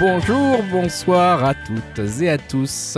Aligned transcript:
Bonjour, 0.00 0.62
bonsoir 0.72 1.44
à 1.44 1.52
toutes 1.52 2.22
et 2.22 2.30
à 2.30 2.38
tous. 2.38 2.96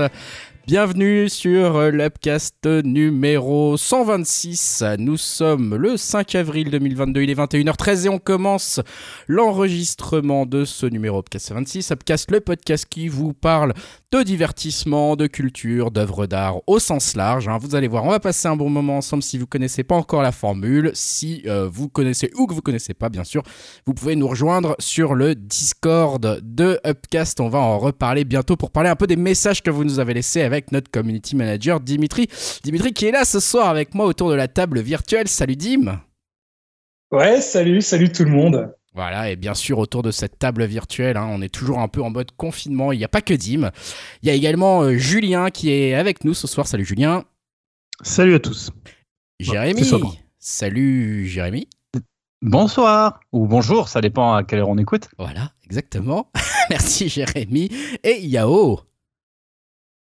Bienvenue 0.65 1.29
sur 1.29 1.91
l'Upcast 1.91 2.67
numéro 2.85 3.77
126. 3.77 4.85
Nous 4.99 5.17
sommes 5.17 5.75
le 5.75 5.97
5 5.97 6.37
avril 6.37 6.71
2022, 6.71 7.23
il 7.23 7.31
est 7.31 7.35
21h13 7.35 8.07
et 8.07 8.09
on 8.09 8.19
commence 8.19 8.81
l'enregistrement 9.27 10.47
de 10.47 10.65
ce 10.65 10.87
numéro 10.87 11.19
Upcast 11.19 11.49
126. 11.49 11.91
Upcast, 11.91 12.31
le 12.31 12.41
podcast 12.41 12.87
qui 12.89 13.09
vous 13.09 13.33
parle 13.35 13.75
de 14.13 14.23
divertissement, 14.23 15.17
de 15.17 15.27
culture, 15.27 15.91
d'œuvres 15.91 16.27
d'art 16.27 16.59
au 16.69 16.79
sens 16.79 17.17
large. 17.17 17.49
hein. 17.49 17.59
Vous 17.61 17.75
allez 17.75 17.89
voir, 17.89 18.05
on 18.05 18.11
va 18.11 18.21
passer 18.21 18.47
un 18.47 18.57
bon 18.57 18.71
moment 18.71 18.99
ensemble 18.99 19.23
si 19.25 19.39
vous 19.39 19.47
connaissez 19.49 19.83
pas 19.83 19.97
encore 19.97 20.23
la 20.23 20.33
formule. 20.33 20.93
Si 20.95 21.43
euh, 21.47 21.69
vous 21.71 21.89
connaissez 21.89 22.31
ou 22.37 22.47
que 22.47 22.55
vous 22.55 22.63
connaissez 22.63 22.95
pas, 22.95 23.09
bien 23.09 23.25
sûr, 23.25 23.43
vous 23.85 23.95
pouvez 23.95 24.15
nous 24.15 24.29
rejoindre 24.29 24.77
sur 24.79 25.15
le 25.15 25.35
Discord 25.35 26.41
de 26.41 26.79
Upcast. 26.87 27.41
On 27.41 27.49
va 27.49 27.59
en 27.59 27.79
reparler 27.81 28.25
bientôt 28.25 28.57
pour 28.57 28.71
parler 28.71 28.91
un 28.91 28.97
peu 28.97 29.09
des 29.09 29.17
messages 29.17 29.61
que 29.63 29.71
vous 29.71 29.83
nous 29.83 29.99
avez 29.99 30.15
laissés 30.15 30.52
notre 30.73 30.91
community 30.91 31.37
manager 31.37 31.81
Dimitri. 31.81 32.29
Dimitri 32.63 32.93
qui 32.93 33.07
est 33.07 33.13
là 33.13 33.25
ce 33.25 33.41
soir 33.41 33.69
avec 33.69 33.95
moi 33.95 34.07
autour 34.07 34.31
de 34.31 34.35
la 34.35 34.49
table 34.49 34.81
virtuelle. 34.81 35.29
Salut 35.29 35.57
Dim. 35.57 36.01
Ouais, 37.11 37.41
salut, 37.41 37.83
salut 37.83 38.13
tout 38.13 38.25
le 38.25 38.31
monde. 38.31 38.75
Voilà, 38.95 39.31
et 39.31 39.37
bien 39.37 39.55
sûr, 39.55 39.79
autour 39.79 40.03
de 40.03 40.11
cette 40.11 40.39
table 40.39 40.65
virtuelle, 40.65 41.17
hein, 41.17 41.27
on 41.31 41.41
est 41.41 41.49
toujours 41.49 41.79
un 41.79 41.89
peu 41.89 42.03
en 42.03 42.11
mode 42.11 42.31
confinement. 42.33 42.93
Il 42.93 42.99
n'y 42.99 43.05
a 43.05 43.09
pas 43.09 43.23
que 43.23 43.33
Dim. 43.33 43.71
Il 44.23 44.29
y 44.29 44.31
a 44.31 44.35
également 44.35 44.83
euh, 44.83 44.97
Julien 44.97 45.51
qui 45.51 45.71
est 45.71 45.95
avec 45.95 46.25
nous 46.25 46.35
ce 46.35 46.47
soir. 46.47 46.67
Salut 46.67 46.85
Julien. 46.85 47.25
Salut 48.03 48.35
à 48.35 48.39
tous. 48.39 48.71
Jérémy. 49.41 49.91
Salut 50.39 51.27
Jérémy. 51.27 51.69
Bonsoir 52.43 53.21
ou 53.31 53.47
bonjour, 53.47 53.89
ça 53.89 54.01
dépend 54.01 54.35
à 54.35 54.43
quelle 54.43 54.59
heure 54.59 54.69
on 54.69 54.77
écoute. 54.77 55.09
Voilà, 55.17 55.53
exactement. 55.65 56.31
Merci 56.71 57.09
Jérémy. 57.09 57.71
Et 58.03 58.21
Yao. 58.27 58.81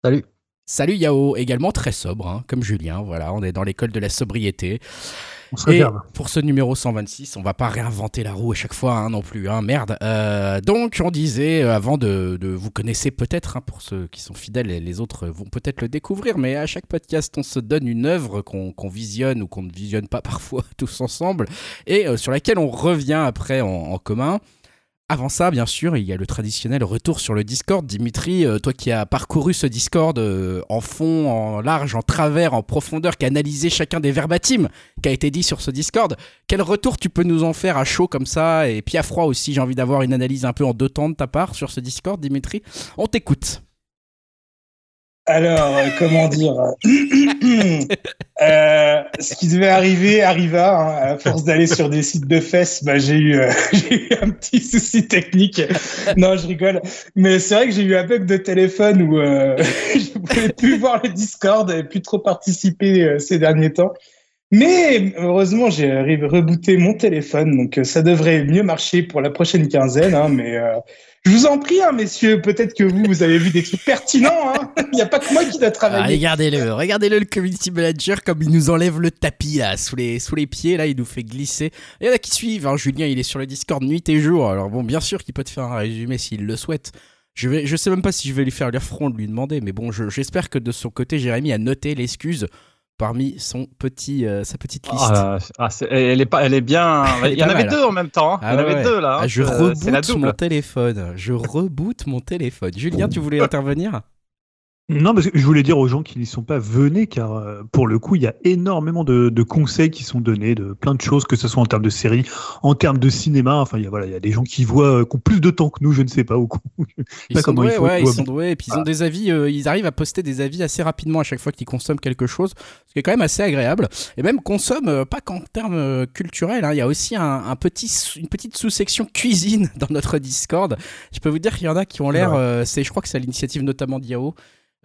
Salut. 0.03 0.25
Salut 0.65 0.95
Yao, 0.95 1.35
également 1.35 1.71
très 1.71 1.91
sobre, 1.91 2.27
hein, 2.27 2.43
comme 2.47 2.63
Julien. 2.63 3.01
Voilà, 3.01 3.33
on 3.33 3.43
est 3.43 3.51
dans 3.51 3.63
l'école 3.63 3.91
de 3.91 3.99
la 3.99 4.09
sobriété. 4.09 4.79
On 5.51 5.57
se 5.57 5.69
Et 5.69 5.83
pour 6.13 6.29
ce 6.29 6.39
numéro 6.39 6.75
126, 6.75 7.35
on 7.35 7.41
va 7.41 7.53
pas 7.53 7.67
réinventer 7.67 8.23
la 8.23 8.31
roue 8.31 8.53
à 8.53 8.55
chaque 8.55 8.73
fois 8.73 8.93
hein, 8.93 9.09
non 9.09 9.21
plus, 9.21 9.49
hein, 9.49 9.61
merde. 9.61 9.97
Euh, 10.01 10.61
donc 10.61 11.01
on 11.03 11.11
disait 11.11 11.61
euh, 11.63 11.75
avant 11.75 11.97
de, 11.97 12.37
de- 12.39 12.47
vous 12.47 12.71
connaissez 12.71 13.11
peut-être 13.11 13.57
hein, 13.57 13.61
pour 13.65 13.81
ceux 13.81 14.07
qui 14.07 14.21
sont 14.21 14.33
fidèles 14.33 14.71
et 14.71 14.79
les 14.79 15.01
autres 15.01 15.27
vont 15.27 15.43
peut-être 15.43 15.81
le 15.81 15.89
découvrir, 15.89 16.37
mais 16.37 16.55
à 16.55 16.67
chaque 16.67 16.85
podcast 16.85 17.33
on 17.37 17.43
se 17.43 17.59
donne 17.59 17.85
une 17.85 18.05
œuvre 18.05 18.41
qu'on 18.41 18.73
visionne 18.89 19.41
ou 19.41 19.47
qu'on 19.47 19.63
ne 19.63 19.71
visionne 19.73 20.07
pas 20.07 20.21
parfois 20.21 20.63
tous 20.77 21.01
ensemble 21.01 21.47
et 21.85 22.07
euh, 22.07 22.15
sur 22.15 22.31
laquelle 22.31 22.57
on 22.57 22.69
revient 22.69 23.21
après 23.25 23.59
en, 23.59 23.67
en 23.67 23.97
commun. 23.97 24.39
Avant 25.11 25.27
ça, 25.27 25.51
bien 25.51 25.65
sûr, 25.65 25.97
il 25.97 26.05
y 26.05 26.13
a 26.13 26.15
le 26.15 26.25
traditionnel 26.25 26.85
retour 26.85 27.19
sur 27.19 27.33
le 27.33 27.43
Discord. 27.43 27.85
Dimitri, 27.85 28.45
euh, 28.45 28.59
toi 28.59 28.71
qui 28.71 28.93
as 28.93 29.05
parcouru 29.05 29.53
ce 29.53 29.67
Discord 29.67 30.17
euh, 30.17 30.61
en 30.69 30.79
fond, 30.79 31.29
en 31.29 31.59
large, 31.59 31.95
en 31.95 32.01
travers, 32.01 32.53
en 32.53 32.63
profondeur, 32.63 33.17
qui 33.17 33.25
a 33.25 33.27
analysé 33.27 33.69
chacun 33.69 33.99
des 33.99 34.13
verbatims 34.13 34.69
qui 35.03 35.09
a 35.09 35.11
été 35.11 35.29
dit 35.29 35.43
sur 35.43 35.59
ce 35.59 35.69
Discord, 35.69 36.15
quel 36.47 36.61
retour 36.61 36.95
tu 36.97 37.09
peux 37.09 37.23
nous 37.23 37.43
en 37.43 37.51
faire 37.51 37.75
à 37.75 37.83
chaud 37.83 38.07
comme 38.07 38.25
ça 38.25 38.69
et 38.69 38.81
puis 38.81 38.97
à 38.97 39.03
froid 39.03 39.25
aussi? 39.25 39.53
J'ai 39.53 39.59
envie 39.59 39.75
d'avoir 39.75 40.01
une 40.03 40.13
analyse 40.13 40.45
un 40.45 40.53
peu 40.53 40.63
en 40.63 40.73
deux 40.73 40.87
temps 40.87 41.09
de 41.09 41.15
ta 41.15 41.27
part 41.27 41.55
sur 41.55 41.71
ce 41.71 41.81
Discord, 41.81 42.17
Dimitri. 42.21 42.63
On 42.97 43.05
t'écoute. 43.05 43.63
Alors, 45.31 45.77
euh, 45.77 45.87
comment 45.97 46.27
dire 46.27 46.53
euh, 48.41 49.01
Ce 49.19 49.35
qui 49.35 49.47
devait 49.47 49.69
arriver 49.69 50.21
arriva. 50.21 50.77
hein. 50.77 51.13
à 51.13 51.17
force 51.17 51.43
d'aller 51.45 51.67
sur 51.67 51.89
des 51.89 52.03
sites 52.03 52.27
de 52.27 52.39
fesses, 52.39 52.83
bah, 52.83 52.97
j'ai 52.97 53.15
eu, 53.17 53.35
euh, 53.39 53.49
un 54.21 54.29
petit 54.31 54.59
souci 54.59 55.07
technique. 55.07 55.61
Non, 56.17 56.35
je 56.35 56.47
rigole. 56.47 56.81
Mais 57.15 57.39
c'est 57.39 57.55
vrai 57.55 57.67
que 57.67 57.71
j'ai 57.73 57.83
eu 57.83 57.95
un 57.95 58.03
bug 58.05 58.25
de 58.25 58.37
téléphone 58.37 59.01
où 59.03 59.19
euh, 59.19 59.55
je 59.95 60.19
pouvais 60.19 60.49
plus 60.49 60.77
voir 60.77 61.01
le 61.03 61.09
Discord 61.09 61.69
et 61.71 61.83
plus 61.83 62.01
trop 62.01 62.19
participer 62.19 63.03
euh, 63.03 63.19
ces 63.19 63.39
derniers 63.39 63.71
temps. 63.73 63.93
Mais 64.53 65.13
heureusement, 65.17 65.69
j'ai 65.69 65.89
rebooter 65.93 66.75
mon 66.75 66.93
téléphone, 66.93 67.55
donc 67.55 67.77
euh, 67.77 67.85
ça 67.85 68.01
devrait 68.01 68.43
mieux 68.43 68.63
marcher 68.63 69.01
pour 69.01 69.21
la 69.21 69.29
prochaine 69.29 69.69
quinzaine. 69.69 70.13
hein, 70.13 70.27
mais 70.27 70.57
euh, 70.57 70.75
je 71.23 71.31
vous 71.31 71.45
en 71.45 71.59
prie, 71.59 71.81
hein, 71.83 71.91
messieurs, 71.91 72.41
peut-être 72.41 72.73
que 72.75 72.83
vous, 72.83 73.03
vous 73.05 73.21
avez 73.23 73.37
vu 73.37 73.51
des 73.51 73.61
trucs 73.61 73.83
pertinents. 73.85 74.53
hein. 74.55 74.71
Il 74.91 74.95
n'y 74.95 75.01
a 75.01 75.05
pas 75.05 75.19
que 75.19 75.31
moi 75.33 75.45
qui 75.45 75.59
dois 75.59 75.67
Ah, 75.67 75.71
travailler. 75.71 76.15
regardez-le, 76.15 76.73
regardez-le 76.73 77.19
le 77.19 77.25
community 77.25 77.69
manager 77.71 78.23
comme 78.23 78.41
il 78.41 78.49
nous 78.49 78.69
enlève 78.71 78.99
le 78.99 79.11
tapis 79.11 79.57
là 79.57 79.77
sous 79.77 79.95
les, 79.95 80.19
pieds 80.47 80.77
là, 80.77 80.87
il 80.87 80.97
nous 80.97 81.05
fait 81.05 81.23
glisser. 81.23 81.71
Il 81.99 82.07
y 82.07 82.09
en 82.09 82.13
a 82.13 82.17
qui 82.17 82.31
suivent, 82.31 82.65
hein. 82.65 82.75
Julien 82.75 83.05
il 83.05 83.19
est 83.19 83.23
sur 83.23 83.37
le 83.39 83.45
Discord 83.45 83.83
nuit 83.83 84.03
et 84.07 84.19
jour, 84.19 84.49
alors 84.49 84.69
bon 84.69 84.83
bien 84.83 84.99
sûr 84.99 85.23
qu'il 85.23 85.33
peut 85.35 85.43
te 85.43 85.51
faire 85.51 85.65
un 85.65 85.77
résumé 85.77 86.17
s'il 86.17 86.45
le 86.45 86.55
souhaite. 86.55 86.91
Je, 87.33 87.47
vais, 87.47 87.65
je 87.65 87.77
sais 87.77 87.89
même 87.89 88.01
pas 88.01 88.11
si 88.11 88.27
je 88.27 88.33
vais 88.33 88.43
lui 88.43 88.51
faire 88.51 88.71
l'affront 88.71 89.09
de 89.09 89.15
lui 89.17 89.27
demander, 89.27 89.61
mais 89.61 89.71
bon 89.71 89.91
je- 89.91 90.09
j'espère 90.09 90.49
que 90.49 90.59
de 90.59 90.71
son 90.71 90.89
côté 90.89 91.17
Jérémy 91.19 91.53
a 91.53 91.57
noté 91.57 91.95
l'excuse 91.95 92.47
parmi 93.01 93.33
son 93.39 93.65
petit, 93.79 94.27
euh, 94.27 94.43
sa 94.43 94.59
petite 94.59 94.87
liste. 94.91 95.11
Ah, 95.11 95.39
ah, 95.57 95.69
c'est- 95.71 95.87
elle 95.89 96.21
est 96.21 96.25
pas, 96.27 96.43
elle 96.45 96.53
est 96.53 96.61
bien. 96.61 97.03
Elle 97.23 97.31
est 97.31 97.33
Il 97.33 97.39
y 97.39 97.43
en 97.43 97.49
avait 97.49 97.63
mal. 97.63 97.69
deux 97.71 97.83
en 97.83 97.91
même 97.91 98.11
temps. 98.11 98.35
hein. 98.35 98.39
Ah 98.43 98.53
Il 98.53 98.53
y 98.53 98.53
en 98.53 98.57
ouais, 98.63 98.71
avait 98.71 98.75
ouais. 98.75 98.83
deux 98.83 98.99
là. 99.01 99.17
Ah, 99.19 99.23
hein. 99.23 99.27
je 99.27 99.41
reboot 99.41 100.15
mon 100.17 100.31
téléphone, 100.33 101.13
je 101.15 101.33
reboot 101.33 102.05
mon 102.05 102.19
téléphone. 102.19 102.71
Julien 102.77 103.09
tu 103.09 103.19
voulais 103.19 103.39
intervenir? 103.41 104.01
Non, 104.91 105.13
parce 105.13 105.29
que 105.29 105.37
je 105.37 105.45
voulais 105.45 105.63
dire 105.63 105.77
aux 105.77 105.87
gens 105.87 106.03
qui 106.03 106.19
n'y 106.19 106.25
sont 106.25 106.43
pas, 106.43 106.59
venez, 106.59 107.07
car 107.07 107.33
euh, 107.33 107.61
pour 107.71 107.87
le 107.87 107.97
coup, 107.97 108.15
il 108.15 108.21
y 108.23 108.27
a 108.27 108.35
énormément 108.43 109.03
de, 109.03 109.29
de 109.29 109.43
conseils 109.43 109.89
qui 109.89 110.03
sont 110.03 110.19
donnés, 110.19 110.53
de 110.53 110.73
plein 110.73 110.93
de 110.95 111.01
choses, 111.01 111.23
que 111.23 111.35
ce 111.35 111.47
soit 111.47 111.61
en 111.61 111.65
termes 111.65 111.81
de 111.83 111.89
séries, 111.89 112.23
en 112.61 112.75
termes 112.75 112.97
de 112.97 113.09
cinéma. 113.09 113.55
Enfin, 113.55 113.77
il 113.77 113.83
y 113.85 113.87
a, 113.87 113.89
voilà, 113.89 114.05
il 114.05 114.11
y 114.11 114.15
a 114.15 114.19
des 114.19 114.31
gens 114.31 114.43
qui 114.43 114.65
voient, 114.65 115.01
euh, 115.01 115.05
qui 115.05 115.15
ont 115.15 115.19
plus 115.19 115.39
de 115.39 115.49
temps 115.49 115.69
que 115.69 115.83
nous, 115.83 115.93
je 115.93 116.01
ne 116.01 116.07
sais 116.07 116.23
pas, 116.23 116.37
ou 116.37 116.49
Ils 117.29 117.35
Pas 117.35 117.41
sont 117.41 117.51
il 117.51 117.55
doués, 117.55 117.71
faut, 117.71 117.83
ouais, 117.85 118.01
ou 118.03 118.09
ils 118.09 118.13
sont 118.13 118.23
doués, 118.23 118.51
et 118.51 118.55
puis 118.55 118.67
ils 118.67 118.73
ont 118.73 118.75
Voilà. 118.77 118.91
des 118.91 119.01
avis, 119.03 119.31
euh, 119.31 119.49
ils 119.49 119.67
arrivent 119.67 119.85
à 119.85 119.91
poster 119.91 120.23
des 120.23 120.41
avis 120.41 120.61
assez 120.61 120.83
rapidement 120.83 121.19
à 121.19 121.23
chaque 121.23 121.39
fois 121.39 121.51
qu'ils 121.51 121.65
consomment 121.67 121.99
quelque 121.99 122.27
chose, 122.27 122.53
ce 122.87 122.93
qui 122.93 122.99
est 122.99 123.03
quand 123.03 123.11
même 123.11 123.21
assez 123.21 123.43
agréable. 123.43 123.87
Et 124.17 124.23
même 124.23 124.41
consomment, 124.41 124.89
euh, 124.89 125.05
pas 125.05 125.21
qu'en 125.21 125.39
termes 125.53 125.73
euh, 125.75 126.05
culturels, 126.05 126.65
hein, 126.65 126.73
il 126.73 126.77
y 126.77 126.81
a 126.81 126.87
aussi 126.87 127.15
un, 127.15 127.43
un 127.45 127.55
petit, 127.55 127.89
une 128.17 128.27
petite 128.27 128.57
sous-section 128.57 129.07
cuisine 129.13 129.69
dans 129.77 129.87
notre 129.89 130.17
Discord. 130.17 130.75
Je 131.13 131.19
peux 131.19 131.29
vous 131.29 131.39
dire 131.39 131.55
qu'il 131.55 131.65
y 131.65 131.69
en 131.69 131.77
a 131.77 131.85
qui 131.85 132.01
ont 132.01 132.09
l'air, 132.11 132.33
euh, 132.33 132.63
c'est, 132.65 132.83
je 132.83 132.89
crois 132.89 133.01
que 133.01 133.07
c'est 133.07 133.17
à 133.17 133.21
l'initiative 133.21 133.63
notamment 133.63 133.99
d'Yao. 133.99 134.35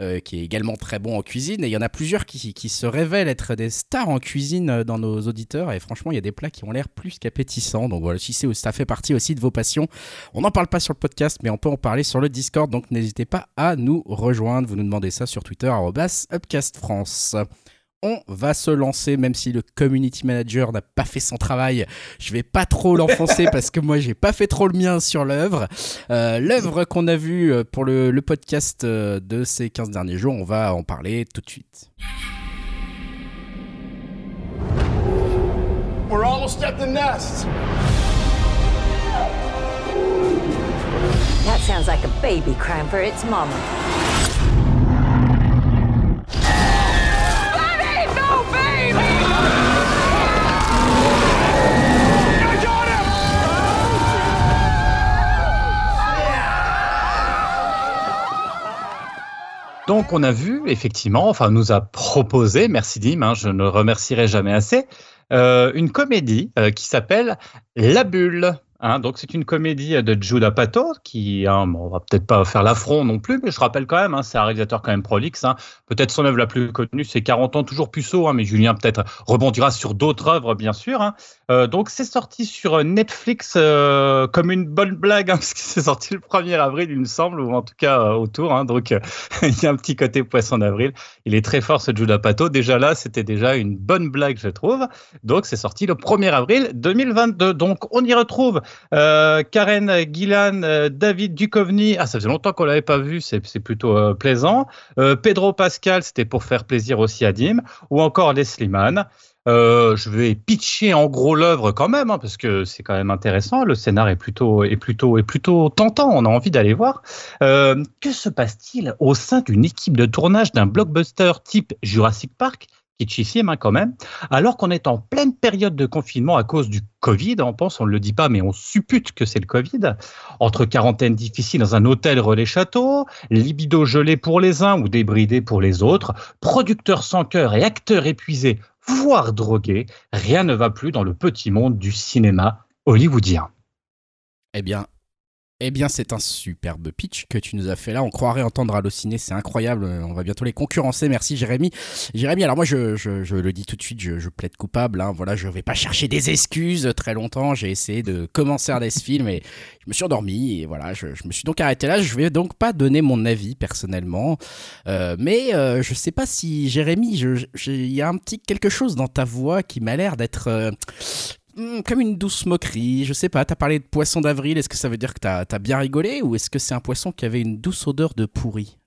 Euh, 0.01 0.21
qui 0.21 0.39
est 0.39 0.45
également 0.45 0.77
très 0.77 0.99
bon 0.99 1.19
en 1.19 1.23
cuisine 1.23 1.65
et 1.65 1.69
il 1.69 1.71
y 1.71 1.77
en 1.77 1.83
a 1.83 1.89
plusieurs 1.89 2.27
qui, 2.27 2.69
se 2.69 2.87
révèlent 2.87 3.29
être 3.29 3.55
des 3.55 3.71
stars 3.71 4.09
en 4.09 4.19
cuisine 4.19 4.71
euh, 4.71 4.85
dans 4.85 4.99
nos 4.99 5.21
auditeurs 5.23 5.73
et 5.73 5.81
franchement 5.81 6.13
il 6.13 6.17
y 6.17 6.19
a 6.19 6.23
des 6.23 6.33
plats 6.33 6.51
qui 6.51 6.65
ont 6.65 6.71
l'air 6.71 6.89
plus 6.89 7.19
qu'appétissants 7.19 7.89
donc 7.89 8.03
voilà 8.03 8.19
si 8.19 8.33
ça 8.33 8.73
fait 8.73 8.85
partie 8.85 9.15
aussi 9.15 9.35
de 9.35 9.41
vos 9.41 9.51
passions 9.51 9.89
on 10.35 10.43
n'en 10.43 10.51
parle 10.51 10.67
pas 10.67 10.81
sur 10.81 10.93
le 10.93 10.99
podcast, 10.99 11.39
mais 11.43 11.51
on 11.51 11.59
peut 11.59 11.69
en 11.69 11.77
parler 11.77 12.03
sur 12.03 12.21
le 12.21 12.29
Discord, 12.29 12.71
donc 12.71 12.91
n'hésitez 12.91 13.25
pas 13.25 13.49
à 13.57 13.77
nous 13.77 14.03
rejoindre. 14.07 14.69
Vous 14.69 14.77
nous 14.77 14.85
demandez 14.85 15.11
ça 15.11 15.27
sur 15.27 15.43
Twitter, 15.43 15.73
UpcastFrance. 16.33 17.37
On 18.03 18.21
va 18.29 18.53
se 18.53 18.71
lancer, 18.71 19.17
même 19.17 19.35
si 19.35 19.53
le 19.53 19.63
community 19.75 20.27
manager 20.27 20.71
n'a 20.71 20.83
pas 20.83 21.07
fait 21.07 21.19
son 21.19 21.37
travail. 21.37 21.87
Je 22.19 22.31
vais 22.35 22.43
pas 22.43 22.67
trop 22.67 22.95
l'enfoncer 22.95 23.47
parce 23.53 23.71
que 23.71 23.81
moi 23.81 23.99
j'ai 23.99 24.13
pas 24.13 24.33
fait 24.33 24.47
trop 24.47 24.69
le 24.69 24.77
mien 24.79 25.01
sur 25.01 25.25
l'œuvre. 25.25 25.67
Euh, 26.11 26.39
l'œuvre 26.39 26.85
qu'on 26.85 27.09
a 27.09 27.17
vue 27.17 27.53
euh, 27.53 27.65
pour 27.65 27.87
le, 27.87 28.11
le 28.11 28.23
podcast 28.23 28.85
euh, 28.85 29.19
de 29.19 29.45
ces 29.45 29.71
15 29.71 29.91
derniers 29.91 30.19
jours, 30.19 30.35
on 30.35 30.45
va 30.45 30.75
en 30.75 30.83
parler 30.83 31.25
tout 31.33 31.41
de 31.41 31.49
suite. 31.49 31.91
We're 36.11 36.25
almost 36.25 36.63
at 36.63 36.73
the 36.73 36.87
nest. 36.87 37.47
That 41.47 41.61
sounds 41.61 41.87
like 41.89 42.05
a 42.05 42.11
baby 42.21 42.55
crying 42.59 42.89
for 42.89 43.01
its 43.01 43.25
mama. 43.25 43.55
Donc 59.87 60.13
on 60.13 60.23
a 60.25 60.33
vu 60.33 60.63
effectivement, 60.67 61.29
enfin 61.29 61.51
nous 61.51 61.71
a 61.71 61.81
proposé, 61.81 62.67
merci 62.67 62.99
Dim, 62.99 63.23
hein, 63.23 63.35
je 63.35 63.49
ne 63.49 63.65
remercierai 63.65 64.27
jamais 64.27 64.53
assez, 64.53 64.87
euh, 65.33 65.71
une 65.75 65.91
comédie 65.91 66.51
euh, 66.59 66.71
qui 66.71 66.87
s'appelle 66.87 67.39
La 67.77 68.03
Bulle. 68.03 68.59
Hein, 68.81 68.99
donc 68.99 69.19
c'est 69.19 69.33
une 69.35 69.45
comédie 69.45 70.03
de 70.03 70.23
Judah 70.23 70.51
Pato 70.51 70.93
qui, 71.03 71.47
hein, 71.47 71.73
on 71.75 71.89
va 71.89 72.01
peut-être 72.01 72.27
pas 72.27 72.45
faire 72.45 72.63
l'affront 72.63 73.05
non 73.05 73.19
plus, 73.19 73.41
mais 73.43 73.51
je 73.51 73.59
rappelle 73.59 73.87
quand 73.87 73.97
même, 73.97 74.15
hein, 74.15 74.23
c'est 74.23 74.39
un 74.39 74.45
réalisateur 74.45 74.83
quand 74.83 74.91
même 74.91 75.03
prolixe. 75.03 75.45
Hein. 75.45 75.57
Peut-être 75.87 76.11
son 76.11 76.25
œuvre 76.25 76.37
la 76.37 76.47
plus 76.47 76.73
connue, 76.73 77.05
c'est 77.05 77.23
40 77.23 77.57
ans 77.57 77.65
toujours 77.65 77.91
puceau, 77.91 78.33
mais 78.33 78.45
Julien 78.45 78.75
peut-être 78.75 79.05
rebondira 79.27 79.71
sur 79.71 79.95
d'autres 79.95 80.29
œuvres 80.29 80.55
bien 80.55 80.73
sûr. 80.73 81.13
Euh, 81.51 81.67
donc 81.67 81.91
c'est 81.91 82.05
sorti 82.05 82.45
sur 82.45 82.83
Netflix 82.85 83.55
euh, 83.57 84.27
comme 84.27 84.51
une 84.51 84.67
bonne 84.67 84.95
blague, 84.95 85.27
parce 85.29 85.55
que 85.55 85.61
c'est 85.61 85.83
sorti 85.83 86.15
le 86.15 86.21
1er 86.21 86.59
avril 86.59 86.91
il 86.91 87.01
me 87.01 87.05
semble, 87.05 87.41
ou 87.41 87.55
en 87.55 87.63
tout 87.63 87.75
cas 87.77 88.01
euh, 88.01 88.15
autour. 88.15 88.65
Donc 88.65 88.93
euh, 88.93 89.01
il 89.43 89.63
y 89.63 89.67
a 89.67 89.71
un 89.71 89.77
petit 89.77 89.97
côté 89.97 90.23
poisson 90.23 90.59
d'avril. 90.59 90.93
Il 91.25 91.35
est 91.35 91.45
très 91.45 91.61
fort 91.61 91.81
ce 91.81 91.93
Judah 91.95 92.19
Pato. 92.19 92.49
Déjà 92.49 92.79
là, 92.79 92.95
c'était 92.95 93.25
déjà 93.25 93.57
une 93.57 93.77
bonne 93.77 94.11
blague, 94.11 94.39
je 94.39 94.49
trouve. 94.49 94.87
Donc 95.25 95.47
c'est 95.47 95.57
sorti 95.57 95.87
le 95.87 95.95
1er 95.95 96.31
avril 96.31 96.71
2022. 96.75 97.55
Donc 97.55 97.95
on 97.95 98.05
y 98.05 98.15
retrouve 98.15 98.61
Euh, 98.95 99.43
Karen 99.43 99.91
Gillan, 100.13 100.63
euh, 100.63 100.89
David 100.89 101.35
Duchovny. 101.35 101.97
Ah, 101.99 102.07
ça 102.07 102.19
faisait 102.19 102.29
longtemps 102.29 102.53
qu'on 102.53 102.65
l'avait 102.65 102.83
pas 102.83 102.99
vu, 102.99 103.21
c'est 103.21 103.41
plutôt 103.61 103.97
euh, 103.97 104.15
plaisant. 104.15 104.67
Pedro 105.23 105.53
Pascal, 105.53 106.03
c'était 106.03 106.25
pour 106.25 106.45
faire 106.45 106.65
plaisir 106.65 106.99
aussi 106.99 107.25
à 107.25 107.33
Dim. 107.33 107.61
Ou 107.91 108.01
encore 108.01 108.33
Leslie 108.33 108.69
Mann. 108.69 109.07
Je 109.47 110.11
vais 110.11 110.35
pitcher 110.35 110.95
en 110.95 111.07
gros 111.07 111.35
l'œuvre 111.35 111.71
quand 111.73 111.89
même, 111.89 112.11
hein, 112.11 112.19
parce 112.19 112.37
que 112.37 112.65
c'est 112.65 112.83
quand 112.83 112.95
même 112.95 113.11
intéressant. 113.11 113.65
Le 113.65 113.75
scénar 113.75 114.09
est 114.09 114.17
plutôt, 114.17 114.65
est 114.65 114.77
plutôt, 114.77 115.19
est 115.19 115.23
plutôt 115.23 115.69
tentant. 115.69 116.11
On 116.13 116.25
a 116.25 116.29
envie 116.29 116.51
d'aller 116.51 116.75
voir. 116.75 117.03
Que 117.41 118.13
se 118.13 118.29
passe-t-il 118.29 118.95
au 118.99 119.15
sein 119.15 119.41
d'une 119.41 119.65
équipe 119.65 119.97
de 119.97 120.07
tournage 120.07 120.53
d'un 120.53 120.67
blockbuster 120.67 121.33
type 121.45 121.75
Jurassic 121.83 122.33
Park? 122.37 122.67
Kitschissime 122.99 123.49
hein, 123.49 123.57
quand 123.57 123.73
même, 123.73 123.95
alors 124.31 124.57
qu'on 124.57 124.71
est 124.71 124.87
en 124.87 124.99
pleine 124.99 125.35
période 125.35 125.77
de 125.77 125.87
confinement 125.87 126.37
à 126.37 126.45
cause 126.45 126.69
du 126.69 126.81
Covid, 127.01 127.37
on 127.41 127.53
pense, 127.53 127.81
on 127.81 127.87
ne 127.87 127.91
le 127.91 128.01
dit 128.01 128.13
pas, 128.13 128.29
mais 128.29 128.43
on 128.43 128.53
suppute 128.53 129.13
que 129.13 129.25
c'est 129.25 129.39
le 129.39 129.47
Covid, 129.47 129.97
entre 130.41 130.65
quarantaine 130.65 131.15
difficile 131.15 131.61
dans 131.61 131.75
un 131.75 131.85
hôtel 131.85 132.19
relais 132.21 132.47
château, 132.47 133.07
libido 133.31 133.85
gelé 133.85 134.17
pour 134.17 134.41
les 134.41 134.63
uns 134.63 134.81
ou 134.81 134.89
débridé 134.89 135.41
pour 135.41 135.61
les 135.61 135.83
autres, 135.83 136.15
producteurs 136.41 137.05
sans 137.05 137.25
cœur 137.25 137.55
et 137.55 137.63
acteurs 137.63 138.07
épuisés, 138.07 138.59
voire 138.87 139.33
drogués, 139.33 139.87
rien 140.13 140.45
ne 140.45 140.55
va 140.55 140.71
plus 140.71 140.93
dans 140.93 141.05
le 141.05 141.15
petit 141.15 141.51
monde 141.51 141.79
du 141.79 141.93
cinéma 141.93 142.67
hollywoodien. 142.87 143.49
Eh 144.55 144.63
bien, 144.63 144.87
eh 145.61 145.71
bien, 145.71 145.89
c'est 145.89 146.13
un 146.13 146.19
superbe 146.19 146.91
pitch 146.91 147.27
que 147.31 147.39
tu 147.39 147.57
nous 147.57 147.69
as 147.69 147.77
fait 147.77 147.93
là. 147.93 148.03
On 148.03 148.11
croirait 148.11 148.43
entendre 148.43 148.75
Allociné, 148.75 149.17
c'est 149.17 149.33
incroyable. 149.33 149.85
On 149.85 150.13
va 150.13 150.23
bientôt 150.23 150.45
les 150.45 150.53
concurrencer. 150.53 151.09
Merci 151.09 151.37
Jérémy. 151.37 151.71
Jérémy, 152.15 152.45
alors 152.45 152.57
moi, 152.57 152.67
je, 152.67 153.35
le 153.35 153.53
dis 153.53 153.65
tout 153.65 153.77
de 153.77 153.83
suite, 153.83 154.01
je, 154.01 154.19
je 154.19 154.29
plaide 154.29 154.57
coupable. 154.57 155.01
Hein. 155.01 155.13
Voilà, 155.17 155.35
je 155.35 155.49
vais 155.49 155.63
pas 155.63 155.73
chercher 155.75 156.09
des 156.09 156.29
excuses 156.29 156.93
très 156.95 157.15
longtemps. 157.15 157.55
J'ai 157.55 157.71
essayé 157.71 158.03
de 158.03 158.27
commencer 158.27 158.71
à 158.71 158.91
ce 158.91 159.01
film 159.01 159.29
et 159.29 159.43
je 159.81 159.85
me 159.89 159.95
suis 159.95 160.05
endormi. 160.05 160.61
Et 160.61 160.67
voilà, 160.67 160.93
je, 160.93 161.07
me 161.25 161.33
suis 161.33 161.45
donc 161.45 161.61
arrêté 161.61 161.87
là. 161.87 162.03
Je 162.03 162.15
vais 162.17 162.29
donc 162.29 162.55
pas 162.55 162.75
donner 162.75 163.01
mon 163.01 163.25
avis 163.25 163.55
personnellement, 163.55 164.37
euh, 164.87 165.17
mais 165.19 165.55
euh, 165.55 165.83
je 165.83 165.95
sais 165.95 166.13
pas 166.13 166.27
si 166.27 166.69
Jérémy, 166.69 167.19
il 167.67 167.93
y 167.93 168.03
a 168.03 168.09
un 168.09 168.19
petit 168.19 168.39
quelque 168.41 168.69
chose 168.69 168.95
dans 168.95 169.09
ta 169.09 169.25
voix 169.25 169.63
qui 169.63 169.81
m'a 169.81 169.97
l'air 169.97 170.17
d'être 170.17 170.49
euh, 170.49 170.71
comme 171.85 172.01
une 172.01 172.19
douce 172.19 172.47
moquerie, 172.47 173.05
je 173.05 173.13
sais 173.13 173.29
pas, 173.29 173.45
t'as 173.45 173.55
parlé 173.55 173.79
de 173.79 173.85
poisson 173.85 174.21
d'avril, 174.21 174.59
est-ce 174.59 174.69
que 174.69 174.77
ça 174.77 174.89
veut 174.89 174.99
dire 174.99 175.15
que 175.15 175.21
t'as 175.21 175.45
as 175.51 175.59
bien 175.59 175.79
rigolé 175.79 176.21
ou 176.23 176.35
est-ce 176.35 176.51
que 176.51 176.59
c'est 176.59 176.75
un 176.75 176.81
poisson 176.81 177.13
qui 177.13 177.25
avait 177.25 177.41
une 177.41 177.59
douce 177.61 177.87
odeur 177.87 178.15
de 178.15 178.27
pourri 178.27 178.79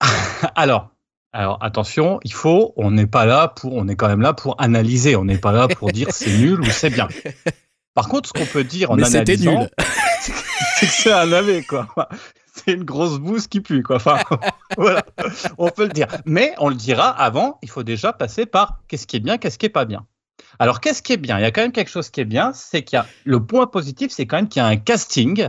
Alors, 0.56 0.90
alors 1.32 1.58
attention, 1.62 2.20
il 2.24 2.32
faut, 2.32 2.72
on 2.76 2.90
n'est 2.90 3.06
pas 3.06 3.26
là 3.26 3.48
pour, 3.48 3.74
on 3.74 3.88
est 3.88 3.96
quand 3.96 4.08
même 4.08 4.20
là 4.20 4.32
pour 4.32 4.60
analyser, 4.60 5.16
on 5.16 5.24
n'est 5.24 5.38
pas 5.38 5.52
là 5.52 5.68
pour 5.68 5.90
dire 5.90 6.08
c'est 6.10 6.36
nul 6.36 6.60
ou 6.60 6.64
c'est 6.66 6.90
bien. 6.90 7.08
Par 7.94 8.08
contre, 8.08 8.28
ce 8.28 8.32
qu'on 8.32 8.46
peut 8.46 8.64
dire 8.64 8.90
en 8.90 8.96
Mais 8.96 9.04
analysant, 9.04 9.60
nul. 9.60 9.70
c'est 10.20 10.86
que 10.86 10.92
c'est 10.92 11.12
un 11.12 11.62
quoi. 11.62 11.86
C'est 12.54 12.72
une 12.72 12.84
grosse 12.84 13.18
bouse 13.18 13.48
qui 13.48 13.60
pue, 13.60 13.82
quoi. 13.82 13.96
Enfin, 13.96 14.18
voilà, 14.76 15.04
on 15.58 15.70
peut 15.70 15.86
le 15.86 15.92
dire. 15.92 16.06
Mais 16.24 16.54
on 16.58 16.68
le 16.68 16.76
dira 16.76 17.08
avant, 17.08 17.58
il 17.62 17.68
faut 17.68 17.82
déjà 17.82 18.12
passer 18.12 18.46
par 18.46 18.80
qu'est-ce 18.86 19.06
qui 19.06 19.16
est 19.16 19.20
bien, 19.20 19.38
qu'est-ce 19.38 19.58
qui 19.58 19.66
est 19.66 19.70
pas 19.70 19.84
bien. 19.84 20.06
Alors, 20.58 20.80
qu'est-ce 20.80 21.02
qui 21.02 21.12
est 21.12 21.18
bien? 21.18 21.38
Il 21.38 21.42
y 21.42 21.46
a 21.46 21.50
quand 21.50 21.62
même 21.62 21.72
quelque 21.72 21.90
chose 21.90 22.10
qui 22.10 22.20
est 22.20 22.24
bien, 22.24 22.52
c'est 22.54 22.82
qu'il 22.82 22.96
y 22.96 23.00
a 23.00 23.06
le 23.24 23.44
point 23.44 23.66
positif, 23.66 24.12
c'est 24.12 24.26
quand 24.26 24.36
même 24.36 24.48
qu'il 24.48 24.60
y 24.60 24.64
a 24.64 24.66
un 24.68 24.76
casting 24.76 25.48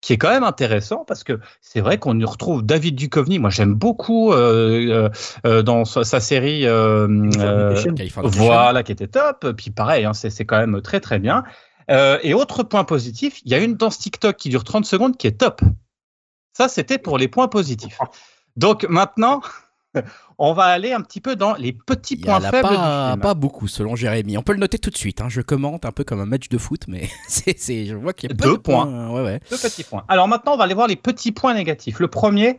qui 0.00 0.12
est 0.12 0.18
quand 0.18 0.30
même 0.30 0.44
intéressant 0.44 1.04
parce 1.04 1.24
que 1.24 1.40
c'est 1.60 1.80
vrai 1.80 1.98
qu'on 1.98 2.18
y 2.18 2.24
retrouve 2.24 2.62
David 2.62 2.94
Duchovny. 2.94 3.38
Moi, 3.38 3.50
j'aime 3.50 3.74
beaucoup 3.74 4.32
euh, 4.32 4.86
euh, 4.88 5.08
euh, 5.46 5.62
dans 5.62 5.84
sa, 5.84 6.20
série. 6.20 6.64
euh, 6.64 7.74
voilà, 8.22 8.82
qui 8.82 8.92
était 8.92 9.08
top. 9.08 9.52
Puis 9.56 9.70
pareil, 9.70 10.04
hein, 10.04 10.12
c'est 10.12 10.44
quand 10.44 10.58
même 10.58 10.80
très 10.80 11.00
très 11.00 11.18
bien. 11.18 11.42
Et 11.88 12.34
autre 12.34 12.62
point 12.62 12.84
positif, 12.84 13.40
il 13.44 13.50
y 13.50 13.54
a 13.54 13.58
une 13.58 13.74
danse 13.74 13.98
TikTok 13.98 14.36
qui 14.36 14.48
dure 14.48 14.64
30 14.64 14.84
secondes 14.84 15.16
qui 15.16 15.26
est 15.26 15.38
top. 15.40 15.60
Ça, 16.52 16.68
c'était 16.68 16.98
pour 16.98 17.18
les 17.18 17.28
points 17.28 17.48
positifs. 17.48 17.98
Donc 18.56 18.86
maintenant, 18.88 19.42
on 20.38 20.52
va 20.52 20.64
aller 20.64 20.92
un 20.92 21.00
petit 21.00 21.20
peu 21.20 21.36
dans 21.36 21.54
les 21.54 21.72
petits 21.72 22.16
points 22.16 22.40
faibles 22.40 22.68
du 22.68 22.74
pas, 22.74 23.08
film. 23.10 23.20
pas 23.20 23.34
beaucoup 23.34 23.68
selon 23.68 23.96
Jérémy. 23.96 24.36
On 24.38 24.42
peut 24.42 24.52
le 24.52 24.58
noter 24.58 24.78
tout 24.78 24.90
de 24.90 24.96
suite, 24.96 25.20
hein. 25.20 25.28
je 25.28 25.40
commente 25.40 25.84
un 25.84 25.92
peu 25.92 26.04
comme 26.04 26.20
un 26.20 26.26
match 26.26 26.48
de 26.48 26.58
foot, 26.58 26.82
mais 26.88 27.08
c'est 27.28 27.58
c'est- 27.58 27.86
je 27.86 27.94
vois 27.94 28.12
qu'il 28.12 28.30
y 28.30 28.32
a 28.32 28.36
pas 28.36 28.44
Deux 28.44 28.52
de 28.52 28.56
points. 28.58 29.10
Ouais, 29.10 29.22
ouais. 29.22 29.40
Deux 29.50 29.58
petits 29.58 29.84
points. 29.84 30.04
Alors 30.08 30.28
maintenant, 30.28 30.54
on 30.54 30.56
va 30.56 30.64
aller 30.64 30.74
voir 30.74 30.86
les 30.88 30.96
petits 30.96 31.32
points 31.32 31.54
négatifs. 31.54 31.98
Le 32.00 32.08
premier, 32.08 32.58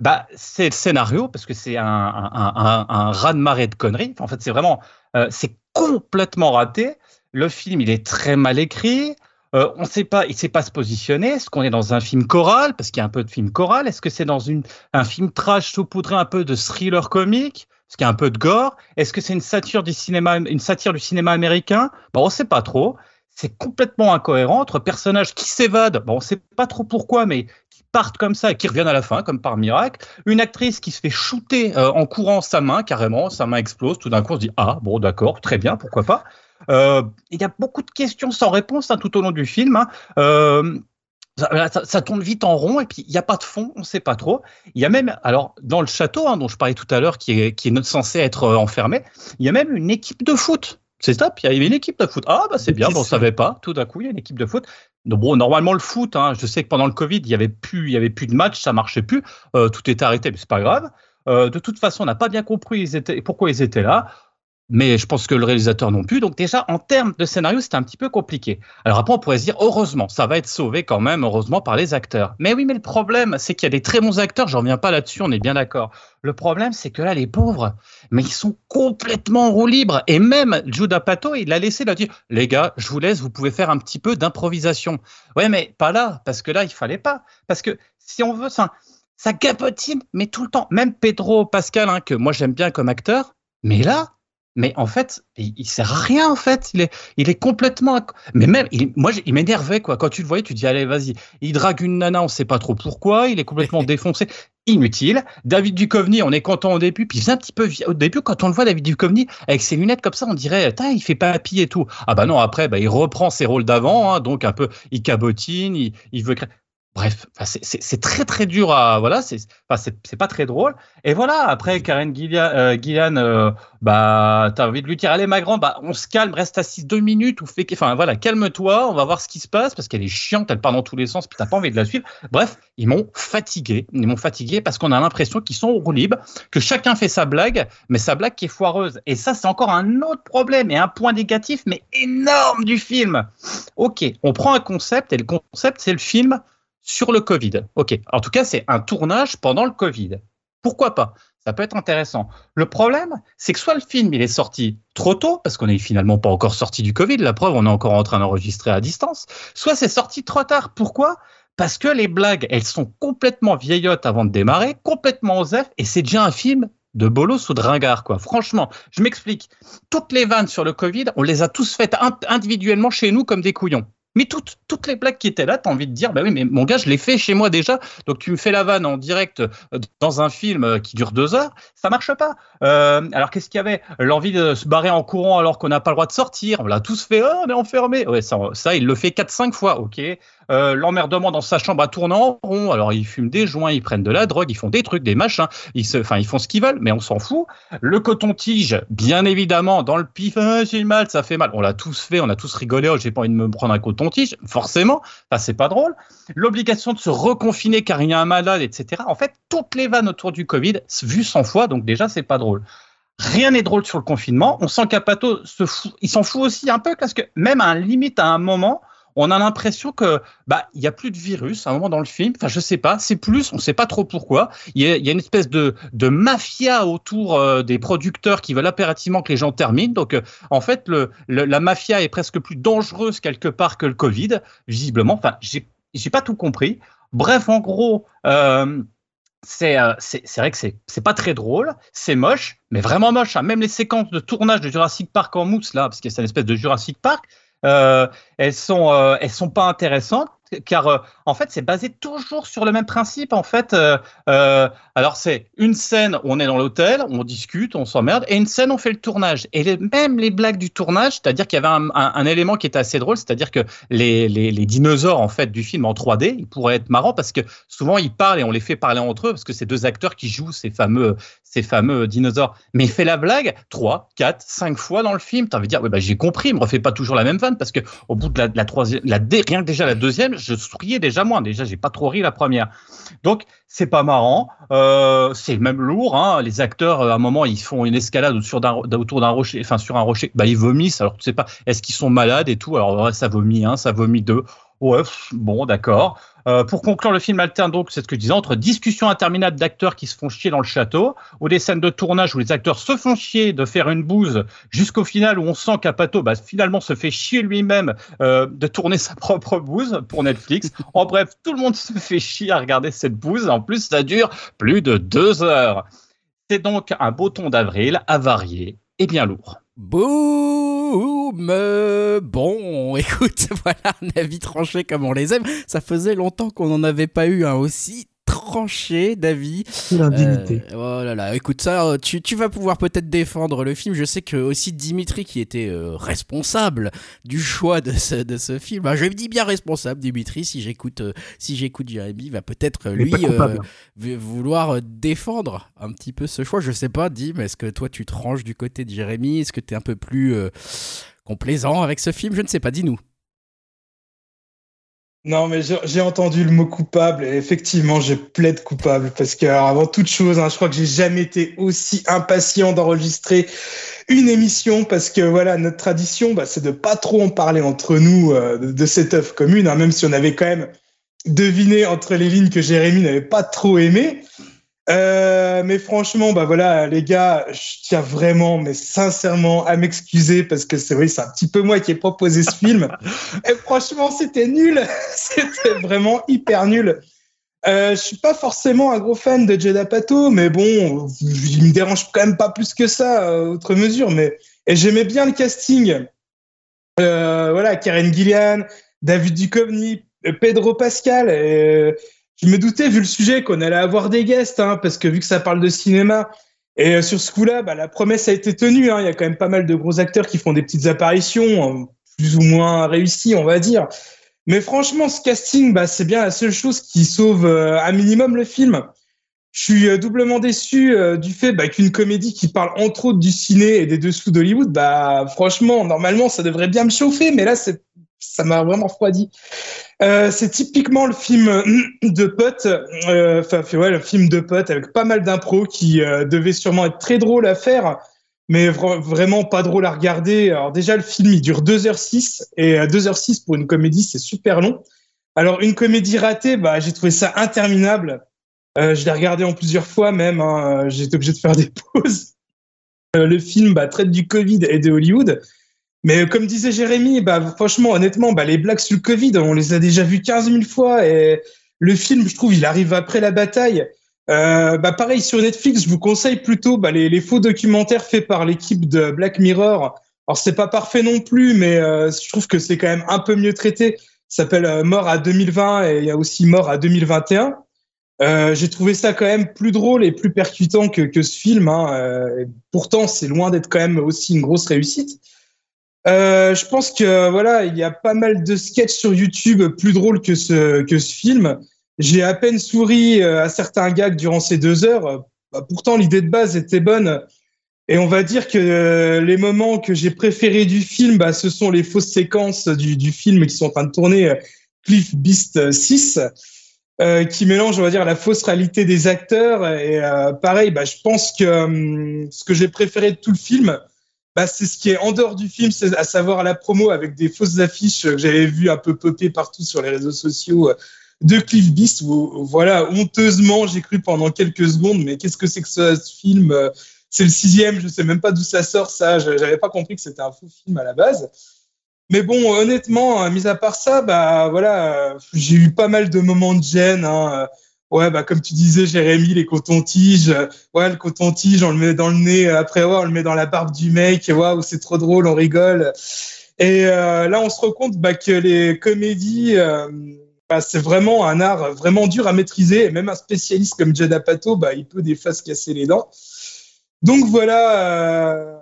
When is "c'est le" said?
0.36-0.72, 145.80-145.98, 527.10-527.30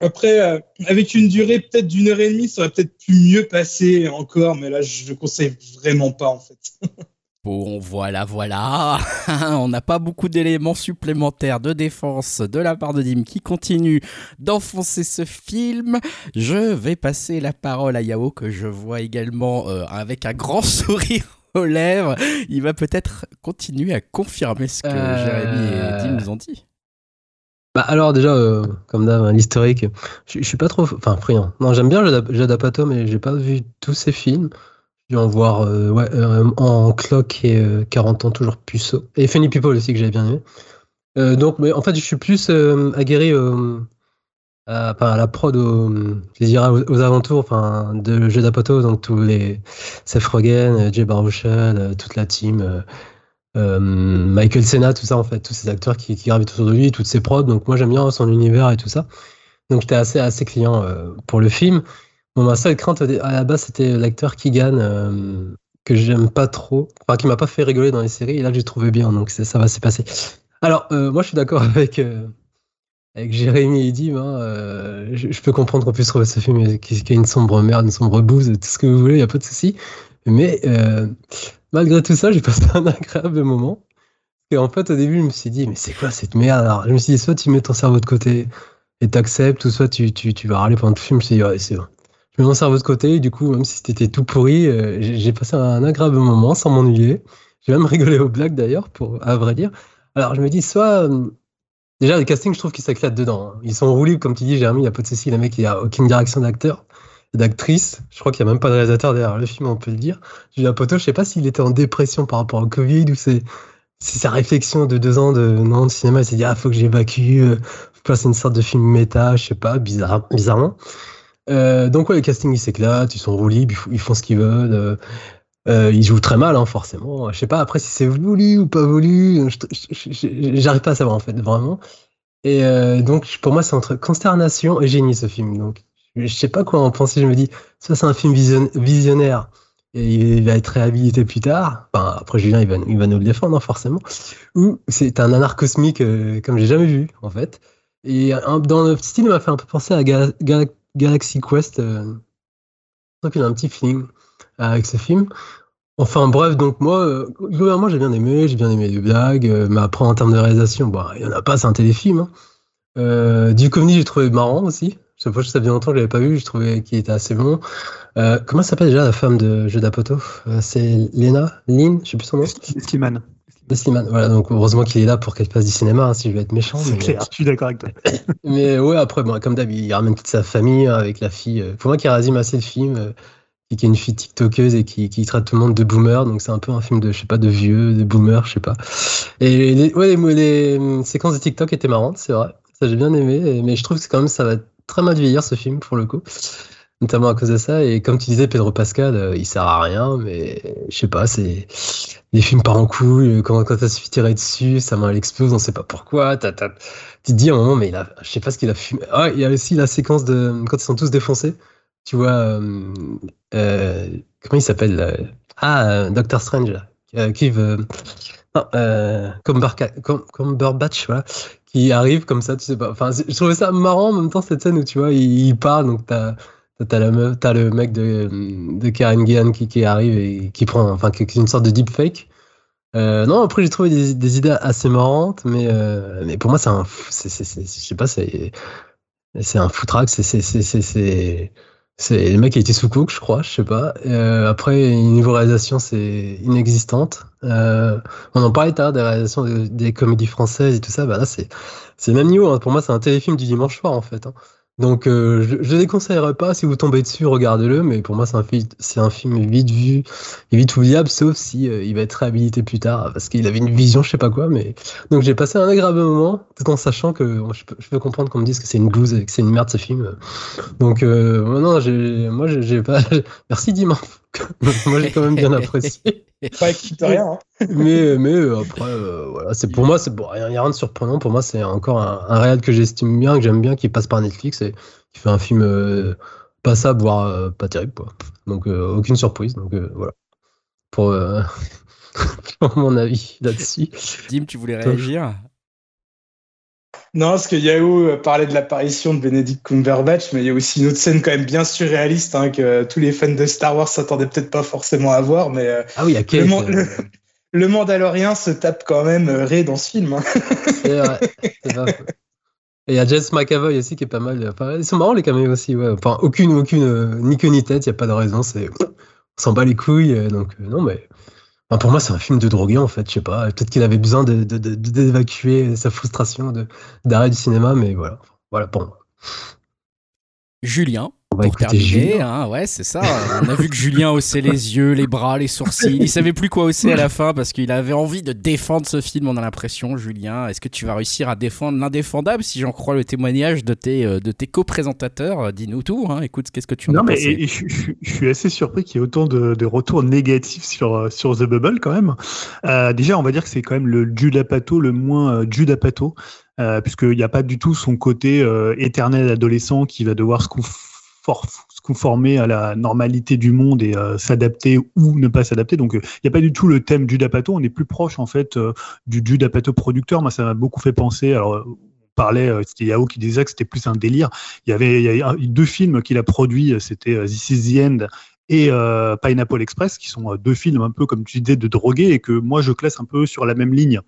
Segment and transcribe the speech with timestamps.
[0.00, 3.48] après, euh, avec une durée peut-être d'une heure et demie, ça aurait peut-être pu mieux
[3.48, 6.58] passer encore, mais là, je ne conseille vraiment pas, en fait.
[7.44, 8.98] Bon, voilà, voilà.
[9.50, 14.00] On n'a pas beaucoup d'éléments supplémentaires de défense de la part de Dim qui continue
[14.38, 15.98] d'enfoncer ce film.
[16.34, 20.62] Je vais passer la parole à Yao que je vois également euh, avec un grand
[20.64, 22.16] sourire aux lèvres.
[22.48, 26.64] Il va peut-être continuer à confirmer ce que Euh, Jérémy et Dim nous ont dit.
[27.74, 29.84] Bah alors déjà, euh, comme d'hab, hein, l'historique,
[30.26, 30.84] je, suis pas trop...
[30.84, 31.52] Enfin, friand.
[31.60, 34.48] Non, j'aime bien Apatow, mais j'ai pas vu tous ses films.
[35.10, 39.04] Dû en voir euh, ouais, euh, en cloque et euh, 40 ans toujours puceau.
[39.16, 40.40] Et Funny People aussi que j'avais bien aimé.
[41.18, 43.32] Euh, donc, mais en fait, je suis plus aguerri
[44.66, 45.92] à, la prod, au,
[46.40, 49.60] je dirais aux, aux alentours enfin, de Judd Apatow, donc tous les
[50.06, 52.82] Seth Rogen, Jay Baruchel, toute la team,
[53.54, 57.06] Michael Cena, tout ça en fait, tous ces acteurs qui, gravitent autour de lui, toutes
[57.06, 57.42] ses prods.
[57.42, 59.06] Donc moi j'aime bien son univers et tout ça.
[59.68, 60.82] Donc j'étais assez assez client
[61.26, 61.82] pour le film.
[62.36, 66.48] Bon, ma seule crainte dé- à la base c'était l'acteur Keegan euh, que j'aime pas
[66.48, 68.38] trop, enfin qui m'a pas fait rigoler dans les séries.
[68.38, 70.04] Et là j'ai trouvé bien, donc ça va s'est passé.
[70.62, 72.26] Alors euh, moi je suis d'accord avec euh,
[73.14, 74.16] avec Jérémy et Dim.
[74.16, 77.62] Hein, euh, je, peux comprendre qu'on puisse trouver ce film qui, qui a une sombre
[77.62, 79.76] merde, une sombre bouse, tout ce que vous voulez, il y a pas de souci.
[80.26, 81.06] Mais euh,
[81.72, 83.78] malgré tout ça, j'ai passé un agréable moment.
[84.50, 86.64] Et en fait, au début, je me suis dit, mais c'est quoi cette merde?
[86.64, 88.48] Alors, je me suis dit, soit tu mets ton cerveau de côté
[89.00, 91.20] et t'acceptes, ou soit tu, tu, vas râler pendant le film.
[91.20, 91.86] Je me suis dit, ouais, c'est bon.
[92.36, 94.98] Je mets mon cerveau de côté, et du coup, même si c'était tout pourri, euh,
[95.00, 97.22] j'ai passé un agréable moment sans m'ennuyer.
[97.62, 99.70] J'ai même rigolé aux blagues d'ailleurs, pour à vrai dire.
[100.14, 101.04] Alors, je me dis, soit.
[101.08, 101.30] euh,
[102.00, 103.52] déjà, le casting, je trouve qu'ils s'éclatent dedans.
[103.56, 103.60] hein.
[103.62, 105.30] Ils sont roulés, comme tu dis, Jérémy, il n'y a pas de souci.
[105.30, 106.84] Les mecs, il n'y a aucune direction d'acteur,
[107.34, 108.00] d'actrice.
[108.10, 109.96] Je crois qu'il n'y a même pas de réalisateur derrière le film, on peut le
[109.96, 110.20] dire.
[110.56, 113.42] Julien Poto, je sais pas s'il était en dépression par rapport au Covid ou c'est
[114.00, 116.20] c'est sa réflexion de deux ans de non de cinéma.
[116.22, 117.56] Il s'est dit ah faut que j'évacue, euh,
[118.04, 120.76] passer une sorte de film méta, je sais pas, bizarre, bizarrement.
[121.50, 124.72] Euh, donc ouais, le casting il s'éclate, ils sont roulés, ils, font- ce qu'ils veulent.
[124.72, 124.96] euh,
[125.68, 127.32] euh, ils jouent très mal, hein, forcément.
[127.32, 129.48] Je sais pas après si c'est voulu ou pas voulu.
[129.80, 131.80] J'arrive pas à savoir en fait, vraiment.
[132.44, 132.62] Et
[133.02, 135.56] donc pour moi c'est entre consternation et génie ce film.
[135.56, 135.84] Donc
[136.16, 137.20] je sais pas quoi en penser.
[137.22, 137.48] Je me dis
[137.80, 139.48] soit c'est un film vision- visionnaire
[139.94, 141.88] et il va être réhabilité plus tard.
[141.94, 144.00] Enfin, après Julien, il va, nous le défendre, hein, forcément.
[144.56, 147.60] Ou c'est un anard cosmique euh, comme j'ai jamais vu, en fait.
[148.02, 148.32] Et
[148.64, 151.78] dans le style, il m'a fait un peu penser à Ga- Ga- Galaxy Quest.
[151.78, 154.06] Euh, je trouve qu'il a un petit feeling euh,
[154.58, 155.28] avec ce film.
[155.96, 159.68] Enfin bref, donc moi, euh, globalement, j'ai bien aimé, j'ai bien aimé les blagues, euh,
[159.70, 162.18] mais après, en termes de réalisation, bah, il y en a pas, c'est un téléfilm.
[162.20, 162.28] Hein.
[162.98, 164.98] Euh, Duchovny, j'ai trouvé marrant aussi.
[165.16, 167.12] Je sais pas, ça fait longtemps que je l'avais pas vu, je trouvais qu'il était
[167.12, 167.60] assez bon.
[168.18, 170.18] Euh, comment s'appelle déjà la femme de Apatow?
[170.48, 172.46] Euh, C'est Lena Lynn, je sais plus son nom.
[172.46, 173.22] Slimane.
[173.72, 174.08] Slimane.
[174.08, 176.40] Voilà, donc heureusement qu'il est là pour qu'elle fasse du cinéma, hein, si je veux
[176.40, 176.78] être méchant.
[176.78, 177.88] C'est clair, je suis d'accord avec toi.
[178.44, 181.62] mais ouais, après, bon, comme d'hab, il ramène toute sa famille hein, avec la fille.
[181.62, 183.12] Euh, Faut moi qu'il résume assez le film, euh,
[183.70, 186.24] qui, qui est une fille tiktokeuse et qui, qui traite tout le monde de boomer.
[186.24, 188.54] Donc c'est un peu un film de, je sais pas, de vieux, de boomer, je
[188.54, 188.74] sais pas.
[189.40, 192.54] Et les, ouais, les, les, séquences de TikTok étaient marrantes, c'est vrai.
[192.78, 193.62] Ça, j'ai bien aimé.
[193.64, 196.04] Mais je trouve que quand même, ça va très mal vieillir ce film pour le
[196.04, 196.22] coup
[197.04, 197.84] notamment à cause de ça.
[197.84, 201.26] Et comme tu disais, Pedro Pascal, euh, il sert à rien, mais je sais pas,
[201.26, 201.66] c'est
[202.32, 205.16] les films par en couille, quand, quand ça se fait tirer dessus, sa main elle
[205.16, 206.36] explose, on sait pas pourquoi.
[206.36, 208.74] tu te dis à un moment, mais il a, je sais pas ce qu'il a
[208.74, 209.02] fumé.
[209.12, 211.54] Ah, il y a aussi la séquence de quand ils sont tous défoncés.
[212.04, 212.92] Tu vois, euh,
[213.54, 214.08] euh,
[214.42, 217.78] comment il s'appelle Ah, Doctor Strange, là, qui veut.
[219.44, 221.24] Cumberbatch, voilà,
[221.66, 222.90] qui arrive comme ça, tu sais pas.
[222.90, 225.56] Enfin, je trouvais ça marrant en même temps cette scène où tu vois, il, il
[225.56, 226.36] parle, donc t'as
[226.88, 228.28] T'as le, mec de,
[228.78, 231.70] de Karen Gillan qui, qui, arrive et qui prend, enfin, qui est une sorte de
[231.70, 232.28] deepfake.
[232.96, 236.70] Euh, non, après j'ai trouvé des, idées assez marrantes, mais, euh, mais pour moi c'est
[236.70, 238.52] un, je sais pas, c'est,
[239.58, 239.68] un
[241.96, 243.94] c'est, le mec a été sous cook, je crois, je sais pas.
[244.06, 247.26] Euh, après niveau réalisation c'est inexistante.
[247.42, 248.00] Euh,
[248.34, 251.48] on en parlait tard des réalisations des, comédies françaises et tout ça, bah là c'est,
[251.96, 252.48] c'est le même niveau.
[252.50, 252.58] Hein.
[252.58, 254.26] Pour moi c'est un téléfilm du dimanche soir en fait.
[254.26, 254.34] Hein.
[254.78, 256.52] Donc, euh, je, je déconseillerais pas.
[256.52, 257.82] Si vous tombez dessus, regardez-le.
[257.82, 258.44] Mais pour moi, c'est un,
[258.78, 260.02] c'est un film vite vu
[260.50, 263.58] et vite oubliable, sauf si euh, il va être réhabilité plus tard parce qu'il avait
[263.58, 264.48] une vision, je sais pas quoi.
[264.48, 264.74] Mais
[265.10, 268.30] donc, j'ai passé un agréable moment, tout en sachant que je peux, je peux comprendre
[268.30, 270.16] qu'on me dise que c'est une blouse et que c'est une merde ce film.
[270.80, 273.00] Donc, euh, non, j'ai, moi, j'ai pas.
[273.50, 274.23] Merci Dimanche.
[274.86, 276.26] moi, j'ai quand même bien apprécié.
[276.60, 276.66] Pas
[277.06, 277.32] rien.
[277.32, 277.66] Hein.
[277.70, 280.68] mais mais euh, après, euh, voilà, c'est pour moi, c'est bon, il n'y a rien
[280.68, 281.18] de surprenant.
[281.18, 284.06] Pour moi, c'est encore un, un réel que j'estime bien, que j'aime bien, qui passe
[284.06, 284.72] par Netflix et
[285.12, 286.14] qui fait un film euh,
[286.62, 287.92] passable, voire euh, pas terrible.
[287.94, 288.12] Quoi.
[288.46, 289.54] Donc, euh, aucune surprise.
[289.54, 290.12] Donc, voilà.
[290.90, 291.14] Pour,
[292.60, 293.88] pour mon avis là-dessus.
[294.28, 295.34] Dim, tu voulais réagir?
[297.14, 300.52] Non, parce que Yahoo euh, parlait de l'apparition de Benedict Cumberbatch, mais il y a
[300.52, 303.76] aussi une autre scène quand même bien surréaliste hein, que tous les fans de Star
[303.76, 306.86] Wars s'attendaient peut-être pas forcément à voir, mais euh, ah oui, le, le,
[307.52, 310.12] le, Mandalorien se tape quand même euh, Ré dans ce film.
[310.12, 310.22] Hein.
[310.82, 311.98] C'est vrai.
[312.86, 314.46] Et il y a Jess McAvoy aussi qui est pas mal.
[314.52, 315.74] Enfin, ils sont marrants les caméos aussi.
[315.76, 315.88] Ouais.
[315.88, 318.42] Enfin, aucune, aucune, ni queue ni tête, il n'y a pas de raison.
[318.42, 318.86] C'est, on
[319.40, 320.28] s'en bat les couilles.
[320.28, 321.08] Donc, non, mais
[321.68, 323.08] Pour moi, c'est un film de drogué, en fait.
[323.08, 323.46] Je sais pas.
[323.46, 326.52] Peut-être qu'il avait besoin d'évacuer de, de, sa frustration
[327.04, 328.20] d'arrêt du cinéma, mais voilà.
[328.50, 328.98] Voilà pour moi.
[330.62, 331.12] Julien.
[331.34, 333.02] On va pour terminer, hein, ouais, c'est ça.
[333.42, 335.96] On a vu que Julien haussait les yeux, les bras, les sourcils.
[336.00, 339.00] Il savait plus quoi hausser à la fin parce qu'il avait envie de défendre ce
[339.00, 339.26] film.
[339.26, 340.46] On a l'impression, Julien.
[340.46, 344.06] Est-ce que tu vas réussir à défendre l'indéfendable si j'en crois le témoignage de tes,
[344.06, 346.06] euh, de tes co-présentateurs Dis-nous tout.
[346.08, 346.20] Hein.
[346.22, 348.28] Écoute, qu'est-ce que tu en non, as mais pensé et, et je, je, je, suis
[348.28, 351.92] assez surpris qu'il y ait autant de, de, retours négatifs sur, sur The Bubble quand
[351.92, 352.14] même.
[352.64, 355.46] Euh, déjà, on va dire que c'est quand même le Judah Pato, le moins euh,
[355.50, 356.14] Judah Pato.
[356.60, 360.40] Euh, puisqu'il n'y a pas du tout son côté euh, éternel adolescent qui va devoir
[360.42, 360.48] se
[361.26, 365.76] se conformer à la normalité du monde et euh, s'adapter ou ne pas s'adapter.
[365.76, 367.54] Donc, il euh, n'y a pas du tout le thème du Dapato.
[367.54, 368.72] On est plus proche, en fait, euh,
[369.06, 370.22] du Pato producteur.
[370.22, 371.32] Moi, ça m'a beaucoup fait penser.
[371.32, 371.64] Alors,
[372.14, 374.30] parlait, c'était Yao qui disait que c'était plus un délire.
[374.66, 376.74] Il y avait, deux films qu'il a produits.
[376.78, 378.06] C'était This is the End
[378.48, 378.70] et
[379.22, 382.32] Pineapple Express, qui sont deux films un peu, comme tu disais, de drogués et que
[382.32, 384.00] moi, je classe un peu sur la même ligne.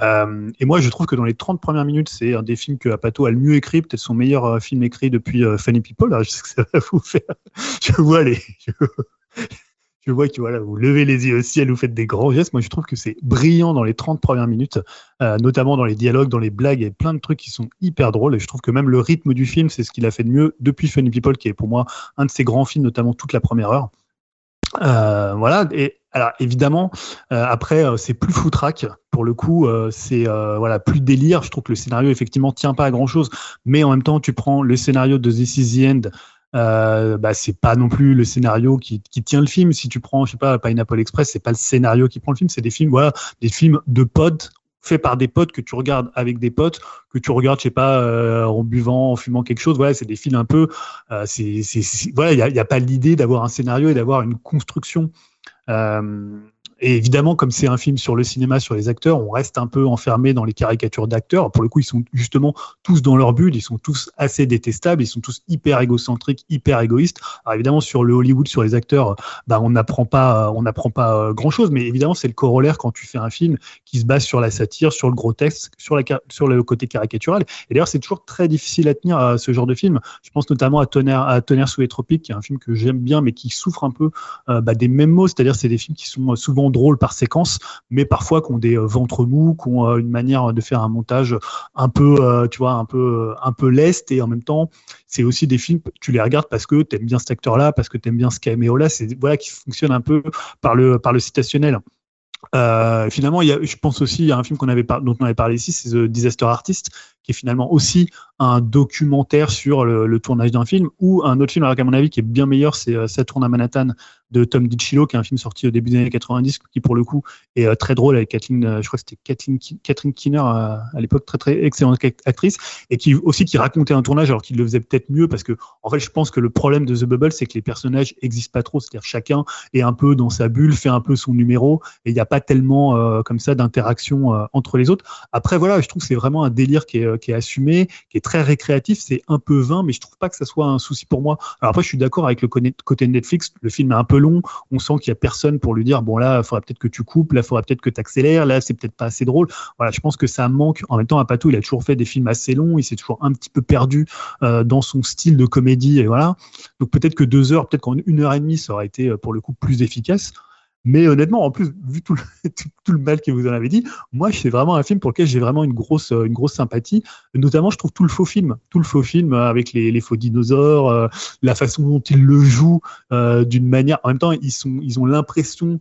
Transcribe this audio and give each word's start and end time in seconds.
Euh, 0.00 0.50
et 0.58 0.64
moi, 0.64 0.80
je 0.80 0.88
trouve 0.88 1.06
que 1.06 1.16
dans 1.16 1.24
les 1.24 1.34
30 1.34 1.60
premières 1.60 1.84
minutes, 1.84 2.08
c'est 2.08 2.34
un 2.34 2.42
des 2.42 2.56
films 2.56 2.78
que 2.78 2.88
Apato 2.88 3.26
a 3.26 3.30
le 3.30 3.38
mieux 3.38 3.54
écrit, 3.54 3.82
peut-être 3.82 4.00
son 4.00 4.14
meilleur 4.14 4.44
euh, 4.44 4.60
film 4.60 4.82
écrit 4.82 5.10
depuis 5.10 5.44
euh, 5.44 5.58
Funny 5.58 5.80
People. 5.80 6.16
Je 6.22 6.30
sais 6.30 6.42
que 6.42 6.48
ça 6.48 6.64
va 6.72 6.80
vous 6.90 7.00
faire. 7.00 7.20
Je 7.82 7.92
vois 8.00 8.24
les. 8.24 8.40
Je, 10.04 10.10
vois 10.10 10.28
que 10.28 10.40
voilà, 10.40 10.58
vous 10.58 10.76
levez 10.76 11.04
les 11.04 11.26
yeux 11.26 11.38
au 11.38 11.42
ciel, 11.42 11.70
vous 11.70 11.76
faites 11.76 11.94
des 11.94 12.06
grands 12.06 12.32
gestes. 12.32 12.52
Moi, 12.52 12.60
je 12.60 12.68
trouve 12.68 12.84
que 12.84 12.96
c'est 12.96 13.16
brillant 13.22 13.72
dans 13.72 13.84
les 13.84 13.94
30 13.94 14.20
premières 14.20 14.48
minutes, 14.48 14.80
notamment 15.20 15.76
dans 15.76 15.84
les 15.84 15.94
dialogues, 15.94 16.28
dans 16.28 16.40
les 16.40 16.50
blagues. 16.50 16.80
Il 16.80 16.82
y 16.82 16.88
a 16.88 16.90
plein 16.90 17.14
de 17.14 17.20
trucs 17.20 17.38
qui 17.38 17.50
sont 17.50 17.70
hyper 17.80 18.10
drôles. 18.10 18.34
Et 18.34 18.40
je 18.40 18.48
trouve 18.48 18.60
que 18.60 18.72
même 18.72 18.90
le 18.90 18.98
rythme 18.98 19.32
du 19.32 19.46
film, 19.46 19.70
c'est 19.70 19.84
ce 19.84 19.92
qu'il 19.92 20.04
a 20.04 20.10
fait 20.10 20.24
de 20.24 20.30
mieux 20.30 20.56
depuis 20.58 20.88
Funny 20.88 21.10
People, 21.10 21.36
qui 21.36 21.46
est 21.46 21.54
pour 21.54 21.68
moi 21.68 21.86
un 22.16 22.26
de 22.26 22.32
ses 22.32 22.42
grands 22.42 22.64
films, 22.64 22.82
notamment 22.82 23.14
toute 23.14 23.32
la 23.32 23.40
première 23.40 23.70
heure. 23.70 23.90
Euh, 24.80 25.34
voilà. 25.34 25.68
Et 25.72 25.98
alors 26.12 26.32
évidemment, 26.40 26.90
euh, 27.32 27.44
après 27.44 27.84
euh, 27.84 27.96
c'est 27.96 28.14
plus 28.14 28.32
foutraque. 28.32 28.86
Pour 29.10 29.24
le 29.24 29.34
coup, 29.34 29.68
c'est 29.90 30.24
voilà 30.24 30.78
plus 30.78 31.00
délire. 31.00 31.42
Je 31.42 31.50
trouve 31.50 31.64
que 31.64 31.72
le 31.72 31.76
scénario 31.76 32.10
effectivement 32.10 32.50
tient 32.50 32.72
pas 32.72 32.86
à 32.86 32.90
grand 32.90 33.06
chose, 33.06 33.28
mais 33.66 33.84
en 33.84 33.90
même 33.90 34.02
temps, 34.02 34.20
tu 34.20 34.32
prends 34.32 34.62
le 34.62 34.74
scénario 34.76 35.18
de 35.18 35.30
This 35.30 35.58
Is 35.58 35.78
the 35.78 35.86
End. 35.86 36.10
Bah, 36.54 37.34
c'est 37.34 37.58
pas 37.58 37.76
non 37.76 37.90
plus 37.90 38.14
le 38.14 38.24
scénario 38.24 38.78
qui, 38.78 39.02
qui, 39.02 39.22
tient 39.22 39.42
le 39.42 39.46
film. 39.46 39.72
Si 39.72 39.90
tu 39.90 40.00
prends, 40.00 40.24
je 40.24 40.32
sais 40.32 40.38
pas, 40.38 40.58
Pineapple 40.58 40.98
Express, 40.98 41.30
c'est 41.30 41.42
pas 41.42 41.50
le 41.50 41.56
scénario 41.56 42.08
qui 42.08 42.20
prend 42.20 42.32
le 42.32 42.38
film, 42.38 42.48
c'est 42.48 42.62
des 42.62 42.70
films, 42.70 42.90
voilà, 42.90 43.12
des 43.42 43.50
films 43.50 43.80
de 43.86 44.04
potes 44.04 44.50
faits 44.82 45.00
par 45.00 45.16
des 45.16 45.28
potes 45.28 45.52
que 45.52 45.60
tu 45.60 45.74
regardes 45.74 46.10
avec 46.14 46.38
des 46.38 46.50
potes, 46.50 46.80
que 47.10 47.18
tu 47.18 47.30
regardes, 47.30 47.60
je 47.60 47.64
sais 47.64 47.70
pas, 47.70 48.00
euh, 48.00 48.44
en 48.44 48.64
buvant, 48.64 49.12
en 49.12 49.16
fumant 49.16 49.42
quelque 49.42 49.60
chose. 49.60 49.76
Voilà, 49.76 49.94
c'est 49.94 50.04
des 50.04 50.16
films 50.16 50.36
un 50.36 50.44
peu. 50.44 50.68
Euh, 51.10 51.24
c'est, 51.26 51.62
voilà, 52.14 52.32
il 52.32 52.38
y 52.38 52.42
a, 52.42 52.48
y 52.48 52.58
a, 52.58 52.64
pas 52.64 52.80
l'idée 52.80 53.16
d'avoir 53.16 53.44
un 53.44 53.48
scénario 53.48 53.88
et 53.88 53.94
d'avoir 53.94 54.22
une 54.22 54.36
construction. 54.36 55.10
Euh, 55.68 56.38
et 56.82 56.96
évidemment, 56.96 57.36
comme 57.36 57.52
c'est 57.52 57.68
un 57.68 57.76
film 57.76 57.96
sur 57.96 58.16
le 58.16 58.24
cinéma, 58.24 58.58
sur 58.58 58.74
les 58.74 58.88
acteurs, 58.88 59.20
on 59.20 59.30
reste 59.30 59.56
un 59.56 59.68
peu 59.68 59.86
enfermé 59.86 60.34
dans 60.34 60.44
les 60.44 60.52
caricatures 60.52 61.06
d'acteurs. 61.06 61.52
Pour 61.52 61.62
le 61.62 61.68
coup, 61.68 61.78
ils 61.78 61.84
sont 61.84 62.02
justement 62.12 62.54
tous 62.82 63.02
dans 63.02 63.16
leur 63.16 63.32
bulle, 63.32 63.54
ils 63.54 63.62
sont 63.62 63.78
tous 63.78 64.10
assez 64.16 64.46
détestables, 64.46 65.00
ils 65.00 65.06
sont 65.06 65.20
tous 65.20 65.42
hyper 65.46 65.80
égocentriques, 65.80 66.44
hyper 66.50 66.80
égoïstes. 66.80 67.20
Alors 67.44 67.54
évidemment, 67.54 67.80
sur 67.80 68.02
le 68.02 68.12
Hollywood, 68.14 68.48
sur 68.48 68.64
les 68.64 68.74
acteurs, 68.74 69.14
bah, 69.46 69.60
on 69.60 69.70
n'apprend 69.70 70.06
pas, 70.06 70.50
on 70.50 70.62
n'apprend 70.62 70.90
pas 70.90 71.32
grand 71.32 71.50
chose, 71.50 71.70
mais 71.70 71.86
évidemment, 71.86 72.14
c'est 72.14 72.26
le 72.26 72.34
corollaire 72.34 72.78
quand 72.78 72.90
tu 72.90 73.06
fais 73.06 73.18
un 73.18 73.30
film 73.30 73.58
qui 73.84 74.00
se 74.00 74.04
base 74.04 74.24
sur 74.24 74.40
la 74.40 74.50
satire, 74.50 74.92
sur 74.92 75.08
le 75.08 75.14
grotesque, 75.14 75.72
sur, 75.78 75.96
sur 76.30 76.48
le 76.48 76.62
côté 76.64 76.88
caricatural. 76.88 77.44
Et 77.70 77.74
d'ailleurs, 77.74 77.88
c'est 77.88 78.00
toujours 78.00 78.24
très 78.24 78.48
difficile 78.48 78.88
à 78.88 78.94
tenir 78.94 79.18
à 79.18 79.38
ce 79.38 79.52
genre 79.52 79.66
de 79.66 79.74
film. 79.76 80.00
Je 80.24 80.30
pense 80.30 80.50
notamment 80.50 80.80
à 80.80 80.86
Tonnerre, 80.86 81.22
à 81.22 81.40
Tonnerre 81.42 81.68
sous 81.68 81.80
les 81.80 81.88
tropiques, 81.88 82.22
qui 82.22 82.32
est 82.32 82.34
un 82.34 82.42
film 82.42 82.58
que 82.58 82.74
j'aime 82.74 82.98
bien, 82.98 83.20
mais 83.20 83.30
qui 83.30 83.50
souffre 83.50 83.84
un 83.84 83.92
peu 83.92 84.10
euh, 84.48 84.60
bah, 84.60 84.74
des 84.74 84.88
mêmes 84.88 85.10
mots, 85.10 85.28
c'est-à-dire 85.28 85.54
c'est 85.54 85.68
des 85.68 85.78
films 85.78 85.94
qui 85.94 86.08
sont 86.08 86.34
souvent 86.34 86.71
drôles 86.72 86.98
par 86.98 87.12
séquence, 87.12 87.58
mais 87.90 88.04
parfois 88.04 88.42
qui 88.42 88.52
ont 88.52 88.58
des 88.58 88.76
euh, 88.76 88.86
ventres 88.86 89.24
mous, 89.24 89.54
qui 89.54 89.68
ont 89.68 89.86
euh, 89.86 89.98
une 89.98 90.10
manière 90.10 90.52
de 90.52 90.60
faire 90.60 90.80
un 90.80 90.88
montage 90.88 91.36
un 91.74 91.88
peu, 91.88 92.16
euh, 92.20 92.48
tu 92.48 92.58
vois, 92.58 92.72
un 92.72 92.84
peu, 92.84 93.34
un 93.42 93.52
peu 93.52 93.68
leste 93.68 94.10
et 94.10 94.20
en 94.20 94.26
même 94.26 94.42
temps, 94.42 94.70
c'est 95.06 95.22
aussi 95.22 95.46
des 95.46 95.58
films, 95.58 95.80
tu 96.00 96.10
les 96.10 96.20
regardes 96.20 96.48
parce 96.48 96.66
que 96.66 96.82
tu 96.82 96.96
aimes 96.96 97.06
bien 97.06 97.18
cet 97.18 97.30
acteur-là, 97.30 97.72
parce 97.72 97.88
que 97.88 97.98
tu 97.98 98.08
aimes 98.08 98.16
bien 98.16 98.30
ce 98.30 98.40
caméo-là, 98.40 98.88
c'est 98.88 99.16
voilà 99.20 99.36
qui 99.36 99.50
fonctionne 99.50 99.92
un 99.92 100.00
peu 100.00 100.22
par 100.60 100.74
le, 100.74 100.98
par 100.98 101.12
le 101.12 101.20
citationnel. 101.20 101.78
Finalement, 103.10 103.40
y 103.40 103.52
a, 103.52 103.62
je 103.62 103.76
pense 103.76 104.02
aussi 104.02 104.32
à 104.32 104.38
un 104.38 104.42
film 104.42 104.58
qu'on 104.58 104.68
avait 104.68 104.84
par- 104.84 105.00
dont 105.00 105.16
on 105.20 105.24
avait 105.24 105.34
parlé 105.34 105.54
ici, 105.54 105.70
c'est 105.72 105.90
The 105.90 106.04
Disaster 106.06 106.44
Artist, 106.46 106.90
qui 107.22 107.32
est 107.32 107.34
finalement 107.34 107.72
aussi 107.72 108.08
un 108.38 108.60
documentaire 108.60 109.50
sur 109.50 109.84
le, 109.84 110.20
tournage 110.20 110.50
d'un 110.50 110.64
film, 110.64 110.88
ou 111.00 111.22
un 111.24 111.40
autre 111.40 111.52
film, 111.52 111.64
alors 111.64 111.76
qu'à 111.76 111.84
mon 111.84 111.92
avis, 111.92 112.10
qui 112.10 112.20
est 112.20 112.24
bien 112.24 112.46
meilleur, 112.46 112.74
c'est 112.74 112.94
euh, 112.94 113.06
Saturn 113.06 113.44
à 113.44 113.48
Manhattan 113.48 113.88
de 114.32 114.44
Tom 114.44 114.66
DiCillo, 114.66 115.06
qui 115.06 115.14
est 115.14 115.18
un 115.18 115.22
film 115.22 115.38
sorti 115.38 115.66
au 115.66 115.70
début 115.70 115.90
des 115.90 115.98
années 115.98 116.10
90, 116.10 116.58
qui 116.72 116.80
pour 116.80 116.96
le 116.96 117.04
coup 117.04 117.22
est 117.54 117.66
euh, 117.66 117.74
très 117.74 117.94
drôle 117.94 118.16
avec 118.16 118.30
Kathleen, 118.30 118.64
euh, 118.64 118.82
je 118.82 118.88
crois 118.88 118.96
que 118.96 119.04
c'était 119.06 119.20
Kathleen, 119.22 119.58
Catherine 119.82 120.14
Keener 120.14 120.38
euh, 120.38 120.76
à 120.78 121.00
l'époque, 121.00 121.26
très 121.26 121.38
très 121.38 121.64
excellente 121.64 122.02
act- 122.02 122.22
actrice, 122.24 122.56
et 122.90 122.96
qui 122.96 123.14
aussi 123.14 123.44
qui 123.44 123.58
racontait 123.58 123.94
un 123.94 124.02
tournage 124.02 124.30
alors 124.30 124.42
qu'il 124.42 124.56
le 124.56 124.64
faisait 124.64 124.80
peut-être 124.80 125.10
mieux, 125.10 125.28
parce 125.28 125.42
que 125.42 125.56
en 125.82 125.90
fait, 125.90 126.00
je 126.00 126.10
pense 126.10 126.30
que 126.30 126.40
le 126.40 126.50
problème 126.50 126.86
de 126.86 126.96
The 126.96 127.04
Bubble, 127.04 127.30
c'est 127.30 127.46
que 127.46 127.54
les 127.54 127.62
personnages 127.62 128.14
existent 128.22 128.52
pas 128.52 128.62
trop, 128.62 128.80
c'est-à-dire 128.80 129.04
chacun 129.04 129.44
est 129.74 129.82
un 129.82 129.92
peu 129.92 130.16
dans 130.16 130.30
sa 130.30 130.48
bulle, 130.48 130.72
fait 130.72 130.88
un 130.88 131.00
peu 131.00 131.14
son 131.14 131.34
numéro, 131.34 131.82
et 132.06 132.10
il 132.10 132.14
n'y 132.14 132.20
a 132.20 132.26
pas 132.26 132.40
tellement 132.40 133.22
comme 133.22 133.38
ça 133.38 133.54
d'interaction 133.54 134.48
entre 134.52 134.78
les 134.78 134.90
autres. 134.90 135.04
Après, 135.32 135.58
voilà, 135.58 135.80
je 135.80 135.88
trouve 135.88 136.02
que 136.02 136.08
c'est 136.08 136.14
vraiment 136.14 136.44
un 136.44 136.50
délire 136.50 136.86
qui 136.86 136.98
est, 136.98 137.11
euh, 137.12 137.16
qui 137.16 137.30
est 137.30 137.34
assumé, 137.34 137.88
qui 138.10 138.18
est 138.18 138.20
très 138.20 138.42
récréatif, 138.42 138.98
c'est 139.00 139.22
un 139.28 139.38
peu 139.38 139.58
vain, 139.58 139.82
mais 139.82 139.92
je 139.92 140.00
trouve 140.00 140.16
pas 140.18 140.28
que 140.28 140.36
ça 140.36 140.44
soit 140.44 140.66
un 140.66 140.78
souci 140.78 141.06
pour 141.06 141.22
moi. 141.22 141.38
Alors 141.60 141.70
après, 141.70 141.82
je 141.82 141.88
suis 141.88 141.98
d'accord 141.98 142.26
avec 142.26 142.42
le 142.42 142.48
côté 142.48 143.06
Netflix, 143.06 143.52
le 143.60 143.70
film 143.70 143.92
est 143.92 143.96
un 143.96 144.04
peu 144.04 144.18
long, 144.18 144.42
on 144.70 144.78
sent 144.78 144.94
qu'il 145.00 145.10
y 145.10 145.12
a 145.12 145.16
personne 145.16 145.58
pour 145.58 145.74
lui 145.74 145.84
dire, 145.84 146.02
bon 146.02 146.18
là, 146.18 146.38
il 146.38 146.44
faudrait 146.44 146.62
peut-être 146.62 146.78
que 146.78 146.88
tu 146.88 147.02
coupes, 147.02 147.32
là, 147.32 147.40
il 147.40 147.46
faudrait 147.46 147.62
peut-être 147.62 147.80
que 147.80 147.90
tu 147.90 148.00
accélères, 148.00 148.46
là, 148.46 148.60
c'est 148.60 148.74
peut-être 148.74 148.96
pas 148.96 149.06
assez 149.06 149.24
drôle. 149.24 149.48
Voilà, 149.78 149.90
je 149.92 150.00
pense 150.00 150.16
que 150.16 150.26
ça 150.26 150.48
manque. 150.48 150.82
En 150.88 150.96
même 150.96 151.06
temps, 151.06 151.18
Apato, 151.18 151.50
il 151.50 151.56
a 151.56 151.60
toujours 151.60 151.84
fait 151.84 151.96
des 151.96 152.04
films 152.04 152.28
assez 152.28 152.54
longs, 152.54 152.78
il 152.78 152.84
s'est 152.84 152.96
toujours 152.96 153.18
un 153.20 153.32
petit 153.32 153.50
peu 153.50 153.62
perdu 153.62 154.06
euh, 154.42 154.64
dans 154.64 154.82
son 154.82 155.02
style 155.02 155.36
de 155.36 155.46
comédie, 155.46 156.00
et 156.00 156.06
voilà. 156.06 156.36
Donc 156.80 156.90
peut-être 156.90 157.14
que 157.14 157.24
deux 157.24 157.52
heures, 157.52 157.68
peut-être 157.68 157.82
qu'en 157.82 157.96
une 158.06 158.20
heure 158.20 158.34
et 158.34 158.40
demie, 158.40 158.58
ça 158.58 158.72
aurait 158.72 158.86
été 158.86 159.08
euh, 159.08 159.16
pour 159.16 159.32
le 159.32 159.40
coup 159.40 159.52
plus 159.52 159.82
efficace. 159.82 160.32
Mais 160.84 161.06
honnêtement, 161.06 161.44
en 161.44 161.50
plus, 161.50 161.72
vu 161.86 162.02
tout 162.02 162.14
le, 162.14 162.50
tout, 162.84 162.92
le 162.92 162.98
mal 162.98 163.20
que 163.20 163.30
vous 163.30 163.46
en 163.46 163.52
avez 163.52 163.68
dit, 163.68 163.84
moi, 164.12 164.32
c'est 164.32 164.50
vraiment 164.50 164.74
un 164.74 164.82
film 164.82 164.98
pour 164.98 165.10
lequel 165.10 165.26
j'ai 165.26 165.38
vraiment 165.38 165.62
une 165.62 165.72
grosse, 165.72 166.12
euh, 166.12 166.24
une 166.24 166.32
grosse 166.32 166.54
sympathie. 166.54 167.04
Notamment, 167.34 167.70
je 167.70 167.78
trouve 167.78 167.92
tout 167.92 168.02
le 168.02 168.08
faux 168.08 168.24
film, 168.24 168.56
tout 168.70 168.78
le 168.78 168.84
faux 168.84 169.02
film 169.02 169.32
euh, 169.32 169.48
avec 169.48 169.72
les, 169.72 169.92
les 169.92 170.00
faux 170.00 170.16
dinosaures, 170.16 170.90
euh, 170.90 171.08
la 171.42 171.54
façon 171.54 171.82
dont 171.82 172.00
ils 172.00 172.22
le 172.22 172.40
jouent 172.40 172.80
euh, 173.12 173.44
d'une 173.44 173.68
manière. 173.68 173.98
En 174.02 174.08
même 174.08 174.18
temps, 174.18 174.32
ils 174.32 174.52
sont, 174.52 174.78
ils 174.82 174.98
ont 174.98 175.06
l'impression. 175.06 175.78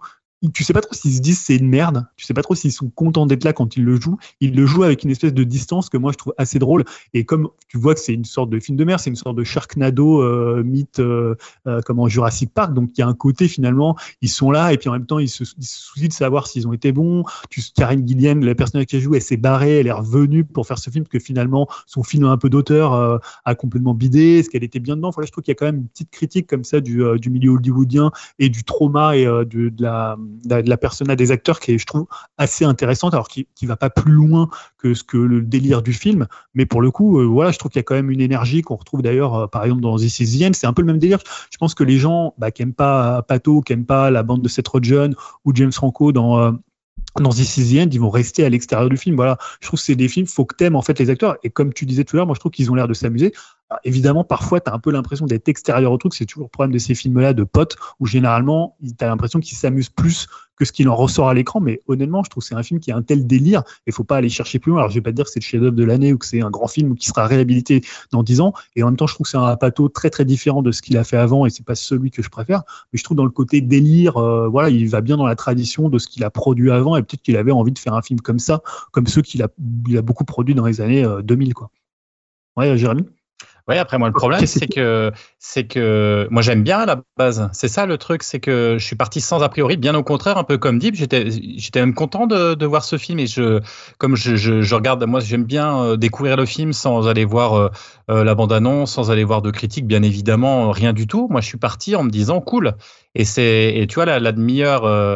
Tu 0.53 0.63
sais 0.63 0.73
pas 0.73 0.81
trop 0.81 0.93
s'ils 0.93 1.13
se 1.13 1.21
disent 1.21 1.39
c'est 1.39 1.55
une 1.55 1.69
merde. 1.69 2.07
Tu 2.17 2.25
sais 2.25 2.33
pas 2.33 2.41
trop 2.41 2.55
s'ils 2.55 2.71
sont 2.71 2.89
contents 2.89 3.25
d'être 3.25 3.43
là 3.43 3.53
quand 3.53 3.75
ils 3.75 3.83
le 3.83 3.99
jouent. 3.99 4.17
Ils 4.39 4.55
le 4.55 4.65
jouent 4.65 4.83
avec 4.83 5.03
une 5.03 5.11
espèce 5.11 5.33
de 5.33 5.43
distance 5.43 5.89
que 5.89 5.97
moi 5.97 6.11
je 6.11 6.17
trouve 6.17 6.33
assez 6.37 6.57
drôle. 6.57 6.83
Et 7.13 7.25
comme 7.25 7.49
tu 7.67 7.77
vois 7.77 7.93
que 7.93 7.99
c'est 7.99 8.13
une 8.13 8.25
sorte 8.25 8.49
de 8.49 8.59
film 8.59 8.77
de 8.77 8.83
mer, 8.83 8.99
c'est 8.99 9.09
une 9.09 9.15
sorte 9.15 9.35
de 9.35 9.43
Sharknado 9.43 10.21
euh, 10.21 10.63
mythe 10.63 10.99
euh, 10.99 11.35
euh, 11.67 11.81
comme 11.81 11.99
en 11.99 12.07
Jurassic 12.07 12.53
Park. 12.53 12.73
Donc 12.73 12.89
il 12.95 13.01
y 13.01 13.03
a 13.03 13.07
un 13.07 13.13
côté 13.13 13.47
finalement, 13.47 13.95
ils 14.21 14.29
sont 14.29 14.51
là 14.51 14.73
et 14.73 14.77
puis 14.77 14.89
en 14.89 14.93
même 14.93 15.05
temps 15.05 15.19
ils 15.19 15.29
se, 15.29 15.43
ils 15.43 15.65
se 15.65 15.79
soucient 15.79 16.07
de 16.07 16.13
savoir 16.13 16.47
s'ils 16.47 16.67
ont 16.67 16.73
été 16.73 16.91
bons. 16.91 17.23
Tu, 17.49 17.61
Karen 17.75 18.07
Gillian, 18.07 18.35
la 18.35 18.55
personne 18.55 18.85
qui 18.85 18.99
joue, 18.99 19.15
elle 19.15 19.21
s'est 19.21 19.37
barrée, 19.37 19.79
elle 19.79 19.87
est 19.87 19.91
revenue 19.91 20.43
pour 20.43 20.65
faire 20.65 20.79
ce 20.79 20.89
film 20.89 21.05
parce 21.05 21.11
que 21.11 21.19
finalement 21.19 21.67
son 21.85 22.03
film 22.03 22.25
un 22.25 22.37
peu 22.37 22.49
d'auteur 22.49 22.93
euh, 22.93 23.17
a 23.45 23.55
complètement 23.55 23.93
bidé. 23.93 24.39
Est-ce 24.39 24.49
qu'elle 24.49 24.63
était 24.63 24.79
bien 24.79 24.95
dedans? 24.95 25.11
Voilà, 25.11 25.25
je 25.27 25.31
trouve 25.31 25.43
qu'il 25.43 25.51
y 25.51 25.55
a 25.55 25.55
quand 25.55 25.65
même 25.65 25.77
une 25.77 25.87
petite 25.87 26.11
critique 26.11 26.47
comme 26.47 26.63
ça 26.63 26.81
du, 26.81 27.03
euh, 27.03 27.17
du 27.17 27.29
milieu 27.29 27.51
hollywoodien 27.51 28.11
et 28.39 28.49
du 28.49 28.63
trauma 28.63 29.17
et 29.17 29.25
euh, 29.25 29.45
de, 29.45 29.69
de 29.69 29.83
la 29.83 30.17
la, 30.45 30.61
de 30.61 30.69
la 30.69 30.77
persona 30.77 31.15
des 31.15 31.31
acteurs 31.31 31.59
qui 31.59 31.73
est, 31.73 31.77
je 31.77 31.85
trouve, 31.85 32.05
assez 32.37 32.65
intéressante, 32.65 33.13
alors 33.13 33.27
qui, 33.27 33.47
qui 33.55 33.65
va 33.65 33.75
pas 33.75 33.89
plus 33.89 34.11
loin 34.11 34.49
que 34.77 34.93
ce 34.93 35.03
que 35.03 35.17
le 35.17 35.41
délire 35.41 35.81
du 35.81 35.93
film, 35.93 36.27
mais 36.53 36.65
pour 36.65 36.81
le 36.81 36.91
coup, 36.91 37.19
euh, 37.19 37.25
voilà, 37.25 37.51
je 37.51 37.59
trouve 37.59 37.71
qu'il 37.71 37.79
y 37.79 37.81
a 37.81 37.83
quand 37.83 37.95
même 37.95 38.11
une 38.11 38.21
énergie 38.21 38.61
qu'on 38.61 38.75
retrouve 38.75 39.01
d'ailleurs, 39.01 39.35
euh, 39.35 39.47
par 39.47 39.63
exemple, 39.63 39.81
dans 39.81 39.97
This 39.97 40.19
Is 40.19 40.39
the 40.39 40.43
End, 40.43 40.51
c'est 40.53 40.67
un 40.67 40.73
peu 40.73 40.81
le 40.81 40.87
même 40.87 40.99
délire. 40.99 41.19
Je 41.51 41.57
pense 41.57 41.75
que 41.75 41.83
les 41.83 41.97
gens 41.97 42.33
bah, 42.37 42.51
qui 42.51 42.61
aiment 42.61 42.73
pas 42.73 43.21
Pato, 43.23 43.61
qui 43.61 43.73
aiment 43.73 43.85
pas 43.85 44.11
la 44.11 44.23
bande 44.23 44.41
de 44.41 44.47
Seth 44.47 44.67
Rogen 44.67 45.15
ou 45.45 45.53
James 45.55 45.71
Franco 45.71 46.11
dans 46.11 46.39
euh, 46.39 46.51
dans 47.19 47.29
This 47.29 47.57
Is 47.57 47.75
the 47.75 47.93
ils 47.93 47.99
vont 47.99 48.09
rester 48.09 48.45
à 48.45 48.49
l'extérieur 48.49 48.89
du 48.89 48.97
film. 48.97 49.15
Voilà, 49.15 49.37
je 49.59 49.67
trouve 49.67 49.79
que 49.79 49.85
c'est 49.85 49.95
des 49.95 50.07
films, 50.07 50.27
faut 50.27 50.45
que 50.45 50.55
t'aimes 50.55 50.75
en 50.75 50.81
fait 50.81 50.97
les 50.99 51.09
acteurs. 51.09 51.37
Et 51.43 51.49
comme 51.49 51.73
tu 51.73 51.85
disais 51.85 52.03
tout 52.03 52.15
à 52.15 52.17
l'heure, 52.17 52.25
moi 52.25 52.35
je 52.35 52.39
trouve 52.39 52.51
qu'ils 52.51 52.71
ont 52.71 52.75
l'air 52.75 52.87
de 52.87 52.93
s'amuser. 52.93 53.33
Alors, 53.71 53.79
évidemment, 53.85 54.25
parfois, 54.25 54.59
tu 54.59 54.69
as 54.69 54.73
un 54.73 54.79
peu 54.79 54.91
l'impression 54.91 55.25
d'être 55.25 55.47
extérieur 55.47 55.93
au 55.93 55.97
truc. 55.97 56.13
C'est 56.13 56.25
toujours 56.25 56.43
le 56.43 56.49
problème 56.49 56.73
de 56.73 56.77
ces 56.77 56.93
films-là 56.93 57.31
de 57.31 57.43
potes, 57.43 57.77
où 58.01 58.05
généralement, 58.05 58.75
tu 58.81 58.93
as 58.99 59.07
l'impression 59.07 59.39
qu'ils 59.39 59.57
s'amusent 59.57 59.89
plus 59.89 60.27
que 60.57 60.65
ce 60.65 60.73
qu'il 60.73 60.89
en 60.89 60.95
ressort 60.95 61.29
à 61.29 61.33
l'écran. 61.33 61.61
Mais 61.61 61.79
honnêtement, 61.87 62.21
je 62.21 62.29
trouve 62.29 62.43
que 62.43 62.49
c'est 62.49 62.55
un 62.55 62.63
film 62.63 62.81
qui 62.81 62.91
a 62.91 62.97
un 62.97 63.01
tel 63.01 63.25
délire, 63.25 63.63
et 63.87 63.93
faut 63.93 64.03
pas 64.03 64.17
aller 64.17 64.27
chercher 64.27 64.59
plus 64.59 64.71
loin. 64.71 64.81
Alors, 64.81 64.89
je 64.89 64.95
vais 64.95 65.01
pas 65.01 65.11
te 65.11 65.15
dire 65.15 65.23
que 65.23 65.31
c'est 65.31 65.39
le 65.39 65.45
chef-d'œuvre 65.45 65.77
de 65.77 65.85
l'année 65.85 66.11
ou 66.11 66.17
que 66.17 66.25
c'est 66.25 66.41
un 66.41 66.49
grand 66.49 66.67
film 66.67 66.91
ou 66.91 66.95
qui 66.95 67.07
sera 67.07 67.25
réhabilité 67.27 67.81
dans 68.11 68.23
10 68.23 68.41
ans. 68.41 68.51
Et 68.75 68.83
en 68.83 68.87
même 68.87 68.97
temps, 68.97 69.07
je 69.07 69.13
trouve 69.13 69.23
que 69.23 69.31
c'est 69.31 69.37
un 69.37 69.55
pato 69.55 69.87
très 69.87 70.09
très 70.09 70.25
différent 70.25 70.61
de 70.61 70.73
ce 70.73 70.81
qu'il 70.81 70.97
a 70.97 71.05
fait 71.05 71.15
avant, 71.15 71.45
et 71.45 71.49
c'est 71.49 71.65
pas 71.65 71.75
celui 71.75 72.11
que 72.11 72.21
je 72.21 72.29
préfère. 72.29 72.63
Mais 72.91 72.99
je 72.99 73.05
trouve 73.05 73.15
dans 73.15 73.23
le 73.23 73.31
côté 73.31 73.61
délire, 73.61 74.17
euh, 74.17 74.49
voilà, 74.49 74.69
il 74.69 74.89
va 74.89 74.99
bien 74.99 75.15
dans 75.15 75.27
la 75.27 75.37
tradition 75.37 75.87
de 75.87 75.97
ce 75.97 76.09
qu'il 76.09 76.25
a 76.25 76.29
produit 76.29 76.71
avant, 76.71 76.97
et 76.97 77.03
peut-être 77.03 77.21
qu'il 77.21 77.37
avait 77.37 77.53
envie 77.53 77.71
de 77.71 77.79
faire 77.79 77.93
un 77.93 78.01
film 78.01 78.19
comme 78.19 78.39
ça, 78.39 78.61
comme 78.91 79.07
ceux 79.07 79.21
qu'il 79.21 79.41
a, 79.41 79.47
il 79.87 79.97
a 79.97 80.01
beaucoup 80.01 80.25
produit 80.25 80.55
dans 80.55 80.65
les 80.65 80.81
années 80.81 81.05
euh, 81.05 81.21
2000, 81.21 81.53
quoi. 81.53 81.71
Ouais, 82.57 82.77
Jérémy? 82.77 83.05
Oui, 83.67 83.77
après 83.77 83.97
moi 83.97 84.07
le 84.07 84.13
problème 84.13 84.45
c'est 84.45 84.67
que 84.67 85.11
c'est 85.39 85.65
que 85.65 86.27
moi 86.31 86.41
j'aime 86.41 86.63
bien 86.63 86.79
à 86.79 86.85
la 86.85 87.01
base. 87.17 87.49
C'est 87.53 87.67
ça 87.67 87.85
le 87.85 87.97
truc, 87.97 88.23
c'est 88.23 88.39
que 88.39 88.77
je 88.79 88.85
suis 88.85 88.95
parti 88.95 89.21
sans 89.21 89.41
a 89.41 89.49
priori, 89.49 89.77
bien 89.77 89.95
au 89.95 90.03
contraire, 90.03 90.37
un 90.37 90.43
peu 90.43 90.57
comme 90.57 90.79
Deep. 90.79 90.95
J'étais 90.95 91.29
j'étais 91.57 91.79
même 91.79 91.93
content 91.93 92.27
de, 92.27 92.53
de 92.53 92.65
voir 92.65 92.83
ce 92.83 92.97
film 92.97 93.19
et 93.19 93.27
je 93.27 93.59
comme 93.97 94.15
je, 94.15 94.35
je, 94.35 94.61
je 94.61 94.75
regarde, 94.75 95.03
moi 95.05 95.19
j'aime 95.19 95.43
bien 95.45 95.83
euh, 95.83 95.97
découvrir 95.97 96.35
le 96.37 96.45
film 96.45 96.73
sans 96.73 97.07
aller 97.07 97.25
voir 97.25 97.53
euh, 97.53 97.69
euh, 98.09 98.23
la 98.23 98.35
bande 98.35 98.53
annonce, 98.53 98.93
sans 98.93 99.11
aller 99.11 99.23
voir 99.23 99.41
de 99.41 99.51
critiques, 99.51 99.87
bien 99.87 100.03
évidemment, 100.03 100.71
rien 100.71 100.93
du 100.93 101.07
tout. 101.07 101.27
Moi 101.29 101.41
je 101.41 101.47
suis 101.47 101.57
parti 101.57 101.95
en 101.95 102.03
me 102.03 102.09
disant 102.09 102.41
cool. 102.41 102.73
Et 103.13 103.25
c'est 103.25 103.73
et 103.75 103.87
tu 103.87 103.95
vois 103.95 104.05
la, 104.05 104.19
la 104.19 104.31
demi-heure 104.31 104.85
euh, 104.85 105.15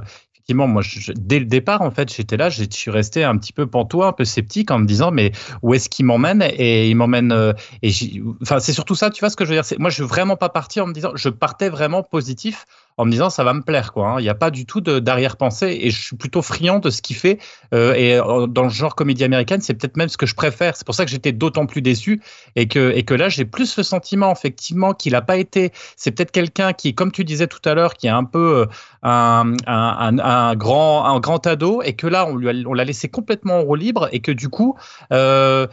moi, 0.53 0.81
dès 1.15 1.39
le 1.39 1.45
départ, 1.45 1.81
en 1.81 1.91
fait, 1.91 2.13
j'étais 2.13 2.37
là, 2.37 2.49
je 2.49 2.63
suis 2.69 2.91
resté 2.91 3.23
un 3.23 3.37
petit 3.37 3.53
peu 3.53 3.65
pantois, 3.65 4.07
un 4.07 4.13
peu 4.13 4.25
sceptique 4.25 4.69
en 4.71 4.79
me 4.79 4.85
disant, 4.85 5.11
mais 5.11 5.31
où 5.63 5.73
est-ce 5.73 5.89
qu'il 5.89 6.05
m'emmène? 6.05 6.43
Et 6.57 6.89
il 6.89 6.95
m'emmène. 6.95 7.31
Euh, 7.31 7.53
et 7.81 7.91
c'est 7.91 8.73
surtout 8.73 8.95
ça, 8.95 9.09
tu 9.09 9.21
vois 9.21 9.29
ce 9.29 9.35
que 9.35 9.45
je 9.45 9.53
veux 9.53 9.61
dire? 9.61 9.79
Moi, 9.79 9.89
je 9.89 9.95
suis 9.95 10.03
vraiment 10.03 10.37
pas 10.37 10.49
parti 10.49 10.79
en 10.79 10.87
me 10.87 10.93
disant, 10.93 11.11
je 11.15 11.29
partais 11.29 11.69
vraiment 11.69 12.03
positif 12.03 12.65
en 12.97 13.05
me 13.05 13.11
disant 13.11 13.29
ça 13.29 13.43
va 13.43 13.53
me 13.53 13.61
plaire 13.61 13.93
quoi. 13.93 14.15
Il 14.15 14.17
hein. 14.17 14.21
n'y 14.21 14.29
a 14.29 14.35
pas 14.35 14.51
du 14.51 14.65
tout 14.65 14.81
d'arrière-pensée 14.81 15.77
et 15.81 15.89
je 15.89 16.01
suis 16.01 16.15
plutôt 16.15 16.41
friand 16.41 16.79
de 16.79 16.89
ce 16.89 17.01
qu'il 17.01 17.15
fait. 17.15 17.39
Euh, 17.73 17.93
et 17.93 18.17
dans 18.49 18.63
le 18.63 18.69
genre 18.69 18.95
comédie 18.95 19.23
américaine, 19.23 19.61
c'est 19.61 19.73
peut-être 19.73 19.97
même 19.97 20.09
ce 20.09 20.17
que 20.17 20.25
je 20.25 20.35
préfère. 20.35 20.75
C'est 20.75 20.85
pour 20.85 20.95
ça 20.95 21.05
que 21.05 21.11
j'étais 21.11 21.31
d'autant 21.31 21.65
plus 21.65 21.81
déçu 21.81 22.21
et 22.55 22.67
que 22.67 22.91
et 22.91 23.03
que 23.03 23.13
là 23.13 23.29
j'ai 23.29 23.45
plus 23.45 23.77
le 23.77 23.83
sentiment 23.83 24.31
effectivement 24.31 24.93
qu'il 24.93 25.13
n'a 25.13 25.21
pas 25.21 25.37
été. 25.37 25.71
C'est 25.97 26.11
peut-être 26.11 26.31
quelqu'un 26.31 26.73
qui, 26.73 26.95
comme 26.95 27.11
tu 27.11 27.23
disais 27.23 27.47
tout 27.47 27.67
à 27.67 27.73
l'heure, 27.73 27.95
qui 27.95 28.07
est 28.07 28.11
un 28.11 28.23
peu 28.23 28.67
un, 29.03 29.53
un, 29.67 30.17
un, 30.17 30.19
un, 30.19 30.55
grand 30.55 31.05
un 31.05 31.19
grand 31.19 31.45
ado 31.47 31.81
et 31.81 31.93
que 31.93 32.07
là 32.07 32.25
on 32.27 32.35
lui 32.35 32.49
a, 32.49 32.53
on 32.67 32.73
l'a 32.73 32.85
laissé 32.85 33.09
complètement 33.09 33.59
en 33.59 33.61
roue 33.61 33.75
libre 33.75 34.09
et 34.11 34.19
que 34.19 34.31
du 34.31 34.49
coup 34.49 34.77
euh, 35.11 35.67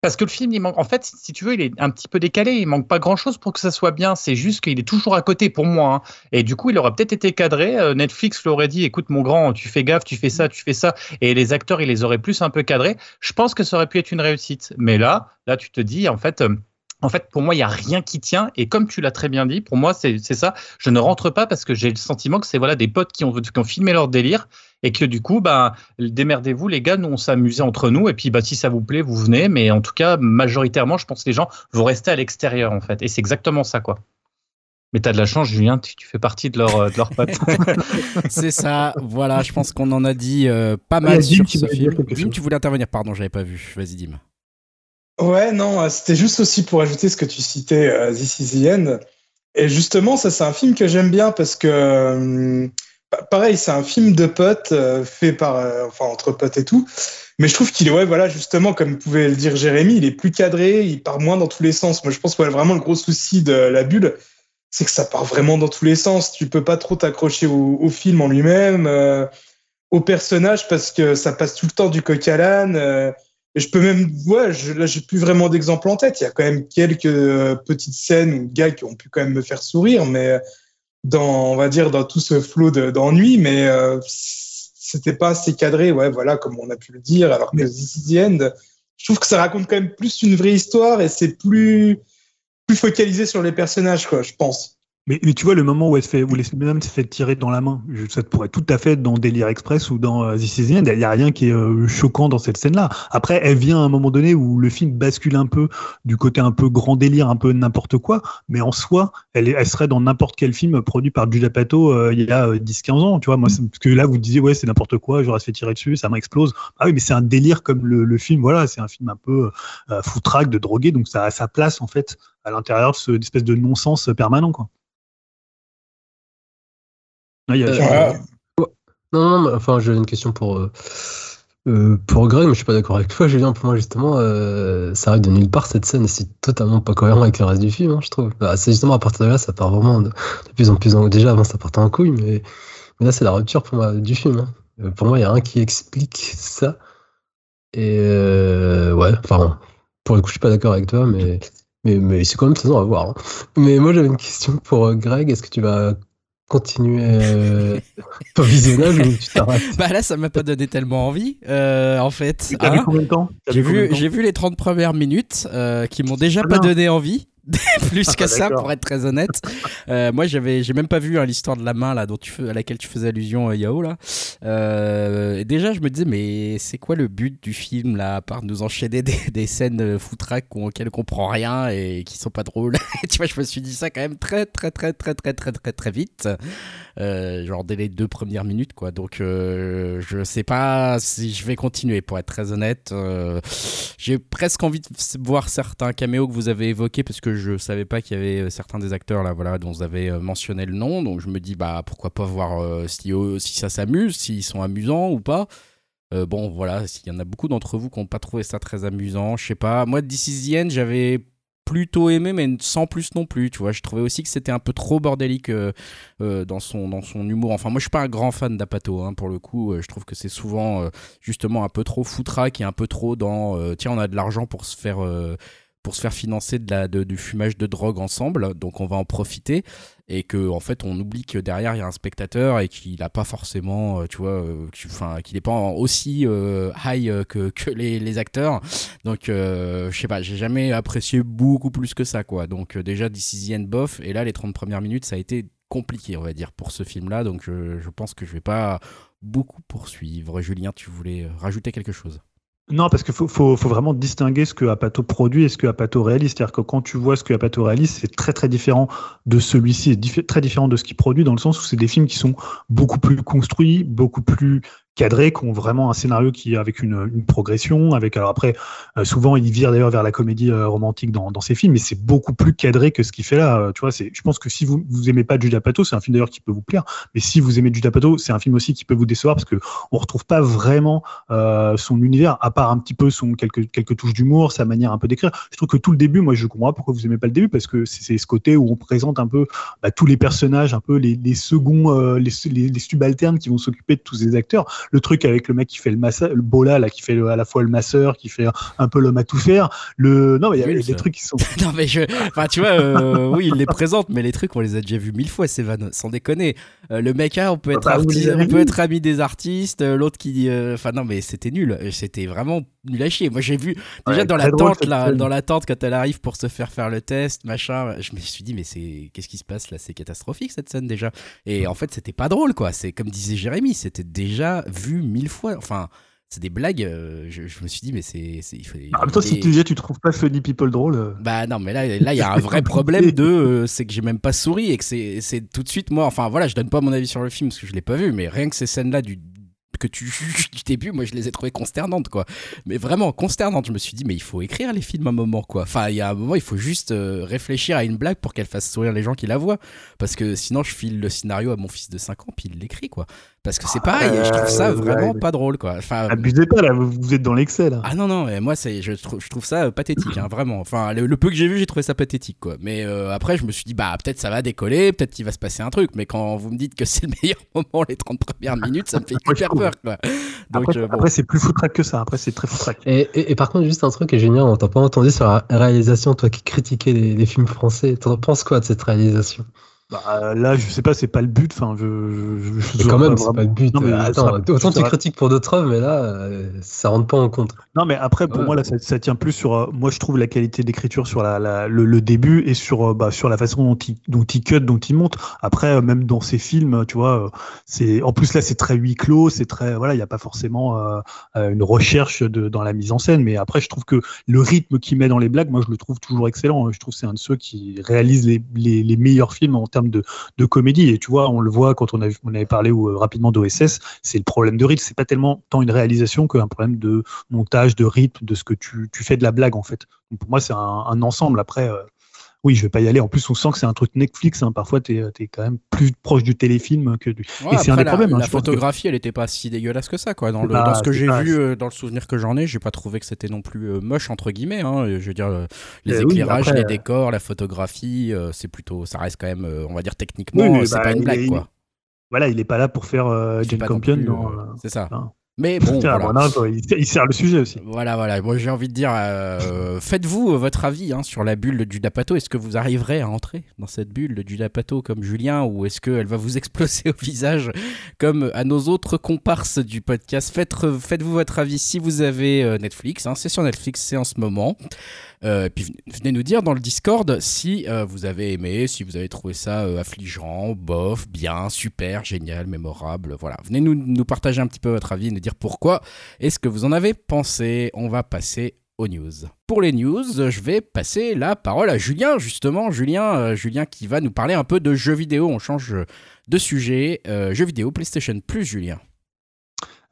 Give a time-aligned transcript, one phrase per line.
[0.00, 2.52] parce que le film, en fait, si tu veux, il est un petit peu décalé.
[2.52, 4.14] Il manque pas grand chose pour que ça soit bien.
[4.14, 5.94] C'est juste qu'il est toujours à côté pour moi.
[5.94, 6.02] Hein.
[6.30, 7.76] Et du coup, il aurait peut-être été cadré.
[7.76, 10.72] Euh, Netflix l'aurait dit écoute, mon grand, tu fais gaffe, tu fais ça, tu fais
[10.72, 10.94] ça.
[11.20, 12.96] Et les acteurs, ils les auraient plus un peu cadrés.
[13.18, 14.72] Je pense que ça aurait pu être une réussite.
[14.78, 16.42] Mais là, là, tu te dis, en fait.
[16.42, 16.54] Euh,
[17.00, 18.50] en fait, pour moi, il y a rien qui tient.
[18.56, 20.54] Et comme tu l'as très bien dit, pour moi, c'est ça.
[20.78, 23.24] Je ne rentre pas parce que j'ai le sentiment que c'est voilà des potes qui
[23.24, 24.48] ont, qui ont filmé leur délire
[24.82, 26.96] et que du coup, bah, démerdez-vous, les gars.
[26.96, 28.08] Nous, on s'amusait entre nous.
[28.08, 29.48] Et puis, bah, si ça vous plaît, vous venez.
[29.48, 32.80] Mais en tout cas, majoritairement, je pense que les gens vont rester à l'extérieur, en
[32.80, 33.02] fait.
[33.02, 33.98] Et c'est exactement ça, quoi.
[34.92, 37.30] Mais t'as de la chance, Julien, tu, tu fais partie de leur, de leur pote.
[38.30, 41.94] c'est ça, voilà, je pense qu'on en a dit euh, pas mal sur ce film.
[42.10, 43.74] Dim, tu voulais intervenir, pardon, j'avais pas vu.
[43.76, 44.18] Vas-y, Dim.
[45.20, 48.66] Ouais, non, c'était juste aussi pour ajouter ce que tu citais, euh, This Is the
[48.66, 48.98] End.
[49.54, 52.68] Et justement, ça, c'est un film que j'aime bien parce que, euh,
[53.30, 56.86] pareil, c'est un film de potes euh, fait par, enfin, entre potes et tout.
[57.38, 60.10] Mais je trouve qu'il est, ouais, voilà, justement, comme pouvait le dire Jérémy, il est
[60.10, 62.02] plus cadré, il part moins dans tous les sens.
[62.02, 64.16] Moi, je pense que vraiment le gros souci de la bulle,
[64.70, 66.32] c'est que ça part vraiment dans tous les sens.
[66.32, 69.24] Tu peux pas trop t'accrocher au, au film en lui-même, euh,
[69.90, 72.76] au personnage, parce que ça passe tout le temps du coq à l'âne.
[72.76, 73.12] euh,
[73.54, 76.20] je peux même, ouais, je, là, j'ai plus vraiment d'exemple en tête.
[76.20, 79.22] Il y a quand même quelques euh, petites scènes ou gars qui ont pu quand
[79.22, 80.38] même me faire sourire, mais euh,
[81.04, 85.54] dans, on va dire, dans tout ce flot de- d'ennui, mais euh, c'était pas assez
[85.54, 87.32] cadré, ouais, voilà, comme on a pu le dire.
[87.32, 88.50] Alors que This is the End,
[88.96, 91.98] je trouve que ça raconte quand même plus une vraie histoire et c'est plus,
[92.66, 94.77] plus focalisé sur les personnages, quoi, je pense.
[95.08, 96.54] Mais, tu vois, le moment où, elle se fait, où les se
[96.88, 99.98] fait tirer dans la main, ça pourrait tout à fait être dans Délire Express ou
[99.98, 100.86] dans euh, This Is the.
[100.86, 102.90] Il n'y a rien qui est euh, choquant dans cette scène-là.
[103.10, 105.68] Après, elle vient à un moment donné où le film bascule un peu
[106.04, 108.20] du côté un peu grand délire, un peu n'importe quoi.
[108.48, 112.12] Mais en soi, elle, elle serait dans n'importe quel film produit par Judd Apatow euh,
[112.12, 113.20] il y a euh, 10-15 ans.
[113.20, 115.52] Tu vois, moi, parce que là, vous disiez, ouais, c'est n'importe quoi, j'aurais se fait
[115.52, 116.54] tirer dessus, ça m'explose.
[116.78, 118.40] Ah oui, mais c'est un délire comme le, le film.
[118.40, 119.50] Voilà, c'est un film un peu
[119.90, 120.92] euh, foutraque, de drogué.
[120.92, 124.10] Donc, ça a sa place, en fait, à l'intérieur de ce une espèce de non-sens
[124.16, 124.68] permanent, quoi.
[127.48, 128.12] Ah, il y a- Euh.
[129.12, 130.70] Non, non, mais, enfin, j'ai une question pour, euh,
[131.66, 133.52] euh, pour Greg, mais je suis pas d'accord avec toi, Julien.
[133.52, 136.92] Pour moi, justement, euh, ça arrive de nulle part cette scène et c'est totalement pas
[136.92, 138.32] cohérent avec le reste du film, hein, je trouve.
[138.38, 140.94] Bah, c'est justement à partir de là, ça part vraiment de, de plus en plus
[140.94, 141.08] en.
[141.08, 142.42] Déjà, avant, ça partait en couille, mais,
[143.00, 144.40] mais là, c'est la rupture pour moi du film.
[144.40, 144.48] hein.
[144.84, 146.78] Euh, Pour moi, il y a rien qui explique ça.
[147.72, 149.58] Et euh, ouais, enfin,
[150.04, 151.40] pour le coup, je suis pas d'accord avec toi, mais,
[151.84, 153.08] mais, mais c'est quand même faisant à voir.
[153.10, 153.14] hein.
[153.56, 155.30] Mais moi, j'avais une question pour euh, Greg.
[155.30, 155.94] Est-ce que tu vas
[156.48, 157.78] continuer euh,
[158.34, 159.62] ton visionnage ou tu t'arrêtes?
[159.78, 162.54] Bah là, ça m'a pas donné tellement envie, euh, en fait.
[162.58, 162.82] T'as vu hein.
[162.84, 163.28] combien de temps?
[163.48, 166.62] J'ai vu, les 30 premières minutes euh, qui m'ont déjà Ah pas non.
[166.68, 167.28] donné envie.
[167.88, 169.30] Plus que Ah, ça, pour être très honnête.
[169.88, 172.30] Euh, moi, j'avais, j'ai même pas vu hein, l'histoire de la main là, dont tu
[172.30, 173.96] fais- à laquelle tu faisais allusion, euh, Yao là.
[174.44, 178.42] Euh, déjà, je me disais, mais c'est quoi le but du film là, à part
[178.42, 182.44] nous enchaîner des, des scènes euh, foutraques auxquelles on comprend rien et qui sont pas
[182.44, 182.76] drôles?
[183.10, 185.52] tu vois, je me suis dit ça quand même très, très, très, très, très, très,
[185.52, 186.28] très, très vite.
[187.00, 188.90] Euh, genre dès les deux premières minutes quoi.
[188.90, 192.90] Donc euh, je sais pas si je vais continuer pour être très honnête.
[192.90, 193.40] Euh,
[193.98, 194.86] j'ai presque envie de
[195.20, 198.50] voir certains caméos que vous avez évoqués parce que je savais pas qu'il y avait
[198.50, 201.04] certains des acteurs là voilà dont vous avez mentionné le nom.
[201.04, 204.62] Donc je me dis bah pourquoi pas voir si, euh, si ça s'amuse s'ils sont
[204.62, 205.46] amusants ou pas.
[206.10, 208.84] Bon voilà s'il y en a beaucoup d'entre vous qui n'ont pas trouvé ça très
[208.84, 209.86] amusant je sais pas.
[209.86, 211.24] Moi This j'avais
[211.68, 214.58] plutôt aimé mais sans plus non plus tu vois je trouvais aussi que c'était un
[214.58, 215.72] peu trop bordélique euh,
[216.20, 216.88] euh, dans, son,
[217.28, 217.52] humour.
[217.52, 219.72] Enfin, moi, je suis pas un grand fan d'Apato, hein, pour le coup.
[219.72, 220.88] Euh, je trouve que c'est souvent,
[221.20, 224.46] justement, un peu trop foutraque et un peu trop dans tiens, on a de l'argent
[224.46, 224.98] pour se faire.
[225.82, 229.64] Pour se faire financer du fumage de drogue ensemble, donc on va en profiter,
[230.08, 232.98] et que en fait on oublie que derrière il y a un spectateur et qu'il
[232.98, 237.50] n'a pas forcément, euh, tu vois, euh, enfin qu'il n'est pas aussi euh, high que,
[237.50, 238.60] que les, acteurs.
[239.04, 242.46] Donc euh, je sais pas, j'ai jamais apprécié beaucoup plus que ça, quoi.
[242.46, 246.22] Donc déjà Decision bof, et là les 30 premières minutes ça a été compliqué, on
[246.22, 247.24] va dire, pour ce film-là.
[247.24, 248.80] Donc je, je pense que je vais pas
[249.22, 250.40] beaucoup poursuivre.
[250.40, 252.20] Julien, tu voulais rajouter quelque chose?
[252.70, 256.02] Non, parce qu'il faut, faut, vraiment distinguer ce que Apato produit et ce que Apato
[256.02, 256.32] réalise.
[256.32, 258.88] C'est-à-dire que quand tu vois ce que Apato réalise, c'est très très différent
[259.24, 261.88] de celui-ci, diffé- très différent de ce qu'il produit, dans le sens où c'est des
[261.88, 262.34] films qui sont
[262.68, 264.60] beaucoup plus construits, beaucoup plus
[264.98, 268.56] cadrés, qui ont vraiment un scénario qui avec une, progression, avec alors après
[268.96, 271.78] euh, souvent il vire d'ailleurs vers la comédie euh, romantique dans, dans ses films, mais
[271.78, 273.58] c'est beaucoup plus cadré que ce qu'il fait là.
[273.58, 275.94] Euh, tu vois, c'est, je pense que si vous vous aimez pas Judd Apatow, c'est
[275.94, 276.82] un film d'ailleurs qui peut vous plaire,
[277.14, 279.44] mais si vous aimez Judd Apatow, c'est un film aussi qui peut vous décevoir parce
[279.44, 279.60] que
[279.92, 281.04] on retrouve pas vraiment
[281.76, 284.98] son univers, à part un petit peu son quelques quelques touches d'humour, sa manière un
[284.98, 285.30] peu d'écrire.
[285.52, 287.32] Je trouve que tout le début, moi, je comprends pas pourquoi vous aimez pas le
[287.32, 289.46] début, parce que c'est ce côté où on présente un peu
[289.80, 293.94] bah, tous les personnages, un peu les, seconds, les, les, les subalternes qui vont s'occuper
[293.94, 294.66] de tous ces acteurs.
[294.90, 297.28] Le truc avec le mec qui fait le masseur, le bola là, qui fait le-
[297.28, 298.46] à la fois le masseur, qui fait
[298.78, 299.68] un peu l'homme à tout faire.
[299.96, 301.36] Le non, mais il y a Nul, des trucs qui sont.
[301.62, 304.60] non mais je, enfin tu vois, euh, oui il les présente, mais les trucs on
[304.60, 306.56] les a déjà vus mille fois ces vannes, sans déconner.
[306.90, 308.80] Euh, le mec ah, on peut être Bah, vous arti- les avez on peut être
[308.80, 313.10] ami des artistes, euh, l'autre qui, enfin non mais c'était nul, c'était vraiment nul à
[313.10, 313.30] chier.
[313.30, 313.74] Moi j'ai vu
[314.06, 316.70] déjà Ouais, dans la tente là, dans la tente quand elle arrive pour se faire
[316.72, 319.78] faire le test, machin, je me suis dit mais c'est qu'est-ce qui se passe là,
[319.78, 321.10] c'est catastrophique cette scène déjà.
[321.46, 325.28] Et en fait c'était pas drôle quoi, c'est comme disait Jérémy, c'était déjà vu mille
[325.28, 325.88] fois, enfin.
[326.30, 328.40] C'est des blagues, euh, je, je me suis dit, mais c'est.
[328.42, 330.94] c'est- il faut- En même temps, si tu disais tu trouves pas Funny People drôle.
[330.94, 333.86] euh, bah non, mais là, là, il y a un vrai problème de, euh, c'est
[333.86, 336.04] que j'ai même pas souri et que c'est, c'est tout de suite moi.
[336.04, 337.96] Enfin voilà, je donne pas mon avis sur le film parce que je l'ai pas
[337.96, 339.18] vu, mais rien que ces scènes-là du
[339.78, 342.24] que tu juges du début, moi je les ai trouvées consternantes quoi.
[342.66, 343.66] Mais vraiment consternantes.
[343.66, 345.62] Je me suis dit mais il faut écrire les films à un moment quoi.
[345.62, 348.34] Enfin il y a un moment il faut juste euh, réfléchir à une blague pour
[348.34, 349.58] qu'elle fasse sourire les gens qui la voient
[349.98, 352.58] parce que sinon je file le scénario à mon fils de 5 ans puis il
[352.58, 353.06] l'écrit quoi.
[353.48, 355.18] Parce que c'est pareil, je trouve ça Euh, vraiment ouais.
[355.18, 355.76] pas drôle, quoi.
[355.78, 357.80] Enfin, Abusez pas là, vous, vous êtes dans l'excès là.
[357.82, 360.60] ah non, non, mais moi, c'est, je, trouve, je trouve ça euh, pathétique, hein, vraiment.
[360.60, 362.56] Enfin, le, le peu que j'ai vu, j'ai trouvé ça pathétique, quoi.
[362.60, 365.32] Mais euh, après, je me suis dit, bah, peut-être ça va décoller, peut-être qu'il va
[365.32, 365.92] se passer un truc.
[365.94, 369.00] Mais quand vous me dites que c'est le meilleur moment, les 30 premières minutes, ça
[369.00, 369.96] me fait Moi, hyper peur, quoi.
[370.50, 370.94] Donc, Après, euh, bon.
[370.94, 372.00] après, c'est plus foutraque que ça.
[372.00, 372.78] Après c'est très foutraque.
[372.86, 375.24] Et, et, et par contre, juste un truc est génial, on t'a pas entendu sur
[375.26, 377.96] la réalisation, toi qui critiquais les, les films français.
[377.96, 379.44] T'en penses quoi de cette réalisation?
[379.90, 381.50] Bah, là, je sais pas, c'est pas le but.
[381.50, 381.86] Enfin, je,
[382.42, 383.72] je, je- Quand même, c'est pas le but.
[383.72, 386.02] Non, mais, Euh, euh, Attends, ça- autant ça- tu critiques pour d'autres œuvres, mais là,
[386.04, 387.54] euh, ça rentre pas en compte.
[387.74, 388.44] Non, mais après, pour Ouais.
[388.44, 389.54] moi, là, ça, ça tient plus sur.
[389.54, 392.90] euh, moi, je trouve la qualité d'écriture sur la, la- le, le début et sur,
[392.90, 395.16] euh, bah, sur la façon dont il, dont il cut, dont il monte.
[395.40, 397.30] Après, même dans ses films, tu vois,
[397.64, 398.02] c'est.
[398.02, 399.74] En plus, là, c'est très huis clos, c'est très.
[399.74, 400.76] Voilà, il n'y a pas forcément
[401.34, 403.22] une recherche de, dans la mise en scène.
[403.22, 405.78] Mais après, je trouve que le rythme qu'il met dans les blagues, moi, je le
[405.78, 406.70] trouve toujours excellent.
[406.72, 409.66] Je trouve que c'est un de ceux qui réalise les, les, les meilleurs films en
[409.66, 410.02] termes de,
[410.46, 410.90] comédie.
[410.90, 413.78] Et tu vois, on le voit quand on, a, avait parlé ou, euh, rapidement d'OSS,
[414.02, 414.82] c'est le problème de rythme.
[414.84, 418.54] C'est pas tellement tant une réalisation qu'un problème de montage, de rythme, de ce que
[418.54, 419.86] tu, fais de la blague en fait.
[420.18, 421.40] Pour moi, c'est un, un ensemble.
[421.40, 421.82] Après, euh,
[422.48, 422.98] oui, je vais pas y aller.
[423.00, 424.42] En plus, on sent que c'est un truc Netflix.
[424.42, 424.50] hein.
[424.52, 427.24] Parfois, tu es, quand même plus proche du téléfilm que du.
[427.44, 428.14] Ouais, et c'est un des la, problèmes.
[428.14, 430.32] hein, la que- photographie, elle était pas si dégueulasse que ça, quoi.
[430.32, 432.58] Dans, le, dans ce que j'ai vu, euh, dans le souvenir que j'en ai, j'ai
[432.58, 434.62] pas trouvé que c'était non plus euh, moche entre guillemets.
[434.62, 434.86] hein.
[434.98, 435.46] Je veux dire, euh,
[435.84, 439.16] les Euh, oui, éclairages, après, les euh, décors, la photographie, euh, c'est plutôt, ça reste
[439.20, 441.26] quand même, euh, on va dire techniquement, Oui, euh, c'est bah, pas une blague, est-
[441.26, 441.48] quoi.
[442.10, 443.92] Voilà, il est pas là pour faire euh, Jane Campion.
[443.98, 444.88] euh, euh, c'est ça.
[445.38, 446.28] Mais bon, Tiens, voilà.
[446.28, 447.58] bon, non, il, sert le sujet aussi.
[447.64, 448.20] Voilà, voilà.
[448.20, 451.78] Moi, j'ai envie de dire, euh, faites-vous euh, votre avis hein, sur la bulle du
[451.80, 452.16] Dapato.
[452.16, 455.80] Est-ce que vous arriverez à entrer dans cette bulle du Dapato comme Julien ou est-ce
[455.80, 457.50] qu'elle va vous exploser au visage
[457.98, 460.34] comme à nos autres comparses du podcast?
[460.34, 463.06] Faites, Faites-vous votre avis si vous avez euh, Netflix.
[463.06, 463.14] hein.
[463.14, 464.56] c'est sur Netflix, c'est en ce moment.
[465.24, 468.84] Euh, et puis venez- nous dire dans le Discord si euh, vous avez aimé, si
[468.84, 473.16] vous avez trouvé ça euh, affligeant, bof, bien, super, génial, mémorable.
[473.18, 475.80] Voilà, venez nous, partager un petit peu votre avis et nous dire pourquoi
[476.20, 477.70] est-ce que vous en avez pensé.
[477.74, 479.10] On va passer aux news.
[479.48, 482.70] Pour les news, je vais passer la parole à Julien, justement.
[482.70, 485.28] Julien, Julien qui va nous parler un peu de jeux vidéo.
[485.28, 485.74] On change
[486.28, 487.00] de sujet.
[487.06, 488.78] Jeux vidéo, PlayStation Plus, Julien.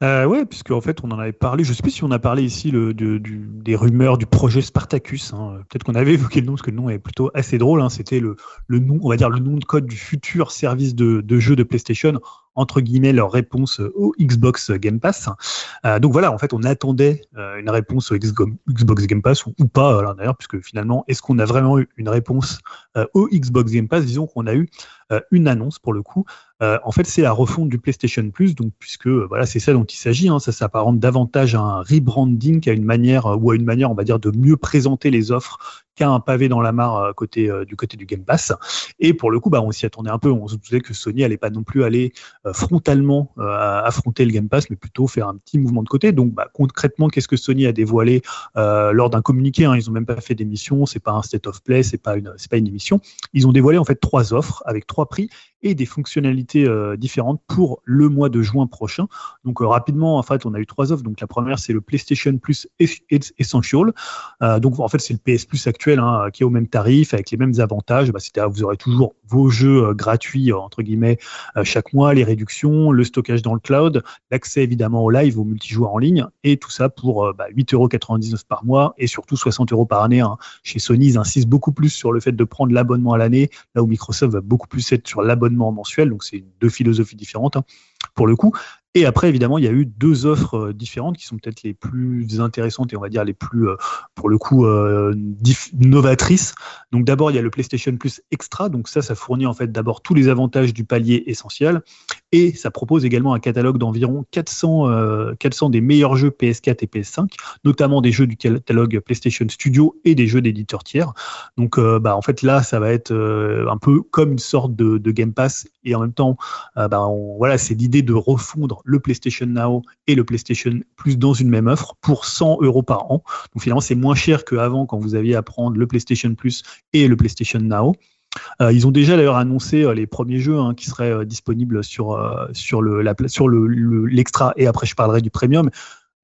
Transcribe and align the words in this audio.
Euh, 0.03 0.25
ouais, 0.25 0.45
puisque 0.45 0.69
en 0.69 0.79
fait, 0.79 1.03
on 1.03 1.09
en 1.09 1.17
avait 1.17 1.33
parlé. 1.33 1.63
Je 1.63 1.73
sais 1.73 1.81
plus 1.81 1.89
si 1.89 2.03
on 2.03 2.11
a 2.11 2.19
parlé 2.19 2.43
ici 2.43 2.69
le, 2.69 2.93
de- 2.93 3.17
du- 3.17 3.47
des 3.49 3.75
rumeurs 3.75 4.19
du 4.19 4.27
projet 4.27 4.61
Spartacus. 4.61 5.33
hein. 5.33 5.61
Peut-être 5.69 5.83
qu'on 5.83 5.95
avait 5.95 6.13
évoqué 6.13 6.39
le 6.41 6.45
nom, 6.45 6.53
parce 6.53 6.61
que 6.61 6.69
le 6.69 6.77
nom 6.77 6.89
est 6.89 6.99
plutôt 6.99 7.31
assez 7.33 7.57
drôle. 7.57 7.81
hein. 7.81 7.89
C'était 7.89 8.19
le, 8.19 8.35
le 8.67 8.77
nom, 8.79 8.99
on 9.01 9.09
va 9.09 9.17
dire 9.17 9.29
le 9.31 9.39
nom 9.39 9.57
de 9.57 9.65
code 9.65 9.87
du 9.87 9.95
futur 9.97 10.51
service 10.51 10.93
de 10.93 11.39
jeu 11.39 11.55
de 11.55 11.63
PlayStation 11.63 12.19
entre 12.57 12.81
guillemets 12.81 13.13
leur 13.13 13.31
réponse 13.31 13.79
au 13.79 14.13
Xbox 14.19 14.71
Game 14.71 14.99
Pass. 14.99 15.29
Euh, 15.85 15.99
donc 15.99 16.11
voilà, 16.11 16.31
en 16.31 16.37
fait, 16.37 16.53
on 16.53 16.63
attendait 16.63 17.21
euh, 17.37 17.57
une 17.57 17.69
réponse 17.69 18.11
au 18.11 18.17
Xbox 18.17 19.05
Game 19.05 19.21
Pass 19.21 19.45
ou, 19.45 19.53
pas, 19.67 20.15
d'ailleurs, 20.15 20.35
puisque 20.35 20.59
finalement, 20.61 21.05
est-ce 21.07 21.21
qu'on 21.21 21.39
a 21.39 21.45
vraiment 21.45 21.79
eu 21.79 21.87
une 21.97 22.09
réponse 22.09 22.59
euh, 22.97 23.05
au 23.13 23.29
Xbox 23.31 23.71
Game 23.71 23.87
Pass? 23.87 24.05
Disons 24.05 24.27
qu'on 24.27 24.47
a 24.47 24.55
eu 24.55 24.67
une 25.31 25.47
annonce 25.47 25.79
pour 25.79 25.93
le 25.93 26.01
coup. 26.01 26.25
En 26.59 26.91
fait, 26.91 27.05
c'est 27.07 27.21
la 27.21 27.31
refonte 27.31 27.69
du 27.69 27.77
PlayStation 27.77 28.29
Plus, 28.29 28.55
donc 28.55 28.73
puisque 28.77 29.07
voilà, 29.07 29.45
c'est 29.45 29.59
ça 29.61 29.71
dont 29.71 29.85
il 29.85 29.95
s'agit. 29.95 30.27
Hein, 30.27 30.39
ça 30.39 30.51
s'apparente 30.51 30.99
davantage 30.99 31.55
à 31.55 31.61
un 31.61 31.81
rebranding 31.81 32.59
qu'à 32.59 32.73
une 32.73 32.83
manière 32.83 33.41
ou 33.41 33.51
à 33.51 33.55
une 33.55 33.63
manière, 33.63 33.89
on 33.89 33.93
va 33.93 34.03
dire, 34.03 34.19
de 34.19 34.31
mieux 34.31 34.57
présenter 34.57 35.09
les 35.09 35.31
offres 35.31 35.85
qu'à 35.97 36.09
un 36.09 36.19
pavé 36.19 36.47
dans 36.47 36.61
la 36.61 36.71
mare 36.71 36.97
euh, 36.97 37.11
euh, 37.37 37.65
du 37.65 37.75
côté 37.75 37.97
du 37.97 38.05
Game 38.05 38.23
Pass. 38.23 38.53
Et 38.99 39.13
pour 39.13 39.31
le 39.31 39.39
coup, 39.39 39.49
bah, 39.49 39.61
on 39.61 39.71
s'y 39.71 39.85
attendait 39.85 40.11
un 40.11 40.19
peu. 40.19 40.31
On 40.31 40.47
se 40.47 40.55
doutait 40.55 40.79
que 40.79 40.93
Sony 40.93 41.23
allait 41.23 41.37
pas 41.37 41.49
non 41.49 41.63
plus 41.63 41.83
aller 41.83 42.13
euh, 42.45 42.53
frontalement 42.53 43.33
affronter 43.37 44.25
le 44.25 44.31
Game 44.31 44.49
Pass, 44.49 44.69
mais 44.69 44.75
plutôt 44.75 45.07
faire 45.07 45.27
un 45.27 45.35
petit 45.35 45.57
mouvement 45.57 45.83
de 45.83 45.89
côté. 45.89 46.11
Donc 46.11 46.33
bah, 46.33 46.47
concrètement, 46.53 47.07
qu'est-ce 47.07 47.27
que 47.27 47.35
Sony 47.35 47.65
a 47.65 47.71
dévoilé 47.71 48.21
lors 48.55 49.09
d'un 49.09 49.21
communiqué 49.21 49.65
hein, 49.65 49.75
Ils 49.75 49.89
ont 49.89 49.93
même 49.93 50.05
pas 50.05 50.21
fait 50.21 50.35
d'émission. 50.35 50.85
C'est 50.85 50.99
pas 50.99 51.11
un 51.11 51.21
state 51.21 51.47
of 51.47 51.61
play. 51.63 51.83
C'est 51.83 51.97
pas 51.97 52.15
pas 52.49 52.57
une 52.57 52.67
émission. 52.67 53.01
Ils 53.33 53.47
ont 53.47 53.51
dévoilé 53.51 53.77
en 53.77 53.83
fait 53.83 53.95
trois 53.95 54.33
offres 54.33 54.63
avec 54.65 54.87
trois 54.87 55.07
prix 55.07 55.29
et 55.63 55.75
des 55.75 55.85
fonctionnalités 55.85 56.67
euh, 56.67 56.95
différentes 56.97 57.41
pour 57.47 57.81
le 57.83 58.09
mois 58.09 58.29
de 58.29 58.41
juin 58.41 58.67
prochain. 58.67 59.07
Donc 59.43 59.61
euh, 59.61 59.67
rapidement, 59.67 60.17
en 60.17 60.23
fait, 60.23 60.45
on 60.45 60.53
a 60.53 60.59
eu 60.59 60.65
trois 60.65 60.91
offres. 60.91 61.03
Donc 61.03 61.19
la 61.21 61.27
première, 61.27 61.59
c'est 61.59 61.73
le 61.73 61.81
PlayStation 61.81 62.37
Plus 62.37 62.67
Es- 62.79 63.03
Es- 63.09 63.33
Essential. 63.37 63.93
Euh, 64.41 64.59
donc 64.59 64.79
en 64.79 64.87
fait, 64.87 64.99
c'est 64.99 65.13
le 65.13 65.19
PS 65.19 65.45
Plus 65.45 65.65
actuel 65.67 65.99
hein, 65.99 66.27
qui 66.31 66.43
est 66.43 66.45
au 66.45 66.49
même 66.49 66.67
tarif 66.67 67.13
avec 67.13 67.31
les 67.31 67.37
mêmes 67.37 67.59
avantages. 67.59 68.11
Bah, 68.11 68.19
C'est-à-dire 68.19 68.49
vous 68.51 68.63
aurez 68.63 68.77
toujours 68.77 69.15
vos 69.27 69.49
jeux 69.49 69.93
gratuits 69.93 70.51
entre 70.53 70.81
guillemets 70.81 71.17
chaque 71.63 71.93
mois, 71.93 72.13
les 72.13 72.23
réductions, 72.23 72.91
le 72.91 73.03
stockage 73.03 73.41
dans 73.41 73.53
le 73.53 73.59
cloud, 73.59 74.03
l'accès 74.31 74.63
évidemment 74.63 75.03
au 75.03 75.09
live, 75.09 75.39
au 75.39 75.43
multijoueur 75.43 75.93
en 75.93 75.97
ligne 75.97 76.25
et 76.43 76.57
tout 76.57 76.71
ça 76.71 76.89
pour 76.89 77.33
bah, 77.33 77.45
8,99€ 77.55 78.43
par 78.47 78.63
mois 78.65 78.93
et 78.97 79.07
surtout 79.07 79.35
60 79.37 79.71
euros 79.73 79.85
par 79.85 80.03
année. 80.03 80.21
hein. 80.21 80.37
Chez 80.63 80.79
Sony, 80.79 81.07
ils 81.07 81.17
insistent 81.17 81.49
beaucoup 81.49 81.71
plus 81.71 81.89
sur 81.89 82.11
le 82.11 82.19
fait 82.19 82.31
de 82.31 82.43
prendre 82.43 82.73
l'abonnement 82.73 83.13
à 83.13 83.17
l'année, 83.17 83.49
là 83.75 83.83
où 83.83 83.87
Microsoft 83.87 84.33
va 84.33 84.41
beaucoup 84.41 84.67
plus 84.67 84.91
être 84.91 85.07
sur 85.07 85.21
l'abonnement 85.21 85.46
mensuel. 85.55 86.09
Donc 86.09 86.23
c'est 86.23 86.43
deux 86.59 86.69
philosophies 86.69 87.15
différentes 87.15 87.55
hein, 87.55 87.63
pour 88.15 88.27
le 88.27 88.35
coup. 88.35 88.53
Et 88.97 89.05
après, 89.05 89.29
évidemment, 89.29 89.59
il 89.59 89.63
y 89.63 89.67
a 89.67 89.71
eu 89.71 89.85
deux 89.85 90.25
offres 90.25 90.57
euh, 90.57 90.73
différentes 90.73 91.17
qui 91.17 91.25
sont 91.25 91.37
peut-être 91.37 91.61
les 91.61 91.75
plus 91.75 92.41
intéressantes 92.41 92.93
et 92.93 92.97
on 92.97 92.99
va 92.99 93.09
dire 93.09 93.23
les 93.23 93.35
plus, 93.35 93.69
euh, 93.69 93.75
pour 94.15 94.27
le 94.27 94.39
coup, 94.39 94.65
euh, 94.65 95.13
novatrices. 95.73 96.55
Donc 96.91 97.05
d'abord, 97.05 97.29
il 97.29 97.35
y 97.35 97.37
a 97.37 97.43
le 97.43 97.51
PlayStation 97.51 97.95
Plus 97.95 98.21
Extra. 98.31 98.69
Donc 98.69 98.87
ça, 98.87 99.03
ça 99.03 99.13
fournit 99.13 99.45
en 99.45 99.53
fait 99.53 99.71
d'abord 99.71 100.01
tous 100.01 100.15
les 100.15 100.29
avantages 100.29 100.73
du 100.73 100.83
palier 100.83 101.23
essentiel. 101.27 101.83
Et 102.33 102.53
ça 102.53 102.71
propose 102.71 103.05
également 103.05 103.33
un 103.33 103.39
catalogue 103.39 103.77
d'environ 103.77 104.25
400, 104.31 104.89
euh, 104.89 105.33
400 105.39 105.69
des 105.69 105.79
meilleurs 105.79 106.17
jeux 106.17 106.29
PS4 106.29 106.77
et 106.81 106.85
PS5, 106.85 107.29
notamment 107.63 108.01
des 108.01 108.11
jeux 108.11 108.27
du 108.27 108.35
catalogue 108.35 108.99
PlayStation 108.99 109.47
Studio 109.47 109.95
et 110.03 110.13
des 110.13 110.27
jeux 110.27 110.41
d'éditeurs 110.41 110.83
tiers. 110.83 111.13
Donc 111.57 111.77
euh, 111.77 111.99
bah, 111.99 112.17
en 112.17 112.21
fait 112.21 112.41
là, 112.41 112.63
ça 112.63 112.79
va 112.79 112.91
être 112.91 113.11
euh, 113.11 113.69
un 113.69 113.77
peu 113.77 114.01
comme 114.01 114.33
une 114.33 114.39
sorte 114.39 114.75
de, 114.75 114.97
Game 115.11 115.33
Pass 115.33 115.67
et 115.85 115.95
en 115.95 116.01
même 116.01 116.13
temps, 116.13 116.37
euh, 116.75 116.89
bah, 116.89 117.07
voilà, 117.37 117.57
c'est 117.57 117.75
l'idée 117.75 118.01
de 118.01 118.13
refondre 118.13 118.81
le 118.83 118.99
PlayStation 118.99 119.45
Now 119.45 119.83
et 120.07 120.15
le 120.15 120.25
PlayStation 120.25 120.81
Plus 120.97 121.17
dans 121.17 121.33
une 121.33 121.49
même 121.49 121.67
offre 121.67 121.95
pour 122.01 122.25
100 122.25 122.57
euros 122.61 122.83
par 122.83 123.09
an. 123.09 123.23
Donc 123.53 123.63
finalement, 123.63 123.81
c'est 123.81 123.95
moins 123.95 124.15
cher 124.15 124.43
qu'avant 124.43 124.85
quand 124.85 124.99
vous 124.99 125.15
aviez 125.15 125.35
à 125.35 125.43
prendre 125.43 125.77
le 125.77 125.87
PlayStation 125.87 126.35
Plus 126.35 126.63
et 126.91 127.07
le 127.07 127.15
PlayStation 127.15 127.59
Now. 127.59 127.95
Euh, 128.61 128.71
ils 128.71 128.87
ont 128.87 128.91
déjà 128.91 129.15
d'ailleurs 129.15 129.37
annoncé 129.37 129.83
euh, 129.83 129.93
les 129.93 130.07
premiers 130.07 130.39
jeux 130.39 130.57
hein, 130.57 130.73
qui 130.75 130.85
seraient 130.87 131.11
euh, 131.11 131.25
disponibles 131.25 131.83
sur, 131.83 132.17
sur 132.53 132.81
le, 132.81 133.01
le- 133.67 134.05
l'extra 134.05 134.53
et 134.57 134.67
après 134.67 134.85
je 134.85 134.95
parlerai 134.95 135.21
du 135.21 135.29
premium. 135.29 135.69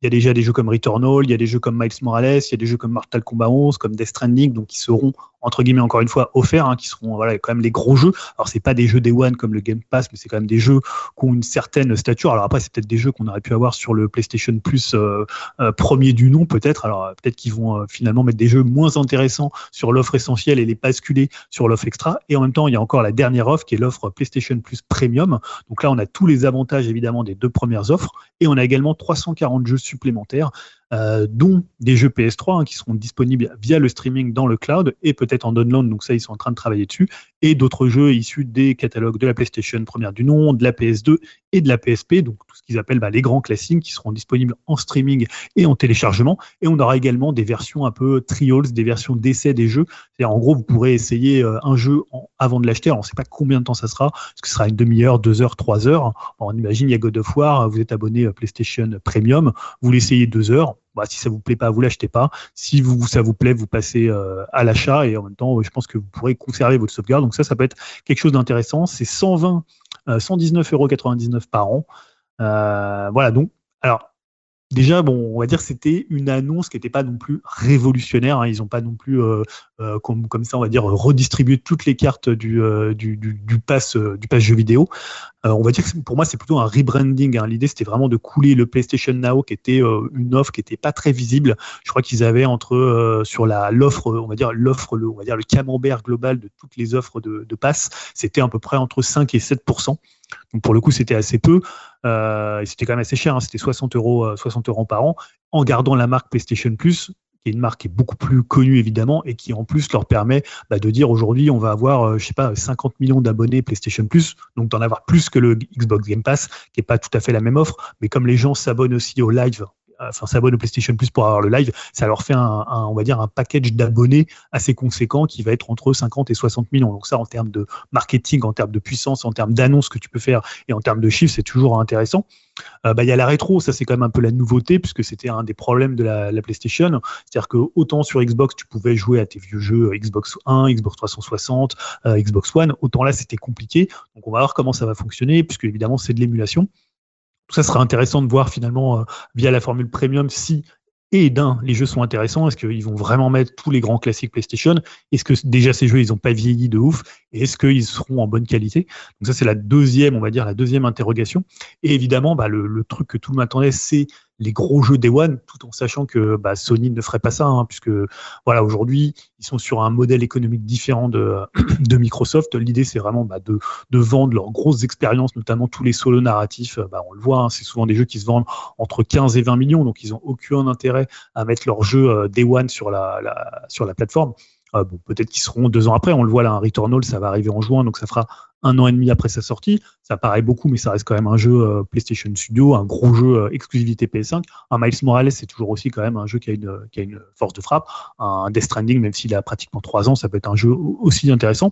Il 0.04 0.08
y 0.08 0.08
a 0.08 0.10
déjà 0.10 0.34
des 0.34 0.42
jeux 0.42 0.52
comme 0.52 0.68
Returnal, 0.68 1.24
il 1.24 1.32
y 1.32 1.34
a 1.34 1.38
des 1.38 1.48
jeux 1.48 1.60
comme 1.60 1.80
Miles 1.80 1.94
Morales, 2.02 2.42
il 2.46 2.52
y 2.52 2.54
a 2.56 2.58
des 2.58 2.66
jeux 2.66 2.76
comme 2.76 2.92
Mortal 2.92 3.24
Kombat 3.24 3.50
11, 3.50 3.78
comme 3.78 3.96
Death 3.96 4.08
Stranding, 4.08 4.52
donc 4.52 4.68
qui 4.68 4.78
seront 4.78 5.14
entre 5.44 5.62
guillemets 5.64 5.82
encore 5.82 6.02
une 6.02 6.08
fois 6.08 6.32
offerts, 6.34 6.66
hein, 6.66 6.76
qui 6.76 6.88
seront 6.88 7.16
voilà 7.16 7.38
quand 7.38 7.54
même 7.54 7.62
les 7.62 7.72
gros 7.72 7.96
jeux. 7.96 8.12
Alors 8.38 8.48
c'est 8.48 8.60
pas 8.60 8.74
des 8.74 8.88
jeux 8.88 9.00
Day 9.00 9.12
One 9.12 9.36
comme 9.36 9.54
le 9.54 9.60
Game 9.60 9.82
Pass, 9.90 10.10
mais 10.12 10.18
c'est 10.18 10.30
quand 10.30 10.38
même 10.38 10.48
des 10.48 10.60
jeux 10.60 10.80
qui 10.80 11.26
ont 11.26 11.34
une 11.34 11.44
certaine 11.44 11.96
stature. 11.96 12.32
Alors 12.32 12.44
après 12.44 12.60
c'est 12.60 12.72
peut-être 12.72 12.88
des 12.88 12.98
jeux 12.98 13.12
qu'on 13.12 13.28
aurait 13.28 13.42
pu 13.42 13.54
avoir 13.54 13.74
sur 13.74 13.94
le 13.94 14.10
PlayStation 14.10 14.58
Plus 14.60 14.94
euh, 14.94 15.26
euh, 15.60 15.72
premier 15.72 16.14
du 16.14 16.30
nom 16.30 16.46
peut-être. 16.46 16.86
Alors 16.86 17.14
peut-être 17.22 17.36
qu'ils 17.36 17.54
vont 17.54 17.78
euh, 17.78 17.86
finalement 17.90 18.24
mettre 18.24 18.38
des 18.38 18.48
jeux 18.48 18.64
moins 18.64 18.98
intéressants 18.98 19.52
sur 19.72 19.94
l'offre 19.94 20.16
essentielle 20.16 20.60
et 20.60 20.66
les 20.66 20.76
basculer 20.76 21.30
sur 21.50 21.68
l'offre 21.70 21.88
extra. 21.88 22.20
Et 22.30 22.36
en 22.36 22.42
même 22.42 22.54
temps 22.54 22.68
il 22.68 22.74
y 22.74 22.78
a 22.78 22.82
encore 22.82 23.04
la 23.04 23.12
dernière 23.12 23.48
offre 23.48 23.66
qui 23.66 23.76
est 23.76 23.78
l'offre 23.78 24.10
PlayStation 24.10 24.60
Plus 24.60 24.82
Premium. 24.82 25.40
Donc 25.70 25.84
là 25.84 25.92
on 25.92 25.98
a 25.98 26.06
tous 26.06 26.26
les 26.26 26.46
avantages 26.46 26.88
évidemment 26.88 27.24
des 27.24 27.36
deux 27.36 27.50
premières 27.50 27.92
offres 27.92 28.12
et 28.40 28.48
on 28.48 28.58
a 28.58 28.64
également 28.64 28.94
340 28.94 29.68
jeux 29.68 29.78
supplémentaires 29.94 30.52
euh, 30.92 31.28
dont 31.30 31.64
des 31.80 31.98
jeux 31.98 32.10
PS3 32.10 32.62
hein, 32.62 32.64
qui 32.66 32.76
seront 32.76 32.94
disponibles 32.94 33.56
via 33.62 33.80
le 33.80 33.90
streaming 33.90 34.34
dans 34.34 34.48
le 34.48 34.58
cloud 34.58 34.96
et 35.02 35.14
peut-être 35.14 35.46
en 35.46 35.54
download, 35.54 35.90
donc 35.90 36.04
ça 36.04 36.14
ils 36.14 36.20
sont 36.20 36.34
en 36.34 36.38
train 36.38 36.52
de 36.52 36.56
travailler 36.56 36.86
dessus, 36.86 37.08
et 37.42 37.56
d'autres 37.56 37.88
jeux 37.88 38.14
issus 38.14 38.46
des 38.46 38.76
catalogues 38.76 39.18
de 39.18 39.28
la 39.28 39.34
PlayStation 39.34 39.84
première 39.86 40.14
du 40.14 40.24
nom, 40.24 40.54
de 40.54 40.64
la 40.64 40.72
PS2 40.72 41.18
et 41.52 41.62
de 41.62 41.68
la 41.68 41.78
PSP, 41.78 42.16
donc 42.16 42.38
tout 42.48 42.56
ce 42.56 42.64
qu'ils 42.64 42.78
appellent 42.78 43.00
bah, 43.00 43.10
les 43.10 43.22
grands 43.22 43.42
classiques 43.42 43.82
qui 43.82 43.92
seront 43.92 44.12
disponibles 44.12 44.56
en 44.66 44.76
streaming 44.76 45.28
et 45.56 45.66
en 45.66 45.76
téléchargement, 45.76 46.38
et 46.62 46.68
on 46.68 46.78
aura 46.80 46.96
également 46.96 47.34
des 47.34 47.44
versions 47.44 47.86
un 47.86 47.92
peu 47.92 48.22
trials, 48.22 48.72
des 48.72 48.84
versions 48.84 49.16
d'essai 49.16 49.54
des 49.54 49.68
jeux, 49.68 49.86
c'est-à-dire 49.88 50.36
en 50.36 50.40
gros 50.40 50.56
vous 50.56 50.64
pourrez 50.64 50.94
essayer 50.94 51.44
euh, 51.44 51.60
un 51.64 51.76
jeu 51.76 52.02
avant 52.40 52.60
de 52.60 52.68
l'acheter, 52.68 52.92
on 52.92 52.98
ne 52.98 53.04
sait 53.04 53.16
pas 53.16 53.24
combien 53.24 53.60
de 53.60 53.66
temps 53.66 53.74
ça 53.74 53.88
sera, 53.88 54.12
ce 54.44 54.52
sera 54.52 54.68
une 54.68 54.76
demi-heure, 54.76 55.20
deux 55.20 55.42
heures, 55.42 55.56
trois 55.56 55.88
heures, 55.88 56.14
on 56.40 56.56
imagine 56.56 56.88
il 56.88 56.92
y 56.92 56.96
a 56.96 57.00
God 57.00 57.18
of 57.18 57.36
War, 57.36 57.70
vous 57.70 57.80
êtes 57.80 57.92
abonné 57.92 58.26
à 58.26 58.34
PlayStation 58.34 58.90
Premium, 59.04 59.54
vous 59.82 59.92
l'essayez 59.92 60.28
deux 60.28 60.52
heures, 60.52 60.73
bah, 60.96 61.04
si 61.08 61.20
ça 61.20 61.30
vous 61.30 61.40
plaît 61.40 61.56
pas, 61.56 61.70
vous 61.70 61.82
l'achetez 61.82 62.08
pas. 62.08 62.30
Si 62.56 62.84
ça 63.08 63.22
vous 63.22 63.34
plaît, 63.34 63.54
vous 63.54 63.68
passez 63.68 64.08
euh, 64.08 64.46
à 64.54 64.64
l'achat 64.64 65.06
et 65.08 65.18
en 65.18 65.24
même 65.24 65.36
temps, 65.36 65.62
je 65.62 65.70
pense 65.70 65.88
que 65.88 65.98
vous 65.98 66.08
pourrez 66.12 66.36
conserver 66.36 66.78
votre 66.78 66.94
sauvegarde. 66.94 67.24
Donc 67.24 67.36
ça, 67.36 67.44
ça 67.44 67.56
peut 67.56 67.64
être 67.64 67.78
quelque 68.06 68.20
chose 68.20 68.32
d'intéressant. 68.32 68.86
C'est 68.86 69.06
120, 69.06 69.64
euh, 70.10 70.18
119,99 70.18 70.74
euros 70.74 70.88
par 71.52 71.68
an. 71.68 71.86
Euh, 72.42 73.10
voilà. 73.12 73.32
Donc, 73.32 73.52
alors 73.82 74.13
déjà, 74.74 75.02
bon, 75.02 75.32
on 75.36 75.40
va 75.40 75.46
dire 75.46 75.62
c'était 75.62 76.06
une 76.10 76.30
annonce 76.30 76.70
qui 76.70 76.78
n'était 76.78 76.90
pas 76.90 77.04
non 77.04 77.18
plus 77.18 77.42
révolutionnaire. 77.44 78.40
hein. 78.40 78.48
Ils 78.48 78.58
n'ont 78.58 78.68
pas 78.68 78.82
non 78.82 78.96
plus, 78.96 79.22
euh, 79.22 79.44
euh, 79.80 80.00
comme, 80.00 80.28
ça, 80.44 80.58
on 80.58 80.62
va 80.62 80.70
dire, 80.70 80.84
redistribué 80.84 81.58
toutes 81.58 81.86
les 81.86 81.96
cartes 81.96 82.30
du, 82.30 82.62
euh, 82.62 82.94
du, 82.94 83.18
pass, 83.66 83.96
du 83.96 84.28
pass 84.28 84.42
jeu 84.44 84.56
vidéo. 84.56 84.88
On 85.46 85.62
va 85.62 85.72
dire 85.72 85.84
que 85.84 85.98
pour 86.00 86.16
moi, 86.16 86.24
c'est 86.24 86.38
plutôt 86.38 86.60
un 86.60 86.66
rebranding. 86.66 87.38
hein. 87.38 87.48
L'idée, 87.48 87.68
c'était 87.68 87.84
vraiment 87.84 88.08
de 88.08 88.16
couler 88.18 88.56
le 88.56 88.66
PlayStation 88.66 89.14
Now, 89.14 89.44
qui 89.44 89.54
était 89.54 89.80
une 90.14 90.36
offre 90.36 90.52
qui 90.52 90.60
n'était 90.60 90.78
pas 90.78 90.94
très 90.94 91.12
visible. 91.12 91.56
Je 91.84 91.90
crois 91.90 92.02
qu'ils 92.02 92.24
avaient 92.24 92.46
entre 92.46 93.22
sur 93.26 93.46
la 93.46 93.70
l'offre, 93.72 94.08
on 94.08 94.28
va 94.28 94.36
dire 94.36 94.54
l'offre, 94.54 94.98
on 94.98 95.18
va 95.18 95.24
dire 95.26 95.36
le 95.36 95.44
camembert 95.44 96.02
global 96.02 96.40
de 96.40 96.50
toutes 96.58 96.78
les 96.78 96.96
offres 96.96 97.20
de, 97.20 97.46
de 97.48 97.56
pass, 97.56 97.90
c'était 98.14 98.40
à 98.42 98.48
peu 98.48 98.60
près 98.60 98.78
entre 98.78 99.02
5 99.02 99.36
et 99.36 99.40
7% 99.40 99.98
donc 100.54 100.62
pour 100.62 100.74
le 100.74 100.82
coup, 100.82 100.92
c'était 100.92 101.16
assez 101.16 101.38
peu. 101.38 101.62
Euh, 102.06 102.64
c'était 102.66 102.86
quand 102.86 102.94
même 102.94 103.00
assez 103.00 103.16
cher. 103.16 103.36
hein. 103.36 103.40
C'était 103.40 103.58
60 103.58 103.96
euros, 103.96 104.26
euh, 104.26 104.36
60 104.36 104.70
euros 104.70 104.86
par 104.86 105.04
an, 105.04 105.16
en 105.52 105.64
gardant 105.64 105.96
la 105.96 106.08
marque 106.08 106.30
PlayStation 106.30 106.76
Plus, 106.76 107.12
qui 107.44 107.50
est 107.50 107.52
une 107.54 107.60
marque 107.60 107.82
qui 107.82 107.88
est 107.88 107.92
beaucoup 107.92 108.16
plus 108.16 108.44
connue 108.44 108.78
évidemment, 108.78 109.24
et 109.26 109.36
qui 109.36 109.54
en 109.54 109.64
plus 109.64 109.92
leur 109.92 110.06
permet 110.06 110.44
bah, 110.70 110.80
de 110.80 110.90
dire 110.90 111.10
aujourd'hui, 111.10 111.50
on 111.50 111.58
va 111.58 111.72
avoir, 111.72 112.04
euh, 112.04 112.18
je 112.18 112.26
sais 112.26 112.34
pas, 112.34 112.56
50 112.56 113.00
millions 113.00 113.22
d'abonnés 113.22 113.62
PlayStation 113.62 114.06
Plus, 114.06 114.36
donc 114.56 114.70
d'en 114.70 114.82
avoir 114.82 115.06
plus 115.06 115.30
que 115.30 115.40
le 115.40 115.56
Xbox 115.56 116.08
Game 116.08 116.24
Pass, 116.24 116.48
qui 116.74 116.80
est 116.80 116.84
pas 116.84 116.98
tout 116.98 117.10
à 117.14 117.20
fait 117.20 117.32
la 117.32 117.42
même 117.42 117.58
offre. 117.58 117.96
Mais 118.02 118.10
comme 118.10 118.28
les 118.28 118.38
gens 118.38 118.54
s'abonnent 118.54 118.94
aussi 118.94 119.22
au 119.22 119.30
live, 119.30 119.64
euh, 119.64 119.83
enfin 120.10 120.26
s'abonnent 120.26 120.56
au 120.56 120.58
PlayStation 120.58 120.96
Plus 120.96 121.10
pour 121.10 121.26
avoir 121.26 121.42
le 121.42 121.50
live, 121.50 121.72
ça 121.94 122.08
leur 122.08 122.22
fait 122.22 122.34
un, 122.34 122.66
on 122.70 122.94
va 122.94 123.04
dire 123.04 123.20
un 123.20 123.28
package 123.28 123.74
d'abonnés 123.74 124.28
assez 124.52 124.74
conséquent 124.74 125.26
qui 125.26 125.44
va 125.44 125.52
être 125.52 125.70
entre 125.70 125.94
50 125.94 126.30
et 126.30 126.34
60 126.34 126.72
millions. 126.72 126.92
Donc 126.92 127.08
ça, 127.08 127.18
en 127.18 127.26
termes 127.26 127.50
de 127.50 127.66
marketing, 127.92 128.44
en 128.44 128.54
termes 128.54 128.72
de 128.72 128.80
puissance, 128.80 129.26
en 129.26 129.32
termes 129.32 129.54
d'annonces 129.54 129.90
que 129.90 130.00
tu 130.00 130.10
peux 130.10 130.20
faire 130.20 130.42
et 130.68 130.74
en 130.74 130.80
termes 130.80 131.02
de 131.02 131.10
chiffres, 131.10 131.34
c'est 131.34 131.44
toujours 131.44 131.80
intéressant. 131.80 132.26
Euh, 132.86 132.94
bah, 132.94 133.04
il 133.04 133.08
y 133.08 133.12
a 133.12 133.16
la 133.16 133.26
rétro, 133.26 133.60
ça 133.60 133.74
c'est 133.74 133.86
quand 133.86 133.94
même 133.94 134.04
un 134.04 134.10
peu 134.10 134.22
la 134.22 134.32
nouveauté 134.32 134.80
puisque 134.80 135.04
c'était 135.04 135.30
un 135.30 135.44
des 135.44 135.54
problèmes 135.54 135.96
de 135.96 136.04
la, 136.04 136.32
la 136.32 136.42
PlayStation. 136.42 137.02
C'est-à-dire 137.26 137.48
que 137.48 137.58
autant 137.76 138.04
sur 138.04 138.22
Xbox 138.22 138.56
tu 138.56 138.68
pouvais 138.68 138.96
jouer 138.96 139.20
à 139.20 139.26
tes 139.26 139.40
vieux 139.40 139.60
jeux 139.60 139.92
euh, 139.92 139.98
Xbox 139.98 140.38
1, 140.46 140.72
Xbox 140.72 140.98
360, 140.98 141.76
euh, 142.06 142.22
Xbox 142.22 142.56
One, 142.56 142.74
autant 142.82 143.04
là 143.04 143.12
c'était 143.12 143.38
compliqué. 143.38 143.90
Donc 144.16 144.28
on 144.28 144.32
va 144.32 144.40
voir 144.40 144.54
comment 144.54 144.74
ça 144.74 144.86
va 144.86 144.94
fonctionner 144.94 145.44
puisque 145.44 145.64
évidemment 145.64 145.98
c'est 145.98 146.14
de 146.14 146.20
l'émulation. 146.20 146.68
Ça 147.54 147.64
sera 147.64 147.80
intéressant 147.80 148.22
de 148.22 148.28
voir 148.28 148.50
finalement 148.50 149.00
euh, 149.00 149.04
via 149.36 149.52
la 149.52 149.60
formule 149.60 149.90
premium 149.90 150.30
si 150.30 150.64
et 151.14 151.30
d'un, 151.30 151.60
les 151.62 151.76
jeux 151.76 151.86
sont 151.86 152.02
intéressants. 152.02 152.48
Est-ce 152.48 152.58
qu'ils 152.58 152.84
vont 152.84 152.96
vraiment 152.96 153.30
mettre 153.30 153.54
tous 153.56 153.70
les 153.70 153.80
grands 153.80 154.00
classiques 154.00 154.32
PlayStation 154.32 154.76
Est-ce 155.12 155.24
que 155.24 155.34
déjà 155.44 155.72
ces 155.72 155.88
jeux, 155.88 156.02
ils 156.02 156.08
n'ont 156.08 156.18
pas 156.18 156.34
vieilli 156.34 156.70
de 156.70 156.80
ouf 156.80 157.04
est-ce 157.34 157.58
qu'ils 157.58 157.86
seront 157.86 158.22
en 158.22 158.28
bonne 158.28 158.46
qualité? 158.46 158.82
Donc 159.20 159.28
ça, 159.28 159.34
c'est 159.34 159.46
la 159.46 159.56
deuxième, 159.56 160.16
on 160.16 160.20
va 160.20 160.30
dire, 160.30 160.46
la 160.46 160.54
deuxième 160.54 160.86
interrogation. 160.86 161.44
Et 161.82 161.94
évidemment, 161.94 162.36
bah, 162.36 162.48
le, 162.48 162.68
le 162.68 162.84
truc 162.84 163.08
que 163.08 163.18
tout 163.18 163.32
le 163.32 163.38
monde 163.38 163.44
attendait, 163.44 163.72
c'est 163.72 164.08
les 164.40 164.52
gros 164.52 164.82
jeux 164.82 164.98
Day 164.98 165.10
One, 165.10 165.40
tout 165.48 165.66
en 165.68 165.72
sachant 165.72 166.06
que 166.06 166.36
bah, 166.36 166.56
Sony 166.56 166.90
ne 166.90 167.02
ferait 167.02 167.20
pas 167.20 167.32
ça, 167.32 167.46
hein, 167.46 167.66
puisque 167.66 167.92
voilà, 168.46 168.64
aujourd'hui, 168.64 169.14
ils 169.40 169.46
sont 169.46 169.58
sur 169.58 169.82
un 169.82 169.90
modèle 169.90 170.24
économique 170.24 170.66
différent 170.66 171.10
de, 171.10 171.38
Microsoft. 171.98 172.56
L'idée, 172.56 172.84
c'est 172.84 173.00
vraiment 173.00 173.26
bah, 173.26 173.40
de, 173.40 173.60
vendre 173.92 174.34
leurs 174.34 174.52
grosses 174.52 174.84
expériences, 174.84 175.36
notamment 175.36 175.68
tous 175.68 175.84
les 175.84 175.94
solos 175.94 176.22
narratifs. 176.22 176.80
Bah, 176.92 177.02
on 177.10 177.14
le 177.14 177.20
voit, 177.20 177.40
hein, 177.40 177.50
c'est 177.50 177.64
souvent 177.64 177.86
des 177.86 177.96
jeux 177.96 178.06
qui 178.06 178.20
se 178.20 178.26
vendent 178.26 178.46
entre 178.78 179.04
15 179.04 179.38
et 179.38 179.42
20 179.42 179.56
millions, 179.56 179.86
donc 179.86 180.04
ils 180.04 180.12
n'ont 180.12 180.22
aucun 180.24 180.68
intérêt 180.68 181.08
à 181.36 181.46
mettre 181.46 181.64
leurs 181.66 181.84
jeux 181.84 182.10
euh, 182.10 182.28
Day 182.28 182.44
One 182.44 182.70
sur 182.70 182.90
la, 182.92 183.20
plateforme. 183.96 184.34
Euh, 184.76 184.84
bon, 184.84 185.00
peut-être 185.06 185.30
qu'ils 185.30 185.44
seront 185.44 185.70
deux 185.70 185.88
ans 185.88 185.94
après. 185.94 186.14
On 186.14 186.24
le 186.24 186.32
voit 186.32 186.44
là, 186.44 186.52
un 186.52 186.60
Returnal, 186.60 187.04
ça 187.04 187.20
va 187.20 187.28
arriver 187.28 187.50
en 187.50 187.62
juin, 187.62 187.84
donc 187.84 187.98
ça 187.98 188.08
fera 188.08 188.28
un 188.64 188.80
an 188.80 188.88
et 188.88 188.92
demi 188.92 189.12
après 189.12 189.30
sa 189.30 189.42
sortie. 189.42 189.82
Ça 190.02 190.18
paraît 190.18 190.42
beaucoup, 190.42 190.68
mais 190.68 190.78
ça 190.78 190.92
reste 190.92 191.06
quand 191.06 191.16
même 191.16 191.28
un 191.28 191.38
jeu 191.38 191.62
euh, 191.62 191.84
PlayStation 191.84 192.30
Studio, 192.36 192.76
un 192.76 192.86
gros 192.86 193.14
jeu 193.14 193.44
euh, 193.44 193.50
exclusivité 193.52 194.08
PS5. 194.08 194.44
Un 194.72 194.78
Miles 194.78 194.94
Morales, 195.04 195.32
c'est 195.32 195.46
toujours 195.46 195.70
aussi 195.70 195.90
quand 195.90 196.02
même 196.02 196.18
un 196.18 196.26
jeu 196.26 196.40
qui 196.40 196.50
a 196.50 196.54
une, 196.54 197.20
force 197.36 197.54
de 197.54 197.62
frappe. 197.62 197.88
Un 198.20 198.50
Death 198.52 198.64
Stranding, 198.64 199.00
même 199.00 199.14
s'il 199.14 199.36
a 199.36 199.42
pratiquement 199.42 199.82
trois 199.82 200.10
ans, 200.10 200.16
ça 200.16 200.30
peut 200.30 200.38
être 200.38 200.50
un 200.50 200.56
jeu 200.56 200.72
aussi 200.72 201.32
intéressant. 201.32 201.72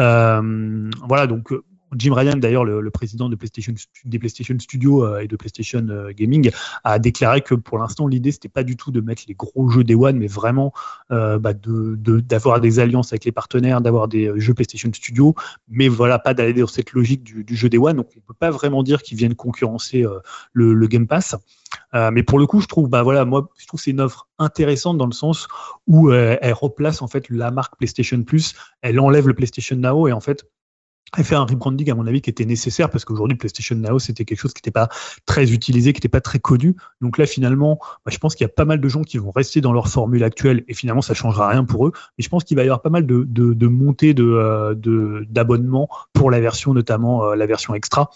Euh, 0.00 0.90
voilà, 1.06 1.26
donc 1.26 1.52
Jim 1.96 2.14
Ryan, 2.14 2.36
d'ailleurs, 2.36 2.64
le, 2.64 2.90
président 2.90 3.28
de 3.28 3.36
PlayStation, 3.36 3.72
des 4.04 4.18
PlayStation 4.18 4.56
Studios 4.58 5.04
euh, 5.04 5.20
et 5.20 5.28
de 5.28 5.36
PlayStation 5.36 5.86
euh, 5.88 6.12
Gaming, 6.12 6.50
a 6.84 6.98
déclaré 6.98 7.40
que 7.40 7.54
pour 7.54 7.78
l'instant, 7.78 8.06
l'idée, 8.06 8.32
c'était 8.32 8.48
pas 8.48 8.62
du 8.62 8.76
tout 8.76 8.90
de 8.90 9.00
mettre 9.00 9.22
les 9.28 9.34
gros 9.34 9.68
jeux 9.68 9.84
Day 9.84 9.94
One, 9.94 10.18
mais 10.18 10.26
vraiment 10.26 10.72
euh, 11.10 11.38
bah, 11.38 11.52
d'avoir 11.54 12.60
des 12.60 12.78
alliances 12.78 13.12
avec 13.12 13.24
les 13.24 13.32
partenaires, 13.32 13.80
d'avoir 13.80 14.08
des 14.08 14.32
jeux 14.40 14.54
PlayStation 14.54 14.90
Studios, 14.92 15.34
mais 15.68 15.88
voilà, 15.88 16.18
pas 16.18 16.34
d'aller 16.34 16.54
dans 16.54 16.66
cette 16.66 16.92
logique 16.92 17.22
du, 17.22 17.56
jeu 17.56 17.68
Day 17.68 17.78
One. 17.78 17.96
Donc, 17.96 18.08
on 18.16 18.20
peut 18.20 18.34
pas 18.38 18.50
vraiment 18.50 18.82
dire 18.82 19.02
qu'ils 19.02 19.18
viennent 19.18 19.34
concurrencer 19.34 20.04
le, 20.52 20.86
Game 20.88 21.06
Pass. 21.06 21.36
Mais 21.92 22.22
pour 22.22 22.38
le 22.38 22.46
coup, 22.46 22.60
je 22.60 22.66
trouve, 22.66 22.88
bah 22.88 23.02
voilà, 23.02 23.24
moi, 23.24 23.50
je 23.58 23.66
trouve 23.66 23.80
c'est 23.80 23.90
une 23.90 24.00
offre 24.00 24.28
intéressante 24.38 24.96
dans 24.96 25.06
le 25.06 25.12
sens 25.12 25.48
où 25.86 26.10
elle 26.12 26.52
replace 26.52 27.02
en 27.02 27.08
fait 27.08 27.28
la 27.28 27.50
marque 27.50 27.76
PlayStation 27.76 28.22
Plus, 28.22 28.54
elle 28.80 28.98
enlève 29.00 29.28
le 29.28 29.34
PlayStation 29.34 29.76
Now 29.76 30.08
et 30.08 30.12
en 30.12 30.20
fait 30.20 30.46
elle 31.16 31.24
fait 31.24 31.34
un 31.34 31.44
rebranding 31.44 31.90
à 31.90 31.94
mon 31.94 32.06
avis 32.06 32.20
qui 32.20 32.30
était 32.30 32.44
nécessaire 32.44 32.90
parce 32.90 33.04
qu'aujourd'hui 33.04 33.36
PlayStation 33.36 33.76
Now 33.76 33.98
c'était 33.98 34.24
quelque 34.24 34.38
chose 34.38 34.52
qui 34.52 34.58
n'était 34.58 34.70
pas 34.70 34.88
très 35.26 35.52
utilisé, 35.52 35.92
qui 35.92 35.98
n'était 35.98 36.08
pas 36.08 36.20
très 36.20 36.38
connu. 36.38 36.76
Donc 37.00 37.18
là 37.18 37.26
finalement, 37.26 37.78
bah, 38.04 38.12
je 38.12 38.18
pense 38.18 38.34
qu'il 38.34 38.44
y 38.44 38.50
a 38.50 38.52
pas 38.52 38.64
mal 38.64 38.80
de 38.80 38.88
gens 38.88 39.02
qui 39.02 39.18
vont 39.18 39.30
rester 39.30 39.60
dans 39.60 39.72
leur 39.72 39.88
formule 39.88 40.22
actuelle 40.24 40.64
et 40.68 40.74
finalement 40.74 41.02
ça 41.02 41.14
changera 41.14 41.48
rien 41.48 41.64
pour 41.64 41.86
eux. 41.86 41.92
Mais 42.16 42.24
je 42.24 42.28
pense 42.28 42.44
qu'il 42.44 42.56
va 42.56 42.62
y 42.62 42.66
avoir 42.66 42.82
pas 42.82 42.90
mal 42.90 43.06
de, 43.06 43.24
de, 43.26 43.54
de 43.54 43.66
montées 43.66 44.14
de, 44.14 44.74
de, 44.74 45.26
d'abonnements 45.30 45.88
pour 46.12 46.30
la 46.30 46.40
version 46.40 46.74
notamment 46.74 47.24
euh, 47.24 47.34
la 47.36 47.46
version 47.46 47.74
extra. 47.74 48.10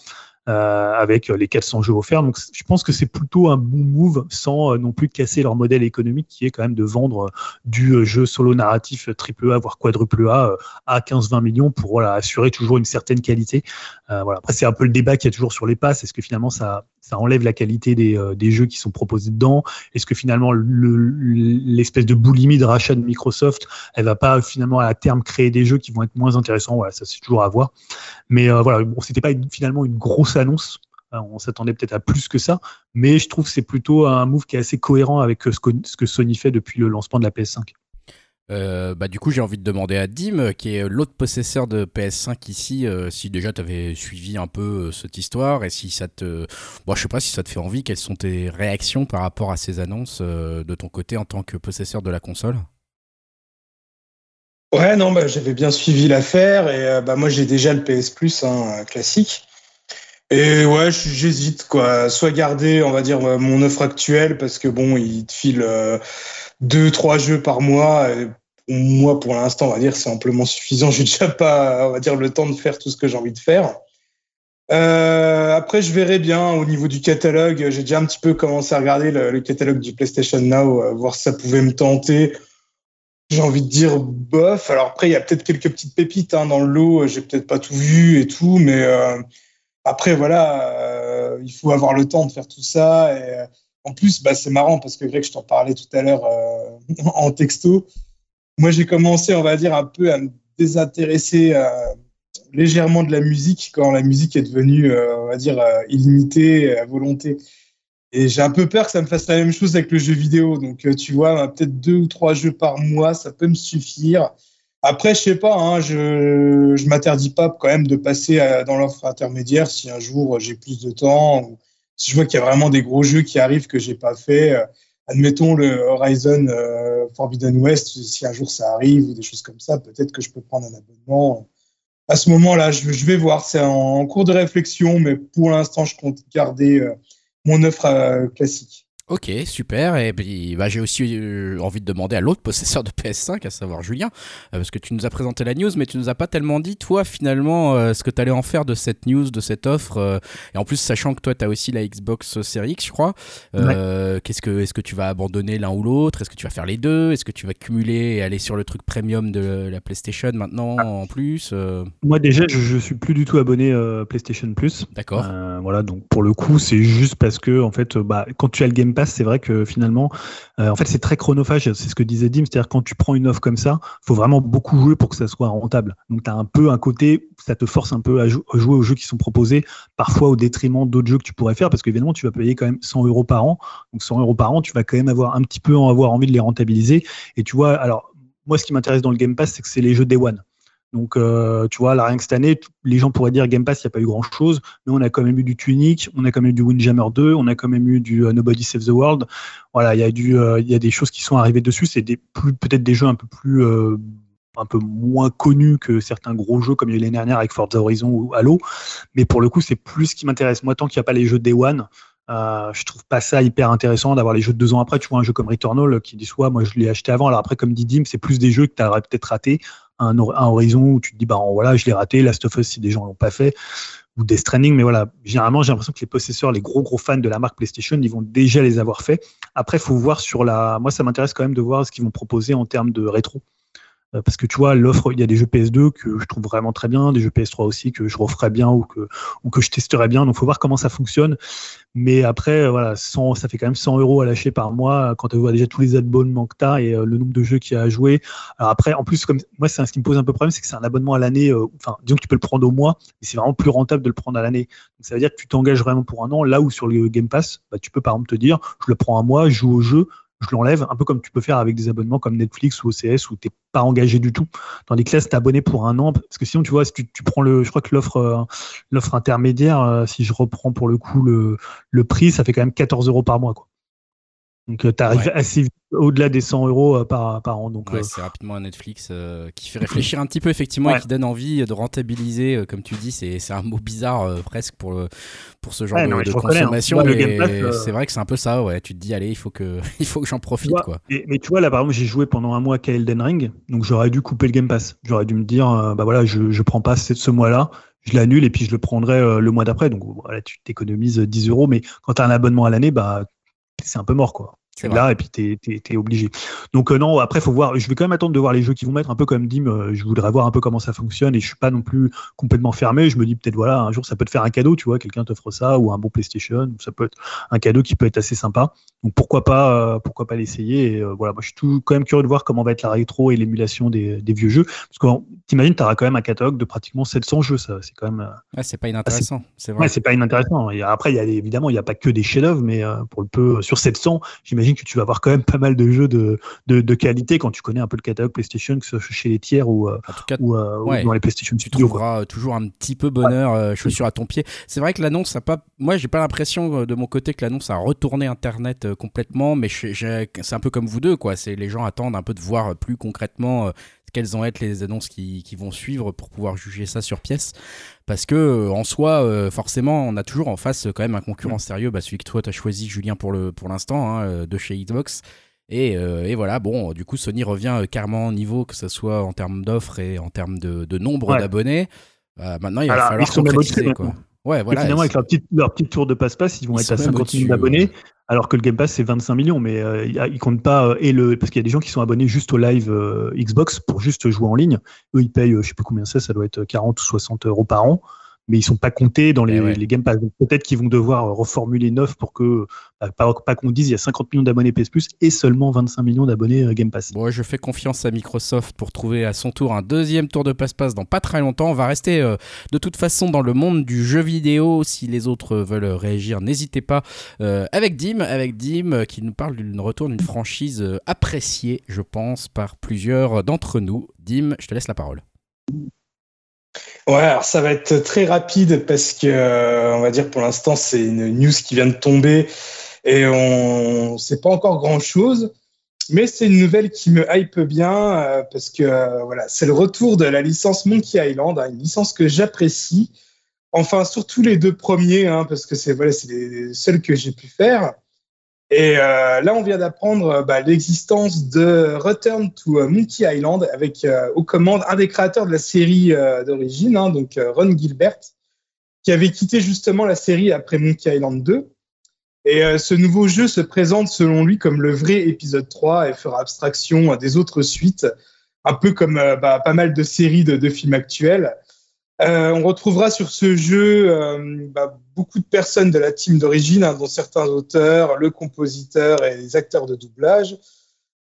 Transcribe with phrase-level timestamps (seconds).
[0.49, 2.21] Euh, avec les 400 jeux offerts.
[2.21, 5.55] Donc, je pense que c'est plutôt un bon move sans euh, non plus casser leur
[5.55, 7.31] modèle économique qui est quand même de vendre
[7.63, 11.91] du euh, jeu solo narratif triple A voire quadruple A euh, à 15-20 millions pour
[11.91, 13.63] voilà, assurer toujours une certaine qualité.
[14.09, 14.39] Euh, voilà.
[14.39, 16.03] Après, c'est un peu le débat qu'il y a toujours sur les passes.
[16.03, 19.29] Est-ce que finalement ça, ça enlève la qualité des, euh, des jeux qui sont proposés
[19.29, 24.79] dedans Est-ce que finalement l'espèce de boulimie de rachat de Microsoft, elle va pas finalement
[24.79, 26.77] à terme créer des jeux qui vont être moins intéressants?
[26.77, 27.73] Voilà, ça c'est toujours à voir.
[28.29, 30.79] Mais euh, voilà, bon, c'était pas finalement une grosse annonce.
[31.13, 32.61] Euh, on s'attendait peut-être à plus que ça,
[32.93, 35.71] mais je trouve que c'est plutôt un move qui est assez cohérent avec ce que,
[35.83, 37.73] ce que Sony fait depuis le lancement de la PS5.
[38.53, 41.85] Euh, bah, du coup, j'ai envie de demander à Dim, qui est l'autre possesseur de
[41.85, 45.89] PS5 ici, euh, si déjà tu avais suivi un peu euh, cette histoire et si
[45.89, 46.45] ça te.
[46.85, 49.51] Bon, je sais pas si ça te fait envie, quelles sont tes réactions par rapport
[49.51, 52.57] à ces annonces euh, de ton côté en tant que possesseur de la console?
[54.73, 58.09] Ouais, non, bah, j'avais bien suivi l'affaire et euh, bah, moi j'ai déjà le PS
[58.09, 59.43] Plus hein, euh, classique.
[60.31, 62.09] Et ouais, j'hésite quoi.
[62.09, 65.61] Soit garder, on va dire, euh, mon offre actuelle parce que bon, il te file
[65.61, 65.99] euh,
[66.59, 68.07] deux, trois jeux par mois.
[68.67, 70.89] Moi, pour l'instant, on va dire, c'est amplement suffisant.
[70.91, 73.33] J'ai déjà pas, on va dire, le temps de faire tout ce que j'ai envie
[73.33, 73.75] de faire.
[74.71, 77.69] Euh, après, je verrai bien au niveau du catalogue.
[77.69, 81.15] J'ai déjà un petit peu commencé à regarder le, catalogue du PlayStation Now, euh, voir
[81.15, 82.33] si ça pouvait me tenter.
[83.29, 84.69] J'ai envie de dire bof.
[84.69, 87.07] Alors après, il y a peut-être quelques petites pépites hein, dans le lot.
[87.07, 89.21] J'ai peut-être pas tout vu et tout, mais euh,
[89.83, 93.17] après voilà, il faut avoir le temps de faire tout ça.
[93.17, 93.45] Et
[93.83, 96.23] en plus, bah, c'est marrant parce que Greg, je t'en parlais tout à l'heure
[97.15, 97.85] en texto.
[98.59, 101.65] Moi, j'ai commencé, on va dire, un peu à me désintéresser euh,
[102.53, 106.77] légèrement de la musique quand la musique est devenue, euh, on va dire, euh, illimitée
[106.77, 107.37] à volonté.
[108.11, 110.13] Et j'ai un peu peur que ça me fasse la même chose avec le jeu
[110.13, 110.59] vidéo.
[110.59, 114.29] Donc, tu vois, peut-être deux ou trois jeux par mois, ça peut me suffire.
[114.83, 118.37] Après, je sais pas, hein, je je m'interdis pas quand même de passer
[118.67, 121.57] dans l'offre intermédiaire si un jour j'ai plus de temps ou
[121.95, 124.15] si je vois qu'il y a vraiment des gros jeux qui arrivent que j'ai pas
[124.15, 124.55] fait.
[125.07, 129.59] Admettons le Horizon euh, Forbidden West, si un jour ça arrive ou des choses comme
[129.59, 131.47] ça, peut-être que je peux prendre un abonnement.
[132.07, 133.45] À ce moment-là, je, vais voir.
[133.45, 136.95] C'est en, en cours de réflexion, mais pour l'instant, je compte garder euh,
[137.45, 138.82] mon offre euh, classique.
[139.09, 139.97] Ok, super.
[139.97, 143.49] Et puis, bah, j'ai aussi euh, envie de demander à l'autre possesseur de PS5, à
[143.49, 146.15] savoir Julien, euh, parce que tu nous as présenté la news, mais tu nous as
[146.15, 149.29] pas tellement dit, toi, finalement, euh, ce que tu allais en faire de cette news,
[149.29, 150.21] de cette offre.
[150.55, 153.13] et en plus, sachant que toi, tu as aussi la Xbox Series X, je crois.
[153.51, 156.21] Qu'est-ce que, est-ce que tu vas abandonner l'un ou l'autre?
[156.21, 157.11] Est-ce que tu vas faire les deux?
[157.11, 160.77] Est-ce que tu vas cumuler et aller sur le truc premium de la PlayStation maintenant
[160.77, 161.53] en plus
[162.03, 163.73] Moi déjà, je, je suis plus du tout abonné
[164.07, 164.85] PlayStation Plus.
[164.95, 165.25] D'accord.
[165.61, 168.67] Voilà, donc pour le coup, c'est juste parce que en fait, bah, quand tu as
[168.67, 170.11] le Game C'est vrai que finalement,
[170.59, 171.71] euh, en fait, c'est très chronophage.
[171.73, 174.41] C'est ce que disait Dim, c'est-à-dire quand tu prends une offre comme ça, faut vraiment
[174.41, 175.95] beaucoup jouer pour que ça soit rentable.
[176.09, 178.81] Donc tu as un peu un côté, ça te force un peu à jouer aux
[178.81, 179.65] jeux qui sont proposés,
[179.97, 182.65] parfois au détriment d'autres jeux que tu pourrais faire, parce qu'évidemment, tu vas payer quand
[182.65, 183.57] même 100 euros par an.
[183.91, 186.11] Donc 100 euros par an, tu vas quand même avoir un petit peu en avoir
[186.11, 187.05] envie de les rentabiliser.
[187.37, 188.13] Et tu vois, alors
[188.45, 190.43] moi, ce qui m'intéresse dans le Game Pass, c'est que c'est les jeux Day One.
[190.93, 193.83] Donc, euh, tu vois, là, rien que cette année, les gens pourraient dire Game Pass,
[193.83, 196.23] il n'y a pas eu grand-chose, mais on a quand même eu du Tunic, on
[196.23, 198.63] a quand même eu du Windjammer 2, on a quand même eu du euh, Nobody
[198.63, 199.25] Save the World.
[199.73, 201.87] Voilà, il y a euh, y a des choses qui sont arrivées dessus.
[201.87, 206.75] C'est peut-être des jeux un peu plus, un peu moins connus que certains gros jeux
[206.75, 208.59] comme il y a eu l'année dernière avec Forza Horizon ou Halo.
[209.15, 210.61] Mais pour le coup, c'est plus ce qui m'intéresse.
[210.61, 211.87] Moi, tant qu'il n'y a pas les jeux Day One,
[212.29, 214.99] euh, je trouve pas ça hyper intéressant d'avoir les jeux de deux ans après.
[214.99, 217.27] Tu vois, un jeu comme Returnal qui dit soit, moi je l'ai acheté avant.
[217.27, 219.59] Alors après, comme dit Dim, c'est plus des jeux que tu aurais peut-être raté.
[220.03, 222.21] Un, hor- un Horizon où tu te dis, bah voilà, je l'ai raté.
[222.21, 223.55] Last of Us, si des gens l'ont pas fait.
[224.17, 224.75] Ou Death Stranding.
[224.75, 227.57] Mais voilà, généralement, j'ai l'impression que les possesseurs, les gros gros fans de la marque
[227.57, 229.23] PlayStation, ils vont déjà les avoir fait.
[229.55, 230.77] Après, faut voir sur la.
[230.79, 233.41] Moi, ça m'intéresse quand même de voir ce qu'ils vont proposer en termes de rétro.
[234.15, 236.43] Euh, Parce que tu vois, l'offre, il y a des jeux PS2 que je trouve
[236.43, 239.07] vraiment très bien, des jeux PS3 aussi que je referais bien ou que,
[239.61, 240.25] je testerais bien.
[240.25, 241.37] Donc, faut voir comment ça fonctionne.
[241.95, 245.11] Mais après, euh, voilà, 100, ça fait quand même 100 euros à lâcher par mois
[245.11, 247.43] euh, quand tu vois déjà tous les abonnements que tu as et le nombre de
[247.43, 248.21] jeux qu'il y a à jouer.
[248.57, 250.67] Après, en plus, comme moi, c'est ce qui me pose un peu problème, c'est que
[250.67, 251.51] c'est un abonnement à l'année.
[252.03, 254.13] disons que tu peux le prendre au mois, mais c'est vraiment plus rentable de le
[254.13, 254.67] prendre à l'année.
[255.01, 256.43] Ça veut dire que tu t'engages vraiment pour un an.
[256.43, 258.95] Là où sur le Game Pass, bah, tu peux par exemple te dire, je le
[258.95, 260.07] prends un mois, je joue au jeu,
[260.43, 263.29] je l'enlève, un peu comme tu peux faire avec des abonnements comme Netflix ou OCS
[263.29, 264.47] où tu n'es pas engagé du tout.
[264.85, 267.23] Tandis que là, si abonné pour un an, parce que sinon, tu vois, si tu,
[267.23, 271.21] prends le, je crois que l'offre euh, intermédiaire, euh, si je reprends pour le coup
[271.21, 271.57] le,
[271.91, 273.53] le prix, ça fait quand même 14 euros par mois.
[273.53, 273.67] Quoi.
[274.67, 275.31] Donc, tu arrives Ouais.
[275.33, 277.69] assez vite au-delà des 100 euros euh, par, par an.
[277.69, 280.89] Donc, Ouais, euh, c'est rapidement un Netflix euh, qui fait réfléchir un petit peu effectivement
[280.89, 280.97] Ouais.
[280.97, 284.21] et qui donne envie de rentabiliser, euh, comme tu dis, c'est c'est un mot bizarre
[284.23, 285.09] euh, presque pour, le-
[285.61, 286.33] pour ce genre de, de hein.
[286.33, 288.81] consommation, euh, c'est vrai que c'est un peu ça, ouais.
[288.81, 290.99] Tu te dis, allez, il faut que, il faut que j'en profite, vois, quoi.
[291.09, 293.51] Et- mais tu vois, là, par exemple, j'ai joué pendant un mois à Elden Ring,
[293.69, 294.97] donc j'aurais dû couper le Game Pass.
[295.03, 297.69] J'aurais dû me dire, euh, bah voilà, je, je prends pas ce, ce mois-là,
[298.01, 299.89] je l'annule et puis je le prendrai euh, le mois d'après.
[299.89, 303.25] Donc voilà, tu t'économises 10 euros, mais quand tu as un abonnement à l'année, bah
[303.83, 304.57] c'est un peu mort, quoi.
[304.81, 306.29] Là et puis t'es t'es obligé.
[306.73, 307.77] Donc euh, non, après faut voir.
[307.77, 309.47] Je vais quand même attendre de voir les jeux qu'ils vont mettre un peu comme
[309.47, 309.67] Dim.
[309.67, 312.11] euh, je voudrais voir un peu comment ça fonctionne et je suis pas non plus
[312.35, 313.09] complètement fermé.
[313.09, 314.99] Je me dis peut-être voilà un jour ça peut te faire un cadeau, tu vois,
[314.99, 316.69] quelqu'un t'offre ça ou un bon PlayStation.
[316.79, 317.17] Ça peut être
[317.51, 318.73] un cadeau qui peut être assez sympa.
[319.03, 320.93] Donc pourquoi pas euh, pourquoi pas l'essayer.
[320.93, 322.89] Et voilà, moi je suis tout quand même curieux de voir comment va être la
[322.89, 326.57] rétro et l'émulation des, des vieux jeux parce que t'imagines, t'auras quand même un catalogue
[326.57, 327.57] de pratiquement 700 jeux.
[327.57, 328.29] Ça, c'est quand même.
[328.57, 329.81] Ouais, c'est pas inintéressant, c'est vrai.
[329.83, 330.69] Ouais, c'est pas inintéressant.
[330.71, 333.21] Et après, il y a évidemment, il n'y a pas que des chefs-d'œuvre, mais pour
[333.21, 336.07] le peu sur 700, j'imagine que tu vas avoir quand même pas mal de jeux
[336.07, 339.13] de, de, de qualité quand tu connais un peu le catalogue PlayStation, que ce soit
[339.13, 341.03] chez les tiers ou, euh, en tout cas, ou, euh, ou ouais.
[341.03, 341.89] dans les PlayStation tu Studios.
[341.89, 341.99] quoi.
[341.99, 344.45] trouveras euh, toujours un petit peu bonheur, euh, chaussure à ton pied.
[344.67, 345.65] C'est vrai que l'annonce a pas.
[345.79, 350.53] Moi, j'ai pas l'impression de mon côté que l'annonce a retourné Internet complètement, mais c'est
[350.53, 351.35] un peu comme vous deux, quoi.
[351.35, 353.71] C'est les gens attendent un peu de voir plus concrètement
[354.13, 357.51] quelles vont être les annonces qui, qui vont suivre pour pouvoir juger ça sur pièce.
[358.05, 361.15] Parce que euh, en soi, euh, forcément, on a toujours en face euh, quand même
[361.15, 364.77] un concurrent sérieux, bah, celui que toi t'as choisi, Julien, pour l'instant, hein, de chez
[364.77, 365.21] Xbox.
[365.69, 369.23] Et, euh, et voilà, bon, du coup, Sony revient carrément au niveau, que ce soit
[369.23, 371.39] en termes d'offres et en termes de, de nombre Ouais.
[371.39, 371.87] d'abonnés.
[372.39, 374.05] Euh, maintenant, il va Alors, falloir concrétiser, quoi.
[374.07, 374.21] maintenant.
[374.45, 374.81] Ouais, voilà.
[374.81, 376.97] finalement, et avec leur petite, leur petite tour de passe-passe, ils vont Ils être à
[376.97, 377.91] sont même 50 millions au-dessus, d'abonnés, ouais.
[378.27, 379.59] alors que le Game Pass, c'est 25 millions.
[379.59, 381.89] Mais euh, ils comptent pas, euh, et le, parce qu'il y a des gens qui
[381.89, 384.79] sont abonnés juste au live euh, Xbox pour juste jouer en ligne.
[385.15, 387.45] Eux, ils payent, euh, je sais plus combien c'est, ça doit être 40 ou 60
[387.45, 388.01] euros par an.
[388.47, 389.73] Mais ils sont pas comptés dans les, Eh ouais.
[389.73, 390.19] les Game Pass.
[390.19, 392.65] Donc, Peut-être qu'ils vont devoir euh, reformuler neuf pour que,
[392.99, 395.71] bah, pas, pas qu'on dise il y a 50 millions d'abonnés PS Plus et seulement
[395.71, 397.13] 25 millions d'abonnés euh, Game Pass.
[397.13, 400.51] Bon, je fais confiance à Microsoft pour trouver à son tour un deuxième tour de
[400.51, 401.69] passe-passe dans pas très longtemps.
[401.69, 402.35] On va rester euh,
[402.71, 404.83] de toute façon dans le monde du jeu vidéo.
[404.83, 407.03] Si les autres veulent réagir, n'hésitez pas.
[407.41, 411.83] Euh, avec Dim, avec Dim euh, qui nous parle d'une retour d'une franchise euh, appréciée,
[411.87, 414.07] je pense, par plusieurs d'entre nous.
[414.19, 415.21] Dim, je te laisse la parole.
[417.07, 420.75] Ouais, alors ça va être très rapide parce que, euh, on va dire pour l'instant,
[420.75, 422.47] c'est une news qui vient de tomber
[423.03, 425.53] et on sait pas encore grand chose.
[426.09, 429.73] Mais c'est une nouvelle qui me hype bien euh, parce que euh, voilà, c'est le
[429.73, 433.11] retour de la licence Monkey Island, hein, une licence que j'apprécie.
[433.71, 437.31] Enfin, surtout les deux premiers, hein, parce que c'est voilà, c'est les seuls que j'ai
[437.31, 437.93] pu faire.
[438.69, 443.67] Et euh, là, on vient d'apprendre euh, bah, l'existence de Return to euh, Monkey Island
[443.71, 447.51] avec euh, aux commandes un des créateurs de la série euh, d'origine, hein, donc euh,
[447.51, 448.19] Ron Gilbert,
[449.03, 451.69] qui avait quitté justement la série après Monkey Island 2.
[452.45, 456.41] Et ce nouveau jeu se présente selon lui comme le vrai épisode 3 et fera
[456.41, 458.05] abstraction des autres suites,
[458.65, 461.55] un peu comme bah, pas mal de séries de, de films actuels.
[462.21, 466.83] Euh, on retrouvera sur ce jeu euh, bah, beaucoup de personnes de la team d'origine,
[466.83, 470.57] hein, dont certains auteurs, le compositeur et les acteurs de doublage.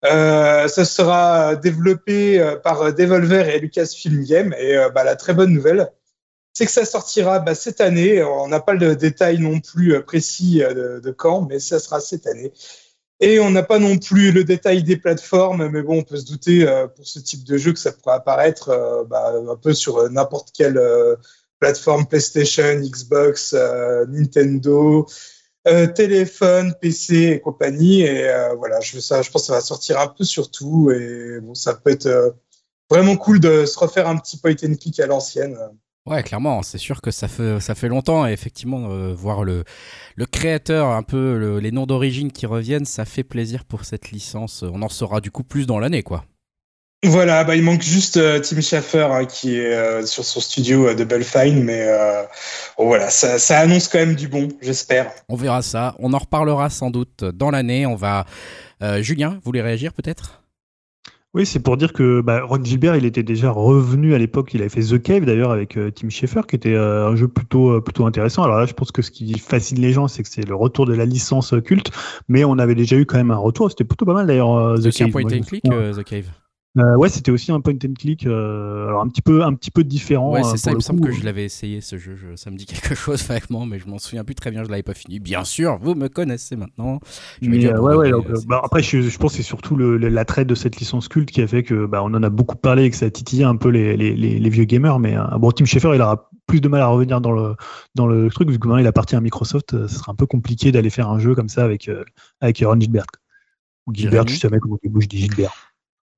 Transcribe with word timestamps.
Euh, 0.05 0.67
ça 0.67 0.85
sera 0.85 1.55
développé 1.55 2.39
euh, 2.39 2.55
par 2.55 2.93
Devolver 2.93 3.49
et 3.49 3.59
Lucasfilm 3.59 4.23
Game. 4.23 4.53
Et 4.57 4.77
bah, 4.93 5.03
la 5.03 5.15
très 5.15 5.33
bonne 5.33 5.53
nouvelle, 5.53 5.91
c'est 6.53 6.65
que 6.65 6.71
ça 6.71 6.85
sortira 6.85 7.39
bah, 7.39 7.53
cette 7.53 7.81
année. 7.81 8.23
On 8.23 8.47
n'a 8.47 8.59
pas 8.59 8.73
le 8.73 8.95
détail 8.95 9.37
non 9.39 9.59
plus 9.59 10.01
précis 10.03 10.59
de, 10.59 10.99
de 11.03 11.11
quand, 11.11 11.41
mais 11.41 11.59
ça 11.59 11.79
sera 11.79 11.99
cette 11.99 12.25
année. 12.25 12.51
Et 13.21 13.39
on 13.39 13.49
n'a 13.51 13.63
pas 13.63 13.79
non 13.79 13.97
plus 13.97 14.31
le 14.31 14.45
détail 14.45 14.83
des 14.83 14.95
plateformes, 14.95 15.67
mais 15.69 15.81
bon, 15.81 15.99
on 15.99 16.03
peut 16.03 16.17
se 16.17 16.25
douter 16.25 16.67
euh, 16.67 16.87
pour 16.87 17.05
ce 17.05 17.19
type 17.19 17.43
de 17.43 17.57
jeu 17.57 17.73
que 17.73 17.79
ça 17.79 17.91
pourrait 17.91 18.15
apparaître 18.15 18.69
euh, 18.69 19.03
bah, 19.03 19.33
un 19.35 19.55
peu 19.57 19.73
sur 19.73 19.97
euh, 19.97 20.09
n'importe 20.09 20.51
quelle 20.53 20.77
euh, 20.77 21.15
plateforme 21.59 22.05
PlayStation, 22.07 22.79
Xbox, 22.79 23.53
euh, 23.53 24.05
Nintendo, 24.07 25.05
euh, 25.67 25.87
téléphone, 25.87 26.73
PC 26.79 27.15
et 27.15 27.39
compagnie. 27.41 28.03
Et 28.03 28.31
voilà, 28.57 28.79
je, 28.79 28.99
ça, 28.99 29.21
je 29.21 29.29
pense 29.29 29.41
que 29.41 29.47
ça 29.47 29.53
va 29.53 29.61
sortir 29.61 29.99
un 29.99 30.07
peu 30.07 30.23
sur 30.23 30.49
tout. 30.49 30.89
Et 30.91 31.41
bon, 31.41 31.53
ça 31.53 31.73
peut 31.73 31.91
être 31.91 32.35
vraiment 32.89 33.17
cool 33.17 33.41
de 33.41 33.65
se 33.65 33.77
refaire 33.77 34.07
un 34.07 34.15
petit 34.15 34.37
point 34.37 34.55
and 34.63 34.75
click 34.75 34.97
à 35.01 35.07
l'ancienne. 35.07 35.57
Ouais, 36.09 36.23
clairement, 36.23 36.63
c'est 36.63 36.79
sûr 36.79 37.01
que 37.01 37.11
ça 37.11 37.27
fait, 37.27 37.59
ça 37.59 37.75
fait 37.75 37.87
longtemps 37.87 38.27
et 38.27 38.31
effectivement, 38.31 38.89
euh, 38.89 39.13
voir 39.13 39.43
le, 39.43 39.63
le 40.15 40.25
créateur, 40.25 40.87
un 40.87 41.03
peu 41.03 41.37
le- 41.37 41.59
les 41.59 41.71
noms 41.71 41.85
d'origine 41.85 42.31
qui 42.31 42.47
reviennent, 42.47 42.85
ça 42.85 43.05
fait 43.05 43.23
plaisir 43.23 43.63
pour 43.63 43.85
cette 43.85 44.09
licence. 44.09 44.63
On 44.63 44.81
en 44.81 44.89
saura 44.89 45.21
du 45.21 45.29
coup 45.29 45.43
plus 45.43 45.67
dans 45.67 45.77
l'année, 45.77 46.01
quoi. 46.01 46.25
Voilà, 47.05 47.43
bah, 47.43 47.55
il 47.55 47.61
manque 47.61 47.83
juste 47.83 48.17
euh, 48.17 48.39
Tim 48.39 48.59
Schafer 48.59 49.07
hein, 49.11 49.25
qui 49.25 49.55
est 49.55 49.73
euh, 49.73 50.03
sur 50.05 50.25
son 50.25 50.39
studio 50.41 50.87
euh, 50.87 50.95
Double 50.95 51.23
Fine, 51.23 51.63
mais 51.63 51.87
bon, 52.77 52.87
voilà, 52.87 53.11
ça, 53.11 53.37
ça 53.37 53.59
annonce 53.59 53.87
quand 53.87 53.99
même 53.99 54.15
du 54.15 54.27
bon, 54.27 54.47
j'espère. 54.61 55.11
On 55.29 55.35
verra 55.35 55.61
ça. 55.61 55.95
On 55.99 56.11
en 56.13 56.17
reparlera 56.17 56.71
sans 56.71 56.89
doute 56.89 57.23
dans 57.23 57.51
l'année. 57.51 57.85
On 57.85 57.95
va. 57.95 58.25
Julien, 59.01 59.35
vous 59.35 59.41
voulez 59.45 59.61
réagir 59.61 59.93
peut-être? 59.93 60.38
Oui, 61.35 61.45
c'est 61.45 61.59
pour 61.59 61.77
dire 61.77 61.93
que 61.93 62.21
bah, 62.21 62.41
Ron 62.43 62.63
Gilbert, 62.63 62.95
il 62.95 63.05
était 63.05 63.21
déjà 63.21 63.51
revenu 63.51 64.15
à 64.15 64.17
l'époque. 64.17 64.51
Il 64.55 64.61
avait 64.61 64.69
fait 64.69 64.81
The 64.81 64.99
Cave 64.99 65.25
d'ailleurs 65.25 65.51
avec 65.51 65.77
euh, 65.77 65.91
Tim 65.91 66.09
Schafer, 66.09 66.41
qui 66.47 66.55
était 66.55 66.73
euh, 66.73 67.07
un 67.07 67.15
jeu 67.15 67.27
plutôt 67.27 67.69
euh, 67.69 67.81
plutôt 67.81 68.07
intéressant. 68.07 68.41
Alors 68.41 68.57
là, 68.57 68.65
je 68.65 68.73
pense 68.73 68.91
que 68.91 69.03
ce 69.03 69.11
qui 69.11 69.37
fascine 69.37 69.79
les 69.79 69.93
gens, 69.93 70.07
c'est 70.07 70.23
que 70.23 70.29
c'est 70.29 70.47
le 70.47 70.55
retour 70.55 70.87
de 70.87 70.95
la 70.95 71.05
licence 71.05 71.53
culte, 71.63 71.91
mais 72.29 72.43
on 72.45 72.57
avait 72.57 72.73
déjà 72.73 72.95
eu 72.95 73.05
quand 73.05 73.17
même 73.17 73.29
un 73.29 73.37
retour. 73.37 73.69
C'était 73.69 73.83
plutôt 73.83 74.05
pas 74.05 74.13
mal 74.13 74.25
d'ailleurs. 74.25 74.75
C'est 74.81 75.03
un 75.03 75.05
Cave. 75.05 75.11
point 75.11 75.37
and 75.37 75.41
click, 75.41 75.63
The 75.63 76.03
Cave? 76.03 76.25
Euh, 76.79 76.95
ouais, 76.95 77.09
c'était 77.09 77.31
aussi 77.31 77.51
un 77.51 77.59
point 77.61 77.73
and 77.73 77.93
click. 77.99 78.25
euh, 78.25 78.87
alors 78.87 79.01
un 79.01 79.07
petit 79.09 79.21
peu 79.21 79.43
un 79.43 79.53
petit 79.53 79.71
peu 79.71 79.83
différent. 79.83 80.31
Ouais, 80.31 80.39
euh, 80.39 80.43
c'est 80.51 80.57
ça. 80.57 80.71
Il 80.71 80.75
me 80.75 80.79
semble 80.79 81.01
que 81.01 81.11
je 81.11 81.23
l'avais 81.23 81.43
essayé 81.45 81.81
ce 81.81 81.97
jeu. 81.97 82.15
Je- 82.15 82.35
ça 82.35 82.49
me 82.51 82.55
dit 82.57 82.65
quelque 82.65 82.95
chose 82.95 83.23
vaguement, 83.27 83.65
mais 83.65 83.79
je 83.79 83.87
m'en 83.87 83.97
souviens 83.99 84.23
plus 84.23 84.35
très 84.35 84.51
bien. 84.51 84.63
Je 84.63 84.69
l'avais 84.69 84.83
pas 84.83 84.93
fini. 84.93 85.19
Bien 85.19 85.43
sûr, 85.43 85.77
vous 85.81 85.95
me 85.95 86.07
connaissez 86.07 86.55
maintenant. 86.55 86.99
Je 87.41 87.49
Mais, 87.49 87.65
euh, 87.65 87.79
ouais, 87.81 87.95
ouais, 87.95 88.11
bah, 88.47 88.61
après, 88.63 88.81
je, 88.81 89.01
je 89.01 89.17
pense 89.17 89.31
que 89.31 89.37
c'est 89.37 89.43
surtout 89.43 89.75
l'attrait 89.75 90.45
de 90.45 90.55
cette 90.55 90.77
licence 90.77 91.07
culte 91.07 91.31
qui 91.31 91.41
a 91.41 91.47
fait 91.47 91.63
que 91.63 91.85
bah, 91.85 92.01
on 92.03 92.13
en 92.13 92.23
a 92.23 92.29
beaucoup 92.29 92.55
parlé 92.55 92.85
et 92.85 92.89
que 92.89 92.95
ça 92.95 93.07
a 93.07 93.09
titillé 93.09 93.43
un 93.43 93.55
peu 93.57 93.69
les, 93.69 93.97
les, 93.97 94.15
les, 94.15 94.39
les 94.39 94.49
vieux 94.49 94.65
gamers. 94.65 94.99
Mais 94.99 95.15
bon, 95.37 95.51
Tim 95.51 95.65
Schafer, 95.65 95.91
il 95.95 96.01
aura 96.01 96.29
plus 96.47 96.61
de 96.61 96.67
mal 96.67 96.81
à 96.81 96.87
revenir 96.87 97.21
dans 97.21 97.31
le, 97.31 97.55
dans 97.95 98.07
le 98.07 98.29
truc, 98.29 98.49
vu 98.49 98.57
que 98.57 98.67
maintenant 98.67 98.81
il 98.81 98.87
appartient 98.87 99.15
à 99.15 99.21
Microsoft. 99.21 99.87
Ce 99.87 99.95
sera 99.99 100.11
un 100.11 100.15
peu 100.15 100.25
compliqué 100.25 100.71
d'aller 100.71 100.89
faire 100.89 101.09
un 101.09 101.19
jeu 101.19 101.35
comme 101.35 101.49
ça 101.49 101.63
avec, 101.63 101.89
avec 102.41 102.63
Ron 102.65 102.79
Gilbert. 102.79 103.05
Ou 103.87 103.93
Gilbert, 103.93 104.27
je 104.27 104.33
sais 104.33 104.39
jamais 104.39 104.59
comment 104.59 104.77
je 104.99 105.07
dis 105.07 105.17
Gilbert. 105.17 105.51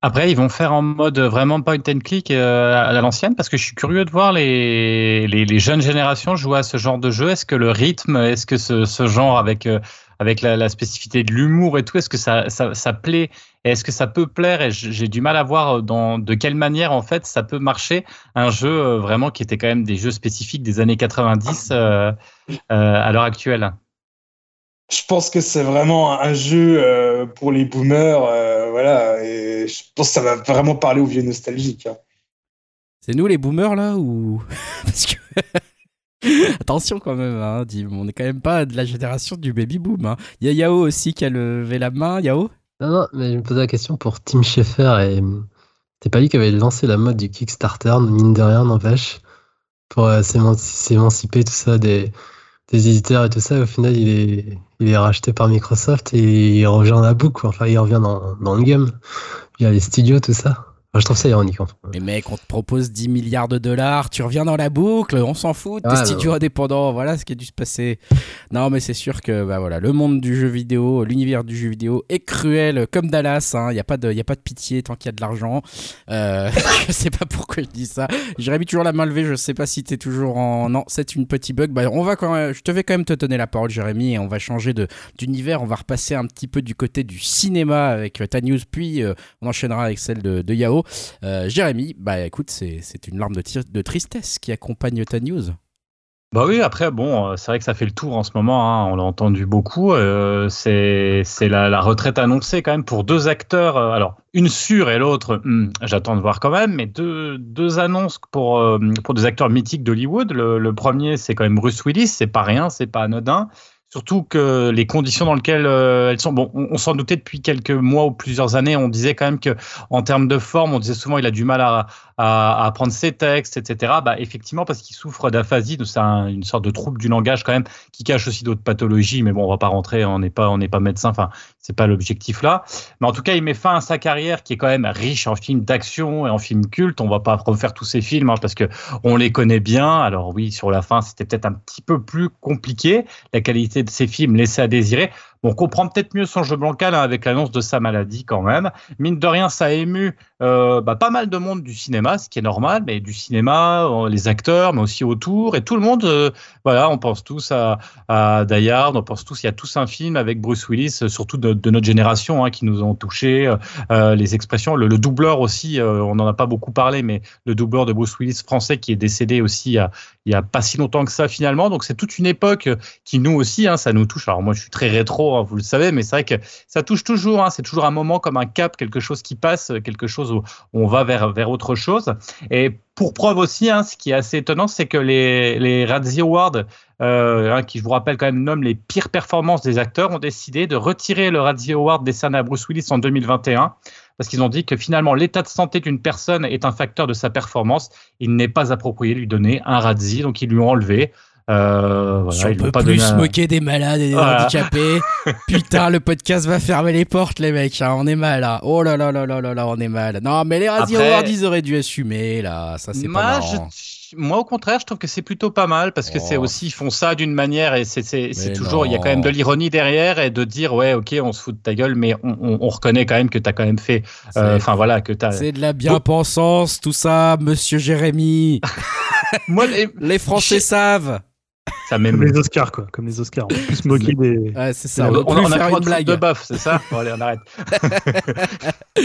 Après, 0.04 0.32
ils 0.32 0.36
vont 0.36 0.50
faire 0.50 0.74
en 0.74 0.82
mode 0.82 1.20
vraiment 1.20 1.62
point 1.62 1.78
and 1.88 2.00
click 2.04 2.32
euh, 2.32 2.74
à 2.74 3.00
l'ancienne 3.02 3.36
parce 3.36 3.50
que 3.50 3.58
je 3.58 3.64
suis 3.64 3.76
curieux 3.76 4.04
de 4.04 4.10
voir 4.10 4.34
les, 4.34 5.28
les, 5.28 5.60
jeunes 5.60 5.82
générations 5.82 6.36
jouer 6.36 6.60
à 6.60 6.64
ce 6.64 6.78
genre 6.78 6.98
de 6.98 7.12
jeu. 7.12 7.30
Est-ce 7.30 7.46
que 7.46 7.56
le 7.56 7.70
rythme, 7.70 8.16
est-ce 8.18 8.48
que 8.48 8.58
ce, 8.58 8.86
ce 8.86 9.06
genre 9.06 9.38
avec, 9.38 9.68
euh, 9.68 9.80
avec 10.22 10.42
la, 10.42 10.70
spécificité 10.70 11.24
de 11.24 11.34
l'humour 11.34 11.80
et 11.80 11.84
tout, 11.84 11.98
est-ce 11.98 12.08
que 12.08 12.18
ça, 12.18 12.48
ça, 12.48 12.94
plaît? 12.94 13.32
Est-ce 13.64 13.84
que 13.84 13.92
ça 13.92 14.06
peut 14.06 14.28
plaire? 14.28 14.62
Et 14.62 14.70
j'ai 14.70 15.08
du 15.08 15.20
mal 15.20 15.36
à 15.36 15.42
voir 15.42 15.82
dans, 15.82 16.20
de 16.20 16.36
quelle 16.36 16.54
manière 16.54 16.92
en 16.92 17.02
fait 17.02 17.26
ça 17.26 17.42
peut 17.42 17.58
marcher 17.58 18.06
un 18.36 18.52
jeu 18.52 18.70
euh, 18.70 19.00
vraiment 19.00 19.32
qui 19.32 19.42
était 19.42 19.58
quand 19.58 19.66
même 19.66 19.84
des 19.84 19.96
jeux 19.96 20.12
spécifiques 20.12 20.62
des 20.62 20.80
années 20.80 20.96
90 20.96 21.70
euh, 21.72 22.12
euh, 22.52 22.56
à 22.70 23.12
l'heure 23.12 23.24
actuelle. 23.24 23.74
Je 24.92 25.02
pense 25.08 25.30
que 25.30 25.40
c'est 25.42 25.64
vraiment 25.64 26.20
un 26.20 26.34
jeu 26.34 26.84
euh, 26.84 27.26
pour 27.26 27.52
les 27.52 27.64
boomers, 27.66 28.24
euh, 28.26 28.70
voilà, 28.72 29.24
et 29.24 29.68
je 29.68 29.84
pense 29.96 30.08
que 30.10 30.14
ça 30.14 30.22
va 30.22 30.36
vraiment 30.36 30.76
parler 30.76 31.00
aux 31.02 31.06
vieux 31.06 31.22
nostalgiques. 31.22 31.88
hein. 31.88 31.98
C'est 33.00 33.16
nous 33.16 33.26
les 33.26 33.38
boomers 33.38 33.76
là 33.76 33.96
ou? 33.96 34.42
Parce 34.84 35.06
que. 35.06 35.16
Attention 36.60 37.00
quand 37.00 37.16
même, 37.16 37.38
hein, 37.38 37.64
Dim, 37.66 37.90
on 37.94 38.06
n'est 38.06 38.14
quand 38.14 38.24
même 38.24 38.42
pas 38.42 38.66
de 38.66 38.76
la 38.76 38.86
génération 38.86 39.38
du 39.38 39.54
baby 39.54 39.80
boom. 39.80 40.06
hein. 40.06 40.18
Il 40.40 40.48
y 40.48 40.50
a 40.50 40.54
Yao 40.54 40.76
aussi 40.86 41.14
qui 41.14 41.26
a 41.26 41.30
levé 41.30 41.80
la 41.80 41.90
main. 41.90 42.20
Yao? 42.22 42.50
Non, 42.80 42.90
non, 42.90 43.08
mais 43.14 43.32
je 43.32 43.38
me 43.38 43.44
posais 43.44 43.60
la 43.62 43.68
question 43.68 43.98
pour 43.98 44.20
Tim 44.22 44.42
Schafer 44.44 45.00
et, 45.02 45.22
T'es 46.00 46.10
pas 46.10 46.20
lui 46.20 46.30
qui 46.30 46.38
avait 46.38 46.52
lancé 46.52 46.86
la 46.88 46.98
mode 46.98 47.18
du 47.18 47.30
Kickstarter, 47.30 47.96
mine 48.02 48.34
de 48.34 48.42
rien, 48.42 48.66
n'empêche, 48.66 49.20
pour 49.88 50.06
euh, 50.06 50.22
s'éman- 50.24 50.58
s'émanciper, 50.58 51.44
tout 51.44 51.54
ça, 51.54 51.78
des, 51.78 52.12
des 52.72 52.88
éditeurs 52.90 53.26
et 53.26 53.30
tout 53.30 53.40
ça. 53.40 53.60
Au 53.60 53.66
final, 53.68 53.96
il 53.96 54.10
est, 54.10 54.58
il 54.82 54.90
est 54.90 54.98
racheté 54.98 55.32
par 55.32 55.48
Microsoft 55.48 56.14
et 56.14 56.58
il 56.58 56.68
revient 56.68 56.92
dans 56.92 57.02
la 57.02 57.14
boucle. 57.14 57.46
Enfin, 57.46 57.68
il 57.68 57.78
revient 57.78 58.00
dans, 58.02 58.36
dans 58.42 58.56
le 58.56 58.64
game, 58.64 58.92
via 59.60 59.70
les 59.70 59.80
studios, 59.80 60.20
tout 60.20 60.34
ça. 60.34 60.71
Enfin, 60.94 61.00
je 61.00 61.06
trouve 61.06 61.16
ça 61.18 61.30
ironique, 61.30 61.62
en 61.62 61.66
fait. 61.68 61.74
Mais 61.94 62.02
mec, 62.02 62.30
on 62.32 62.36
te 62.36 62.46
propose 62.46 62.92
10 62.92 63.08
milliards 63.08 63.48
de 63.48 63.58
dollars, 63.58 64.10
tu 64.10 64.24
reviens 64.24 64.44
dans 64.44 64.58
la 64.58 64.70
boucle, 64.70 65.16
on 65.16 65.34
s'en 65.34 65.54
fout, 65.54 65.82
tes 65.84 65.90
Ouais, 65.90 65.96
studios 66.06 66.32
ouais. 66.32 66.36
indépendants, 66.36 66.92
voilà 66.92 67.18
ce 67.18 67.24
qui 67.24 67.32
a 67.32 67.36
dû 67.36 67.46
se 67.46 67.54
passer. 67.54 67.98
Non, 68.52 68.70
mais 68.70 68.82
c'est 68.82 68.94
sûr 68.94 69.22
que 69.22 69.46
bah, 69.46 69.60
voilà, 69.60 69.80
le 69.80 69.94
monde 69.94 70.20
du 70.20 70.36
jeu 70.36 70.48
vidéo, 70.48 71.06
l'univers 71.06 71.46
du 71.46 71.56
jeu 71.56 71.70
vidéo 71.70 72.04
est 72.10 72.20
cruel 72.20 72.88
comme 72.92 73.10
Dallas. 73.10 73.56
Il 73.70 73.74
n'y 73.74 73.80
a, 73.80 73.86
pas 73.86 73.96
de- 73.96 74.12
y 74.12 74.20
a 74.20 74.26
pas 74.26 74.36
de 74.36 74.42
pitié 74.42 74.84
tant 74.84 74.96
qu'il 74.98 75.06
y 75.08 75.10
a 75.10 75.12
de 75.14 75.22
l'argent. 75.22 75.62
Euh, 76.10 76.50
je 76.88 76.92
sais 76.92 77.10
pas 77.10 77.26
pourquoi 77.26 77.64
je 77.64 77.70
dis 77.70 77.86
ça. 77.86 78.10
Jérémy, 78.38 78.66
toujours 78.66 78.84
la 78.84 78.92
main 78.92 79.06
levée, 79.06 79.24
je 79.24 79.36
sais 79.36 79.54
pas 79.54 79.66
si 79.68 79.86
tu 79.86 79.94
es 79.94 79.98
toujours 79.98 80.36
en. 80.38 80.70
Non, 80.70 80.84
c'est 80.88 81.16
une 81.16 81.26
petite 81.26 81.56
bug. 81.56 81.72
Bah, 81.72 81.84
on 81.90 82.04
va 82.04 82.18
quand 82.18 82.34
même... 82.34 82.54
Je 82.54 82.62
te 82.64 82.72
vais 82.72 82.84
quand 82.84 82.96
même 82.96 83.06
te 83.06 83.14
donner 83.14 83.38
la 83.38 83.48
parole, 83.48 83.70
Jérémy, 83.70 84.16
et 84.16 84.20
on 84.20 84.28
va 84.28 84.40
changer 84.40 84.74
d'univers. 85.18 85.62
On 85.64 85.68
va 85.68 85.76
repasser 85.78 86.16
un 86.16 86.26
petit 86.26 86.50
peu 86.50 86.62
du 86.62 86.76
côté 86.76 87.06
du 87.06 87.18
cinéma 87.20 87.88
avec 87.88 88.22
ta 88.30 88.42
news, 88.42 88.60
puis 88.70 89.02
euh, 89.04 89.14
on 89.42 89.48
enchaînera 89.48 89.86
avec 89.86 89.98
celle 89.98 90.22
de, 90.22 90.42
de 90.42 90.54
Euh, 91.24 91.50
Jérémy, 91.50 91.96
bah 91.98 92.20
écoute, 92.22 92.50
c'est 92.50 93.08
une 93.08 93.20
larme 93.20 93.34
de, 93.34 93.82
tristesse 93.82 94.40
qui 94.40 94.52
accompagne 94.52 95.04
ta 95.06 95.20
news. 95.20 95.52
Bah 96.34 96.46
oui, 96.48 96.62
après, 96.62 96.92
bon, 96.92 97.28
euh, 97.28 97.36
c'est 97.36 97.52
vrai 97.52 97.60
que 97.60 97.66
ça 97.66 97.74
fait 97.74 97.84
le 97.84 97.92
tour 97.92 98.16
en 98.16 98.24
ce 98.24 98.32
moment, 98.36 98.86
hein, 98.86 98.90
on 98.90 98.96
l'a 98.96 99.04
entendu 99.04 99.46
beaucoup. 99.46 99.92
euh, 99.92 100.48
c'est 100.48 101.24
la, 101.42 101.70
la 101.70 101.82
retraite 101.82 102.18
annoncée 102.18 102.62
quand 102.62 102.72
même 102.72 102.86
pour 102.86 103.04
deux 103.04 103.28
acteurs. 103.28 103.76
alors, 103.78 104.16
une 104.34 104.48
sûre 104.48 104.90
et 104.90 104.98
l'autre, 104.98 105.42
hmm, 105.44 105.72
j'attends 105.82 106.16
de 106.16 106.22
voir 106.22 106.40
quand 106.40 106.52
même, 106.52 106.74
mais 106.74 106.86
deux, 106.86 107.38
deux 107.38 107.80
annonces 107.80 108.18
pour, 108.32 108.64
pour 109.04 109.14
des 109.14 109.26
acteurs 109.26 109.50
mythiques 109.50 109.84
d'Hollywood. 109.84 110.32
Le, 110.32 110.58
le 110.58 110.74
premier, 110.74 111.18
c'est 111.18 111.36
quand 111.36 111.44
même 111.44 111.56
Bruce 111.56 111.84
Willis, 111.84 112.08
c'est 112.08 112.28
pas 112.28 112.44
rien, 112.44 112.70
c'est 112.70 112.88
pas 112.88 113.04
anodin. 113.04 113.50
Surtout 113.94 114.24
que 114.24 114.70
les 114.74 114.88
conditions 114.88 115.26
dans 115.26 115.34
lesquelles 115.34 115.66
euh, 115.66 116.12
elles 116.12 116.20
sont, 116.22 116.32
bon, 116.32 116.50
on, 116.54 116.78
s'en 116.78 116.96
doutait 116.96 117.18
depuis 117.18 117.42
quelques 117.42 117.72
mois 117.72 118.06
ou 118.06 118.12
plusieurs 118.12 118.56
années. 118.56 118.78
On 118.78 118.88
disait 118.88 119.16
quand 119.16 119.26
même 119.26 119.40
que, 119.40 119.54
en 119.90 120.02
termes 120.02 120.30
de 120.30 120.40
forme, 120.40 120.74
on 120.74 120.80
disait 120.80 120.94
souvent 120.94 121.18
il 121.18 121.26
a 121.26 121.32
du 121.32 121.44
mal 121.44 121.60
à, 121.60 121.88
à, 122.18 122.64
à 122.64 122.66
apprendre 122.68 122.94
ses 122.94 123.12
textes, 123.12 123.58
etc. 123.58 123.96
Bah, 124.06 124.18
effectivement, 124.18 124.64
parce 124.64 124.82
qu'il 124.82 124.96
souffre 124.96 125.30
d'aphasie, 125.30 125.78
c'est 125.84 126.00
un- 126.00 126.28
une 126.28 126.44
sorte 126.44 126.64
de 126.64 126.72
trouble 126.72 127.02
du 127.02 127.10
langage 127.10 127.44
quand 127.44 127.52
même, 127.52 127.66
qui 127.92 128.06
cache 128.06 128.30
aussi 128.30 128.46
d'autres 128.46 128.64
pathologies. 128.64 129.24
Mais 129.24 129.34
bon, 129.34 129.44
on 129.44 129.50
va 129.50 129.58
pas 129.58 129.68
rentrer, 129.68 130.06
on 130.06 130.20
n'est 130.20 130.30
pas, 130.30 130.50
on 130.50 130.58
n'est 130.58 130.70
pas 130.70 130.80
médecin. 130.80 131.10
Enfin, 131.10 131.30
c'est 131.60 131.76
pas 131.76 131.86
l'objectif 131.86 132.44
là. 132.44 132.64
Mais 133.02 133.08
en 133.08 133.12
tout 133.12 133.22
cas, 133.24 133.34
il 133.34 133.44
met 133.44 133.54
fin 133.54 133.76
à 133.76 133.82
sa 133.82 133.98
carrière, 133.98 134.44
qui 134.44 134.54
est 134.54 134.58
quand 134.58 134.68
même 134.68 134.86
riche 134.86 135.28
en 135.28 135.36
films 135.36 135.66
d'action 135.66 136.26
et 136.28 136.30
en 136.30 136.38
films 136.38 136.68
cultes. 136.68 137.02
On 137.02 137.10
va 137.10 137.20
pas 137.20 137.36
refaire 137.36 137.74
tous 137.74 137.86
ces 137.86 138.00
films 138.02 138.30
hein, 138.30 138.36
parce 138.42 138.56
que 138.56 138.70
on 139.04 139.18
les 139.18 139.34
connaît 139.34 139.60
bien. 139.60 140.00
Alors 140.00 140.30
oui, 140.34 140.50
sur 140.54 140.72
la 140.72 140.82
fin, 140.82 141.02
c'était 141.02 141.26
peut-être 141.26 141.46
un 141.46 141.54
petit 141.54 141.82
peu 141.82 142.02
plus 142.02 142.30
compliqué. 142.30 143.04
La 143.34 143.42
qualité 143.42 143.81
de 143.84 143.90
ces 143.90 144.08
films 144.08 144.36
laissait 144.36 144.62
à 144.62 144.68
désirer. 144.68 145.12
On 145.44 145.54
comprend 145.54 145.88
peut-être 145.88 146.14
mieux 146.14 146.26
son 146.26 146.44
jeu 146.44 146.56
bancal 146.56 146.94
hein, 146.94 147.02
avec 147.02 147.26
l'annonce 147.26 147.52
de 147.52 147.62
sa 147.62 147.80
maladie 147.80 148.26
quand 148.26 148.42
même. 148.42 148.72
Mine 149.00 149.18
de 149.18 149.28
rien, 149.28 149.50
ça 149.50 149.66
a 149.66 149.70
ému 149.72 150.16
euh, 150.42 150.82
bah, 150.82 150.96
pas 150.96 151.10
mal 151.10 151.30
de 151.30 151.38
monde 151.38 151.64
du 151.64 151.74
cinéma, 151.74 152.18
ce 152.18 152.30
qui 152.30 152.40
est 152.40 152.44
normal, 152.44 152.84
mais 152.86 153.00
du 153.00 153.14
cinéma, 153.14 153.86
euh, 153.86 154.10
les 154.10 154.28
acteurs, 154.28 154.74
mais 154.74 154.82
aussi 154.82 155.04
autour, 155.04 155.56
et 155.56 155.64
tout 155.64 155.76
le 155.76 155.82
monde, 155.82 156.04
euh, 156.06 156.32
voilà, 156.64 156.90
on 156.90 156.98
pense 156.98 157.24
tous 157.24 157.52
à, 157.52 157.80
à 158.08 158.46
on 158.94 159.04
pense 159.04 159.26
tous, 159.26 159.44
il 159.44 159.46
y 159.46 159.50
a 159.50 159.52
tous 159.52 159.78
un 159.78 159.88
film 159.88 160.16
avec 160.16 160.42
Bruce 160.42 160.68
Willis, 160.70 161.04
surtout 161.08 161.38
de, 161.38 161.70
notre 161.70 161.86
génération, 161.86 162.44
hein, 162.44 162.50
qui 162.50 162.66
nous 162.66 162.84
ont 162.84 162.96
touché, 162.96 163.54
euh, 163.92 164.16
les 164.16 164.36
expressions, 164.36 164.76
le, 164.76 164.88
le 164.88 164.98
doubleur 164.98 165.40
aussi, 165.40 165.80
on 165.82 166.16
n'en 166.16 166.28
a 166.28 166.34
pas 166.34 166.46
beaucoup 166.46 166.72
parlé, 166.72 167.04
mais 167.04 167.22
le 167.46 167.56
doubleur 167.56 167.86
de 167.86 167.94
Bruce 167.94 168.18
Willis 168.20 168.42
français 168.46 168.78
qui 168.78 168.92
est 168.92 168.96
décédé 168.96 169.42
aussi 169.42 169.72
il 169.72 169.74
y 169.74 169.80
a, 169.80 169.92
il 170.26 170.32
y 170.32 170.36
a 170.36 170.42
pas 170.42 170.62
si 170.62 170.78
longtemps 170.78 171.06
que 171.06 171.12
ça 171.12 171.28
finalement, 171.28 171.70
donc 171.70 171.84
c'est 171.84 171.96
toute 171.96 172.18
une 172.18 172.26
époque 172.26 172.70
qui 173.06 173.20
nous 173.20 173.34
aussi, 173.34 173.68
hein, 173.68 173.78
ça 173.78 173.94
nous 173.94 174.06
touche. 174.06 174.28
Alors 174.28 174.42
moi, 174.42 174.54
je 174.54 174.62
suis 174.62 174.70
très 174.70 174.90
rétro, 174.90 175.31
vous 175.44 175.56
le 175.56 175.64
savez, 175.64 175.92
mais 175.92 176.04
c'est 176.04 176.16
vrai 176.16 176.24
que 176.24 176.36
ça 176.68 176.84
touche 176.84 177.04
toujours. 177.04 177.44
hein, 177.44 177.50
c'est 177.50 177.62
toujours 177.62 177.86
un 177.86 177.92
moment 177.92 178.20
comme 178.20 178.38
un 178.38 178.46
cap, 178.46 178.78
quelque 178.78 179.00
chose 179.00 179.22
qui 179.22 179.36
passe, 179.36 179.72
quelque 179.84 180.08
chose 180.08 180.32
où 180.32 180.44
on 180.74 180.88
va 180.88 181.04
vers 181.04 181.32
vers 181.32 181.50
autre 181.50 181.76
chose. 181.76 182.14
Et 182.50 182.80
pour 182.96 183.14
preuve 183.14 183.38
aussi, 183.38 183.70
hein, 183.70 183.84
ce 183.84 183.98
qui 183.98 184.12
est 184.12 184.14
assez 184.14 184.38
étonnant, 184.38 184.68
c'est 184.68 184.86
que 184.86 184.98
les 184.98 185.60
les 185.60 185.86
Razzie 185.86 186.22
Awards, 186.22 186.64
euh, 187.02 187.56
hein, 187.56 187.64
qui 187.64 187.80
je 187.80 187.84
vous 187.84 187.90
rappelle 187.90 188.18
quand 188.18 188.28
même 188.28 188.44
nomment 188.44 188.64
les 188.64 188.76
pires 188.76 189.10
performances 189.10 189.62
des 189.62 189.78
acteurs, 189.78 190.12
ont 190.12 190.20
décidé 190.20 190.68
de 190.68 190.76
retirer 190.76 191.32
le 191.32 191.40
Razzie 191.42 191.74
Award 191.74 192.04
décerné 192.04 192.38
à 192.38 192.44
Bruce 192.44 192.68
Willis 192.68 192.88
en 192.92 192.98
2021 192.98 193.74
parce 194.18 194.30
qu'ils 194.30 194.44
ont 194.44 194.50
dit 194.50 194.66
que 194.66 194.78
finalement 194.78 195.16
l'état 195.16 195.42
de 195.42 195.48
santé 195.48 195.80
d'une 195.80 196.00
personne 196.00 196.46
est 196.46 196.64
un 196.64 196.72
facteur 196.72 197.08
de 197.08 197.14
sa 197.14 197.32
performance. 197.32 197.90
Il 198.20 198.36
n'est 198.36 198.48
pas 198.48 198.72
approprié 198.72 199.16
de 199.16 199.20
lui 199.20 199.28
donner 199.28 199.62
un 199.66 199.80
Razzie, 199.80 200.22
donc 200.22 200.44
ils 200.44 200.50
lui 200.50 200.60
ont 200.60 200.70
enlevé. 200.70 201.12
Euh, 201.50 202.22
voilà, 202.24 202.32
Si 202.40 202.46
on 202.46 202.56
peut 202.56 202.72
pas 202.72 202.84
plus 202.84 203.00
se 203.00 203.14
moquer 203.14 203.48
des 203.48 203.60
malades 203.60 204.00
et 204.02 204.10
des 204.10 204.14
Voilà. 204.14 204.44
handicapés. 204.46 205.00
Putain, 205.48 205.90
le 205.90 206.00
podcast 206.00 206.46
va 206.46 206.60
fermer 206.60 206.94
les 206.94 207.06
portes, 207.06 207.40
les 207.40 207.52
mecs. 207.52 207.82
hein, 207.82 207.94
On 207.98 208.08
est 208.08 208.16
mal, 208.16 208.42
là. 208.42 208.60
Oh 208.64 208.84
là 208.84 208.96
là 208.98 209.12
là 209.12 209.26
là 209.26 209.42
là 209.42 209.54
là, 209.54 209.68
on 209.68 209.78
est 209.78 209.88
mal. 209.90 210.20
Non, 210.24 210.44
mais 210.46 210.60
les 210.60 210.70
Razzie 210.70 210.96
Après- 210.96 211.44
auraient 211.46 211.62
dû 211.62 211.78
assumer, 211.78 212.42
là. 212.42 212.76
Ça, 212.78 212.94
c'est 212.94 213.08
moi, 213.08 213.22
pas 213.22 213.40
marrant. 213.40 213.70
je- 213.76 214.16
moi, 214.18 214.38
au 214.40 214.44
contraire, 214.44 214.78
je 214.82 214.86
trouve 214.86 214.98
que 214.98 215.08
c'est 215.08 215.22
plutôt 215.22 215.52
pas 215.52 215.68
mal 215.68 215.94
parce 215.94 216.10
que 216.10 216.18
Oh. 216.20 216.26
c'est 216.28 216.36
aussi, 216.38 216.68
ils 216.68 216.72
font 216.72 216.90
ça 216.90 217.16
d'une 217.16 217.34
manière 217.34 217.76
et 217.76 217.86
c'est 217.86 218.04
toujours, 218.54 218.86
il 218.86 218.92
y 218.92 218.96
a 218.96 218.98
quand 218.98 219.06
même 219.06 219.22
de 219.22 219.30
l'ironie 219.30 219.70
derrière 219.70 220.20
et 220.20 220.30
de 220.30 220.44
dire, 220.44 220.74
ouais, 220.74 220.94
ok, 220.94 221.16
on 221.24 221.32
se 221.32 221.42
fout 221.42 221.56
de 221.56 221.62
ta 221.62 221.74
gueule, 221.76 221.96
mais 221.96 222.16
on, 222.24 222.32
on- 222.42 222.58
on 222.62 222.68
reconnaît 222.68 223.06
quand 223.06 223.16
même 223.16 223.30
que 223.30 223.40
tu 223.40 223.50
as 223.50 223.54
quand 223.54 223.64
même 223.66 223.80
fait, 223.80 224.04
euh, 224.36 224.58
enfin 224.58 224.76
voilà, 224.76 225.00
que 225.00 225.14
tu 225.14 225.26
as. 225.26 225.32
C'est 225.32 225.54
de 225.54 225.62
la 225.62 225.72
bien-pensance, 225.74 226.82
tout 226.82 226.92
ça, 226.94 227.38
monsieur 227.40 227.78
Jérémy. 227.78 228.60
Moi, 229.48 229.66
les- 229.68 229.88
Les 230.00 230.20
Français 230.20 230.60
savent. 230.60 231.22
Ça 231.90 231.98
Comme 231.98 232.24
les 232.24 232.38
Oscars, 232.38 232.72
quoi. 232.72 232.88
Comme 232.92 233.06
les 233.06 233.20
Oscars. 233.20 233.46
On 233.46 233.48
peut 233.54 233.56
plus 233.62 233.76
se 233.76 233.88
moquer 233.88 234.14
des. 234.14 234.38
Ouais, 234.56 234.74
c'est 234.74 234.88
ça. 234.88 235.10
On, 235.12 235.16
On, 235.16 235.24
on, 235.46 235.52
a 235.52 235.70
une 235.70 235.80
blague. 235.80 236.06
de 236.06 236.16
bœuf, 236.16 236.44
c'est 236.46 236.58
ça 236.58 236.82
Bon, 236.92 237.00
allez, 237.00 237.12
on 237.16 237.22
arrête. 237.22 237.40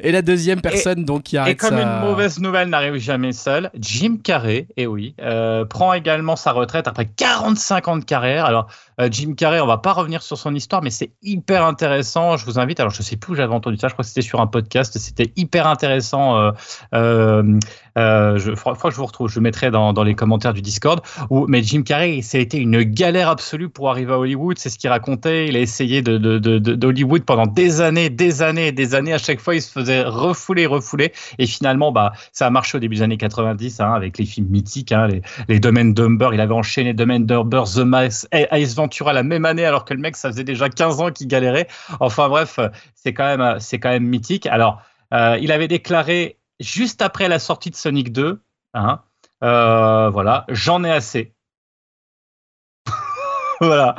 Et 0.00 0.12
la 0.12 0.22
deuxième 0.22 0.60
personne, 0.60 1.04
donc, 1.04 1.24
qui 1.24 1.36
Et 1.36 1.38
arrête 1.38 1.58
comme 1.58 1.76
sa- 1.76 1.82
une 1.82 2.00
mauvaise 2.08 2.38
nouvelle 2.40 2.68
n'arrive 2.68 2.96
jamais 2.96 3.32
seule, 3.32 3.70
Jim 3.78 4.18
Carrey, 4.22 4.66
et 4.76 4.86
oui, 4.86 5.14
euh, 5.20 5.64
prend 5.64 5.92
également 5.92 6.36
sa 6.36 6.52
retraite 6.52 6.88
après 6.88 7.06
45 7.06 7.88
ans 7.88 7.96
de 7.96 8.04
carrière. 8.04 8.44
Alors, 8.44 8.66
euh, 8.93 8.93
Jim 9.10 9.34
Carrey, 9.34 9.60
on 9.60 9.66
va 9.66 9.78
pas 9.78 9.92
revenir 9.92 10.22
sur 10.22 10.38
son 10.38 10.54
histoire, 10.54 10.82
mais 10.82 10.90
c'est 10.90 11.10
hyper 11.22 11.64
intéressant. 11.64 12.36
Je 12.36 12.44
vous 12.44 12.58
invite. 12.58 12.80
Alors, 12.80 12.92
je 12.92 13.02
sais 13.02 13.16
plus 13.16 13.32
où 13.32 13.34
j'avais 13.34 13.52
entendu 13.52 13.76
ça. 13.76 13.88
Je 13.88 13.92
crois 13.92 14.04
que 14.04 14.08
c'était 14.08 14.22
sur 14.22 14.40
un 14.40 14.46
podcast. 14.46 14.96
C'était 14.98 15.32
hyper 15.36 15.66
intéressant. 15.66 16.38
Euh, 16.38 16.50
euh, 16.94 17.58
euh, 17.96 18.38
je, 18.38 18.54
faudra 18.54 18.88
que 18.88 18.90
je 18.90 18.96
vous 18.96 19.06
retrouve. 19.06 19.28
Je 19.28 19.40
mettrai 19.40 19.70
dans, 19.70 19.92
les 20.02 20.14
commentaires 20.14 20.52
du 20.52 20.62
Discord. 20.62 21.00
Mais 21.48 21.62
Jim 21.62 21.82
Carrey, 21.82 22.18
été 22.18 22.58
une 22.58 22.82
galère 22.82 23.28
absolue 23.28 23.68
pour 23.68 23.90
arriver 23.90 24.12
à 24.12 24.18
Hollywood. 24.18 24.58
C'est 24.58 24.68
ce 24.68 24.78
qu'il 24.78 24.90
racontait. 24.90 25.48
Il 25.48 25.56
a 25.56 25.60
essayé 25.60 26.02
de, 26.02 27.18
pendant 27.18 27.46
des 27.46 27.80
années, 27.80 28.10
des 28.10 28.42
années 28.42 28.72
des 28.72 28.94
années. 28.94 29.12
À 29.12 29.18
chaque 29.18 29.40
fois, 29.40 29.54
il 29.54 29.62
se 29.62 29.70
faisait 29.70 30.02
refouler, 30.02 30.66
refouler. 30.66 31.12
Et 31.38 31.46
finalement, 31.46 31.92
bah, 31.92 32.12
ça 32.32 32.46
a 32.46 32.50
marché 32.50 32.76
au 32.76 32.80
début 32.80 32.96
des 32.96 33.02
années 33.02 33.16
90 33.16 33.80
hein, 33.80 33.92
avec 33.92 34.18
les 34.18 34.26
films 34.26 34.48
mythiques, 34.48 34.92
hein, 34.92 35.06
les, 35.06 35.22
les 35.48 35.60
Domaines 35.60 35.94
Dumber. 35.94 36.30
Il 36.32 36.40
avait 36.40 36.54
enchaîné 36.54 36.92
Domaine 36.92 37.26
Dumber, 37.26 37.64
The 37.64 37.78
Mask, 37.78 38.26
et 38.32 38.46
Ace 38.50 38.74
La 39.12 39.22
même 39.22 39.44
année, 39.44 39.64
alors 39.64 39.84
que 39.84 39.94
le 39.94 40.00
mec, 40.00 40.16
ça 40.16 40.30
faisait 40.30 40.44
déjà 40.44 40.68
15 40.68 41.00
ans 41.00 41.10
qu'il 41.10 41.28
galérait. 41.28 41.68
Enfin 42.00 42.28
bref, 42.28 42.58
c'est 42.94 43.12
quand 43.14 43.36
même, 43.36 43.60
c'est 43.60 43.78
quand 43.78 43.90
même 43.90 44.04
mythique. 44.04 44.46
Alors, 44.46 44.82
euh, 45.12 45.38
il 45.40 45.52
avait 45.52 45.68
déclaré 45.68 46.38
juste 46.60 47.02
après 47.02 47.28
la 47.28 47.38
sortie 47.38 47.70
de 47.70 47.76
Sonic 47.76 48.12
2, 48.12 48.42
hein, 48.74 49.02
euh, 49.42 50.10
voilà, 50.10 50.44
j'en 50.48 50.82
ai 50.84 50.90
assez. 50.90 51.34
voilà. 53.60 53.96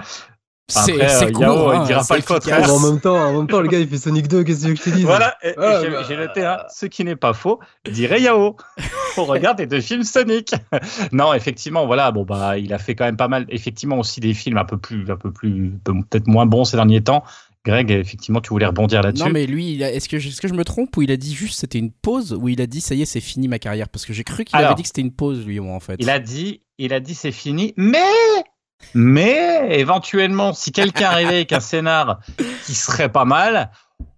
C'est 0.68 1.00
euh, 1.00 1.32
court, 1.32 1.72
hein, 1.72 1.82
il 1.84 1.88
dira 1.88 2.04
c'est 2.04 2.26
pas 2.26 2.40
le. 2.40 2.62
Mais 2.64 2.70
en 2.72 2.80
même 2.80 3.00
temps, 3.00 3.16
en 3.16 3.34
même 3.38 3.48
temps, 3.48 3.62
le 3.62 3.68
gars, 3.68 3.80
il 3.80 3.88
fait 3.88 3.98
Sonic 4.00 4.28
2, 4.28 4.44
qu'est-ce 4.44 4.66
que 4.66 4.72
tu 4.72 4.78
je 4.78 4.82
te 4.82 4.90
dise 4.90 5.06
Voilà, 5.06 5.36
et- 5.44 5.54
Ah, 5.58 5.80
j'ai 5.84 5.92
bah, 5.92 6.04
j'ai 6.08 6.18
noté 6.18 6.44
hein, 6.44 6.58
ce 6.74 6.88
qui 6.88 7.04
n'est 7.04 7.16
pas 7.16 7.34
faux, 7.34 7.60
dirait 7.90 8.20
Yao. 8.22 8.56
On 9.18 9.26
regarde 9.26 9.60
les 9.60 9.68
deux 9.68 9.80
films 9.82 10.04
Sonic. 10.04 10.56
non, 11.12 11.34
effectivement, 11.36 11.86
voilà, 11.86 12.12
bon 12.12 12.24
bah 12.24 12.58
il 12.58 12.74
a 12.74 12.80
fait 12.80 12.96
quand 12.96 13.06
même 13.06 13.16
pas 13.18 13.28
mal, 13.28 13.46
effectivement 13.50 14.00
aussi 14.00 14.20
des 14.22 14.34
films 14.34 14.58
un 14.58 14.66
peu 14.66 14.78
plus, 14.78 15.06
un 15.12 15.18
peu 15.18 15.32
plus, 15.32 15.72
peut-être 15.84 16.28
moins 16.28 16.48
bons 16.48 16.66
ces 16.66 16.78
derniers 16.78 17.04
temps. 17.04 17.24
Greg, 17.64 17.90
effectivement, 17.92 18.42
tu 18.42 18.50
voulais 18.50 18.66
rebondir 18.68 19.02
là-dessus. 19.02 19.24
Non, 19.24 19.32
mais 19.32 19.48
lui, 19.48 19.82
est-ce 19.82 20.08
que, 20.08 20.20
je- 20.20 20.30
est-ce 20.30 20.40
que 20.40 20.48
je 20.48 20.54
me 20.54 20.64
trompe 20.64 20.96
ou 20.98 21.02
il 21.02 21.10
a 21.12 21.18
dit 21.18 21.34
juste 21.34 21.60
c'était 21.60 21.80
une 21.80 21.92
pause 21.92 22.34
ou 22.40 22.48
il 22.48 22.62
a 22.62 22.68
dit 22.68 22.80
ça 22.82 22.94
y 22.94 23.02
est, 23.02 23.06
c'est 23.06 23.20
fini 23.22 23.48
ma 23.48 23.58
carrière? 23.60 23.90
Parce 23.90 24.06
que 24.06 24.14
j'ai 24.14 24.24
cru 24.24 24.46
qu'il 24.46 24.56
avait 24.66 24.76
dit 24.76 24.82
que 24.84 24.88
c'était 24.88 25.02
une 25.02 25.12
pause, 25.14 25.46
lui, 25.46 25.60
moi, 25.60 25.76
en 25.76 25.80
fait. 25.80 25.96
Il 26.00 26.10
a 26.12 26.20
dit, 26.20 26.62
il 26.78 26.94
a 26.94 27.00
dit 27.00 27.16
c'est 27.16 27.32
fini, 27.32 27.74
mais, 27.78 27.98
mais 28.94 29.80
éventuellement, 29.80 30.54
si 30.54 30.72
quelqu'un 30.72 31.08
arrivait 31.08 31.36
avec 31.36 31.54
un 31.54 31.60
scénar 31.60 32.20
qui 32.66 32.76
serait 32.76 33.12
pas 33.12 33.26
mal, 33.26 33.72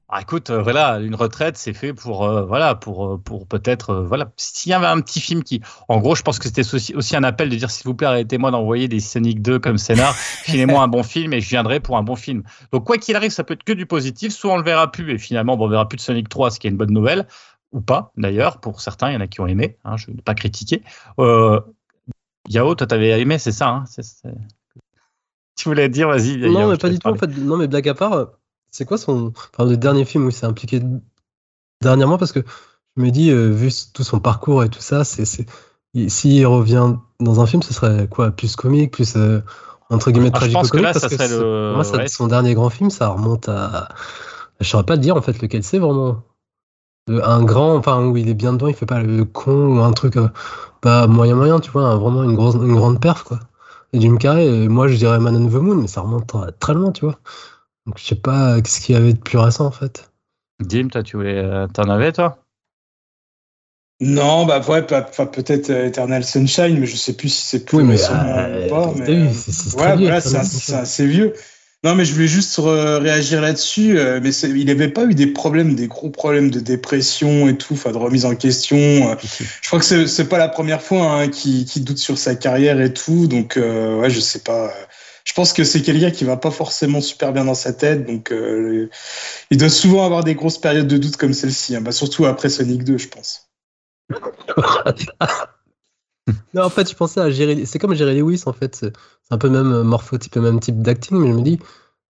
ah, 0.09 0.21
écoute, 0.21 0.51
euh, 0.51 0.61
voilà, 0.61 0.99
une 0.99 1.15
retraite, 1.15 1.57
c'est 1.57 1.73
fait 1.73 1.93
pour, 1.93 2.23
euh, 2.23 2.45
voilà, 2.45 2.75
pour, 2.75 3.05
euh, 3.05 3.17
pour 3.17 3.45
peut-être, 3.45 3.89
euh, 3.89 4.03
voilà, 4.03 4.31
s'il 4.37 4.69
y 4.69 4.73
avait 4.73 4.87
un 4.87 5.01
petit 5.01 5.19
film 5.19 5.43
qui, 5.43 5.59
en 5.89 5.97
gros, 5.99 6.15
je 6.15 6.21
pense 6.21 6.39
que 6.39 6.45
c'était 6.45 6.61
aussi, 6.73 6.95
aussi 6.95 7.17
un 7.17 7.25
appel 7.25 7.49
de 7.49 7.55
dire, 7.57 7.69
s'il 7.69 7.85
vous 7.87 7.93
plaît, 7.93 8.07
arrêtez-moi 8.07 8.49
d'envoyer 8.51 8.87
des 8.87 9.01
Sonic 9.01 9.41
2 9.41 9.59
comme 9.59 9.77
scénar, 9.77 10.15
filez-moi 10.45 10.81
un 10.81 10.87
bon 10.87 11.03
film 11.03 11.33
et 11.33 11.41
je 11.41 11.49
viendrai 11.49 11.81
pour 11.81 11.97
un 11.97 12.03
bon 12.03 12.15
film. 12.15 12.43
Donc, 12.71 12.85
quoi 12.85 12.97
qu'il 12.97 13.17
arrive, 13.17 13.31
ça 13.31 13.43
peut 13.43 13.53
être 13.55 13.65
que 13.65 13.73
du 13.73 13.85
positif, 13.85 14.31
soit 14.31 14.53
on 14.53 14.57
le 14.57 14.63
verra 14.63 14.89
plus 14.93 15.11
et 15.11 15.17
finalement, 15.17 15.57
bon, 15.57 15.65
on 15.65 15.69
verra 15.69 15.89
plus 15.89 15.97
de 15.97 16.01
Sonic 16.01 16.29
3, 16.29 16.51
ce 16.51 16.59
qui 16.61 16.67
est 16.67 16.69
une 16.69 16.77
bonne 16.77 16.93
nouvelle. 16.93 17.27
ou 17.73 17.81
pas 17.81 18.11
d'ailleurs. 18.15 18.59
Pour 18.61 18.79
certains, 18.79 19.09
il 19.09 19.13
y 19.15 19.17
en 19.17 19.21
a 19.21 19.27
qui 19.27 19.41
ont 19.41 19.47
aimé. 19.47 19.77
hein, 19.83 19.97
je 19.97 20.09
ne 20.09 20.15
vais 20.15 20.21
pas 20.21 20.35
critiquer. 20.35 20.83
Euh, 21.19 21.59
Yao, 22.49 22.75
toi, 22.75 22.87
t'avais 22.87 23.19
aimé, 23.19 23.37
c'est 23.39 23.51
ça 23.51 23.69
hein, 23.69 23.83
Tu 25.55 25.69
voulais 25.69 25.89
dire, 25.89 26.07
vas-y. 26.07 26.37
Non, 26.37 26.59
Yao, 26.59 26.71
mais 26.71 26.77
pas 26.77 26.89
du 26.89 26.99
tout. 26.99 27.07
En 27.09 27.15
fait, 27.15 27.27
non, 27.27 27.57
mais 27.57 27.67
blague 27.67 27.89
à 27.89 27.93
part, 27.93 28.13
euh, 28.13 28.25
c'est 28.71 28.85
quoi 28.85 28.97
son. 28.97 29.33
Enfin, 29.53 29.69
le 29.69 29.77
dernier 29.77 30.05
film 30.05 30.25
où 30.25 30.29
il 30.29 30.33
s'est 30.33 30.45
impliqué 30.45 30.81
dernièrement? 31.81 32.17
Parce 32.17 32.31
que 32.31 32.41
je 32.95 33.01
me 33.01 33.09
dis, 33.11 33.31
euh, 33.31 33.49
vu 33.49 33.69
tout 33.93 34.03
son 34.03 34.19
parcours 34.19 34.63
et 34.63 34.69
tout 34.69 34.81
ça, 34.81 35.03
c'est. 35.03 35.25
c'est- 35.25 35.45
il- 35.93 36.11
S'il 36.11 36.45
revient 36.45 36.93
dans 37.19 37.41
un 37.41 37.45
film, 37.45 37.63
ce 37.63 37.73
serait 37.73 38.07
quoi 38.07 38.31
Plus 38.31 38.55
comique, 38.55 38.91
plus. 38.91 39.15
euh, 39.15 39.41
entre 39.89 40.11
guillemets, 40.11 40.31
Ah, 40.33 40.39
je 40.45 40.51
pense 40.51 40.69
que 40.69 40.77
tragico-comique 40.77 40.83
là, 40.85 40.93
parce 40.93 41.07
ça 41.07 41.09
serait 41.09 41.39
le- 41.39 41.73
Moi, 41.73 41.83
ça- 41.83 41.97
ouais. 41.97 42.07
son 42.07 42.27
dernier 42.27 42.53
grand 42.53 42.69
film, 42.69 42.89
ça 42.89 43.07
remonte 43.09 43.49
à. 43.49 43.89
Je 44.59 44.67
saurais 44.67 44.83
pas 44.85 44.95
te 44.97 45.01
dire 45.01 45.15
en 45.15 45.21
fait 45.21 45.41
lequel 45.41 45.63
c'est 45.63 45.79
vraiment. 45.79 46.23
Un 47.09 47.41
grand, 47.43 47.75
enfin, 47.77 48.05
où 48.05 48.17
il 48.17 48.27
est 48.27 48.33
bien 48.33 48.51
dedans, 48.51 48.67
il 48.67 48.73
fait 48.73 48.85
pas 48.85 49.01
le 49.01 49.23
con 49.23 49.77
ou 49.77 49.81
un 49.81 49.93
truc 49.93 50.17
euh, 50.87 51.01
pas 51.01 51.07
moyen-moyen, 51.07 51.59
tu 51.59 51.71
vois, 51.71 51.95
vraiment 51.95 52.23
une, 52.23 52.35
grosse, 52.35 52.55
une 52.55 52.75
grande 52.75 53.01
perf, 53.01 53.23
quoi. 53.23 53.39
Et 53.93 54.01
Jim 54.01 54.17
Carrey, 54.17 54.47
euh, 54.47 54.67
moi 54.69 54.87
je 54.87 54.95
dirais 54.95 55.19
Man 55.19 55.35
on 55.35 55.47
the 55.49 55.53
Moon, 55.53 55.75
mais 55.75 55.87
ça 55.87 56.01
remonte 56.01 56.33
à- 56.35 56.51
très 56.59 56.73
loin, 56.73 56.91
tu 56.91 57.05
vois. 57.05 57.19
Donc 57.85 57.97
je 57.97 58.05
sais 58.05 58.15
pas 58.15 58.55
euh, 58.57 58.61
qu'est-ce 58.61 58.81
qu'il 58.81 58.95
y 58.95 58.97
avait 58.97 59.13
de 59.13 59.19
plus 59.19 59.37
récent 59.37 59.65
en 59.65 59.71
fait. 59.71 60.11
Dim, 60.59 60.87
toi, 60.89 61.03
tu 61.03 61.17
voulais, 61.17 61.37
euh, 61.37 61.67
t'en 61.67 61.89
avais, 61.89 62.11
toi? 62.11 62.37
Non, 63.99 64.45
bah 64.45 64.61
ouais, 64.67 64.85
peut-être 64.85 65.71
euh, 65.71 65.87
Eternal 65.87 66.23
Sunshine, 66.23 66.79
mais 66.79 66.85
je 66.85 66.95
sais 66.95 67.17
plus 67.17 67.29
si 67.29 67.41
c'est 67.45 67.65
plus 67.65 67.77
Oui, 67.77 67.83
mais, 67.83 67.93
récent 67.93 68.13
euh, 68.13 68.65
ou 68.65 68.69
pas. 68.69 68.93
mais, 68.95 69.09
euh, 69.09 69.31
ouais, 69.75 69.95
voilà, 69.95 70.21
c'est 70.85 71.05
vieux. 71.07 71.33
Non, 71.83 71.93
mais 71.95 72.05
je 72.05 72.13
voulais 72.13 72.27
juste 72.27 72.59
réagir 72.59 73.39
là-dessus. 73.39 73.97
euh, 73.99 74.19
mais 74.21 74.31
il 74.31 74.65
n'avait 74.65 74.87
pas 74.89 75.05
eu 75.05 75.13
des 75.13 75.27
problèmes, 75.27 75.75
des 75.75 75.87
gros 75.87 76.09
problèmes 76.09 76.49
de 76.49 76.59
dépression 76.59 77.47
et 77.47 77.55
tout, 77.57 77.73
enfin 77.73 77.91
de 77.91 77.97
remise 77.97 78.25
en 78.25 78.35
question. 78.35 78.77
euh. 78.77 79.15
Je 79.61 79.67
crois 79.67 79.79
que 79.79 79.85
c'est 79.85 80.07
c'est 80.07 80.27
pas 80.27 80.39
la 80.39 80.49
première 80.49 80.81
fois 80.81 81.13
hein, 81.13 81.27
qu'il 81.29 81.65
qu'il 81.65 81.83
doute 81.83 81.99
sur 81.99 82.17
sa 82.17 82.35
carrière 82.35 82.81
et 82.81 82.93
tout. 82.93 83.27
Donc, 83.27 83.57
euh, 83.57 83.99
ouais, 83.99 84.09
je 84.09 84.19
sais 84.19 84.39
pas. 84.39 84.65
euh, 84.65 84.85
Je 85.23 85.33
pense 85.33 85.53
que 85.53 85.63
c'est 85.63 85.81
quelqu'un 85.83 86.09
qui 86.11 86.23
va 86.23 86.35
pas 86.37 86.51
forcément 86.51 86.99
super 86.99 87.31
bien 87.31 87.45
dans 87.45 87.53
sa 87.55 87.73
tête. 87.73 88.05
Donc, 88.05 88.31
euh, 88.31 88.89
il 89.51 89.57
doit 89.57 89.69
souvent 89.69 90.03
avoir 90.05 90.23
des 90.23 90.33
grosses 90.35 90.57
périodes 90.59 90.87
de 90.87 90.97
doute 90.97 91.17
comme 91.17 91.33
celle-ci. 91.33 91.75
hein. 91.75 91.81
Bah, 91.81 91.91
surtout 91.91 92.25
après 92.25 92.49
Sonic 92.49 92.83
2, 92.83 92.97
je 92.97 93.07
pense. 93.07 93.49
non, 96.53 96.63
en 96.63 96.69
fait, 96.69 96.89
je 96.89 96.95
pensais 96.95 97.19
à 97.19 97.29
Jerry. 97.29 97.65
C'est 97.65 97.79
comme 97.79 97.93
Jerry 97.93 98.19
Lewis, 98.19 98.43
en 98.45 98.53
fait. 98.53 98.75
C'est 98.75 98.93
un 99.31 99.37
peu 99.37 99.49
même 99.49 99.71
euh, 99.71 99.83
morphotype, 99.83 100.35
même 100.37 100.59
type 100.59 100.81
d'acting, 100.81 101.17
mais 101.17 101.27
je 101.27 101.33
me 101.33 101.41
dis, 101.41 101.59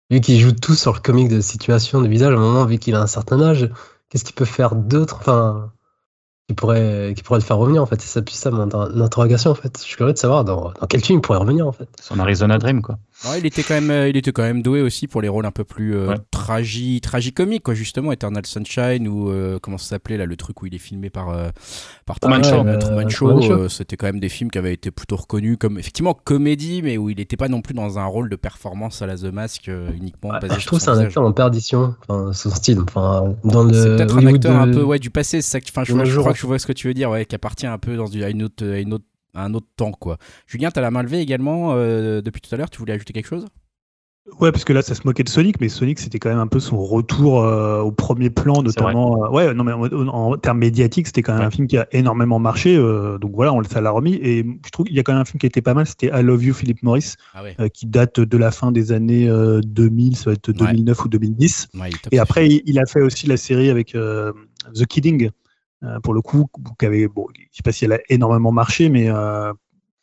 vu 0.10 0.22
qu'il 0.22 0.40
joue 0.40 0.52
tout 0.52 0.76
sur 0.76 0.94
le 0.94 1.00
comique 1.00 1.30
de 1.30 1.42
situation, 1.42 2.02
de 2.02 2.08
visage, 2.08 2.34
à 2.34 2.38
un 2.38 2.40
moment, 2.40 2.66
vu 2.66 2.78
qu'il 2.78 2.96
a 2.96 3.02
un 3.02 3.08
certain 3.08 3.42
âge, 3.42 3.70
qu'est-ce 4.10 4.24
qu'il 4.24 4.36
peut 4.36 4.46
faire 4.46 4.76
d'autre 4.76 5.18
Enfin, 5.20 5.72
qui 6.48 6.56
pourrait, 6.56 7.14
qui 7.16 7.24
pourrait 7.24 7.40
le 7.40 7.46
faire 7.46 7.58
revenir, 7.58 7.82
en 7.82 7.86
fait? 7.86 8.02
C'est 8.02 8.08
ça, 8.08 8.22
puis 8.22 8.36
ça, 8.36 8.52
mon 8.52 8.70
interrogation, 9.02 9.52
en 9.52 9.56
fait. 9.56 9.78
Je 9.80 9.84
suis 9.84 9.96
curieux 9.98 10.14
de 10.14 10.18
savoir 10.18 10.44
dans, 10.44 10.72
dans 10.80 10.88
quel 10.88 11.04
film 11.04 11.20
il 11.20 11.22
pourrait 11.22 11.40
revenir, 11.40 11.68
en 11.68 11.72
fait. 11.72 11.90
Son 12.02 12.20
Arizona 12.20 12.58
Dream, 12.58 12.82
quoi. 12.82 12.98
Ouais, 13.26 13.40
il 13.40 13.46
était 13.48 13.64
quand 13.64 13.74
même, 13.74 13.90
euh, 13.90 14.10
il 14.10 14.16
était 14.16 14.32
quand 14.32 14.44
même 14.44 14.62
doué 14.62 14.82
aussi 14.82 15.08
pour 15.08 15.22
les 15.24 15.28
rôles 15.28 15.46
un 15.48 15.52
peu 15.52 15.64
plus 15.64 15.96
euh, 15.96 16.10
Ouais. 16.10 16.16
tragi, 16.30 17.02
tragicomiques, 17.02 17.64
quoi, 17.64 17.74
justement, 17.74 18.12
Eternal 18.12 18.46
Sunshine 18.46 19.08
ou 19.08 19.32
euh, 19.32 19.58
comment 19.60 19.80
ça 19.80 19.88
s'appelait 19.90 20.18
là, 20.18 20.26
le 20.26 20.36
truc 20.36 20.62
où 20.62 20.68
il 20.68 20.76
est 20.76 20.80
filmé 20.80 21.10
par 21.10 21.30
euh, 21.30 21.50
par 22.06 22.20
Truman 22.20 22.44
Show. 22.44 22.64
Euh, 22.68 23.50
euh, 23.52 23.70
c'était 23.70 23.98
quand 23.98 24.06
même 24.06 24.20
des 24.20 24.30
films 24.30 24.52
qui 24.52 24.60
avaient 24.60 24.74
été 24.74 24.92
plutôt 24.92 25.16
reconnus 25.16 25.58
comme 25.60 25.80
effectivement 25.80 26.14
comédie, 26.14 26.82
mais 26.84 26.98
où 26.98 27.10
il 27.10 27.18
n'était 27.18 27.38
pas 27.38 27.48
non 27.50 27.62
plus 27.62 27.74
dans 27.74 27.98
un 27.98 28.06
rôle 28.06 28.30
de 28.30 28.36
performance 28.36 29.02
à 29.02 29.08
la 29.08 29.18
The 29.18 29.34
Mask 29.34 29.68
euh, 29.68 29.90
uniquement 29.96 30.30
Ouais, 30.30 30.40
basé 30.40 30.54
je 30.56 30.60
sur 30.60 30.68
trouve 30.68 30.80
que 30.80 30.86
c'est 30.86 30.92
un 30.92 31.00
acteur 31.00 31.24
en 31.24 31.32
perdition, 31.34 31.96
enfin, 32.08 32.32
son 32.34 32.52
style. 32.52 32.80
Enfin, 32.82 33.34
dans 33.44 33.64
le. 33.64 33.74
C'est 33.74 33.96
peut-être 33.96 34.18
un 34.18 34.26
acteur 34.28 34.62
un 34.62 34.72
peu 34.72 34.84
ouais, 34.84 35.00
du 35.00 35.10
passé, 35.10 35.42
c'est 35.42 35.50
ça 35.54 35.60
que- 35.60 35.66
enfin, 35.70 35.84
je, 35.84 36.20
crois 36.20 36.34
que 36.34 36.40
je 36.40 36.46
vois 36.46 36.60
ce 36.60 36.68
que 36.68 36.74
tu 36.74 36.88
veux 36.88 36.94
dire, 36.94 37.10
ouais, 37.10 37.26
qui 37.26 37.34
appartient 37.34 37.66
un 37.68 37.80
peu 37.80 37.96
dans 37.98 38.06
à, 38.06 38.30
une 38.30 38.44
autre, 38.44 38.64
à 38.66 38.78
une 38.80 38.94
autre- 38.94 39.06
à 39.34 39.44
un 39.44 39.54
autre 39.54 39.68
temps. 39.76 39.92
quoi. 39.92 40.18
Julien, 40.48 40.72
tu 40.72 40.80
as 40.80 40.82
la 40.82 40.92
main 40.92 41.04
levée 41.04 41.20
également 41.20 41.74
euh, 41.74 42.22
depuis 42.22 42.42
tout 42.42 42.54
à 42.54 42.58
l'heure, 42.58 42.70
tu 42.70 42.80
voulais 42.80 42.94
ajouter 42.94 43.14
quelque 43.14 43.28
chose? 43.28 43.46
Ouais, 44.42 44.52
parce 44.52 44.66
que 44.66 44.74
là, 44.74 44.82
ça 44.82 44.94
se 44.94 45.04
moquait 45.06 45.24
de 45.24 45.30
Sonic, 45.30 45.62
mais 45.62 45.70
Sonic, 45.70 46.00
c'était 46.00 46.20
quand 46.20 46.28
même 46.28 46.38
un 46.40 46.48
peu 46.48 46.60
son 46.60 46.84
retour 46.84 47.44
euh, 47.46 47.80
au 47.80 47.94
premier 47.94 48.30
plan, 48.30 48.62
notamment. 48.62 49.24
euh, 49.24 49.30
ouais, 49.30 49.54
non, 49.54 49.64
mais 49.64 49.72
en, 49.72 50.36
termes 50.36 50.58
médiatiques, 50.58 51.08
c'était 51.08 51.22
quand 51.22 51.32
même 51.32 51.40
Ouais. 51.44 51.48
un 51.48 51.52
film 51.52 51.66
qui 51.66 51.78
a 51.78 51.88
énormément 51.94 52.38
marché. 52.38 52.76
euh, 52.76 53.18
donc 53.20 53.32
voilà, 53.36 53.54
on, 53.54 53.64
ça 53.64 53.80
l'a 53.80 53.90
remis. 53.90 54.16
Et 54.16 54.46
je 54.66 54.70
trouve 54.70 54.86
qu'il 54.88 54.98
y 54.98 55.00
a 55.00 55.04
quand 55.04 55.14
même 55.14 55.22
un 55.22 55.26
film 55.26 55.40
qui 55.40 55.46
était 55.46 55.62
pas 55.62 55.74
mal, 55.74 55.88
c'était 55.88 56.08
I 56.08 56.22
Love 56.24 56.44
You, 56.44 56.54
Philip 56.54 56.84
Morris, 56.84 57.14
Ah 57.34 57.42
ouais, 57.42 57.56
euh, 57.62 57.70
qui 57.70 57.86
date 57.86 58.20
de 58.20 58.38
la 58.38 58.52
fin 58.52 58.74
des 58.74 58.92
années 58.92 59.30
euh, 59.30 59.62
2000, 59.62 60.18
ça 60.18 60.26
va 60.26 60.34
être 60.34 60.52
2009 60.52 61.06
ou 61.06 61.08
2010. 61.08 61.68
ouais, 61.76 61.90
il 61.90 61.96
est 61.96 62.02
top, 62.04 62.14
Et 62.14 62.20
après, 62.20 62.50
il, 62.50 62.62
il 62.66 62.80
a 62.80 62.86
fait 62.86 63.00
aussi 63.02 63.28
la 63.28 63.38
série 63.38 63.70
avec 63.70 63.96
euh, 63.96 64.34
The 64.76 64.86
Kidding, 64.86 65.30
pour 66.04 66.14
le 66.14 66.22
coup, 66.22 66.48
qui 66.80 66.86
avait, 66.86 67.08
bon, 67.08 67.28
je 67.36 67.58
sais 67.58 67.64
pas 67.64 67.72
si 67.72 67.86
elle 67.86 67.94
a 67.94 68.00
énormément 68.10 68.52
marché, 68.52 68.90
mais 68.90 69.10
euh, 69.10 69.54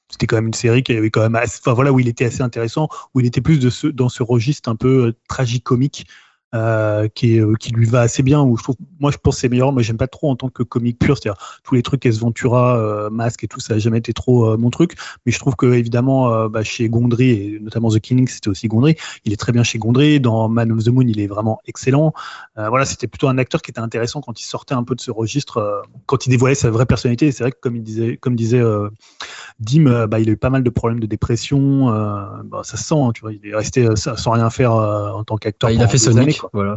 c'était 0.08 0.26
quand 0.26 0.36
même 0.36 0.46
une 0.48 0.54
série 0.54 0.82
qui 0.82 0.92
avait 0.96 1.10
quand 1.10 1.22
même, 1.22 1.34
assez- 1.36 1.58
enfin 1.60 1.72
voilà, 1.72 1.92
où 1.92 2.00
il 2.00 2.08
était 2.08 2.26
assez 2.26 2.42
intéressant, 2.42 2.88
où 3.14 3.20
il 3.20 3.26
était 3.26 3.40
plus 3.40 3.58
de 3.58 3.70
ce, 3.70 3.86
dans 3.88 4.08
ce 4.08 4.22
registre 4.22 4.68
un 4.68 4.76
peu 4.76 5.06
euh, 5.08 5.12
tragicomique. 5.28 6.06
Euh, 6.54 7.08
qui, 7.08 7.36
est, 7.36 7.40
euh, 7.40 7.54
qui 7.58 7.72
lui 7.72 7.84
va 7.84 8.02
assez 8.02 8.22
bien 8.22 8.40
où 8.40 8.56
je 8.56 8.62
trouve 8.62 8.76
moi 9.00 9.10
je 9.10 9.16
pense 9.16 9.34
que 9.34 9.40
c'est 9.40 9.48
meilleur 9.48 9.72
moi 9.72 9.82
j'aime 9.82 9.96
pas 9.96 10.06
trop 10.06 10.30
en 10.30 10.36
tant 10.36 10.48
que 10.50 10.62
comique 10.62 11.00
pur 11.00 11.18
c'est-à-dire 11.18 11.60
tous 11.64 11.74
les 11.74 11.82
trucs 11.82 12.06
S 12.06 12.20
Ventura 12.20 12.78
euh, 12.78 13.10
Masque 13.10 13.42
et 13.42 13.48
tout 13.48 13.58
ça 13.58 13.74
a 13.74 13.78
jamais 13.78 13.98
été 13.98 14.12
trop 14.12 14.50
euh, 14.50 14.56
mon 14.56 14.70
truc 14.70 14.94
mais 15.26 15.32
je 15.32 15.38
trouve 15.40 15.56
que 15.56 15.66
évidemment 15.66 16.32
euh, 16.32 16.48
bah, 16.48 16.62
chez 16.62 16.88
Gondry 16.88 17.30
et 17.30 17.58
notamment 17.60 17.90
The 17.90 17.98
Killing 17.98 18.28
c'était 18.28 18.50
aussi 18.50 18.68
Gondry 18.68 18.94
il 19.24 19.32
est 19.32 19.36
très 19.36 19.50
bien 19.50 19.64
chez 19.64 19.78
Gondry 19.78 20.20
dans 20.20 20.48
Man 20.48 20.70
of 20.70 20.84
the 20.84 20.90
Moon 20.90 21.08
il 21.08 21.18
est 21.18 21.26
vraiment 21.26 21.60
excellent 21.66 22.12
euh, 22.56 22.68
voilà, 22.68 22.84
c'était 22.84 23.08
plutôt 23.08 23.26
un 23.26 23.38
acteur 23.38 23.62
qui 23.62 23.72
était 23.72 23.80
intéressant 23.80 24.20
quand 24.20 24.40
il 24.40 24.44
sortait 24.44 24.74
un 24.74 24.84
peu 24.84 24.94
de 24.94 25.00
ce 25.00 25.10
registre, 25.10 25.56
euh, 25.56 25.82
quand 26.06 26.26
il 26.26 26.30
dévoilait 26.30 26.54
sa 26.54 26.70
vraie 26.70 26.86
personnalité. 26.86 27.32
C'est 27.32 27.42
vrai 27.42 27.50
que 27.50 27.58
comme 27.60 27.74
il 27.74 27.82
disait, 27.82 28.16
comme 28.16 28.36
disait 28.36 28.60
euh, 28.60 28.88
Dim, 29.58 30.06
bah, 30.06 30.20
il 30.20 30.28
a 30.28 30.32
eu 30.32 30.36
pas 30.36 30.50
mal 30.50 30.62
de 30.62 30.70
problèmes 30.70 31.00
de 31.00 31.06
dépression. 31.06 31.92
euh, 31.92 32.42
bah, 32.44 32.60
ça 32.62 32.76
se 32.76 32.84
sent, 32.84 32.94
hein, 32.94 33.10
tu 33.12 33.22
vois. 33.22 33.32
Il 33.32 33.40
est 33.44 33.54
resté 33.54 33.86
euh, 33.86 33.96
sans 33.96 34.30
rien 34.30 34.50
faire 34.50 34.72
euh, 34.72 35.10
en 35.10 35.24
tant 35.24 35.36
qu'acteur. 35.36 35.68
Ah, 35.68 35.72
il 35.72 35.82
a 35.82 35.88
fait 35.88 35.98
Sonic, 35.98 36.18
années, 36.18 36.36
quoi. 36.50 36.50
voilà. 36.52 36.76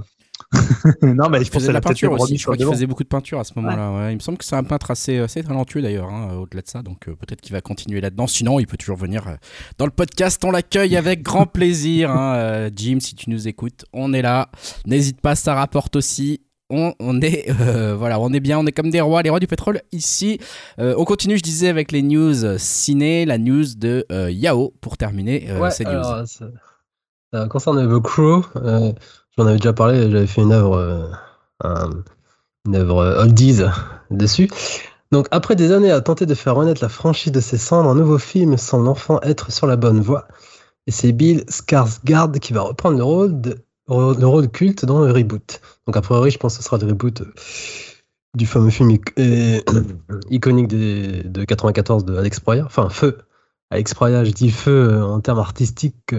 non, 1.02 1.30
mais 1.30 1.40
Il 1.42 1.46
je 1.46 1.52
pense 1.52 1.66
la 1.68 1.82
peinture 1.82 2.12
aussi. 2.12 2.38
Je 2.38 2.44
crois 2.44 2.56
qu'il 2.56 2.66
faisait 2.68 2.86
beaucoup 2.86 3.04
de 3.04 3.08
peinture 3.10 3.40
à 3.40 3.44
ce 3.44 3.54
moment-là. 3.56 3.92
ouais. 3.92 4.14
Il 4.14 4.16
me 4.16 4.20
semble 4.20 4.38
que 4.38 4.46
c'est 4.46 4.56
un 4.56 4.64
peintre 4.64 4.92
assez, 4.92 5.18
assez 5.18 5.44
talentueux 5.44 5.82
d'ailleurs, 5.82 6.10
hein, 6.10 6.36
au-delà 6.36 6.62
de 6.62 6.68
ça. 6.68 6.84
Donc 6.84 7.08
euh, 7.08 7.16
peut-être 7.16 7.42
qu'il 7.42 7.54
va 7.54 7.62
continuer 7.62 8.02
là-dedans. 8.02 8.28
Sinon, 8.28 8.60
il 8.60 8.68
peut 8.68 8.78
toujours 8.78 8.98
venir 8.98 9.28
euh, 9.28 9.36
dans 9.80 9.86
le 9.86 9.92
podcast. 9.92 10.44
On 10.46 10.52
l'accueille 10.52 10.96
avec 10.96 11.24
grand 11.24 11.48
plaisir. 11.48 12.12
hein. 12.12 12.36
Euh, 12.36 12.70
Jim, 12.74 13.00
si 13.02 13.16
tu 13.16 13.30
nous 13.32 13.48
écoutes, 13.48 13.86
on 13.94 14.14
est 14.14 14.22
là. 14.22 14.50
N'hésite 14.86 15.22
pas, 15.22 15.36
ça 15.36 15.56
rapporte 15.56 15.96
aussi. 15.96 16.42
On, 16.70 16.94
on 17.00 17.20
est 17.22 17.50
euh, 17.62 17.96
voilà, 17.96 18.20
on 18.20 18.32
est 18.32 18.40
bien, 18.40 18.60
on 18.60 18.66
est 18.68 18.72
comme 18.74 18.92
des 18.92 19.02
rois, 19.02 19.24
les 19.24 19.30
rois 19.32 19.40
du 19.40 19.48
pétrole 19.48 19.82
ici. 19.92 20.38
Euh, 20.80 20.94
on 20.98 21.04
continue, 21.06 21.38
je 21.38 21.44
disais, 21.44 21.68
avec 21.70 21.92
les 21.92 22.04
news 22.04 22.58
ciné, 22.60 23.26
la 23.26 23.38
news 23.40 23.66
de 23.76 24.06
euh, 24.12 24.30
Yao 24.30 24.72
pour 24.82 24.98
terminer 24.98 25.48
euh, 25.50 25.60
Ouais, 25.60 25.72
ces 25.72 25.84
news. 25.84 25.92
alors, 25.92 26.28
ça, 26.28 26.46
ça 27.34 27.48
concerne 27.48 27.88
The 27.90 28.02
Crow. 28.04 28.44
J'en 29.38 29.46
avais 29.48 29.58
déjà 29.58 29.74
parlé, 29.74 30.10
j'avais 30.12 30.28
fait 30.28 30.42
une 30.42 30.52
œuvre, 30.52 30.76
euh, 30.78 31.08
un- 31.64 31.90
une 32.66 32.76
œuvre 32.76 32.98
euh, 33.00 33.22
oldies 33.22 33.62
dessus. 34.12 34.50
Donc, 35.12 35.28
après 35.32 35.56
des 35.56 35.72
années 35.72 35.92
à 35.92 36.02
tenter 36.02 36.26
de 36.26 36.34
faire 36.34 36.56
renaître 36.56 36.82
la 36.84 36.90
franchise 36.90 37.32
de 37.32 37.40
ses 37.40 37.58
cendres, 37.58 37.90
un 37.90 37.96
nouveau 37.96 38.18
film 38.18 38.58
semble 38.58 38.88
enfin 38.90 39.20
être 39.24 39.52
sur 39.52 39.68
la 39.68 39.76
bonne 39.78 40.02
voie. 40.02 40.28
Et 40.88 40.92
c'est 40.92 41.12
Bill 41.12 41.44
Skarsgård 41.50 42.40
qui 42.40 42.54
va 42.54 42.62
reprendre 42.62 42.98
le 42.98 43.04
rôle, 43.04 43.40
de, 43.42 43.58
le 43.90 44.26
rôle 44.26 44.50
culte 44.50 44.86
dans 44.86 45.00
le 45.06 45.12
reboot. 45.12 45.62
Donc, 45.86 45.96
a 45.96 46.02
priori, 46.02 46.32
je 46.32 46.38
pense 46.40 46.58
que 46.58 46.64
ce 46.64 46.68
sera 46.70 46.78
le 46.78 46.88
reboot 46.88 47.22
euh, 47.22 47.34
du 48.36 48.46
fameux 48.46 48.70
film 48.70 48.90
ic- 48.92 49.14
iconique 50.30 50.68
de 50.68 51.44
94 51.46 52.04
de 52.06 52.18
Alex 52.18 52.40
Proya. 52.40 52.66
Enfin, 52.66 52.90
Feu. 52.90 53.18
Alex 53.70 53.94
Proya, 53.94 54.24
je 54.24 54.32
dis 54.32 54.50
Feu 54.50 55.02
en 55.04 55.20
termes 55.22 55.40
artistiques, 55.40 56.16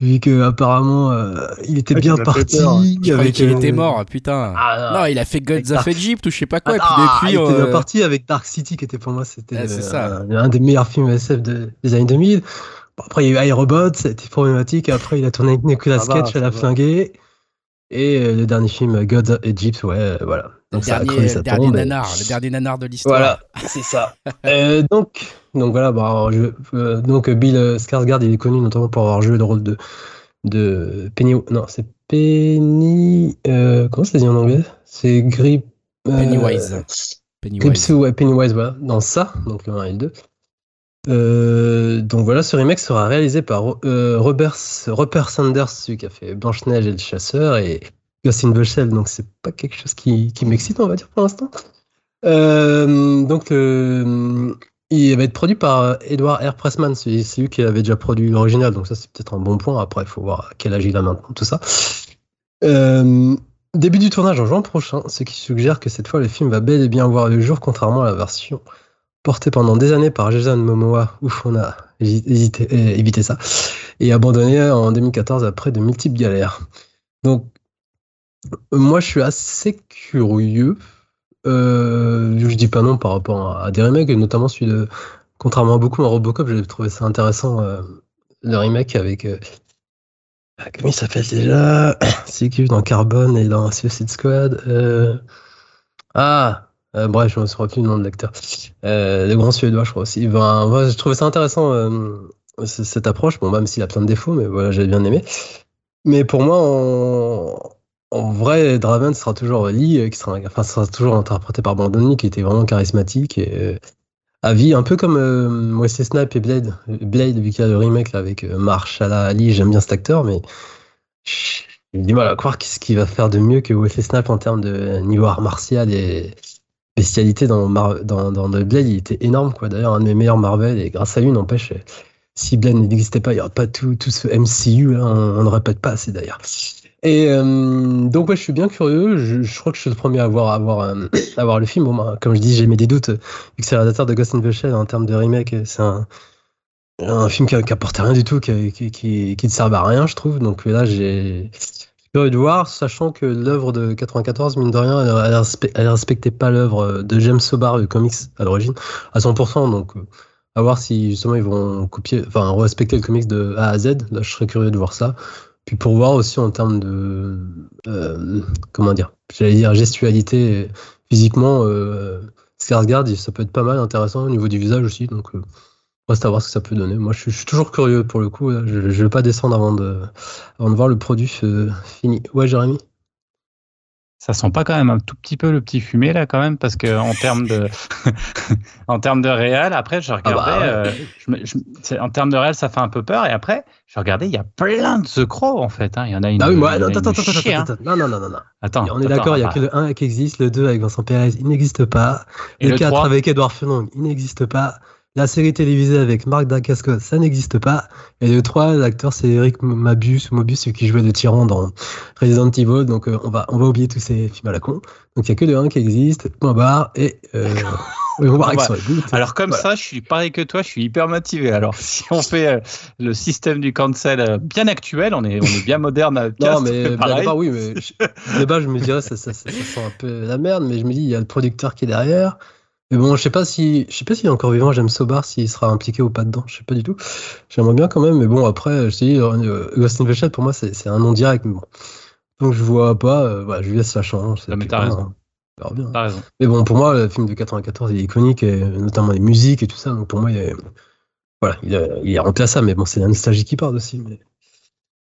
vu 0.00 0.20
que 0.20 0.42
apparemment 0.42 1.10
euh, 1.12 1.34
il 1.68 1.78
était 1.78 1.94
Ouais, 1.94 2.00
bien 2.00 2.16
fait 2.16 2.22
parti. 2.22 2.56
peur. 2.56 2.66
Croyais 2.74 3.12
avec, 3.12 3.40
euh, 3.40 3.56
était 3.56 3.72
mort, 3.72 4.04
putain. 4.06 4.54
Ah, 4.56 4.92
non, 4.94 5.06
il 5.06 5.18
a 5.18 5.24
fait 5.24 5.40
Gods 5.40 5.56
of 5.58 5.62
Dark- 5.64 5.88
Egypt 5.88 6.24
ou 6.26 6.30
je 6.30 6.36
sais 6.38 6.46
pas 6.46 6.60
quoi. 6.60 6.76
Ah, 6.80 7.20
et 7.22 7.26
puis 7.26 7.32
il 7.32 7.34
était 7.34 7.42
depuis, 7.42 7.54
bien 7.56 7.64
euh, 7.66 7.72
parti 7.72 8.02
avec 8.02 8.26
Dark 8.26 8.44
City, 8.46 8.76
qui 8.76 8.84
était 8.84 8.98
pour 8.98 9.12
moi 9.12 9.24
c'était 9.24 9.56
Ah, 9.56 9.94
euh, 9.96 10.30
un, 10.38 10.48
des 10.48 10.60
meilleurs 10.60 10.86
films 10.88 11.08
SF 11.08 11.42
de- 11.42 11.70
des 11.82 11.94
années 11.94 12.04
2000. 12.04 12.40
Bon, 12.96 13.04
après, 13.06 13.24
il 13.24 13.32
y 13.32 13.36
a 13.38 13.44
eu 13.44 13.48
iRobot, 13.48 13.92
ça 13.94 14.08
a 14.08 14.12
été 14.12 14.28
problématique. 14.28 14.88
Après, 14.88 15.18
il 15.18 15.24
a 15.24 15.30
tourné 15.30 15.52
avec 15.52 15.64
Nicolas 15.64 15.98
Cage, 15.98 16.32
elle 16.34 16.44
a 16.44 16.50
flingué. 16.52 17.12
Et 17.90 18.18
euh, 18.20 18.34
le 18.34 18.46
dernier 18.46 18.68
film, 18.68 19.04
Gods 19.04 19.30
of 19.32 19.38
Egypt, 19.44 19.82
ouais, 19.84 19.96
euh, 19.96 20.18
voilà. 20.22 20.50
Le 20.72 20.76
Donc 20.78 20.84
ça 20.84 21.02
dernier, 21.04 21.28
sa 21.28 21.42
dernier 21.42 21.66
tombe. 21.66 21.76
nanar, 21.76 22.08
le 22.20 22.26
dernier 22.28 22.50
nanar 22.50 22.78
de 22.78 22.86
l'histoire. 22.86 23.18
Voilà, 23.18 23.40
c'est 23.66 23.82
ça. 23.82 24.14
Euh, 24.46 24.82
donc, 24.90 25.26
donc 25.54 25.72
voilà, 25.72 25.92
bah, 25.92 26.02
alors, 26.08 26.32
je- 26.32 26.52
euh, 26.74 27.00
donc 27.00 27.28
Bill 27.30 27.76
Skarsgård, 27.78 28.22
il 28.22 28.32
est 28.34 28.36
connu 28.38 28.60
notamment 28.60 28.88
pour 28.88 29.02
avoir 29.02 29.22
joué 29.22 29.38
le 29.38 29.44
rôle 29.44 29.62
de 29.62 29.76
de 30.44 31.10
Penny. 31.16 31.34
Non, 31.50 31.64
c'est 31.68 31.84
Penny. 32.08 33.36
euh, 33.46 33.88
comment 33.88 34.04
ça 34.04 34.12
se 34.12 34.18
dit 34.18 34.28
en 34.28 34.36
anglais? 34.36 34.62
C'est 34.84 35.22
Grip. 35.22 35.64
euh, 36.06 36.16
Pennywise. 36.16 36.82
Pennywise. 37.40 37.60
Gripsou, 37.64 37.94
ouais, 38.00 38.12
Pennywise, 38.12 38.52
voilà, 38.54 38.74
dans 38.80 39.00
ça, 39.00 39.32
donc 39.46 39.66
le 39.66 39.72
1 39.74 39.84
et 39.84 39.92
le 39.92 39.98
2. 39.98 40.12
Euh, 41.08 42.00
donc 42.02 42.24
voilà, 42.24 42.42
ce 42.42 42.56
remake 42.56 42.78
sera 42.78 43.06
réalisé 43.08 43.42
par 43.42 43.76
euh, 43.84 44.18
Robert, 44.18 44.56
Rupert 44.88 45.30
Sanders, 45.30 45.68
celui 45.70 45.96
qui 45.98 46.06
a 46.06 46.10
fait 46.10 46.34
Blanche-Neige 46.34 46.86
et 46.86 46.92
le 46.92 46.98
Chasseur, 46.98 47.56
et 47.58 47.80
Ghost 48.24 48.44
in 48.44 48.52
the 48.52 48.62
Shell, 48.64 48.88
donc 48.88 49.08
c'est 49.08 49.26
pas 49.42 49.52
quelque 49.52 49.76
chose 49.76 49.94
qui, 49.94 50.32
qui 50.32 50.44
m'excite, 50.44 50.80
on 50.80 50.88
va 50.88 50.96
dire, 50.96 51.08
pour 51.08 51.22
l'instant. 51.22 51.50
Euh, 52.24 53.22
donc, 53.22 53.52
euh, 53.52 54.54
il 54.90 55.16
va 55.16 55.24
être 55.24 55.32
produit 55.32 55.54
par 55.54 55.98
Edward 56.02 56.42
R. 56.42 56.54
Pressman, 56.54 56.94
c'est 56.94 57.10
lui 57.38 57.48
qui 57.48 57.62
avait 57.62 57.82
déjà 57.82 57.96
produit 57.96 58.30
l'original, 58.30 58.72
donc 58.72 58.86
ça 58.86 58.94
c'est 58.94 59.10
peut-être 59.10 59.34
un 59.34 59.38
bon 59.38 59.58
point. 59.58 59.80
Après, 59.80 60.02
il 60.02 60.08
faut 60.08 60.22
voir 60.22 60.48
à 60.50 60.54
quel 60.56 60.74
âge 60.74 60.84
il 60.84 60.96
a 60.96 61.02
maintenant, 61.02 61.32
tout 61.34 61.44
ça. 61.44 61.60
Euh, 62.64 63.36
début 63.74 63.98
du 63.98 64.10
tournage 64.10 64.40
en 64.40 64.46
juin 64.46 64.62
prochain, 64.62 65.02
ce 65.06 65.22
qui 65.24 65.34
suggère 65.34 65.78
que 65.78 65.90
cette 65.90 66.08
fois 66.08 66.20
le 66.20 66.28
film 66.28 66.50
va 66.50 66.60
bel 66.60 66.80
et 66.82 66.88
bien 66.88 67.06
voir 67.06 67.28
le 67.28 67.40
jour, 67.40 67.60
contrairement 67.60 68.02
à 68.02 68.06
la 68.06 68.14
version 68.14 68.60
portée 69.22 69.50
pendant 69.50 69.76
des 69.76 69.92
années 69.92 70.10
par 70.10 70.30
Jason 70.30 70.56
Momoa. 70.56 71.18
Ouf, 71.22 71.44
on 71.44 71.54
a 71.54 71.76
évité 72.00 73.22
ça. 73.22 73.36
Et 74.00 74.12
abandonné 74.12 74.70
en 74.70 74.90
2014 74.92 75.44
après 75.44 75.70
de 75.70 75.80
multiples 75.80 76.16
galères. 76.16 76.60
Donc, 77.24 77.44
moi 78.72 79.00
je 79.00 79.06
suis 79.06 79.22
assez 79.22 79.78
curieux. 79.88 80.76
Euh, 81.46 82.38
je 82.38 82.54
dis 82.54 82.68
pas 82.68 82.82
non 82.82 82.98
par 82.98 83.12
rapport 83.12 83.58
à, 83.58 83.70
des 83.70 83.82
remakes, 83.82 84.10
et 84.10 84.16
notamment 84.16 84.48
celui 84.48 84.66
de. 84.66 84.88
Contrairement 85.38 85.74
à 85.74 85.78
beaucoup 85.78 86.02
à 86.02 86.08
Robocop, 86.08 86.48
j'avais 86.48 86.62
trouvé 86.62 86.88
ça 86.88 87.04
intéressant, 87.04 87.60
euh, 87.60 87.80
le 88.42 88.56
remake 88.56 88.96
avec. 88.96 89.24
euh, 89.24 89.38
ah, 90.58 90.70
comment 90.74 90.88
il 90.88 90.92
s'appelle 90.92 91.26
déjà? 91.26 91.96
C'est 92.26 92.48
qui 92.48 92.64
dans 92.64 92.82
Carbone 92.82 93.36
et 93.36 93.46
dans 93.46 93.70
Suicide 93.70 94.10
Squad 94.10 94.60
euh, 94.66 95.16
Ah 96.14 96.64
Bref, 96.94 97.32
je 97.32 97.38
me 97.38 97.46
souviens 97.46 97.68
plus 97.68 97.82
le 97.82 97.88
nom 97.88 97.98
de 97.98 98.02
l'acteur. 98.02 98.32
Le 98.82 99.32
grand 99.36 99.52
suédois, 99.52 99.84
je 99.84 99.90
crois 99.90 100.02
aussi. 100.02 100.26
Ben, 100.26 100.88
je 100.90 100.96
trouvais 100.96 101.14
ça 101.14 101.26
intéressant, 101.26 101.72
cette 102.64 103.06
approche. 103.06 103.38
Bon, 103.38 103.50
même 103.50 103.68
s'il 103.68 103.84
a 103.84 103.86
plein 103.86 104.00
de 104.00 104.06
défauts, 104.06 104.32
mais 104.32 104.46
voilà, 104.46 104.72
j'avais 104.72 104.88
bien 104.88 105.04
aimé. 105.04 105.24
Mais 106.04 106.24
pour 106.24 106.42
moi, 106.42 106.58
en, 106.60 107.77
en 108.10 108.32
vrai, 108.32 108.78
Draven 108.78 109.14
sera 109.14 109.34
toujours 109.34 109.68
Lee, 109.68 109.98
euh, 109.98 110.08
qui 110.08 110.18
sera, 110.18 110.38
enfin, 110.46 110.62
sera 110.62 110.86
toujours 110.86 111.16
interprété 111.16 111.62
par 111.62 111.76
Brandon 111.76 112.08
Lee, 112.08 112.16
qui 112.16 112.26
était 112.26 112.42
vraiment 112.42 112.64
charismatique 112.64 113.38
et 113.38 113.50
euh, 113.56 113.78
à 114.42 114.54
vie, 114.54 114.72
un 114.74 114.82
peu 114.82 114.96
comme 114.96 115.16
euh, 115.16 115.76
Wesley 115.76 116.04
Snipes 116.04 116.36
et 116.36 116.40
Blade. 116.40 116.74
Blade, 116.86 117.38
vu 117.38 117.50
qu'il 117.50 117.60
y 117.60 117.64
a 117.64 117.68
le 117.68 117.76
remake 117.76 118.12
là, 118.12 118.20
avec 118.20 118.44
Marshala 118.44 119.24
Ali, 119.26 119.52
j'aime 119.52 119.70
bien 119.70 119.80
cet 119.80 119.92
acteur, 119.92 120.24
mais 120.24 120.40
j'ai 121.24 122.00
du 122.02 122.14
mal 122.14 122.28
à 122.28 122.36
croire 122.36 122.58
qu'est-ce 122.58 122.78
qu'il 122.80 122.96
va 122.96 123.06
faire 123.06 123.28
de 123.30 123.38
mieux 123.38 123.60
que 123.60 123.74
Wesley 123.74 124.02
Snipes 124.02 124.30
en 124.30 124.38
termes 124.38 124.60
de 124.60 124.98
niveau 125.00 125.26
art 125.26 125.40
martial 125.40 125.92
et 125.92 126.34
bestialité 126.96 127.46
dans, 127.46 127.68
Mar- 127.68 128.04
dans, 128.04 128.32
dans 128.32 128.48
Blade, 128.48 128.86
il 128.88 128.96
était 128.96 129.18
énorme, 129.20 129.52
quoi. 129.52 129.68
D'ailleurs, 129.68 129.94
un 129.94 130.00
de 130.00 130.04
mes 130.04 130.14
meilleurs 130.14 130.38
Marvel, 130.38 130.78
et 130.78 130.90
grâce 130.90 131.16
à 131.16 131.20
lui, 131.20 131.30
n'empêche, 131.30 131.72
si 132.34 132.56
Blade 132.56 132.76
n'existait 132.76 133.20
pas, 133.20 133.32
il 133.32 133.36
n'y 133.36 133.40
aurait 133.40 133.50
pas 133.50 133.66
tout, 133.66 133.94
tout 133.96 134.10
ce 134.10 134.28
MCU, 134.28 134.94
là, 134.94 135.04
on 135.04 135.42
n'en 135.42 135.50
répète 135.50 135.80
pas 135.80 135.90
assez 135.90 136.12
d'ailleurs. 136.12 136.38
Et 137.02 137.26
euh, 137.28 138.08
donc, 138.08 138.28
ouais, 138.28 138.36
je 138.36 138.42
suis 138.42 138.52
bien 138.52 138.68
curieux. 138.68 139.16
Je, 139.16 139.60
crois 139.60 139.72
que 139.72 139.76
je 139.76 139.82
suis 139.82 139.90
le 139.90 139.96
premier 139.96 140.20
à 140.20 140.26
voir, 140.26 140.80
euh, 140.80 140.94
le 141.58 141.66
film. 141.66 141.96
Bah, 141.96 142.16
comme 142.20 142.34
je 142.34 142.40
dis, 142.40 142.56
j'ai 142.56 142.66
mis 142.66 142.76
des 142.76 142.86
doutes, 142.86 143.10
vu 143.10 143.16
que 143.58 143.64
c'est 143.64 143.76
réalisateur 143.76 144.06
de 144.06 144.14
Ghost 144.14 144.34
in 144.34 144.40
the 144.40 144.50
Shell 144.50 144.74
en 144.74 144.84
termes 144.84 145.06
de 145.06 145.14
remake. 145.14 145.54
C'est 145.64 145.82
un, 145.82 146.06
un 147.00 147.28
film 147.28 147.48
qui, 147.48 147.54
apportait 147.54 148.02
rien 148.02 148.12
du 148.12 148.24
tout, 148.24 148.40
qui, 148.40 148.72
qui, 148.72 148.90
qui, 148.90 149.36
ne 149.42 149.50
servait 149.50 149.76
à 149.76 149.84
rien, 149.84 150.06
je 150.06 150.16
trouve. 150.16 150.40
Donc 150.40 150.64
là, 150.64 150.84
j'ai 150.84 151.50
curieux 152.12 152.30
de 152.30 152.36
voir, 152.38 152.66
sachant 152.66 153.12
que 153.12 153.26
l'œuvre 153.26 153.70
de 153.72 153.92
94, 153.92 154.56
mine 154.56 154.72
de 154.72 154.78
rien, 154.78 155.24
elle, 155.24 155.70
elle 155.74 155.88
respectait 155.88 156.32
pas 156.32 156.50
l'œuvre 156.50 157.02
de 157.02 157.20
James 157.20 157.40
Sobar, 157.40 157.78
le 157.78 157.86
comics, 157.86 158.14
à 158.38 158.44
l'origine, 158.44 158.74
à 159.12 159.20
100%. 159.20 159.70
Donc, 159.70 159.96
euh, 159.96 160.00
à 160.56 160.62
voir 160.62 160.78
si 160.78 161.10
justement 161.10 161.36
ils 161.36 161.42
vont 161.42 161.86
copier, 161.86 162.24
enfin, 162.26 162.52
respecter 162.60 162.96
le 162.96 163.02
comics 163.02 163.28
de 163.28 163.54
A 163.56 163.68
à 163.68 163.78
Z. 163.78 163.98
Là, 164.10 164.22
je 164.22 164.30
serais 164.32 164.48
curieux 164.48 164.72
de 164.72 164.78
voir 164.78 164.92
ça. 164.92 165.14
Puis 165.68 165.76
pour 165.76 165.96
voir 165.96 166.12
aussi 166.12 166.40
en 166.40 166.50
termes 166.50 166.80
de, 166.80 167.38
euh, 167.88 168.40
comment 168.72 168.94
dire, 168.94 169.12
j'allais 169.30 169.52
dire 169.52 169.74
gestualité, 169.74 170.68
physiquement, 171.10 171.62
euh, 171.66 172.22
Skarsgård, 172.58 173.14
ça 173.14 173.32
peut 173.32 173.42
être 173.42 173.52
pas 173.52 173.62
mal 173.62 173.78
intéressant 173.78 174.24
au 174.24 174.30
niveau 174.30 174.48
du 174.48 174.56
visage 174.56 174.82
aussi. 174.82 175.08
Donc, 175.08 175.34
euh, 175.34 175.42
reste 176.08 176.24
à 176.24 176.30
voir 176.30 176.40
ce 176.40 176.46
que 176.46 176.52
ça 176.52 176.62
peut 176.62 176.74
donner. 176.74 176.94
Moi, 176.94 177.12
je 177.12 177.28
suis, 177.28 177.44
toujours 177.44 177.70
curieux 177.70 178.02
pour 178.02 178.20
le 178.20 178.30
coup. 178.30 178.50
Je, 178.50 178.88
je 178.88 179.02
vais 179.04 179.10
pas 179.10 179.20
descendre 179.20 179.54
avant 179.54 179.74
de, 179.74 180.00
avant 180.58 180.70
de 180.70 180.74
voir 180.74 180.88
le 180.88 180.98
produit 180.98 181.30
euh, 181.42 181.68
fini. 181.84 182.22
Ouais, 182.32 182.48
Jérémy? 182.48 182.78
Ça 184.20 184.32
sent 184.32 184.50
pas 184.50 184.64
quand 184.64 184.74
même 184.76 184.90
un 184.90 184.98
tout 184.98 185.14
petit 185.14 185.36
peu 185.36 185.52
le 185.52 185.60
petit 185.60 185.80
fumé 185.80 186.12
là 186.12 186.26
quand 186.26 186.40
même 186.40 186.58
parce 186.58 186.74
que 186.74 186.98
en 186.98 187.14
termes 187.14 187.46
de 187.46 187.68
en 188.88 188.98
termes 188.98 189.22
de 189.22 189.28
réel 189.28 189.72
après 189.72 190.00
je 190.02 190.12
regardais 190.12 190.34
bah 190.34 190.58
ouais. 190.58 190.64
euh, 190.64 190.90
je 191.44 191.56
je- 191.88 191.98
en 192.00 192.10
termes 192.10 192.30
de 192.30 192.36
réel 192.36 192.54
ça 192.56 192.68
fait 192.68 192.80
un 192.80 192.88
peu 192.88 193.04
peur 193.04 193.26
et 193.26 193.30
après 193.30 193.64
je 193.86 193.98
regardais 193.98 194.26
il 194.26 194.32
y 194.32 194.36
a 194.36 194.44
plein 194.44 194.98
de 194.98 195.06
The 195.06 195.24
Crow 195.24 195.62
en 195.62 195.68
fait 195.68 195.96
hein. 195.96 196.04
il 196.06 196.12
y 196.12 196.16
en 196.16 196.22
a 196.24 196.30
une 196.30 196.42
Ah 196.42 196.50
moi, 196.50 196.74
il 196.76 196.80
y 196.80 196.84
en 196.84 196.88
attends, 196.88 196.98
attends, 196.98 197.10
attends, 197.10 197.22
chier, 197.22 197.54
hein. 197.54 197.62
attends, 197.62 197.74
attends. 197.74 197.84
Non, 197.84 197.96
non, 197.96 198.08
non, 198.08 198.20
non, 198.20 198.28
non. 198.30 198.38
Attends, 198.60 198.86
on 198.92 199.00
est 199.00 199.06
d'accord, 199.06 199.36
il 199.36 199.40
y 199.40 199.44
a 199.44 199.46
bah, 199.46 199.52
que 199.54 199.60
le 199.60 199.76
1 199.76 199.92
qui 199.94 200.04
existe, 200.04 200.40
le 200.40 200.50
2 200.50 200.66
avec 200.66 200.80
Vincent 200.80 201.04
Perez, 201.04 201.30
il 201.38 201.46
n'existe 201.46 201.84
pas. 201.84 202.24
Et 202.58 202.66
le 202.66 202.72
le 202.72 202.78
4 202.78 202.90
3? 202.90 203.06
avec 203.06 203.28
Edouard 203.28 203.52
Fenong, 203.52 203.88
il 203.94 204.02
n'existe 204.02 204.46
pas. 204.46 204.74
La 205.16 205.26
série 205.26 205.52
télévisée 205.52 205.98
avec 205.98 206.26
Marc 206.26 206.46
Dacascos, 206.46 207.00
ça 207.00 207.18
n'existe 207.18 207.58
pas. 207.58 207.88
Et 208.20 208.28
le 208.28 208.40
3, 208.40 208.74
l'acteur 208.74 209.12
c'est 209.12 209.28
Eric 209.28 209.62
Mabus, 209.62 210.20
Mobus, 210.30 210.56
celui 210.56 210.74
qui 210.74 210.86
jouait 210.86 211.02
le 211.02 211.12
tyran 211.12 211.44
dans 211.46 211.70
Resident 212.20 212.50
Evil. 212.50 212.84
Donc 212.84 213.08
euh, 213.08 213.18
on, 213.24 213.30
va, 213.30 213.44
on 213.48 213.58
va 213.58 213.66
oublier 213.66 213.88
tous 213.88 213.98
ces 213.98 214.28
films 214.28 214.48
à 214.48 214.52
la 214.52 214.60
con. 214.60 214.74
Donc 215.16 215.26
il 215.28 215.30
n'y 215.30 215.32
a 215.32 215.34
que 215.34 215.44
le 215.44 215.56
1 215.56 215.68
qui 215.68 215.78
existe, 215.80 216.28
point 216.38 216.52
barre, 216.54 216.92
et 216.94 217.20
euh, 217.34 217.54
on 218.20 218.36
va 218.36 218.54
Bah. 218.54 218.68
Alors 219.10 219.34
comme 219.34 219.50
Voilà. 219.50 219.62
ça, 219.62 219.74
je 219.74 219.82
suis 219.82 220.02
pareil 220.02 220.30
que 220.30 220.42
toi, 220.42 220.62
je 220.62 220.68
suis 220.68 220.84
hyper 220.84 221.08
motivé. 221.08 221.50
Alors 221.50 221.74
si 221.78 222.04
on 222.12 222.22
fait 222.22 222.46
euh, 222.46 222.60
le 223.00 223.12
système 223.12 223.60
du 223.60 223.72
cancel 223.72 224.20
euh, 224.20 224.38
bien 224.38 224.68
actuel, 224.68 225.14
on 225.14 225.24
est 225.24 225.40
on 225.40 225.44
est 225.44 225.64
bien 225.64 225.78
moderne 225.78 226.16
à 226.16 226.28
Non, 226.38 226.60
Cast, 226.60 226.62
mais 226.62 226.92
à 226.92 226.96
pareil. 226.96 227.24
part, 227.24 227.36
oui, 227.36 227.50
mais 227.50 227.74
je- 227.80 228.38
de 228.40 228.44
base, 228.44 228.62
je 228.62 228.68
me 228.68 228.78
dirais, 228.78 229.02
ça, 229.02 229.16
ça, 229.16 229.32
ça, 229.32 229.50
ça 229.50 229.64
sent 229.64 229.80
un 229.80 229.90
peu 229.90 230.26
la 230.26 230.38
merde, 230.38 230.64
mais 230.68 230.78
je 230.78 230.84
me 230.84 230.92
dis, 230.92 231.00
il 231.00 231.08
y 231.08 231.16
a 231.16 231.18
le 231.18 231.24
producteur 231.26 231.74
qui 231.74 231.86
est 231.86 231.88
derrière. 231.88 232.38
Mais 232.90 232.96
bon, 232.96 233.16
je 233.16 233.22
sais 233.22 233.30
pas 233.30 233.44
si, 233.44 233.86
je 233.90 233.96
sais 233.96 234.04
pas 234.04 234.14
s'il 234.14 234.26
est 234.26 234.30
encore 234.30 234.50
vivant, 234.50 234.72
j'aime 234.72 234.88
Sobar, 234.88 235.24
s'il 235.24 235.48
sera 235.48 235.68
impliqué 235.68 236.00
ou 236.02 236.08
pas 236.08 236.24
dedans, 236.24 236.44
je 236.46 236.56
sais 236.56 236.64
pas 236.64 236.74
du 236.74 236.82
tout. 236.82 236.96
J'aimerais 237.50 237.74
bien 237.74 237.86
quand 237.86 238.00
même, 238.00 238.18
mais 238.18 238.26
bon, 238.26 238.46
après, 238.46 238.90
je 238.90 238.98
te 238.98 239.04
dis, 239.04 239.16
euh, 239.18 239.68
Ghost 239.76 240.00
in 240.00 240.06
the 240.06 240.14
Shell, 240.14 240.30
pour 240.30 240.42
moi, 240.42 240.54
c'est 240.54 240.86
un 240.86 240.98
nom 240.98 241.12
direct, 241.12 241.44
mais 241.44 241.52
bon. 241.52 241.62
Donc 242.40 242.54
je 242.54 242.62
vois 242.62 242.98
pas, 242.98 243.24
euh, 243.24 243.44
voilà, 243.44 243.62
je 243.62 243.70
lui 243.70 243.76
laisse 243.76 243.94
la 243.94 244.02
chance. 244.02 244.48
Non, 244.48 244.56
mais 244.56 244.66
t'as 244.66 244.80
raison. 244.80 245.12
on 245.60 245.62
verra 245.62 245.74
bien. 245.74 246.02
Raison. 246.02 246.22
Mais 246.40 246.46
bon, 246.46 246.64
pour 246.64 246.76
moi, 246.76 246.94
le 246.94 247.08
film 247.08 247.26
de 247.26 247.34
94, 247.34 247.90
il 247.90 247.98
est 247.98 248.02
iconique, 248.04 248.42
et 248.42 248.64
notamment 248.64 249.12
les 249.12 249.20
musiques 249.20 249.62
et 249.62 249.66
tout 249.66 249.76
ça. 249.76 249.90
Donc 249.90 250.08
pour 250.08 250.20
moi, 250.20 250.30
il 250.30 250.38
est, 250.38 250.54
voilà, 251.42 251.56
il 251.62 251.74
est, 251.74 251.90
il 252.04 252.14
est 252.14 252.18
remplaçable. 252.18 252.66
Mais 252.66 252.74
bon, 252.74 252.86
c'est 252.86 253.00
la 253.00 253.08
nostalgie 253.08 253.44
qui 253.44 253.56
parle 253.56 253.76
aussi. 253.76 253.98
Mais... 253.98 254.18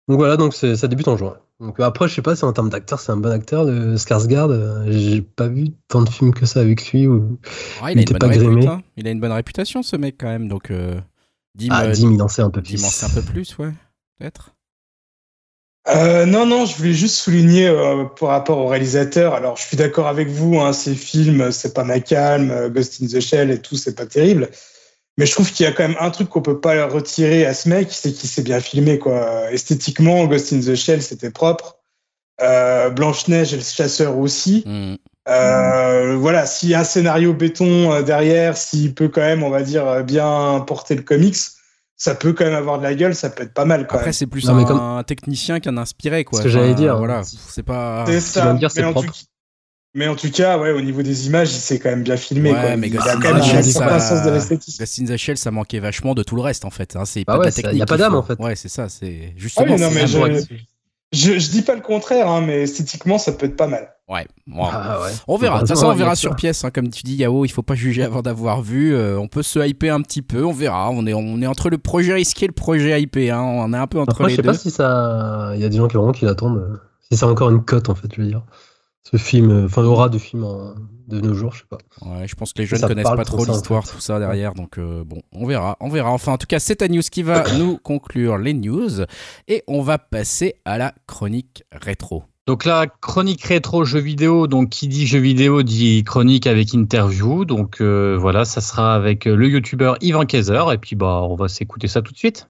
Donc 0.09 0.19
voilà, 0.19 0.37
donc 0.37 0.55
ça 0.55 0.87
débute 0.89 1.09
en 1.09 1.17
juin. 1.17 1.37
Donc 1.59 1.81
après, 1.81 2.07
je 2.07 2.15
sais 2.15 2.23
pas 2.23 2.37
si 2.37 2.45
en 2.45 2.53
termes 2.53 2.69
d'acteur, 2.69 3.01
c'est 3.01 3.13
un 3.13 3.17
bon 3.17 3.33
acteur, 3.33 3.65
le 3.65 3.97
Skarsgård. 3.97 4.51
euh, 4.51 4.85
J'ai 4.89 5.23
pas 5.23 5.49
vu 5.49 5.69
tant 5.89 6.03
de 6.03 6.11
films 6.11 6.35
que 6.35 6.45
ça 6.47 6.61
avec 6.61 6.93
lui. 6.93 7.07
Ouais, 7.07 7.19
Il 7.89 7.93
il, 7.93 7.99
a 7.99 8.03
était 8.03 8.13
une 8.13 8.19
pas 8.19 8.27
hein. 8.73 8.83
il 8.97 9.09
a 9.09 9.11
une 9.11 9.21
bonne 9.21 9.33
réputation, 9.33 9.83
ce 9.83 9.97
mec, 9.97 10.17
quand 10.21 10.29
même. 10.29 10.49
Donc, 10.49 10.71
euh, 10.71 11.01
Dim, 11.57 11.69
Ah, 11.71 11.85
euh, 11.85 11.93
Dim, 11.93 12.13
il 12.13 12.23
en 12.23 12.29
sait 12.29 12.43
un 12.43 12.51
peu 12.51 12.63
plus. 12.63 12.77
Dim 12.77 12.85
en 12.85 12.91
sait 12.91 13.07
un 13.07 13.09
peu 13.09 13.23
plus, 13.23 13.57
ouais, 13.59 13.73
peut-être. 14.19 14.53
Euh, 15.89 16.27
non, 16.27 16.47
non, 16.47 16.67
je 16.67 16.77
voulais 16.77 16.93
juste 16.93 17.15
souligner 17.17 17.69
euh, 17.69 18.05
par 18.05 18.31
rapport 18.31 18.59
au 18.59 18.67
réalisateur. 18.67 19.35
Alors, 19.35 19.57
je 19.57 19.63
suis 19.63 19.77
d'accord 19.77 20.09
avec 20.09 20.29
vous, 20.29 20.59
hein, 20.61 20.73
ces 20.73 20.95
films, 20.95 21.51
c'est 21.53 21.75
pas 21.75 21.85
ma 21.85 22.01
calme, 22.01 22.69
Ghost 22.69 23.01
in 23.03 23.07
the 23.07 23.21
Shell 23.21 23.51
et 23.51 23.61
tout, 23.61 23.77
c'est 23.77 23.95
pas 23.95 24.07
terrible. 24.07 24.51
Mais 25.19 25.27
je 25.27 25.33
trouve 25.33 25.51
qu'il 25.51 25.64
y 25.64 25.69
a 25.69 25.73
quand 25.73 25.89
même 25.89 25.97
un 25.99 26.11
truc 26.11 26.29
qu'on 26.29 26.43
peut 26.43 26.61
pas 26.61 26.87
retirer 26.87 27.47
à 27.47 27.55
ce 27.55 27.69
mec, 27.69 27.89
c'est 27.91 28.12
qu'il 28.12 28.29
s'est 28.29 28.43
bien 28.43 28.61
filmé, 28.61 28.99
quoi. 28.99 29.51
Esthétiquement, 29.51 30.27
Ghost 30.27 30.53
in 30.53 30.61
the 30.61 30.75
Shell, 30.75 31.03
c'était 31.03 31.31
propre. 31.31 31.79
Euh, 32.43 32.91
Blanche-Neige 32.91 33.55
et 33.55 33.57
le 33.57 33.62
chasseur 33.62 34.19
aussi. 34.19 34.62
Hmm. 34.67 34.97
Euh, 35.29 36.17
voilà, 36.17 36.45
s'il 36.47 36.69
y 36.69 36.75
a 36.75 36.81
un 36.81 36.85
scénario 36.85 37.33
béton 37.33 37.93
euh, 37.93 38.03
derrière, 38.03 38.57
s'il 38.57 38.95
peut 38.95 39.09
quand 39.09 39.23
même, 39.23 39.43
on 39.43 39.49
va 39.51 39.62
dire, 39.62 40.05
bien 40.05 40.62
porter 40.67 40.95
le 40.95 41.03
comics, 41.03 41.37
ça 41.97 42.14
peut 42.14 42.35
quand 42.35 42.45
même 42.45 42.55
avoir 42.55 42.79
de 42.79 42.83
la 42.83 42.95
gueule, 42.95 43.14
ça 43.14 43.31
peut 43.31 43.43
être 43.43 43.55
pas 43.55 43.64
mal 43.64 43.87
quand 43.87 43.97
Après, 43.97 44.12
c'est 44.12 44.27
plus 44.27 44.45
Non, 44.47 44.59
un, 44.59 44.64
comme- 44.64 44.79
un 44.79 45.03
technicien 45.03 45.61
qu'un 45.61 45.79
inspiré, 45.79 46.25
quoi. 46.25 46.39
Ce 46.39 46.45
que 46.45 46.51
j'allais 46.51 46.75
dire. 46.75 46.99
Voilà, 46.99 47.23
c'est 47.25 47.62
pas. 47.62 48.05
C'est 48.07 48.12
tu 48.12 48.39
vas 48.39 48.45
ça. 48.45 48.53
me 48.53 48.59
dire, 48.59 48.71
c'est 48.71 48.83
mais, 48.83 48.89
en 48.89 48.93
propre. 48.93 49.12
tout... 49.12 49.19
mais 49.97 50.07
en 50.07 50.14
tout 50.14 50.30
cas, 50.30 50.59
ouais, 50.59 50.70
au 50.70 50.80
niveau 50.80 51.03
des 51.03 51.26
images, 51.26 51.51
il 51.53 51.59
s'est 51.59 51.78
quand 51.80 51.88
même 51.90 52.03
bien 52.05 52.16
filmé. 52.16 52.53
Ouais, 52.53 52.61
quoi. 52.61 52.76
mais 52.76 52.86
il 52.88 52.94
Ghost 52.94 53.09
in 53.09 53.18
the 53.18 53.42
Shell, 53.42 53.57
un 53.59 53.62
ça- 53.62 53.72
certain 53.80 53.99
sens 53.99 54.24
de 54.24 54.30
l'esthétisme. 54.30 54.78
Ghost 54.78 54.99
in 55.01 55.05
the 55.07 55.16
Shell, 55.16 55.38
ça 55.38 55.51
manquait 55.51 55.80
vachement 55.80 56.14
de 56.14 56.22
tout 56.22 56.36
le 56.36 56.42
reste, 56.42 56.64
en 56.64 56.70
fait. 56.70 56.94
hein. 56.94 57.05
C'est 57.05 57.24
Bah 57.24 57.34
pas 57.34 57.38
ouais, 57.40 57.51
technique. 57.51 57.78
y 57.78 57.82
a 57.82 57.86
pas 57.86 57.97
d'âme, 57.97 58.14
en 58.14 58.22
fait. 58.22 58.38
Ouais, 58.38 58.55
c'est 58.55 58.68
ça. 58.68 58.88
C'est 58.88 59.28
Ah 59.28 59.32
justement. 59.36 59.74
oui, 59.74 59.80
non, 59.80 59.88
c'est 59.90 59.94
mais 59.94 60.07
je, 60.07 60.55
je, 61.12 61.38
je 61.38 61.51
dis 61.51 61.62
pas 61.62 61.74
le 61.74 61.80
contraire, 61.80 62.28
hein, 62.28 62.42
mais 62.47 62.62
esthétiquement, 62.62 63.16
ça 63.18 63.32
peut 63.32 63.47
être 63.47 63.57
pas 63.57 63.66
mal. 63.68 63.88
Ouais. 64.09 64.26
Ah, 64.57 65.01
ouais. 65.03 65.11
On 65.26 65.36
verra. 65.36 65.57
De 65.57 65.61
toute 65.61 65.70
façon, 65.70 65.86
on 65.86 65.94
verra 65.94 66.14
sur 66.14 66.36
pièce. 66.36 66.64
hein. 66.64 66.70
Comme 66.70 66.90
tu 66.90 67.03
dis, 67.03 67.14
Yao, 67.16 67.44
il 67.44 67.49
faut 67.49 67.62
pas 67.62 67.74
juger 67.74 68.03
avant 68.05 68.22
d'avoir 68.22 68.62
vu. 68.62 68.94
Euh, 68.94 69.18
on 69.18 69.26
peut 69.26 69.42
se 69.42 69.59
hyper 69.66 69.94
un 69.94 70.03
petit 70.03 70.22
peu. 70.22 70.44
On 70.44 70.53
verra. 70.53 70.90
On 70.90 71.07
est, 71.07 71.14
on 71.14 71.40
est 71.40 71.47
entre 71.47 71.70
le 71.70 71.78
projet 71.78 72.12
risqué 72.14 72.44
et 72.44 72.49
le 72.49 72.53
projet 72.55 73.01
hypé. 73.03 73.30
hein. 73.30 73.40
On 73.40 73.72
est 73.72 73.76
un 73.76 73.86
peu 73.88 73.99
entre 73.99 74.12
Après, 74.12 74.24
je 74.24 74.28
les 74.30 74.36
sais 74.36 74.42
deux. 74.42 74.51
pas 74.53 74.59
si 74.59 74.70
ça. 74.70 75.53
Il 75.55 75.61
y 75.61 75.64
a 75.64 75.68
des 75.68 75.76
gens 75.78 75.88
qui 75.88 75.97
vraiment 75.97 76.12
qui 76.12 76.24
l'attendent. 76.24 76.59
euh, 76.59 76.76
Si 77.11 77.16
c'est 77.16 77.24
encore 77.24 77.51
une 77.51 77.64
cote, 77.64 77.88
en 77.88 77.94
fait, 77.97 78.09
je 78.14 78.20
veux 78.22 78.28
dire. 78.28 78.42
Ce 79.11 79.17
film, 79.19 79.51
euh, 79.51 79.67
enfin, 79.67 79.83
l'aura 79.83 80.09
de 80.09 80.19
film 80.19 80.43
en- 80.45 80.75
de 81.07 81.21
nos 81.21 81.35
jours, 81.35 81.53
je 81.53 81.59
sais 81.61 81.65
pas. 81.71 81.79
Ouais, 82.03 82.27
je 82.27 82.35
pense 82.35 82.53
que 82.53 82.61
les 82.63 82.67
jeunes 82.67 82.81
Ça 82.81 82.89
connaissent 82.89 83.05
pas 83.05 83.25
trop 83.25 83.43
en 83.49 83.53
l'histoire, 83.53 83.87
fait. 83.87 83.93
tout 83.93 84.01
ça 84.01 84.19
derrière. 84.19 84.55
Donc 84.55 84.78
euh, 84.78 85.05
bon, 85.05 85.23
on 85.33 85.47
verra, 85.47 85.77
on 85.78 85.89
verra. 85.89 86.11
Enfin, 86.11 86.33
en 86.33 86.39
tout 86.39 86.49
cas, 86.49 86.59
c'est 86.59 86.77
ta 86.77 86.89
news 86.89 87.03
qui 87.09 87.23
va 87.23 87.45
nous 87.57 87.78
conclure 87.78 88.37
les 88.39 88.53
news 88.55 89.03
et 89.47 89.62
on 89.69 89.83
va 89.83 89.99
passer 89.99 90.57
à 90.65 90.78
la 90.78 90.93
chronique 91.07 91.62
rétro. 91.70 92.24
Donc 92.49 92.65
la 92.65 92.87
chronique 92.89 93.43
rétro 93.45 93.85
jeux 93.85 94.01
vidéo, 94.01 94.49
donc 94.49 94.70
qui 94.70 94.89
dit 94.89 95.07
jeux 95.07 95.19
vidéo 95.20 95.62
dit 95.62 96.03
chronique 96.03 96.49
avec 96.49 96.74
interview. 96.74 97.45
Donc 97.45 97.81
euh, 97.81 98.16
voilà, 98.20 98.45
ça 98.45 98.61
sera 98.61 98.95
avec 98.97 99.24
le 99.27 99.49
youtubeur 99.49 99.97
Ivan 100.01 100.24
Kaiser 100.27 100.62
et 100.73 100.78
puis 100.78 100.97
bah 100.97 101.20
on 101.23 101.37
va 101.37 101.47
s'écouter 101.47 101.87
ça 101.87 102.03
tout 102.03 102.12
de 102.12 102.19
suite. 102.19 102.49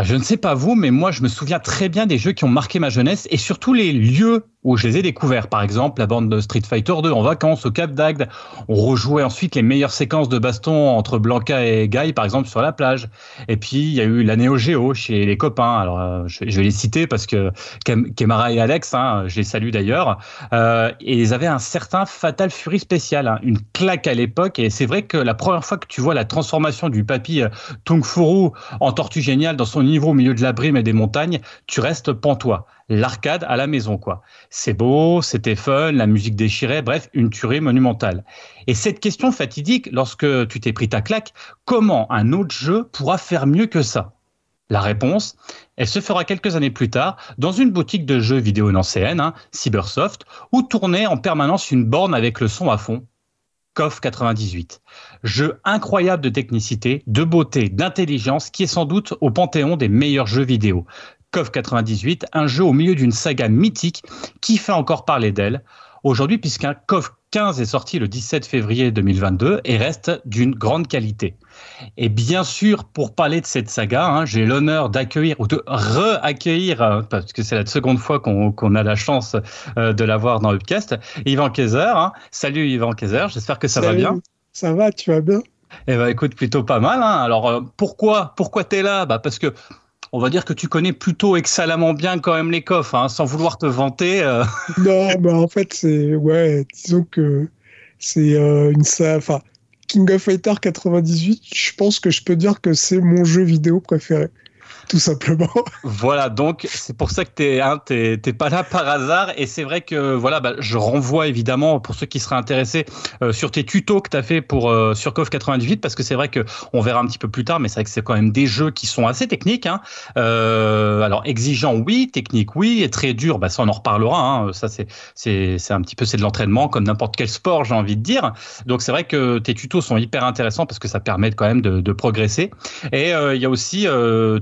Ah, 0.00 0.02
je 0.02 0.14
ne 0.14 0.22
sais 0.22 0.38
pas 0.38 0.54
vous, 0.54 0.76
mais 0.76 0.90
moi 0.90 1.10
je 1.10 1.22
me 1.22 1.28
souviens 1.28 1.58
très 1.58 1.90
bien 1.90 2.06
des 2.06 2.16
jeux 2.16 2.32
qui 2.32 2.44
ont 2.44 2.48
marqué 2.48 2.78
ma 2.78 2.88
jeunesse 2.88 3.28
et 3.30 3.36
surtout 3.36 3.74
les 3.74 3.92
lieux 3.92 4.46
où 4.62 4.76
je 4.76 4.86
les 4.86 4.98
ai 4.98 5.02
découverts. 5.02 5.48
Par 5.48 5.62
exemple, 5.62 6.00
la 6.00 6.06
bande 6.06 6.28
de 6.28 6.40
Street 6.40 6.60
Fighter 6.66 6.94
2 7.02 7.10
en 7.10 7.22
vacances 7.22 7.64
au 7.64 7.70
Cap 7.70 7.92
d'Agde. 7.92 8.28
On 8.68 8.74
rejouait 8.74 9.22
ensuite 9.22 9.54
les 9.54 9.62
meilleures 9.62 9.90
séquences 9.90 10.28
de 10.28 10.38
baston 10.38 10.90
entre 10.90 11.18
Blanca 11.18 11.64
et 11.64 11.88
Guy, 11.88 12.12
par 12.12 12.24
exemple, 12.24 12.48
sur 12.48 12.60
la 12.60 12.72
plage. 12.72 13.08
Et 13.48 13.56
puis, 13.56 13.78
il 13.78 13.94
y 13.94 14.00
a 14.00 14.04
eu 14.04 14.22
la 14.22 14.36
Neo 14.36 14.58
Geo 14.58 14.92
chez 14.92 15.24
les 15.24 15.36
copains. 15.36 15.78
Alors, 15.78 16.00
euh, 16.00 16.24
je, 16.26 16.44
vais 16.44 16.62
les 16.62 16.70
citer 16.70 17.06
parce 17.06 17.26
que 17.26 17.52
Kemara 18.16 18.52
et 18.52 18.60
Alex, 18.60 18.92
hein, 18.92 19.24
je 19.26 19.36
les 19.36 19.44
salue 19.44 19.70
d'ailleurs. 19.70 20.18
Euh, 20.52 20.92
ils 21.00 21.32
avaient 21.32 21.46
un 21.46 21.58
certain 21.58 22.04
Fatal 22.04 22.50
Fury 22.50 22.78
spécial, 22.78 23.28
hein, 23.28 23.38
une 23.42 23.58
claque 23.72 24.06
à 24.06 24.14
l'époque. 24.14 24.58
Et 24.58 24.68
c'est 24.68 24.86
vrai 24.86 25.02
que 25.02 25.16
la 25.16 25.34
première 25.34 25.64
fois 25.64 25.78
que 25.78 25.86
tu 25.86 26.02
vois 26.02 26.14
la 26.14 26.26
transformation 26.26 26.90
du 26.90 27.04
papy 27.04 27.42
euh, 27.42 27.48
Tung 27.84 28.04
Furu 28.04 28.50
en 28.80 28.92
tortue 28.92 29.22
géniale 29.22 29.56
dans 29.56 29.64
son 29.64 29.82
niveau 29.82 30.10
au 30.10 30.14
milieu 30.14 30.34
de 30.34 30.42
la 30.42 30.52
brume 30.52 30.76
et 30.76 30.82
des 30.82 30.92
montagnes, 30.92 31.40
tu 31.66 31.80
restes 31.80 32.12
pantois 32.12 32.66
l'arcade 32.90 33.46
à 33.48 33.56
la 33.56 33.66
maison, 33.66 33.96
quoi. 33.96 34.20
C'est 34.50 34.74
beau, 34.74 35.22
c'était 35.22 35.54
fun, 35.54 35.92
la 35.92 36.06
musique 36.06 36.36
déchirée, 36.36 36.82
bref, 36.82 37.08
une 37.14 37.30
tuerie 37.30 37.60
monumentale. 37.60 38.24
Et 38.66 38.74
cette 38.74 39.00
question 39.00 39.32
fatidique, 39.32 39.88
lorsque 39.92 40.26
tu 40.48 40.60
t'es 40.60 40.74
pris 40.74 40.90
ta 40.90 41.00
claque, 41.00 41.32
comment 41.64 42.10
un 42.12 42.32
autre 42.32 42.54
jeu 42.54 42.88
pourra 42.92 43.16
faire 43.16 43.46
mieux 43.46 43.66
que 43.66 43.80
ça? 43.80 44.12
La 44.68 44.80
réponse, 44.80 45.36
elle 45.76 45.88
se 45.88 46.00
fera 46.00 46.24
quelques 46.24 46.54
années 46.54 46.70
plus 46.70 46.90
tard 46.90 47.16
dans 47.38 47.52
une 47.52 47.70
boutique 47.70 48.06
de 48.06 48.20
jeux 48.20 48.38
vidéo 48.38 48.70
nancéenne, 48.70 49.20
hein, 49.20 49.34
Cybersoft, 49.52 50.24
où 50.52 50.62
tournait 50.62 51.06
en 51.06 51.16
permanence 51.16 51.70
une 51.70 51.84
borne 51.84 52.14
avec 52.14 52.40
le 52.40 52.48
son 52.48 52.70
à 52.70 52.78
fond. 52.78 53.04
KOF 53.74 54.00
98. 54.00 54.80
Jeu 55.22 55.60
incroyable 55.64 56.22
de 56.22 56.28
technicité, 56.28 57.04
de 57.06 57.22
beauté, 57.22 57.68
d'intelligence 57.68 58.50
qui 58.50 58.64
est 58.64 58.68
sans 58.68 58.84
doute 58.84 59.14
au 59.20 59.30
panthéon 59.30 59.76
des 59.76 59.88
meilleurs 59.88 60.26
jeux 60.26 60.44
vidéo. 60.44 60.86
KOF 61.32 61.50
98, 61.50 62.26
un 62.32 62.46
jeu 62.46 62.64
au 62.64 62.72
milieu 62.72 62.94
d'une 62.94 63.12
saga 63.12 63.48
mythique 63.48 64.02
qui 64.40 64.56
fait 64.58 64.72
encore 64.72 65.04
parler 65.04 65.32
d'elle 65.32 65.62
aujourd'hui 66.02 66.38
puisqu'un 66.38 66.74
KOF 66.74 67.12
15 67.30 67.60
est 67.60 67.66
sorti 67.66 68.00
le 68.00 68.08
17 68.08 68.44
février 68.44 68.90
2022 68.90 69.60
et 69.64 69.76
reste 69.76 70.20
d'une 70.24 70.52
grande 70.52 70.88
qualité. 70.88 71.36
Et 71.96 72.08
bien 72.08 72.42
sûr, 72.42 72.84
pour 72.84 73.14
parler 73.14 73.40
de 73.40 73.46
cette 73.46 73.70
saga, 73.70 74.04
hein, 74.06 74.24
j'ai 74.24 74.44
l'honneur 74.44 74.90
d'accueillir 74.90 75.36
ou 75.38 75.46
de 75.46 75.62
re-accueillir, 75.66 76.82
euh, 76.82 77.02
parce 77.02 77.32
que 77.32 77.44
c'est 77.44 77.54
la 77.54 77.66
seconde 77.66 77.98
fois 77.98 78.18
qu'on 78.18 78.74
a 78.74 78.82
la 78.82 78.96
chance 78.96 79.36
euh, 79.78 79.92
de 79.92 80.02
l'avoir 80.02 80.40
dans 80.40 80.52
Upcast, 80.52 80.96
Yvan 81.24 81.50
Kaiser. 81.50 81.92
Hein. 81.94 82.12
Salut 82.32 82.68
Yvan 82.68 82.92
Kaiser, 82.92 83.26
j'espère 83.28 83.60
que 83.60 83.68
ça 83.68 83.80
va 83.80 83.92
bien. 83.92 84.18
Ça 84.52 84.74
va, 84.74 84.90
tu 84.90 85.12
vas 85.12 85.20
bien? 85.20 85.40
Eh 85.86 85.96
ben, 85.96 86.08
écoute, 86.08 86.34
plutôt 86.34 86.64
pas 86.64 86.80
mal. 86.80 87.00
Hein. 87.00 87.22
Alors, 87.22 87.48
euh, 87.48 87.60
pourquoi, 87.76 88.34
pourquoi 88.36 88.64
tu 88.64 88.76
es 88.76 88.82
là? 88.82 89.06
Bah, 89.06 89.20
Parce 89.20 89.38
que 89.38 89.54
on 90.12 90.18
va 90.18 90.30
dire 90.30 90.44
que 90.44 90.52
tu 90.52 90.68
connais 90.68 90.92
plutôt 90.92 91.36
excellemment 91.36 91.94
bien 91.94 92.18
quand 92.18 92.34
même 92.34 92.50
les 92.50 92.62
coffres, 92.62 92.94
hein, 92.94 93.08
sans 93.08 93.24
vouloir 93.24 93.58
te 93.58 93.66
vanter. 93.66 94.22
Euh. 94.22 94.44
Non, 94.78 95.08
mais 95.20 95.32
en 95.32 95.48
fait, 95.48 95.72
c'est. 95.72 96.14
Ouais, 96.14 96.66
disons 96.74 97.06
que 97.10 97.48
c'est 97.98 98.34
euh, 98.34 98.72
une. 98.72 98.82
Enfin, 99.16 99.40
King 99.86 100.10
of 100.12 100.22
Fighter 100.22 100.54
98, 100.60 101.42
je 101.54 101.72
pense 101.76 102.00
que 102.00 102.10
je 102.10 102.22
peux 102.22 102.36
dire 102.36 102.60
que 102.60 102.74
c'est 102.74 103.00
mon 103.00 103.24
jeu 103.24 103.42
vidéo 103.42 103.80
préféré 103.80 104.28
tout 104.90 104.98
simplement. 104.98 105.48
Voilà, 105.82 106.28
donc 106.28 106.66
c'est 106.68 106.96
pour 106.96 107.10
ça 107.10 107.24
que 107.24 107.30
tu 107.36 107.60
hein, 107.60 107.78
pas 108.32 108.48
là 108.48 108.64
par 108.64 108.88
hasard. 108.88 109.32
Et 109.36 109.46
c'est 109.46 109.62
vrai 109.62 109.80
que 109.82 110.14
voilà, 110.14 110.40
bah, 110.40 110.54
je 110.58 110.76
renvoie 110.76 111.26
évidemment 111.26 111.78
pour 111.78 111.94
ceux 111.94 112.06
qui 112.06 112.18
seraient 112.18 112.36
intéressés 112.36 112.86
euh, 113.22 113.32
sur 113.32 113.50
tes 113.50 113.64
tutos 113.64 114.00
que 114.00 114.10
tu 114.10 114.16
as 114.16 114.22
fait 114.22 114.40
pour 114.40 114.70
euh, 114.70 114.94
sur 114.94 115.14
KOF 115.14 115.30
98, 115.30 115.76
parce 115.80 115.94
que 115.94 116.02
c'est 116.02 116.14
vrai 116.14 116.28
que 116.28 116.44
on 116.72 116.80
verra 116.80 117.00
un 117.00 117.06
petit 117.06 117.18
peu 117.18 117.28
plus 117.28 117.44
tard, 117.44 117.60
mais 117.60 117.68
c'est 117.68 117.76
vrai 117.76 117.84
que 117.84 117.90
c'est 117.90 118.02
quand 118.02 118.14
même 118.14 118.32
des 118.32 118.46
jeux 118.46 118.70
qui 118.70 118.86
sont 118.86 119.06
assez 119.06 119.28
techniques. 119.28 119.66
Hein. 119.66 119.80
Euh, 120.16 121.02
alors 121.02 121.22
exigeant, 121.24 121.76
oui, 121.76 122.10
technique, 122.12 122.56
oui, 122.56 122.82
et 122.82 122.90
très 122.90 123.14
dur, 123.14 123.38
bah, 123.38 123.48
ça 123.48 123.62
on 123.62 123.68
en 123.68 123.72
reparlera. 123.72 124.20
Hein. 124.20 124.52
Ça 124.52 124.68
c'est 124.68 124.88
c'est 125.14 125.72
un 125.72 125.82
petit 125.82 125.96
peu 125.96 126.04
c'est 126.04 126.16
de 126.16 126.22
l'entraînement 126.22 126.68
comme 126.68 126.84
n'importe 126.84 127.14
quel 127.16 127.28
sport, 127.28 127.64
j'ai 127.64 127.74
envie 127.74 127.96
de 127.96 128.02
dire. 128.02 128.32
Donc 128.66 128.82
c'est 128.82 128.92
vrai 128.92 129.04
que 129.04 129.38
tes 129.38 129.54
tutos 129.54 129.82
sont 129.82 129.96
hyper 129.96 130.24
intéressants 130.24 130.66
parce 130.66 130.78
que 130.78 130.88
ça 130.88 131.00
permet 131.00 131.30
quand 131.30 131.46
même 131.46 131.62
de, 131.62 131.80
de 131.80 131.92
progresser. 131.92 132.50
Et 132.92 133.14
euh, 133.14 133.34
il 133.34 133.40
y 133.40 133.46
a 133.46 133.50
aussi 133.50 133.86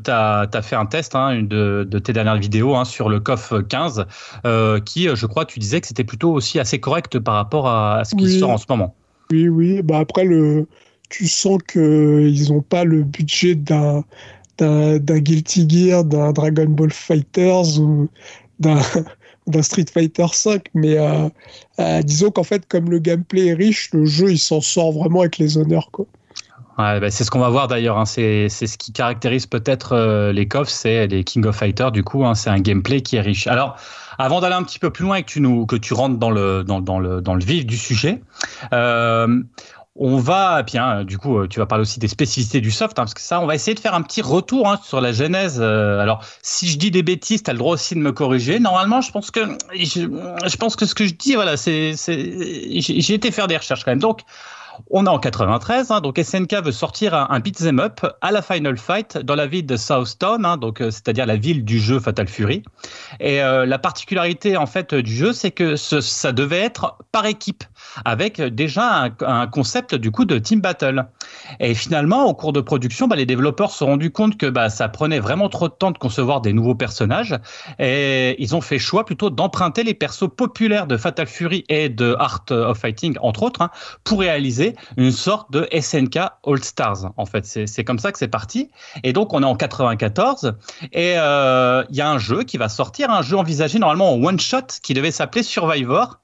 ta 0.05 0.38
as, 0.53 0.63
fait 0.63 0.77
un 0.77 0.87
test, 0.87 1.15
hein, 1.15 1.43
de, 1.43 1.85
tes 1.99 2.13
dernières 2.13 2.39
vidéos 2.39 2.75
hein, 2.75 2.85
sur 2.85 3.09
le 3.09 3.21
COF 3.21 3.53
15, 3.69 4.07
euh, 4.45 4.81
qui, 4.81 5.09
je 5.15 5.27
crois, 5.27 5.45
tu 5.45 5.59
disais 5.59 5.81
que 5.81 5.87
c'était 5.87 6.05
plutôt 6.05 6.33
aussi 6.33 6.59
assez 6.59 6.79
correct 6.79 7.19
par 7.19 7.35
rapport 7.35 7.69
à, 7.69 8.03
ce 8.05 8.15
qui 8.15 8.39
sort 8.39 8.51
en 8.51 8.59
ce 8.59 8.67
moment. 8.69 8.95
Oui, 9.31 9.49
oui. 9.49 9.83
Bah 9.83 9.99
après, 9.99 10.25
le, 10.25 10.67
tu 11.11 11.29
sens 11.29 11.59
qu'ils 11.71 12.53
n'ont 12.53 12.63
pas 12.63 12.85
le 12.85 13.03
budget 13.03 13.55
d'un 13.55 14.05
d'un 14.59 15.19
Guilty 15.19 15.69
Gear, 15.69 16.05
d'un 16.05 16.33
Dragon 16.33 16.67
Ball 16.67 16.93
Fighters 16.93 17.79
ou 17.79 18.09
d'un 18.59 18.81
Street 19.63 19.87
Fighter 19.93 20.27
5, 20.31 20.67
mais 20.75 20.99
euh, 20.99 21.29
euh, 21.79 22.03
disons 22.03 22.31
qu'en 22.31 22.43
fait, 22.43 22.67
comme 22.67 22.91
le 22.91 22.99
gameplay 22.99 23.47
est 23.47 23.55
riche, 23.55 23.91
le 23.93 24.05
jeu 24.05 24.33
il 24.33 24.39
s'en 24.39 24.61
sort 24.61 24.93
vraiment 24.93 25.21
avec 25.21 25.39
les 25.39 25.57
honneurs. 25.57 25.91
Quoi. 25.93 26.07
Bah, 26.79 27.11
c'est 27.11 27.25
ce 27.25 27.31
qu'on 27.31 27.41
va 27.41 27.49
voir 27.49 27.67
d'ailleurs. 27.67 27.99
Hein. 27.99 28.05
C'est 28.07 28.49
ce 28.49 28.79
qui 28.79 28.93
caractérise 28.93 29.47
peut-être 29.47 29.95
euh, 29.95 30.33
les 30.33 30.47
KOF, 30.47 30.69
c'est 30.69 31.09
les 31.09 31.25
King 31.25 31.45
of 31.45 31.57
Fighters. 31.57 31.91
Du 31.91 32.05
coup, 32.05 32.25
hein. 32.25 32.37
c'est 32.37 32.51
un 32.51 32.61
gameplay 32.61 33.01
qui 33.01 33.17
est 33.17 33.21
riche. 33.21 33.49
Alors, 33.49 33.77
avant 34.17 34.41
d'aller 34.41 34.55
un 34.55 34.63
petit 34.63 34.79
peu 34.79 34.91
plus 34.91 35.05
loin 35.05 35.17
et 35.17 35.25
que 35.25 35.77
tu 35.77 35.95
rentres 35.95 36.19
dans 36.19 36.31
le 36.31 37.45
vif 37.45 37.67
du 37.67 37.77
sujet. 37.77 38.23
Euh, 38.73 39.43
on 40.01 40.19
va, 40.19 40.63
puis 40.63 40.79
hein, 40.79 41.03
du 41.03 41.19
coup, 41.19 41.39
euh, 41.39 41.49
tu 41.49 41.59
vas 41.59 41.67
parler 41.67 41.83
aussi 41.83 41.99
des 41.99 42.07
spécificités 42.07 42.61
du 42.61 42.71
soft, 42.71 42.95
parce 42.95 43.15
que 43.15 43.21
ça, 43.21 43.41
on 43.41 43.47
va 43.47 43.57
essayer 43.57 43.75
de 43.75 43.81
faire 43.81 43.95
un 43.95 44.03
petit 44.03 44.23
retour 44.23 44.77
sur 44.85 45.01
la 45.01 45.11
genèse. 45.11 45.61
alors, 45.61 46.25
si 46.43 46.69
je 46.69 46.79
dis 46.79 46.93
des 46.93 47.03
bêtises, 47.03 47.43
tu 47.43 47.51
as 47.51 47.55
le 47.55 47.59
droit 47.59 47.75
aussi 47.75 47.97
de 47.97 48.01
me 48.01 48.13
corriger. 48.13 48.61
Normalement, 48.61 49.01
je 49.01 49.11
pense 49.11 49.33
que 49.33 49.41
je 49.75 50.57
pense 50.57 50.77
que 50.77 50.87
ce 50.87 50.95
que 50.95 51.05
je 51.05 51.15
dis, 51.15 51.35
voilà, 51.35 51.57
c'est, 51.57 51.95
j'ai 51.97 53.15
été 53.15 53.33
faire 53.33 53.49
des 53.49 53.57
recherches 53.57 53.85
quand 53.85 53.91
même. 53.91 53.99
Donc, 53.99 54.21
on 54.91 55.07
est 55.07 55.09
en 55.09 55.19
93, 55.19 55.91
hein, 55.91 56.01
donc 56.01 56.19
SNK 56.19 56.63
veut 56.65 56.73
sortir 56.73 57.15
un, 57.15 57.27
un 57.31 57.41
beat'em 57.41 57.81
up 57.81 58.01
à 58.21 58.31
la 58.31 58.43
Final 58.43 58.77
Fight 58.79 59.19
dans 59.19 59.35
la 59.35 59.47
ville 59.47 59.67
de 59.67 59.77
Southtown, 59.77 60.45
hein, 60.45 60.57
donc 60.57 60.81
euh, 60.81 60.91
c'est-à-dire 60.91 61.27
la 61.27 61.37
ville 61.37 61.65
du 61.65 61.79
jeu 61.79 62.01
Fatal 62.01 62.29
Fury. 62.29 62.63
Et 63.21 63.43
euh, 63.43 63.67
la 63.67 63.79
particularité 63.79 64.57
en 64.57 64.67
fait 64.67 64.95
du 64.95 65.15
jeu, 65.15 65.33
c'est 65.33 65.51
que 65.51 65.77
ça 65.77 66.33
devait 66.33 66.61
être 66.61 66.97
par 67.13 67.27
équipe, 67.27 67.65
avec 68.05 68.41
déjà 68.41 69.09
un, 69.21 69.47
concept 69.47 69.95
du 69.95 70.11
coup 70.11 70.25
de 70.25 70.39
team 70.39 70.61
battle. 70.61 71.07
Et 71.61 71.75
finalement, 71.75 72.27
au 72.27 72.35
cours 72.35 72.53
de 72.53 72.61
production, 72.61 73.09
bah, 73.09 73.17
les 73.17 73.27
développeurs 73.27 73.71
se 73.71 73.79
sont 73.79 73.87
rendus 73.87 74.11
compte 74.11 74.37
que 74.37 74.47
bah, 74.47 74.69
ça 74.69 74.89
prenait 74.89 75.21
vraiment 75.21 75.49
trop 75.49 75.69
de 75.69 75.75
temps 75.75 75.91
de 75.91 75.99
concevoir 75.99 76.41
des 76.41 76.53
nouveaux 76.53 76.75
personnages, 76.75 77.39
et 77.79 78.37
ils 78.39 78.55
ont 78.55 78.61
fait 78.61 78.79
choix 78.79 79.05
plutôt 79.05 79.31
d'emprunter 79.31 79.83
les 79.83 79.95
persos 79.95 80.29
populaires 80.37 80.87
de 80.87 80.97
Fatal 80.97 81.27
Fury 81.27 81.65
et 81.69 81.89
de 81.89 82.15
Art 82.19 82.45
of 82.51 82.79
Fighting 82.79 83.17
entre 83.23 83.43
autres, 83.43 83.63
hein, 83.63 83.71
pour 84.05 84.21
réaliser 84.21 84.75
une 84.97 85.13
sorte 85.13 85.51
de 85.53 85.69
SNK 85.73 86.19
All 86.47 86.63
Stars. 86.63 87.13
En 87.17 87.27
fait, 87.27 87.47
c'est 87.47 87.67
c'est 87.79 87.85
comme 87.85 88.01
ça 88.01 88.11
que 88.11 88.19
c'est 88.19 88.27
parti. 88.27 88.71
Et 89.05 89.13
donc, 89.13 89.33
on 89.33 89.43
est 89.45 89.47
en 89.47 89.55
94 89.55 90.57
et 90.93 91.15
euh, 91.17 91.85
il 91.91 91.97
y 91.97 92.01
a 92.01 92.11
un 92.11 92.19
jeu 92.19 92.43
qui 92.43 92.57
va 92.57 92.69
sortir, 92.69 93.09
un 93.09 93.23
jeu 93.23 93.37
envisagé 93.37 93.79
normalement 93.79 94.13
en 94.13 94.21
one 94.21 94.41
shot 94.41 94.67
qui 94.83 94.95
devait 94.95 95.13
s'appeler 95.13 95.45
Survivor 95.45 96.19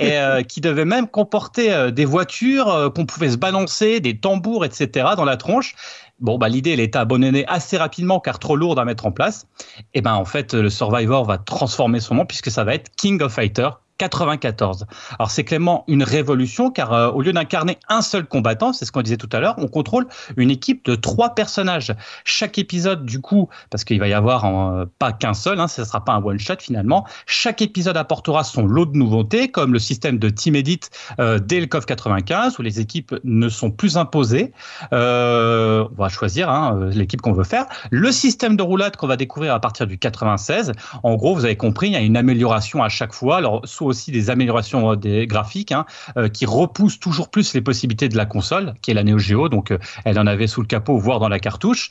et 0.00 0.18
euh, 0.18 0.42
qui 0.48 0.60
devait 0.60 0.84
même 0.84 1.08
comporter 1.08 1.72
euh, 1.72 1.90
des 1.90 2.04
voitures 2.04 2.68
euh, 2.68 2.90
qu'on 2.90 3.06
pouvait 3.06 3.30
se 3.30 3.36
balancer, 3.36 4.00
des 4.00 4.18
tambours, 4.18 4.64
etc. 4.64 5.08
dans 5.16 5.24
la 5.24 5.36
tronche. 5.36 5.74
Bon, 6.20 6.38
bah, 6.38 6.48
l'idée, 6.48 6.72
elle 6.72 6.80
était 6.80 6.98
abandonnée 6.98 7.44
assez 7.46 7.76
rapidement 7.76 8.20
car 8.20 8.38
trop 8.38 8.56
lourde 8.56 8.78
à 8.78 8.84
mettre 8.84 9.06
en 9.06 9.12
place. 9.12 9.46
Et 9.94 10.00
ben, 10.00 10.14
en 10.14 10.24
fait, 10.24 10.54
le 10.54 10.70
Survivor 10.70 11.24
va 11.24 11.38
transformer 11.38 12.00
son 12.00 12.14
nom 12.14 12.26
puisque 12.26 12.50
ça 12.50 12.64
va 12.64 12.74
être 12.74 12.90
King 12.96 13.20
of 13.22 13.32
Fighter 13.32 13.68
94. 13.98 14.86
Alors 15.18 15.30
c'est 15.30 15.44
clairement 15.44 15.84
une 15.88 16.02
révolution 16.02 16.70
car 16.70 16.92
euh, 16.92 17.10
au 17.10 17.22
lieu 17.22 17.32
d'incarner 17.32 17.78
un 17.88 18.02
seul 18.02 18.26
combattant, 18.26 18.72
c'est 18.72 18.84
ce 18.84 18.92
qu'on 18.92 19.02
disait 19.02 19.16
tout 19.16 19.28
à 19.32 19.40
l'heure, 19.40 19.54
on 19.58 19.68
contrôle 19.68 20.06
une 20.36 20.50
équipe 20.50 20.84
de 20.84 20.94
trois 20.94 21.34
personnages. 21.34 21.94
Chaque 22.24 22.58
épisode 22.58 23.04
du 23.04 23.20
coup, 23.20 23.48
parce 23.70 23.84
qu'il 23.84 23.98
va 23.98 24.08
y 24.08 24.12
avoir 24.12 24.44
euh, 24.44 24.84
pas 24.98 25.12
qu'un 25.12 25.34
seul, 25.34 25.60
hein, 25.60 25.68
ce 25.68 25.80
ne 25.80 25.86
sera 25.86 26.04
pas 26.04 26.12
un 26.12 26.22
one 26.22 26.38
shot 26.38 26.56
finalement, 26.60 27.06
chaque 27.26 27.62
épisode 27.62 27.96
apportera 27.96 28.44
son 28.44 28.66
lot 28.66 28.86
de 28.86 28.96
nouveautés 28.96 29.48
comme 29.50 29.72
le 29.72 29.78
système 29.78 30.18
de 30.18 30.28
team 30.28 30.56
edit 30.56 30.80
euh, 31.18 31.38
dès 31.38 31.60
le 31.60 31.66
COF 31.66 31.86
95 31.86 32.58
où 32.58 32.62
les 32.62 32.80
équipes 32.80 33.14
ne 33.24 33.48
sont 33.48 33.70
plus 33.70 33.96
imposées. 33.96 34.52
Euh, 34.92 35.86
on 35.96 36.02
va 36.02 36.08
choisir 36.08 36.50
hein, 36.50 36.90
l'équipe 36.92 37.20
qu'on 37.20 37.32
veut 37.32 37.44
faire. 37.44 37.66
Le 37.90 38.12
système 38.12 38.56
de 38.56 38.62
roulade 38.62 38.96
qu'on 38.96 39.06
va 39.06 39.16
découvrir 39.16 39.54
à 39.54 39.60
partir 39.60 39.86
du 39.86 39.98
96. 39.98 40.72
En 41.02 41.14
gros, 41.16 41.34
vous 41.34 41.44
avez 41.44 41.56
compris, 41.56 41.88
il 41.88 41.92
y 41.92 41.96
a 41.96 42.00
une 42.00 42.16
amélioration 42.16 42.82
à 42.82 42.88
chaque 42.88 43.12
fois. 43.12 43.36
Alors 43.36 43.62
soit 43.64 43.85
aussi 43.86 44.10
des 44.10 44.30
améliorations 44.30 44.92
euh, 44.92 44.96
des 44.96 45.26
graphiques 45.26 45.72
hein, 45.72 45.86
euh, 46.16 46.28
qui 46.28 46.46
repoussent 46.46 47.00
toujours 47.00 47.30
plus 47.30 47.54
les 47.54 47.60
possibilités 47.60 48.08
de 48.08 48.16
la 48.16 48.26
console, 48.26 48.74
qui 48.82 48.90
est 48.90 48.94
la 48.94 49.04
Neo 49.04 49.18
Geo. 49.18 49.48
Donc, 49.48 49.70
euh, 49.70 49.78
elle 50.04 50.18
en 50.18 50.26
avait 50.26 50.46
sous 50.46 50.60
le 50.60 50.66
capot, 50.66 50.98
voire 50.98 51.20
dans 51.20 51.28
la 51.28 51.38
cartouche. 51.38 51.90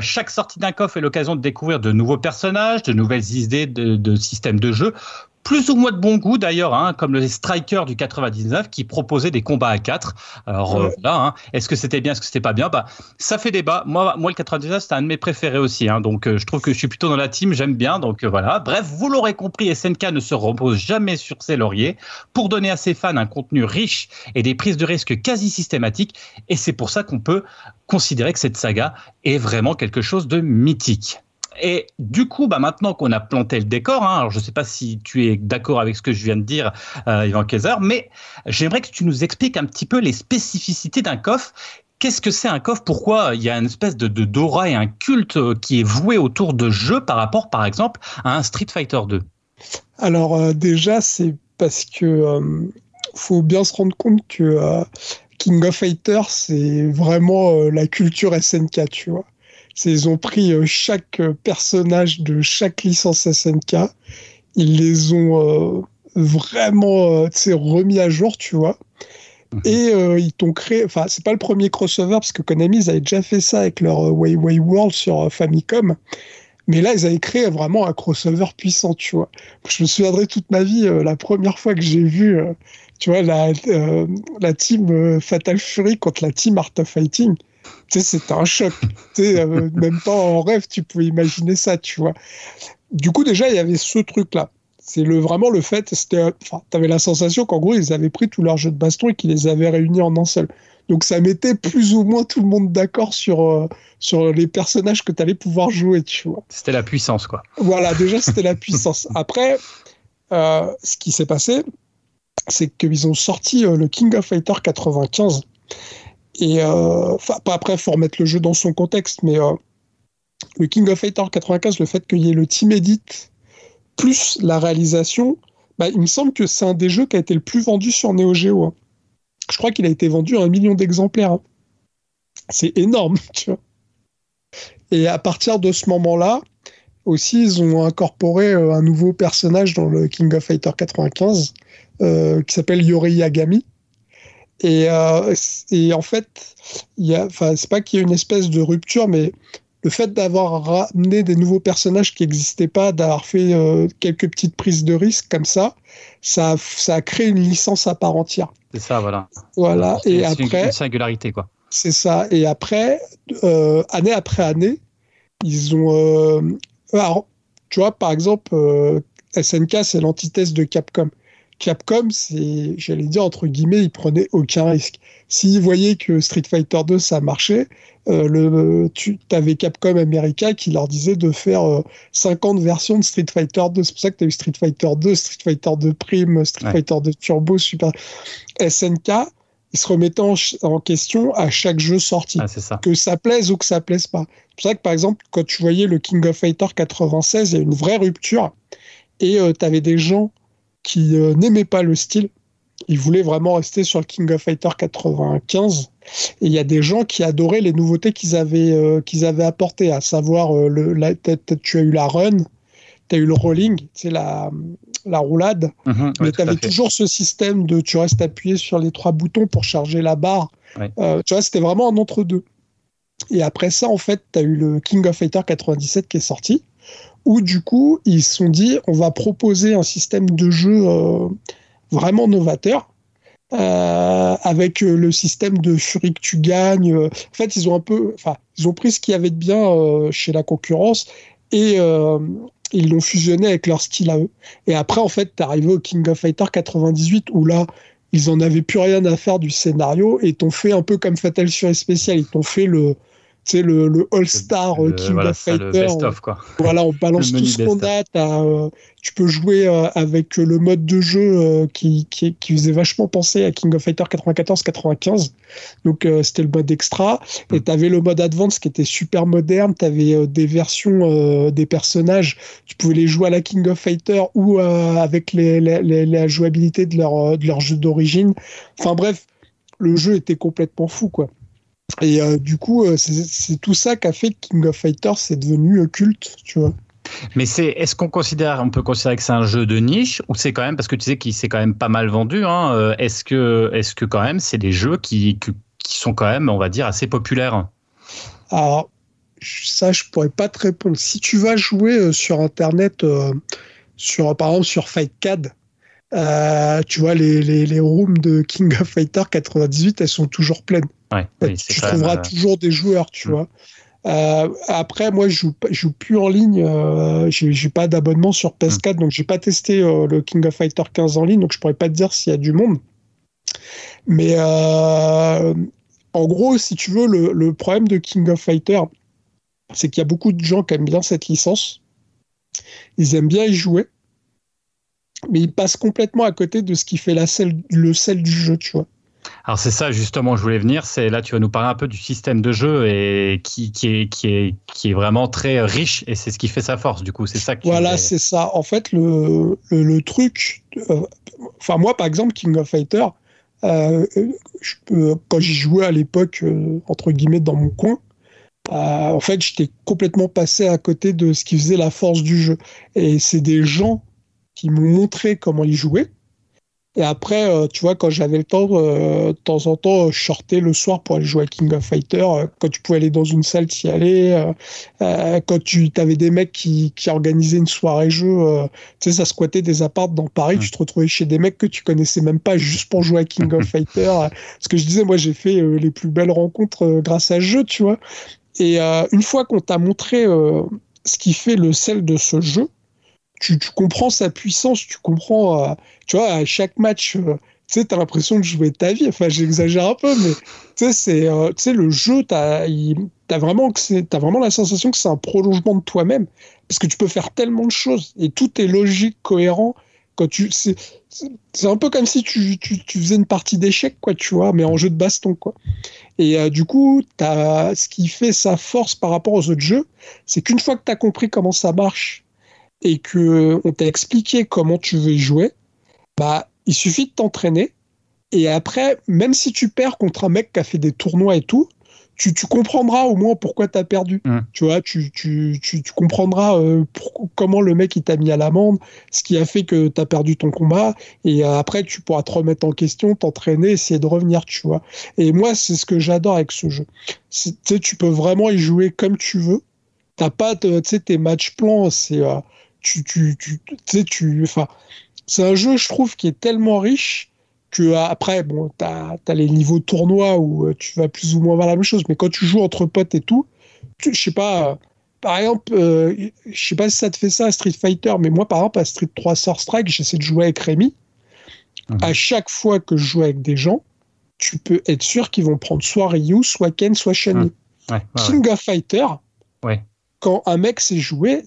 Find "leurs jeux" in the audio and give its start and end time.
98.42-98.70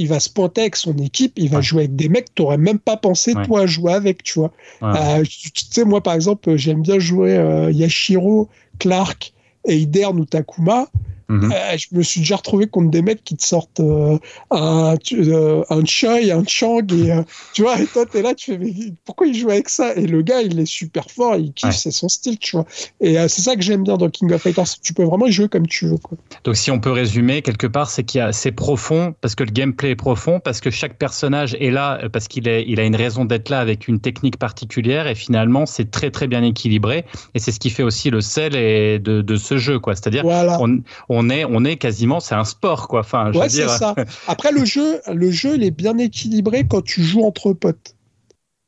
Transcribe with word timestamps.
il 0.00 0.08
va 0.08 0.18
se 0.18 0.30
pointer 0.30 0.62
avec 0.62 0.76
son 0.76 0.96
équipe, 0.96 1.34
il 1.36 1.50
va 1.50 1.58
Ouais. 1.58 1.62
jouer 1.62 1.82
avec 1.82 1.94
des 1.94 2.08
mecs 2.08 2.24
que 2.26 2.32
t'aurais 2.34 2.56
même 2.58 2.78
pas 2.78 2.96
pensé 2.96 3.34
Ouais. 3.34 3.44
toi 3.44 3.60
à 3.60 3.66
jouer 3.66 3.92
avec, 3.92 4.22
tu 4.22 4.38
vois. 4.38 4.50
Euh, 4.82 5.22
tu 5.24 5.50
tu 5.52 5.64
sais, 5.70 5.84
moi 5.84 6.02
par 6.02 6.14
exemple, 6.14 6.56
j'aime 6.56 6.80
bien 6.80 6.98
jouer 6.98 7.36
euh, 7.36 7.70
Yashiro, 7.70 8.48
Clark, 8.78 9.32
Eider 9.66 10.06
ou 10.06 10.24
Takuma. 10.24 10.86
Mhm. 11.30 11.52
Euh, 11.52 11.76
je 11.78 11.86
me 11.96 12.02
suis 12.02 12.20
déjà 12.20 12.36
retrouvé 12.36 12.66
contre 12.66 12.90
des 12.90 13.02
mecs 13.02 13.22
qui 13.24 13.36
te 13.36 13.44
sortent 13.44 13.80
euh, 13.80 14.18
un, 14.50 14.96
euh, 15.12 15.62
un 15.70 15.84
Choi, 15.84 16.18
un 16.32 16.42
Chang, 16.46 16.80
et 16.92 17.12
euh, 17.12 17.22
tu 17.52 17.62
vois, 17.62 17.80
et 17.80 17.86
toi 17.86 18.04
t'es 18.04 18.20
là, 18.22 18.34
tu 18.34 18.50
fais, 18.52 18.58
mais 18.58 18.72
pourquoi 19.04 19.26
il 19.28 19.34
joue 19.34 19.48
avec 19.50 19.68
ça? 19.68 19.94
Et 19.94 20.06
le 20.06 20.22
gars, 20.22 20.42
il 20.42 20.58
est 20.58 20.66
super 20.66 21.10
fort, 21.10 21.36
il 21.36 21.52
kiffe, 21.52 21.70
Ouais. 21.70 21.72
c'est 21.76 21.90
son 21.92 22.08
style, 22.08 22.38
tu 22.38 22.56
vois. 22.56 22.66
Et 23.00 23.18
euh, 23.18 23.28
c'est 23.28 23.42
ça 23.42 23.54
que 23.54 23.62
j'aime 23.62 23.84
bien 23.84 23.96
dans 23.96 24.10
King 24.10 24.32
of 24.32 24.42
Fighters, 24.42 24.66
tu 24.82 24.92
peux 24.92 25.04
vraiment 25.04 25.26
jouer 25.30 25.48
comme 25.48 25.66
tu 25.68 25.86
veux, 25.86 25.98
quoi. 25.98 26.18
Donc 26.44 26.56
si 26.56 26.70
on 26.70 26.80
peut 26.80 26.90
résumer 26.90 27.42
quelque 27.42 27.66
part, 27.68 27.90
c'est 27.90 28.02
qu'il 28.04 28.26
c'est 28.32 28.52
profond 28.52 29.14
parce 29.20 29.34
que 29.36 29.44
le 29.44 29.52
gameplay 29.52 29.90
est 29.90 29.96
profond 29.96 30.40
parce 30.40 30.60
que 30.60 30.70
chaque 30.70 30.98
personnage 30.98 31.56
est 31.60 31.70
là 31.70 32.00
parce 32.12 32.26
qu'il 32.28 32.46
il 32.48 32.80
a 32.80 32.84
une 32.84 32.96
raison 32.96 33.24
d'être 33.24 33.48
là 33.50 33.60
avec 33.60 33.86
une 33.88 34.00
technique 34.00 34.36
particulière 34.38 35.06
et 35.06 35.14
finalement 35.14 35.64
c'est 35.66 35.90
très 35.90 36.10
très 36.10 36.26
bien 36.26 36.42
équilibré 36.42 37.04
et 37.34 37.38
c'est 37.38 37.52
ce 37.52 37.60
qui 37.60 37.70
fait 37.70 37.82
aussi 37.84 38.10
le 38.10 38.20
sel 38.20 38.56
et 38.56 38.98
de, 38.98 39.22
de 39.22 39.36
ce 39.36 39.58
jeu 39.58 39.78
quoi. 39.78 39.94
C'est-à-dire 39.94 40.22
Voilà. 40.24 40.58
on, 40.60 40.80
on 41.08 41.19
est 41.28 41.44
on 41.44 41.64
est 41.64 41.76
quasiment 41.76 42.20
c'est 42.20 42.34
un 42.34 42.44
sport 42.44 42.88
quoi. 42.88 43.00
Enfin 43.00 43.32
je 43.32 43.40
Ouais, 43.40 43.48
c'est 43.48 43.68
ça. 43.68 43.94
Après, 44.28 44.52
le 44.52 44.64
jeu, 44.64 45.00
le 45.12 45.30
jeu, 45.30 45.56
il 45.56 45.64
est 45.64 45.70
bien 45.70 45.98
équilibré 45.98 46.64
quand 46.68 46.82
tu 46.82 47.02
joues 47.02 47.24
entre 47.24 47.52
potes. 47.52 47.96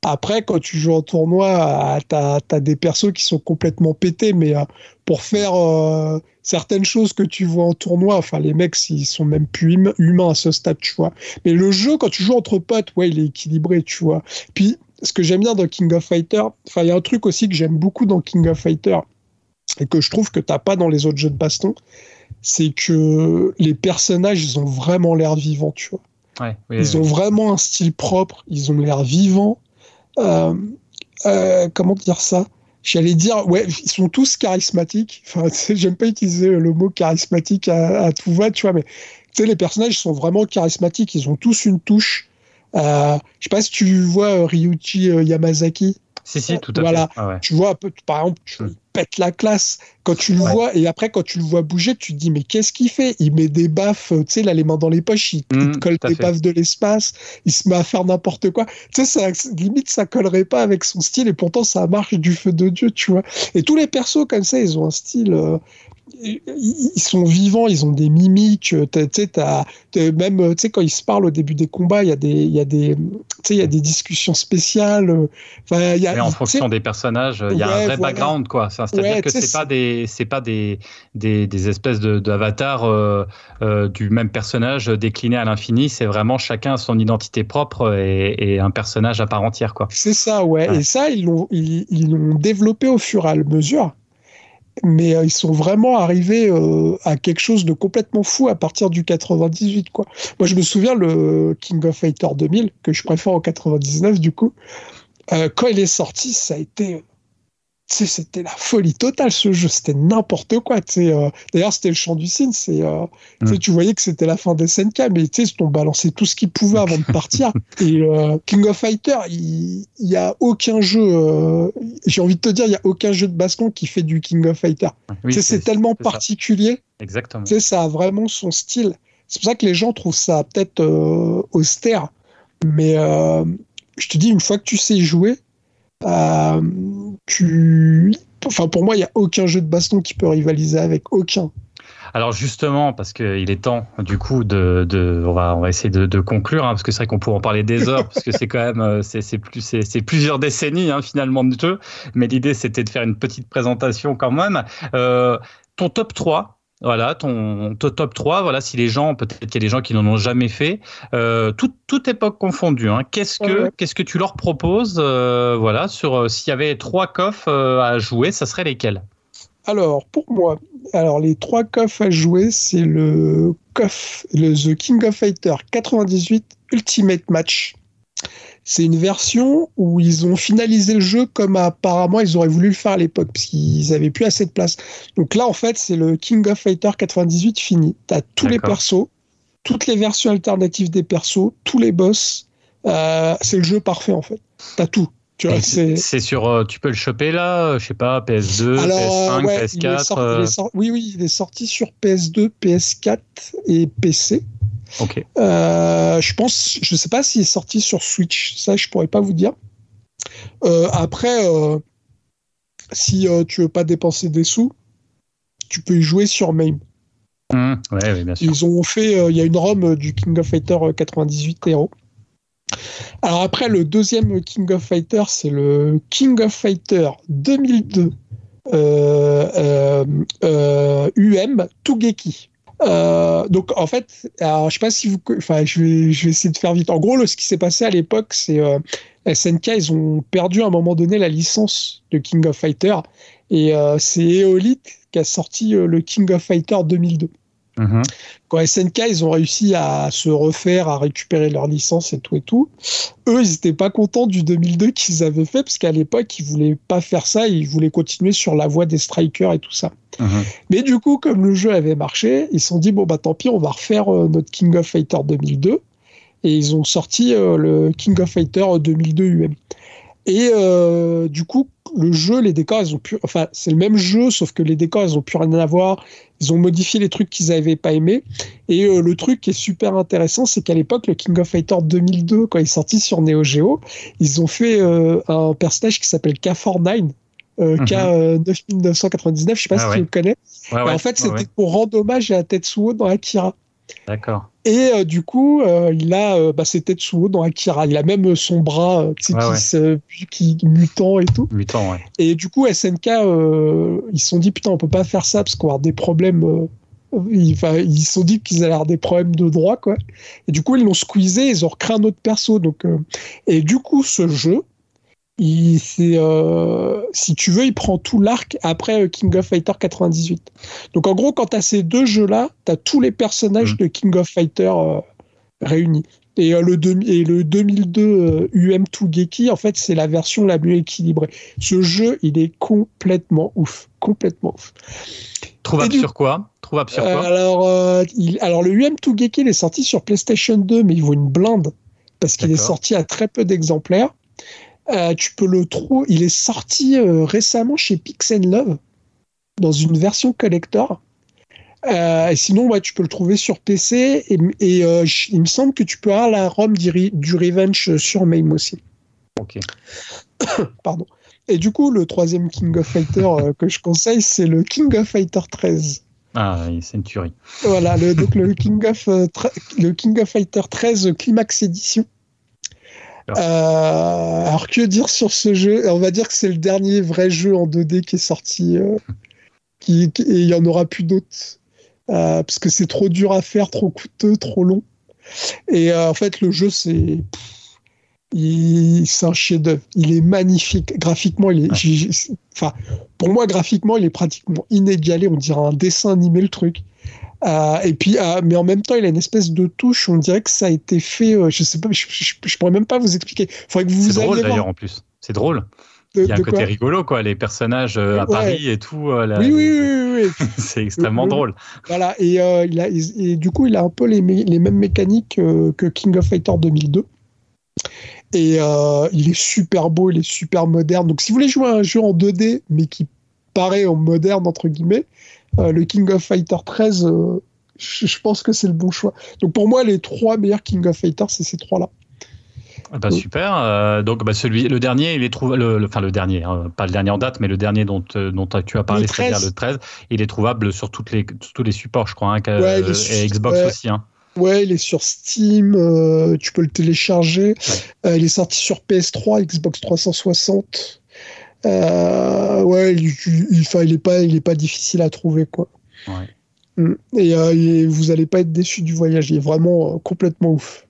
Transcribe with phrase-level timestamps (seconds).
[0.04, 4.56] Après, quand tu joues en tournoi, tu as, des persos qui sont complètement pétés, mais
[4.56, 4.64] euh,
[5.04, 9.24] pour faire euh, certaines choses que tu vois en tournoi, enfin, les mecs, ils sont
[9.24, 11.12] même plus hum- humains à ce stade, tu vois.
[11.44, 14.24] Mais le jeu, quand tu joues entre potes, ouais, il est équilibré, tu vois.
[14.54, 17.24] Puis, ce que j'aime bien dans King of Fighter, enfin, il y a un truc
[17.24, 18.98] aussi que j'aime beaucoup dans King of Fighter
[19.78, 21.74] et que je trouve que t'as pas dans les autres jeux de baston,
[22.42, 26.00] c'est que les personnages, ils ont vraiment l'air vivants, tu vois.
[26.40, 26.96] Ouais, oui, Ils oui.
[26.96, 29.58] ont vraiment un style propre, ils ont l'air vivants.
[30.18, 30.54] Euh,
[31.26, 32.46] euh, comment dire ça?
[32.82, 35.22] J'allais dire, ouais, ils sont tous charismatiques.
[35.26, 38.88] Enfin, j'aime pas utiliser le mot charismatique à, à tout va, tu vois, mais tu
[39.42, 41.14] sais, les personnages sont vraiment charismatiques.
[41.14, 42.28] Ils ont tous une touche.
[42.74, 45.96] Euh, je sais pas si tu vois Ryuichi Yamazaki.
[46.24, 47.06] Si, si, tout à Voilà.
[47.08, 47.12] fait.
[47.16, 47.38] Ah ouais.
[47.40, 48.74] Tu vois un peu, par exemple, tu, Mm.
[48.92, 49.78] Pète la classe.
[50.04, 50.42] Quand tu le Ouais.
[50.42, 53.14] vois, et après, quand tu le vois bouger, tu te dis, mais qu'est-ce qu'il fait?
[53.20, 55.44] Il met des baffes, euh, tu sais, il a les mains dans les poches, il,
[55.60, 56.16] il Mm, te colle des fait.
[56.16, 57.12] baffes de l'espace,
[57.44, 58.66] il se met à faire n'importe quoi.
[58.94, 62.34] Tu sais, ça, limite, ça collerait pas avec son style, et pourtant, ça marche du
[62.34, 63.22] feu de Dieu, tu vois.
[63.54, 65.32] Et tous les persos, comme ça, ils ont un style.
[65.34, 65.58] euh,
[66.24, 68.72] ils sont vivants, ils ont des mimiques.
[68.74, 72.08] euh, t'as- t'as- t'as- même euh, quand ils se parlent au début des combats, il
[72.08, 72.96] y a des, y a des,
[73.50, 75.10] y a des discussions spéciales.
[75.10, 75.26] euh,
[75.70, 77.96] Enfin, il y a, Mais en fonction des personnages, il y a Ouais, un vrai
[77.96, 78.12] voilà.
[78.12, 78.68] background, quoi.
[78.70, 80.78] C'est-à-dire Ouais, que sais, c'est pas c'est- des, c'est pas des,
[81.14, 83.24] des, des espèces de d'avatars euh,
[83.62, 85.88] euh, du même personnage décliné à l'infini.
[85.88, 89.88] C'est vraiment chacun a son identité propre et, et un personnage à part entière, quoi.
[89.90, 90.68] C'est ça, ouais.
[90.68, 90.76] Ouais.
[90.78, 93.94] Et ça, ils l'ont ils, ils l'ont développé au fur et à mesure.
[94.82, 98.90] Mais euh, ils sont vraiment arrivés euh, à quelque chose de complètement fou à partir
[98.90, 100.06] du 98, quoi.
[100.38, 104.32] Moi, je me souviens le King of Fighter 2000, que je préfère au 99, du
[104.32, 104.52] coup.
[105.32, 107.04] Euh, quand il est sorti, ça a été...
[107.94, 110.78] sais, C'était la folie totale ce jeu, c'était n'importe quoi.
[110.98, 111.30] euh.
[111.52, 113.06] D'ailleurs, c'était le chant du c'est, euh,
[113.42, 113.58] Mm.
[113.58, 116.26] Tu voyais que c'était la fin des SNK, mais tu sais, ils ont balancé tout
[116.26, 117.52] ce qu'ils pouvaient avant de partir.
[117.80, 121.70] Et euh, King of Fighter, il n'y a aucun jeu, euh,
[122.06, 124.20] j'ai envie de te dire, il n'y a aucun jeu de baston qui fait du
[124.20, 124.88] King of Fighter.
[125.24, 126.04] Oui, c'est tellement ça.
[126.10, 127.44] particulier, Exactement.
[127.44, 128.94] tu sais, ça a vraiment son style.
[129.28, 130.80] C'est pour ça que les gens trouvent ça peut-être
[131.52, 132.08] austère,
[132.64, 135.38] mais je te dis, une fois que tu sais jouer,
[136.04, 136.60] euh,
[138.44, 141.50] Enfin, pour moi, il n'y a aucun jeu de baston qui peut rivaliser avec aucun.
[142.14, 145.90] Alors justement, parce qu'il est temps, du coup, de, de on va, on va essayer
[145.90, 148.32] de, conclure, hein, parce que c'est vrai qu'on pourrait en parler des heures, parce que
[148.32, 151.78] c'est quand même, euh, c'est, plus, c'est plusieurs décennies hein, finalement de jeu.
[152.14, 154.62] Mais l'idée, c'était de faire une petite présentation quand même.
[154.94, 155.38] Euh,
[155.76, 156.58] ton top 3.
[156.82, 159.80] Voilà, ton, ton top 3, voilà, si les gens, peut-être qu'il y a des gens
[159.82, 160.80] qui n'en ont jamais fait,
[161.14, 163.70] euh, toute, toute époque confondue, hein, qu'est-ce que, Ouais.
[163.76, 167.98] qu'est-ce que tu leur proposes, euh, voilà, sur, euh, s'il y avait trois coffres à
[167.98, 169.02] jouer, ça serait lesquels?
[169.66, 170.58] Alors, pour moi,
[170.92, 176.44] alors les trois coffres à jouer, c'est le coff, le The King of Fighter 98
[176.72, 177.74] Ultimate Match.
[178.64, 182.74] C'est une version où ils ont finalisé le jeu comme apparemment ils auraient voulu le
[182.74, 184.76] faire à l'époque, parce qu'ils avaient plus assez de place.
[185.16, 187.96] Donc là, en fait, c'est le King of Fighter 98 fini.
[188.06, 189.06] Tu as tous les persos,
[189.64, 192.46] toutes les versions alternatives des persos, tous les boss.
[192.86, 194.40] Euh, c'est le jeu parfait, en fait.
[194.76, 195.08] Tu as tout.
[195.60, 195.96] C'est...
[196.20, 199.42] Sur, euh, tu peux le choper là, euh, je sais pas, PS2, Alors, PS5, euh,
[199.42, 200.04] ouais, il est PS4.
[200.04, 203.18] sorti- il euh, est sor- oui, oui, il est sorti sur PS2, PS4
[203.66, 204.44] et PC.
[205.00, 205.24] Ok.
[205.38, 209.20] Euh, je pense, je sais pas s'il est sorti sur Switch, ça je pourrais pas
[209.20, 209.52] vous dire.
[210.64, 211.78] Euh, après, euh,
[212.92, 214.72] si tu veux pas dépenser des sous,
[215.68, 216.78] tu peux y jouer sur MAME.
[217.52, 218.50] Mmh, ouais, oui, bien sûr.
[218.50, 221.90] Ils ont fait, il y a une ROM du King of Fighter euh, 98 Hero.
[223.20, 228.10] Alors après, le deuxième King of Fighter, c'est le King of Fighter 2002
[228.72, 230.04] euh, euh,
[230.44, 232.50] euh, UM Tugeki.
[232.86, 236.58] Euh, donc en fait, alors, je sais pas si vous, enfin, je vais, essayer de
[236.58, 236.90] faire vite.
[236.90, 238.78] En gros, ce qui s'est passé à l'époque, c'est euh,
[239.32, 242.96] SNK, ils ont perdu à un moment donné la licence de King of Fighter,
[243.50, 247.28] et euh, c'est Eolite qui a sorti euh, le King of Fighter 2002
[247.78, 248.02] Mhm.
[248.48, 252.42] quand SNK ils ont réussi à se refaire, à récupérer leur licence et tout et
[252.42, 252.68] tout,
[253.28, 256.76] eux ils n'étaient pas contents du 2002 qu'ils avaient fait parce qu'à l'époque ils voulaient
[256.88, 259.90] pas faire ça, ils voulaient continuer sur la voie des strikers et tout ça.
[260.20, 260.44] Mhm.
[260.70, 263.32] Mais du coup comme le jeu avait marché, ils se sont dit bon bah tant
[263.32, 265.80] pis on va refaire euh, notre King of Fighter 2002
[266.44, 269.54] et ils ont sorti euh, le King of Fighter 2002 UM.
[270.26, 273.18] Et euh, du coup, le jeu, les décors, ils ont pu.
[273.22, 276.04] Enfin, c'est le même jeu, sauf que les décors, ils ont plus rien à voir.
[276.40, 278.24] Ils ont modifié les trucs qu'ils n'avaient pas aimés.
[278.68, 281.76] Et euh, le truc qui est super intéressant, c'est qu'à l'époque, le King of Fighter
[281.82, 283.80] 2002, quand il est sorti sur Neo Geo,
[284.20, 287.10] ils ont fait euh, un personnage qui s'appelle K49.
[287.60, 287.84] Euh, Mhm.
[287.84, 289.94] K euh, 9999, je sais pas Ah si ouais.
[289.96, 290.36] tu le connais.
[290.72, 293.54] Ouais, Et ouais, en fait, c'était pour rendre hommage à Tetsuo dans Akira.
[294.06, 294.48] D'accord.
[294.64, 297.86] Et euh, du coup, euh, il a, euh, bah, c'est Tetsuo dans Akira.
[297.86, 299.56] Il a même euh, son bras euh, Ouais, qui, ouais.
[299.56, 299.98] se-
[300.30, 301.48] qui mutant et tout.
[301.50, 301.98] Mutant, ouais.
[302.18, 305.42] Et du coup, SNK, euh, ils se sont dit putain, on peut pas faire ça
[305.42, 306.44] parce qu'on va avoir des problèmes.
[306.44, 306.66] euh,
[307.30, 309.96] ils, enfin, ils se sont dit qu'ils allaient avoir des problèmes de droit, quoi.
[310.48, 312.58] Et du coup, ils l'ont squeezé, ils ont recréé un autre perso.
[312.58, 312.96] Donc, euh,
[313.46, 314.62] et du coup, ce jeu,
[315.42, 315.80] il,
[316.16, 320.50] euh, si tu veux, il prend tout l'arc après euh, King of Fighter 98.
[320.94, 323.76] Donc, en gros, quand tu as ces deux jeux-là, tu as tous les personnages Mhm.
[323.78, 325.00] de King of Fighter euh,
[325.60, 326.04] réunis.
[326.38, 330.46] Et, euh, le, demi- et le 2002 euh, UM2 Geki, en fait, c'est la version
[330.46, 331.28] la mieux équilibrée.
[331.60, 333.88] Ce jeu, il est complètement ouf.
[334.00, 334.72] Complètement ouf.
[335.62, 336.48] Trouvable sur quoi?
[336.62, 337.26] Trouvable sur quoi?
[337.26, 341.12] Alors, il, alors, le UM2 Geki, il est sorti sur PlayStation 2, mais il vaut
[341.12, 341.72] une blinde
[342.20, 344.14] parce qu'il est sorti à très peu d'exemplaires.
[344.92, 346.06] Euh, tu peux le trouver.
[346.08, 348.78] Il est sorti euh, récemment chez Pix Love
[349.60, 351.00] dans une version collector.
[351.86, 354.24] Euh, et sinon, ouais, tu peux le trouver sur PC.
[354.28, 358.52] Et, il me semble que tu peux avoir la ROM du, du Revenge sur MAME
[358.52, 358.78] aussi.
[359.40, 359.58] Ok.
[360.82, 361.06] Pardon.
[361.48, 363.28] Et du coup, le troisième King of Fighter
[363.58, 366.04] que je conseille, c'est le King of Fighter 13.
[366.34, 367.32] Ah, c'est une tuerie.
[367.62, 372.06] Voilà, le, donc le King of le King of Fighter 13 Climax Edition.
[373.30, 374.66] Euh, Alors.
[374.68, 375.90] que dire sur ce jeu?
[375.90, 378.98] On va dire que c'est le dernier vrai jeu en 2D qui est sorti, euh,
[379.80, 381.58] qui, qui- et il y en aura plus d'autres
[382.10, 384.82] Euh, parce que c'est trop dur à faire, trop coûteux, trop long.
[385.68, 387.18] Et en fait, le jeu c'est
[388.32, 389.80] il- c'est un chef-d'œuvre.
[389.94, 391.50] Il est magnifique graphiquement.
[391.50, 392.34] Il est, Ouais.
[392.54, 392.72] enfin,
[393.18, 395.28] pour moi, graphiquement, il est pratiquement inégalé.
[395.28, 396.82] On dirait un dessin animé le truc.
[397.44, 400.08] Euh, et puis, euh, mais en même temps, il a une espèce de touche.
[400.08, 401.34] On dirait que ça a été fait.
[401.34, 403.48] euh, je sais pas, je, je, je pourrais même pas vous expliquer.
[403.68, 405.02] Faudrait que vous C'est drôle d'ailleurs en plus.
[405.20, 405.64] C'est drôle.
[406.14, 407.22] De, Il y a un côté rigolo, quoi.
[407.22, 408.36] Les personnages euh, à Ouais.
[408.36, 409.10] Paris et tout.
[409.10, 411.54] euh, la- Oui, oui, oui, oui, c'est extrêmement Le- drôle.
[411.88, 414.76] Voilà, et, euh, il a, et du coup, il a un peu les, les mêmes
[414.78, 415.36] mécaniques
[415.76, 417.04] que King of Fighter 2002.
[418.34, 421.06] Et euh, il est super beau, il est super moderne.
[421.06, 423.06] Donc, si vous voulez jouer à un jeu en 2D, mais qui
[423.54, 425.04] paraît en moderne, entre guillemets,
[425.58, 427.42] euh, le King of Fighter 13, euh,
[427.78, 429.12] je, pense que c'est le bon choix.
[429.42, 431.90] Donc, pour moi, les trois meilleurs King of Fighter, c'est ces trois-là.
[432.90, 433.18] Ah Bah, Oui.
[433.18, 433.54] super.
[433.56, 436.70] Euh, donc bah, celui, le dernier, il est trouvé, le, le- enfin le dernier, hein,
[436.76, 439.46] pas le dernier en date, mais le dernier dont, dont tu as parlé, c'est-à-dire 13.
[439.46, 439.78] le 13,
[440.10, 443.26] il est trouvable sur toutes les, sur tous les supports, je crois, hein, Ouais, et
[443.28, 443.66] Xbox ouais.
[443.66, 443.88] aussi.
[443.88, 444.04] Hein.
[444.36, 447.54] Ouais, il est sur Steam, euh, tu peux le télécharger.
[448.06, 451.02] Euh, il est sorti sur PS3, Xbox 360.
[451.64, 453.12] Euh, ouais, il,
[453.50, 455.68] il, est pas, il est pas difficile à trouver quoi.
[456.08, 456.28] Ouais.
[456.76, 456.94] Mm.
[457.18, 460.52] Et, euh, et vous allez pas être déçu du voyage, il est vraiment euh, complètement
[460.52, 460.86] ouf.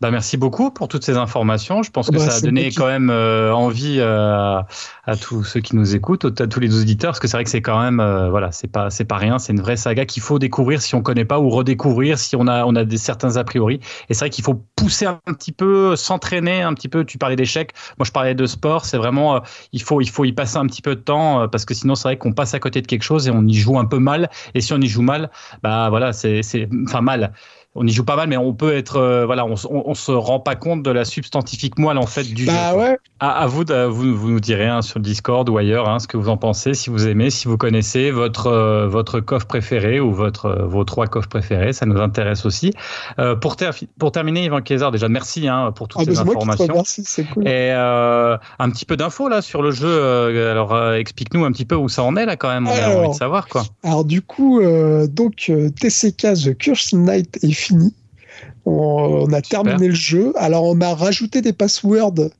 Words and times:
Bah, 0.00 0.10
merci 0.10 0.38
beaucoup 0.38 0.70
pour 0.70 0.88
toutes 0.88 1.04
ces 1.04 1.18
informations. 1.18 1.82
Je 1.82 1.90
pense 1.90 2.08
que 2.08 2.16
Bah, 2.16 2.30
ça 2.30 2.36
a 2.36 2.40
donné 2.40 2.72
quand 2.72 2.86
même 2.86 3.10
euh, 3.10 3.52
envie 3.52 3.96
euh, 3.98 4.58
à 5.04 5.16
tous 5.20 5.44
ceux 5.44 5.60
qui 5.60 5.76
nous 5.76 5.94
écoutent, 5.94 6.40
à 6.40 6.46
tous 6.46 6.58
les 6.58 6.74
auditeurs, 6.80 7.10
parce 7.10 7.20
que 7.20 7.28
c'est 7.28 7.36
vrai 7.36 7.44
que 7.44 7.50
c'est 7.50 7.60
quand 7.60 7.78
même, 7.78 8.00
euh, 8.00 8.30
voilà, 8.30 8.50
c'est 8.50 8.68
pas, 8.68 8.88
c'est 8.88 9.04
pas 9.04 9.18
rien, 9.18 9.38
c'est 9.38 9.52
une 9.52 9.60
vraie 9.60 9.76
saga 9.76 10.06
qu'il 10.06 10.22
faut 10.22 10.38
découvrir 10.38 10.80
si 10.80 10.94
on 10.94 11.02
connaît 11.02 11.26
pas 11.26 11.38
ou 11.38 11.50
redécouvrir 11.50 12.18
si 12.18 12.34
on 12.34 12.46
a, 12.46 12.64
on 12.64 12.76
a 12.76 12.84
des 12.84 12.96
certains 12.96 13.36
a 13.36 13.44
priori. 13.44 13.80
Et 14.08 14.14
c'est 14.14 14.20
vrai 14.20 14.30
qu'il 14.30 14.42
faut 14.42 14.64
pousser 14.74 15.04
un 15.04 15.20
petit 15.34 15.52
peu, 15.52 15.94
s'entraîner 15.96 16.62
un 16.62 16.72
petit 16.72 16.88
peu. 16.88 17.04
Tu 17.04 17.18
parlais 17.18 17.36
d'échecs, 17.36 17.74
moi 17.98 18.06
je 18.06 18.12
parlais 18.12 18.34
de 18.34 18.46
sport. 18.46 18.86
C'est 18.86 18.96
vraiment, 18.96 19.42
il 19.72 19.82
faut, 19.82 20.00
il 20.00 20.08
faut 20.08 20.24
y 20.24 20.32
passer 20.32 20.56
un 20.56 20.66
petit 20.66 20.80
peu 20.80 20.94
de 20.94 21.00
temps 21.00 21.46
parce 21.48 21.66
que 21.66 21.74
sinon 21.74 21.94
c'est 21.94 22.08
vrai 22.08 22.16
qu'on 22.16 22.32
passe 22.32 22.54
à 22.54 22.58
côté 22.58 22.80
de 22.80 22.86
quelque 22.86 23.02
chose 23.02 23.28
et 23.28 23.30
on 23.30 23.46
y 23.46 23.54
joue 23.54 23.78
un 23.78 23.84
peu 23.84 23.98
mal. 23.98 24.30
Et 24.54 24.62
si 24.62 24.72
on 24.72 24.80
y 24.80 24.86
joue 24.86 25.02
mal, 25.02 25.30
bah 25.62 25.90
voilà, 25.90 26.14
c'est, 26.14 26.42
c'est, 26.42 26.70
enfin 26.86 27.02
mal 27.02 27.34
on 27.76 27.86
y 27.86 27.90
joue 27.92 28.04
pas 28.04 28.16
mal, 28.16 28.28
mais 28.28 28.36
on 28.36 28.52
peut 28.52 28.74
être, 28.74 28.96
euh, 28.96 29.24
voilà, 29.26 29.46
on, 29.46 29.54
on, 29.70 29.82
on 29.86 29.94
se 29.94 30.10
rend 30.10 30.40
pas 30.40 30.56
compte 30.56 30.82
de 30.82 30.90
la 30.90 31.04
substantifique 31.04 31.78
moelle 31.78 31.98
en 31.98 32.06
fait 32.06 32.24
du 32.24 32.44
Bah 32.46 32.72
jeu. 32.72 32.78
ouais, 32.78 32.98
À, 33.20 33.30
à 33.42 33.46
vous, 33.46 33.62
de, 33.64 33.84
vous, 33.84 34.12
vous 34.16 34.30
nous 34.30 34.40
direz 34.40 34.66
hein, 34.66 34.82
sur 34.82 34.98
le 34.98 35.04
Discord 35.04 35.48
ou 35.48 35.56
ailleurs 35.56 35.88
hein, 35.88 36.00
ce 36.00 36.08
que 36.08 36.16
vous 36.16 36.28
en 36.28 36.36
pensez, 36.36 36.74
si 36.74 36.90
vous 36.90 37.06
aimez, 37.06 37.30
si 37.30 37.46
vous 37.46 37.56
connaissez 37.56 38.10
votre 38.10 38.48
euh, 38.48 38.88
votre 38.88 39.20
coffre 39.20 39.46
préféré 39.46 40.00
ou 40.00 40.12
votre 40.12 40.46
euh, 40.46 40.66
vos 40.66 40.82
trois 40.82 41.06
coffres 41.06 41.28
préférés, 41.28 41.72
ça 41.72 41.86
nous 41.86 42.00
intéresse 42.00 42.44
aussi. 42.44 42.72
Pour, 43.40 43.56
ter- 43.56 43.72
pour 43.98 44.10
terminer, 44.12 44.44
Yvan 44.46 44.60
Kaiser, 44.62 44.90
déjà 44.90 45.08
merci 45.08 45.46
hein, 45.46 45.70
pour 45.72 45.86
toutes 45.86 46.00
ah, 46.02 46.04
bah, 46.06 46.12
ces 46.16 46.24
te 46.24 46.28
informations. 46.28 46.66
remercie, 46.66 47.02
c'est 47.06 47.24
cool. 47.24 47.46
Et 47.46 47.70
un 47.70 48.70
petit 48.70 48.84
peu 48.84 48.96
d'infos 48.96 49.28
là 49.28 49.42
sur 49.42 49.62
le 49.62 49.70
jeu. 49.70 50.48
alors 50.50 50.94
explique-nous 50.94 51.44
un 51.44 51.52
petit 51.52 51.64
peu 51.64 51.76
où 51.76 51.88
ça 51.88 52.02
en 52.02 52.16
est 52.16 52.26
là 52.26 52.34
quand 52.36 52.48
même. 52.48 52.66
On 52.66 52.70
a 52.72 52.96
envie 52.96 53.08
de 53.10 53.14
savoir 53.14 53.46
quoi. 53.48 53.62
Alors 53.84 54.04
du 54.04 54.22
coup, 54.22 54.60
donc 55.08 55.52
TCK 55.76 56.34
The 56.34 56.56
Curse 56.58 56.92
Night 56.94 57.38
est 57.44 57.59
fini. 57.60 57.94
On, 58.66 59.26
on 59.28 59.32
a 59.32 59.42
terminé 59.42 59.88
le 59.88 59.94
jeu. 59.94 60.32
Alors 60.36 60.64
on 60.64 60.80
a 60.80 60.94
rajouté 60.94 61.42
des 61.42 61.52
passwords 61.52 62.30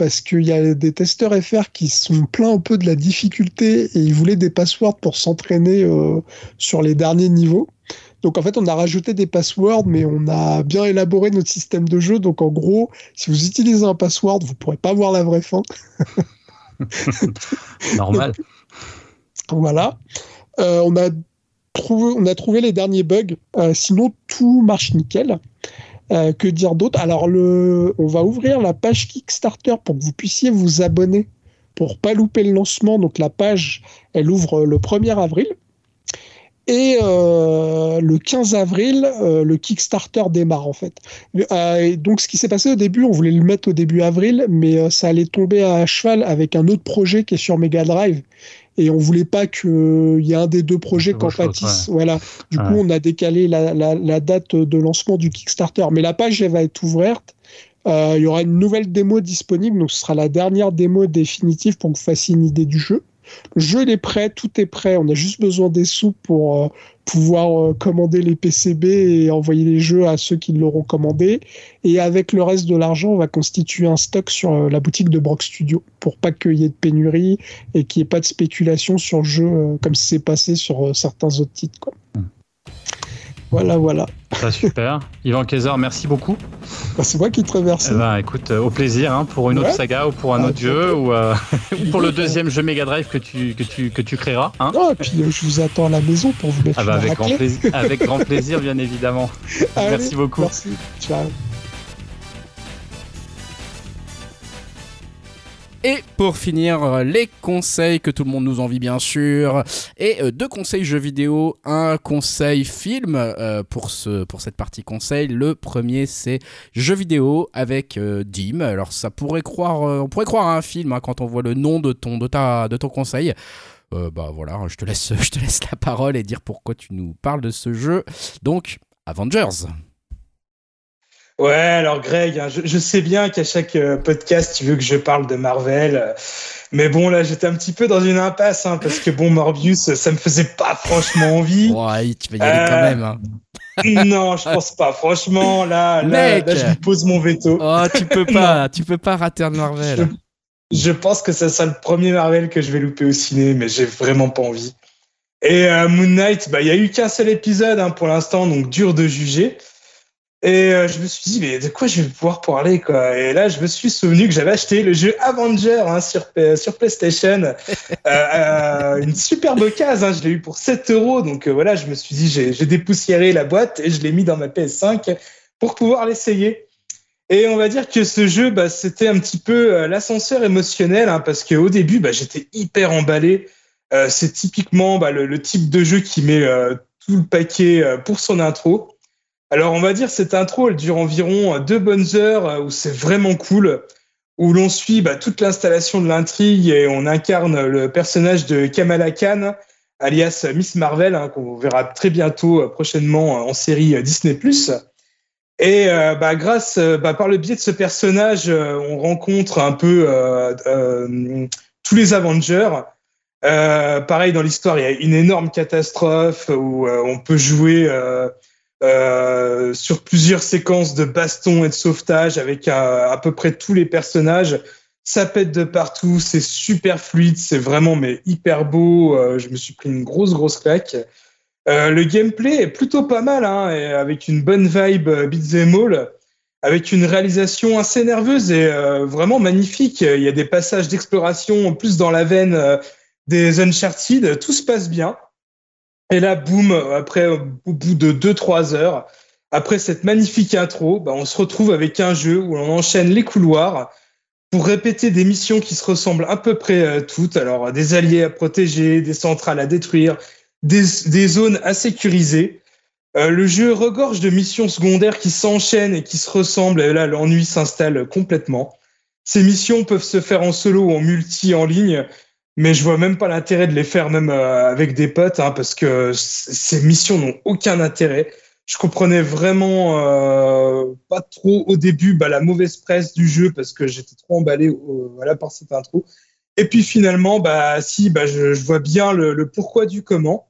parce 0.00 0.22
qu'il 0.22 0.46
y 0.46 0.52
a 0.52 0.72
des 0.72 0.92
testeurs 0.92 1.34
FR 1.34 1.72
qui 1.74 1.88
sont 1.88 2.24
pleins 2.24 2.54
un 2.54 2.58
peu 2.58 2.78
de 2.78 2.86
la 2.86 2.94
difficulté 2.94 3.84
et 3.84 3.98
ils 3.98 4.14
voulaient 4.14 4.34
des 4.34 4.48
passwords 4.48 4.96
pour 4.96 5.14
s'entraîner 5.14 5.82
euh, 5.82 6.22
sur 6.56 6.80
les 6.80 6.94
derniers 6.94 7.28
niveaux. 7.28 7.68
Donc 8.22 8.38
en 8.38 8.42
fait, 8.42 8.56
on 8.56 8.66
a 8.66 8.74
rajouté 8.74 9.12
des 9.12 9.26
passwords, 9.26 9.86
mais 9.86 10.06
on 10.06 10.26
a 10.26 10.62
bien 10.62 10.84
élaboré 10.84 11.30
notre 11.30 11.50
système 11.50 11.86
de 11.86 12.00
jeu. 12.00 12.18
Donc 12.18 12.40
en 12.40 12.48
gros, 12.48 12.90
si 13.14 13.28
vous 13.28 13.44
utilisez 13.44 13.84
un 13.84 13.94
password, 13.94 14.40
vous 14.42 14.54
pourrez 14.54 14.78
pas 14.78 14.94
voir 14.94 15.12
la 15.12 15.22
vraie 15.22 15.42
fin. 15.42 15.62
Normal. 17.96 18.32
Voilà. 19.52 19.98
Euh, 20.60 20.80
on, 20.84 20.94
a 20.96 21.10
on 21.90 22.26
a 22.26 22.34
trouvé 22.34 22.60
les 22.60 22.72
derniers 22.72 23.02
bugs. 23.02 23.36
Euh, 23.56 23.74
sinon, 23.74 24.12
tout 24.28 24.62
marche 24.62 24.94
nickel. 24.94 25.38
Euh, 26.12 26.32
que 26.32 26.48
dire 26.48 26.74
d'autre? 26.74 26.98
Alors, 26.98 27.24
on 27.24 28.06
va 28.06 28.24
ouvrir 28.24 28.60
la 28.60 28.74
page 28.74 29.08
Kickstarter 29.08 29.76
pour 29.84 29.96
que 29.96 30.04
vous 30.04 30.12
puissiez 30.12 30.50
vous 30.50 30.82
abonner 30.82 31.28
pour 31.76 31.98
pas 31.98 32.14
louper 32.14 32.42
le 32.42 32.52
lancement. 32.52 32.98
Donc, 32.98 33.18
la 33.18 33.30
page, 33.30 33.82
elle 34.12 34.30
ouvre 34.30 34.64
le 34.64 34.78
1er 34.78 35.16
avril. 35.16 35.46
Et 36.66 36.98
euh, 37.02 38.00
le 38.00 38.18
15 38.18 38.54
avril, 38.54 39.10
le 39.20 39.56
Kickstarter 39.56 40.22
démarre 40.30 40.68
en 40.68 40.72
fait. 40.72 40.98
Donc 41.96 42.20
ce 42.20 42.28
qui 42.28 42.36
s'est 42.36 42.48
passé 42.48 42.70
au 42.70 42.76
début, 42.76 43.02
on 43.02 43.10
voulait 43.10 43.32
le 43.32 43.42
mettre 43.42 43.70
au 43.70 43.72
début 43.72 44.02
avril, 44.02 44.46
mais 44.48 44.88
ça 44.88 45.08
allait 45.08 45.26
tomber 45.26 45.64
à 45.64 45.84
cheval 45.86 46.22
avec 46.22 46.54
un 46.54 46.68
autre 46.68 46.84
projet 46.84 47.24
qui 47.24 47.34
est 47.34 47.38
sur 47.38 47.58
Mega 47.58 47.82
Drive. 47.82 48.22
Et 48.80 48.88
on 48.88 48.96
voulait 48.96 49.26
pas 49.26 49.46
qu'il 49.46 50.20
y 50.20 50.32
ait 50.32 50.36
un 50.36 50.46
des 50.46 50.62
deux 50.62 50.78
projets 50.78 51.12
Que 51.12 51.18
qu'en 51.18 51.28
pâtisse. 51.30 51.88
Voilà. 51.90 52.18
Du 52.50 52.58
Ouais. 52.58 52.64
coup, 52.64 52.74
on 52.78 52.88
a 52.90 52.98
décalé 52.98 53.46
la, 53.46 53.74
la- 53.74 53.94
la 53.94 54.20
date 54.20 54.56
de 54.56 54.78
lancement 54.78 55.18
du 55.18 55.28
Kickstarter. 55.28 55.84
Mais 55.92 56.00
la 56.00 56.14
page, 56.14 56.40
elle 56.40 56.52
va 56.52 56.62
être 56.62 56.82
ouverte. 56.82 57.34
Euh, 57.86 58.14
Il 58.16 58.22
y 58.22 58.26
aura 58.26 58.40
une 58.42 58.58
nouvelle 58.58 58.90
démo 58.90 59.20
disponible. 59.20 59.78
Donc, 59.78 59.90
ce 59.90 60.00
sera 60.00 60.14
la 60.14 60.28
dernière 60.30 60.72
démo 60.72 61.06
définitive 61.06 61.76
pour 61.76 61.92
que 61.92 61.98
vous 61.98 62.02
fassiez 62.04 62.34
une 62.34 62.44
idée 62.46 62.64
du 62.66 62.78
jeu. 62.78 63.02
Le 63.54 63.60
jeu 63.60 63.82
il 63.82 63.90
est 63.90 63.96
prêt, 63.96 64.30
tout 64.30 64.50
est 64.60 64.66
prêt. 64.66 64.96
On 64.96 65.08
a 65.08 65.14
juste 65.14 65.40
besoin 65.40 65.68
des 65.68 65.84
sous 65.84 66.12
pour 66.22 66.64
euh, 66.64 66.68
pouvoir 67.04 67.60
euh, 67.60 67.74
commander 67.74 68.22
les 68.22 68.36
PCB 68.36 68.84
et 68.84 69.30
envoyer 69.30 69.64
les 69.64 69.80
jeux 69.80 70.06
à 70.06 70.16
ceux 70.16 70.36
qui 70.36 70.52
l'auront 70.52 70.82
commandé. 70.82 71.40
Et 71.84 72.00
avec 72.00 72.32
le 72.32 72.42
reste 72.42 72.66
de 72.66 72.76
l'argent, 72.76 73.10
on 73.10 73.16
va 73.16 73.26
constituer 73.26 73.86
un 73.86 73.96
stock 73.96 74.30
sur 74.30 74.52
euh, 74.52 74.68
la 74.68 74.80
boutique 74.80 75.08
de 75.08 75.18
Brock 75.18 75.42
Studio 75.42 75.82
pour 75.98 76.16
pas 76.16 76.32
qu'il 76.32 76.54
y 76.54 76.64
ait 76.64 76.68
de 76.68 76.74
pénurie 76.74 77.38
et 77.74 77.84
qu'il 77.84 78.00
n'y 78.00 78.04
ait 78.04 78.08
pas 78.08 78.20
de 78.20 78.26
spéculation 78.26 78.98
sur 78.98 79.18
le 79.18 79.24
jeu 79.24 79.78
comme 79.82 79.94
c'est 79.94 80.24
passé 80.24 80.54
sur 80.54 80.94
certains 80.94 81.40
autres 81.40 81.52
titres. 81.52 81.80
Quoi. 81.80 81.94
Hmm. 82.16 82.24
Voilà, 83.50 83.76
voilà. 83.78 84.06
Bah, 84.42 84.50
super. 84.50 85.00
Yvan 85.24 85.44
Kaiser, 85.44 85.72
merci 85.76 86.06
beaucoup. 86.06 86.36
Bah, 86.96 87.04
c'est 87.04 87.18
moi 87.18 87.30
qui 87.30 87.42
te 87.42 87.52
remercie. 87.52 87.88
Eh 87.92 87.98
ben, 87.98 88.16
écoute, 88.16 88.50
euh, 88.50 88.60
au 88.60 88.70
plaisir 88.70 89.12
hein, 89.12 89.24
pour 89.24 89.50
une 89.50 89.58
autre 89.58 89.72
saga 89.72 90.06
ou 90.06 90.12
pour 90.12 90.34
un 90.34 90.44
Ah, 90.44 90.48
autre 90.48 90.60
jeu 90.60 90.94
ou, 90.94 91.12
euh, 91.12 91.34
ou 91.72 91.90
pour 91.90 92.00
le 92.00 92.12
deuxième 92.12 92.48
jeu 92.48 92.62
Mega 92.62 92.84
Drive 92.84 93.08
que 93.08 93.18
tu, 93.18 93.54
que 93.54 93.62
tu, 93.64 93.90
que 93.90 94.02
tu 94.02 94.16
créeras. 94.16 94.52
Hein 94.60 94.70
Non, 94.74 94.92
et 94.92 94.94
puis 94.94 95.12
euh, 95.20 95.30
je 95.30 95.44
vous 95.44 95.60
attends 95.60 95.86
à 95.86 95.90
la 95.90 96.00
maison 96.00 96.32
pour 96.32 96.50
vous 96.50 96.62
mettre 96.62 96.78
ah 96.80 96.84
bah, 96.84 96.94
avec, 96.94 97.14
grand 97.14 97.36
plaisir, 97.36 97.70
avec 97.72 98.00
grand 98.04 98.18
plaisir, 98.18 98.60
bien 98.60 98.78
évidemment. 98.78 99.30
Allez, 99.76 99.90
merci 99.90 100.14
beaucoup. 100.14 100.42
Merci. 100.42 100.70
Ciao. 101.00 101.26
Et 105.82 106.04
pour 106.18 106.36
finir, 106.36 106.82
euh, 106.82 107.04
les 107.04 107.30
conseils 107.40 108.00
que 108.00 108.10
tout 108.10 108.24
le 108.24 108.30
monde 108.30 108.44
nous 108.44 108.60
envie 108.60 108.78
bien 108.78 108.98
sûr. 108.98 109.64
Et 109.96 110.20
euh, 110.20 110.30
deux 110.30 110.46
conseils 110.46 110.84
jeux 110.84 110.98
vidéo, 110.98 111.56
un 111.64 111.96
conseil 111.96 112.66
film 112.66 113.14
euh, 113.16 113.62
pour, 113.62 113.90
ce, 113.90 114.24
pour 114.24 114.42
cette 114.42 114.56
partie 114.56 114.82
conseil. 114.82 115.28
Le 115.28 115.54
premier 115.54 116.04
c'est 116.04 116.38
jeux 116.72 116.94
vidéo 116.94 117.48
avec 117.54 117.98
Dim. 117.98 118.60
Alors 118.60 118.92
ça 118.92 119.10
pourrait 119.10 119.40
croire, 119.40 119.80
on 119.80 120.08
pourrait 120.08 120.26
croire 120.26 120.48
à 120.48 120.56
un 120.58 120.62
film 120.62 120.92
hein, 120.92 121.00
quand 121.00 121.22
on 121.22 121.26
voit 121.26 121.42
le 121.42 121.54
nom 121.54 121.80
de 121.80 121.94
ton, 121.94 122.18
de 122.18 122.26
ta, 122.26 122.68
de 122.68 122.76
ton 122.76 122.90
conseil. 122.90 123.32
Bah 123.90 124.30
voilà, 124.32 124.60
je 124.68 124.76
te, 124.76 124.84
laisse, 124.84 125.14
je 125.20 125.30
te 125.30 125.38
laisse 125.38 125.60
la 125.70 125.76
parole 125.76 126.16
et 126.16 126.22
dire 126.22 126.42
pourquoi 126.42 126.74
tu 126.74 126.88
nous 126.92 127.16
parles 127.22 127.40
de 127.40 127.50
ce 127.50 127.72
jeu. 127.72 128.04
Donc, 128.42 128.78
Avengers. 129.06 129.66
Ouais, 131.40 131.54
alors 131.54 132.02
Greg, 132.02 132.38
hein, 132.38 132.48
je, 132.50 132.60
je 132.62 132.78
sais 132.78 133.00
bien 133.00 133.30
qu'à 133.30 133.44
chaque 133.44 133.74
euh, 133.74 133.96
podcast, 133.96 134.54
tu 134.58 134.64
veux 134.66 134.76
que 134.76 134.82
je 134.82 134.96
parle 134.96 135.26
de 135.26 135.36
Marvel. 135.36 135.96
euh, 135.96 136.12
mais 136.70 136.90
bon, 136.90 137.08
là, 137.08 137.22
j'étais 137.22 137.46
un 137.46 137.54
petit 137.54 137.72
peu 137.72 137.88
dans 137.88 138.02
une 138.02 138.18
impasse, 138.18 138.66
hein, 138.66 138.76
parce 138.76 138.98
que 138.98 139.10
bon, 139.10 139.30
Morbius, 139.30 139.88
euh, 139.88 139.94
ça 139.94 140.12
me 140.12 140.18
faisait 140.18 140.44
pas 140.44 140.74
franchement 140.74 141.38
envie. 141.38 141.70
Ouais, 141.72 142.12
tu 142.14 142.36
vas 142.36 142.44
y 142.44 142.48
aller 142.48 142.68
quand 142.68 142.82
même. 142.82 143.02
hein. 143.02 144.04
non, 144.04 144.36
je 144.36 144.44
pense 144.44 144.76
pas. 144.76 144.92
Franchement, 144.92 145.64
là, 145.64 146.02
là, 146.02 146.40
là, 146.40 146.54
je 146.54 146.66
lui 146.66 146.74
pose 146.76 147.06
mon 147.06 147.18
veto. 147.18 147.58
Oh, 147.58 147.84
tu 147.94 148.04
peux 148.04 148.26
pas, 148.32 148.68
tu 148.68 148.84
peux 148.84 148.98
pas 148.98 149.16
rater 149.16 149.42
un 149.42 149.48
Marvel. 149.50 150.08
Je 150.70 150.92
pense 150.92 151.22
que 151.22 151.32
ça 151.32 151.48
sera 151.48 151.64
le 151.64 151.74
premier 151.80 152.12
Marvel 152.12 152.50
que 152.50 152.60
je 152.60 152.70
vais 152.70 152.80
louper 152.80 153.06
au 153.06 153.12
ciné, 153.12 153.54
mais 153.54 153.68
j'ai 153.70 153.86
vraiment 153.86 154.28
pas 154.28 154.42
envie. 154.42 154.74
Et 155.40 155.66
Moon 155.88 156.06
Knight, 156.06 156.50
bah, 156.50 156.60
il 156.60 156.66
y 156.66 156.70
a 156.70 156.76
eu 156.76 156.90
qu'un 156.90 157.08
seul 157.08 157.30
épisode 157.30 157.82
pour 157.94 158.08
l'instant, 158.08 158.46
donc 158.46 158.68
dur 158.68 158.92
de 158.92 159.06
juger. 159.06 159.56
Et 160.42 160.72
euh, 160.72 160.88
je 160.88 160.98
me 161.00 161.06
suis 161.06 161.30
dit, 161.30 161.40
mais 161.40 161.58
de 161.58 161.68
quoi 161.68 161.86
je 161.86 162.00
vais 162.00 162.08
pouvoir 162.08 162.40
parler 162.40 162.80
quoi? 162.80 163.16
Et 163.16 163.34
là, 163.34 163.48
je 163.48 163.60
me 163.60 163.66
suis 163.66 163.90
souvenu 163.90 164.26
que 164.26 164.32
j'avais 164.32 164.52
acheté 164.52 164.82
le 164.82 164.94
jeu 164.94 165.14
Avenger 165.20 165.82
hein, 165.86 166.00
sur, 166.00 166.24
sur 166.56 166.76
PlayStation. 166.76 167.54
Euh, 168.06 168.26
euh, 168.34 168.96
une 169.02 169.14
superbe 169.14 169.70
case, 169.74 170.02
hein, 170.04 170.12
je 170.12 170.22
l'ai 170.22 170.30
eu 170.30 170.40
pour 170.40 170.56
7 170.56 170.90
euros. 170.90 171.22
Donc 171.22 171.46
euh, 171.46 171.50
voilà, 171.50 171.76
je 171.76 171.86
me 171.86 171.94
suis 171.94 172.14
dit, 172.14 172.28
j'ai 172.28 172.52
j'ai 172.52 172.64
dépoussiéré 172.66 173.32
la 173.32 173.44
boîte 173.44 173.80
et 173.80 173.90
je 173.90 174.00
l'ai 174.00 174.10
mis 174.10 174.24
dans 174.24 174.36
ma 174.36 174.48
PS5 174.48 175.16
pour 175.58 175.74
pouvoir 175.74 176.06
l'essayer. 176.06 176.66
Et 177.30 177.46
on 177.46 177.56
va 177.56 177.68
dire 177.68 177.88
que 177.88 178.02
ce 178.02 178.26
jeu, 178.26 178.50
bah, 178.50 178.68
c'était 178.68 179.06
un 179.06 179.18
petit 179.20 179.38
peu 179.38 179.74
euh, 179.74 179.88
l'ascenseur 179.88 180.42
émotionnel, 180.42 181.08
hein, 181.08 181.20
parce 181.20 181.44
qu'au 181.44 181.68
début, 181.68 182.00
bah, 182.00 182.10
j'étais 182.10 182.48
hyper 182.52 182.90
emballé. 182.90 183.48
Euh, 183.92 184.08
c'est 184.08 184.32
typiquement 184.32 184.98
bah, 184.98 185.12
le, 185.12 185.26
le 185.26 185.40
type 185.40 185.70
de 185.70 185.84
jeu 185.84 186.00
qui 186.00 186.22
met 186.22 186.42
euh, 186.42 186.74
tout 187.06 187.16
le 187.18 187.24
paquet 187.24 187.82
euh, 187.82 187.98
pour 187.98 188.18
son 188.18 188.40
intro. 188.40 188.96
Alors, 189.52 189.72
on 189.72 189.80
va 189.80 189.92
dire 189.92 190.10
cette 190.10 190.32
intro, 190.32 190.68
elle 190.68 190.76
dure 190.76 190.96
environ 190.96 191.54
euh, 191.54 191.58
deux 191.58 191.80
bonnes 191.80 192.06
heures, 192.14 192.48
euh, 192.48 192.60
où 192.60 192.70
c'est 192.70 192.94
vraiment 192.94 193.34
cool, 193.34 193.82
où 194.38 194.52
l'on 194.52 194.68
suit 194.68 195.02
bah, 195.02 195.16
toute 195.16 195.40
l'installation 195.40 196.00
de 196.00 196.06
l'intrigue 196.06 196.68
et 196.68 196.86
on 196.86 197.04
incarne 197.04 197.66
le 197.66 197.90
personnage 197.90 198.46
de 198.46 198.66
Kamala 198.66 199.10
Khan, 199.10 199.54
alias 199.98 200.46
Miss 200.54 200.76
Marvel, 200.76 201.16
hein, 201.16 201.28
qu'on 201.28 201.56
verra 201.56 201.82
très 201.82 202.10
bientôt, 202.10 202.62
euh, 202.62 202.68
prochainement, 202.68 203.38
euh, 203.38 203.50
en 203.50 203.54
série 203.54 203.96
euh, 203.96 204.02
Disney+. 204.02 204.38
Et 205.58 205.88
euh, 205.88 206.14
bah, 206.14 206.36
grâce, 206.36 206.78
euh, 206.78 206.96
bah, 206.96 207.14
par 207.14 207.26
le 207.26 207.36
biais 207.36 207.56
de 207.56 207.60
ce 207.60 207.72
personnage, 207.72 208.48
euh, 208.48 208.78
on 208.88 208.98
rencontre 208.98 209.58
un 209.58 209.72
peu 209.72 210.06
euh, 210.08 210.54
euh, 210.66 211.48
tous 211.82 211.96
les 211.96 212.14
Avengers. 212.14 212.70
Euh, 213.44 214.00
pareil, 214.00 214.32
dans 214.32 214.42
l'histoire, 214.42 214.78
il 214.78 214.82
y 214.82 214.86
a 214.86 214.90
une 214.90 215.14
énorme 215.14 215.50
catastrophe 215.50 216.50
où 216.50 216.86
euh, 216.86 217.02
on 217.04 217.18
peut 217.18 217.36
jouer 217.36 217.88
euh, 218.82 219.74
sur 219.74 220.02
plusieurs 220.02 220.42
séquences 220.42 220.94
de 220.94 221.04
baston 221.04 221.64
et 221.64 221.68
de 221.68 221.74
sauvetage 221.74 222.38
avec 222.38 222.66
euh, 222.66 223.10
à 223.10 223.18
peu 223.18 223.34
près 223.34 223.52
tous 223.52 223.74
les 223.74 223.84
personnages. 223.84 224.58
Ça 225.04 225.26
pète 225.26 225.52
de 225.52 225.64
partout, 225.64 226.18
c'est 226.18 226.40
super 226.40 226.98
fluide, 226.98 227.36
c'est 227.36 227.58
vraiment 227.58 227.94
mais 227.94 228.22
hyper 228.24 228.64
beau. 228.64 229.18
Euh, 229.18 229.38
je 229.38 229.50
me 229.50 229.56
suis 229.56 229.74
pris 229.74 229.90
une 229.90 230.04
grosse 230.04 230.32
grosse 230.32 230.58
claque. 230.58 230.96
Le 231.66 232.02
gameplay 232.02 232.62
est 232.62 232.66
plutôt 232.68 233.04
pas 233.04 233.22
mal, 233.22 233.44
hein, 233.44 233.70
et 233.70 233.84
avec 233.92 234.26
une 234.26 234.42
bonne 234.42 234.66
vibe 234.66 235.08
beat'em 235.28 235.72
all, 235.76 236.10
avec 236.62 236.90
une 236.90 237.04
réalisation 237.04 237.78
assez 237.78 238.02
nerveuse 238.02 238.50
et 238.50 238.66
vraiment 239.04 239.38
magnifique. 239.38 240.00
Il 240.00 240.20
y 240.20 240.26
a 240.26 240.32
des 240.32 240.46
passages 240.46 240.88
d'exploration 240.88 241.72
plus 241.76 241.96
dans 241.96 242.10
la 242.10 242.24
veine 242.24 242.80
des 243.28 243.60
Uncharted, 243.60 244.40
tout 244.40 244.52
se 244.52 244.64
passe 244.64 244.90
bien. 244.90 245.16
Et 246.10 246.20
là, 246.20 246.34
boum, 246.34 246.72
après, 246.72 247.26
au 247.26 247.38
bout 247.66 247.94
de 247.94 248.12
2-3 248.12 248.74
heures, 248.74 249.06
après 249.52 249.78
cette 249.78 250.04
magnifique 250.04 250.54
intro, 250.54 251.00
bah, 251.00 251.12
on 251.14 251.24
se 251.24 251.36
retrouve 251.36 251.72
avec 251.72 252.00
un 252.00 252.14
jeu 252.14 252.38
où 252.38 252.56
on 252.56 252.70
enchaîne 252.70 253.10
les 253.10 253.24
couloirs 253.24 253.90
pour 254.50 254.66
répéter 254.66 255.10
des 255.10 255.24
missions 255.24 255.60
qui 255.60 255.74
se 255.74 255.84
ressemblent 255.84 256.26
à 256.28 256.36
peu 256.36 256.56
près 256.56 256.82
euh, 256.82 257.00
toutes. 257.00 257.36
Alors, 257.36 257.72
des 257.72 257.94
alliés 257.94 258.24
à 258.24 258.30
protéger, 258.30 259.00
des 259.00 259.14
centrales 259.14 259.60
à 259.60 259.66
détruire, 259.66 260.16
des, 260.62 260.82
zones 261.28 261.60
à 261.62 261.74
sécuriser. 261.74 262.60
Euh, 263.16 263.30
le 263.30 263.46
jeu 263.46 263.72
regorge 263.72 264.20
de 264.20 264.30
missions 264.30 264.68
secondaires 264.68 265.18
qui 265.18 265.30
s'enchaînent 265.30 265.94
et 265.94 266.04
qui 266.04 266.18
se 266.18 266.30
ressemblent, 266.30 266.80
et 266.80 266.92
là, 266.92 267.06
l'ennui 267.06 267.44
s'installe 267.44 268.08
complètement. 268.08 268.74
Ces 269.24 269.42
missions 269.42 269.84
peuvent 269.84 270.02
se 270.02 270.20
faire 270.20 270.42
en 270.42 270.52
solo 270.52 270.82
ou 270.82 270.92
en 270.92 271.00
multi 271.00 271.54
en 271.54 271.64
ligne, 271.64 272.06
mais 272.56 272.74
je 272.74 272.82
vois 272.82 272.98
même 272.98 273.16
pas 273.16 273.28
l'intérêt 273.28 273.66
de 273.66 273.74
les 273.74 273.84
faire 273.84 274.10
même 274.10 274.30
euh, 274.30 274.70
avec 274.70 274.94
des 274.94 275.08
potes, 275.08 275.40
hein, 275.40 275.50
parce 275.52 275.74
que 275.74 276.12
ces 276.14 276.82
missions 276.82 277.18
n'ont 277.18 277.34
aucun 277.44 277.80
intérêt. 277.80 278.30
Je 278.66 278.78
comprenais 278.78 279.22
vraiment 279.22 279.98
euh, 279.98 280.92
pas 281.08 281.22
trop 281.22 281.64
au 281.66 281.76
début 281.76 282.14
bah, 282.14 282.28
la 282.28 282.40
mauvaise 282.40 282.76
presse 282.76 283.14
du 283.14 283.26
jeu 283.28 283.52
parce 283.52 283.72
que 283.72 283.86
j'étais 283.86 284.14
trop 284.14 284.38
emballé 284.38 284.70
voilà, 285.14 285.36
par 285.36 285.50
cette 285.50 285.72
intro. 285.72 286.04
Et 286.56 286.68
puis 286.68 286.82
finalement, 286.82 287.40
bah 287.40 287.80
si, 287.80 288.10
bah, 288.10 288.26
je, 288.26 288.52
vois 288.52 288.78
bien 288.78 289.12
le, 289.12 289.48
pourquoi 289.48 289.86
du 289.86 290.02
comment. 290.02 290.48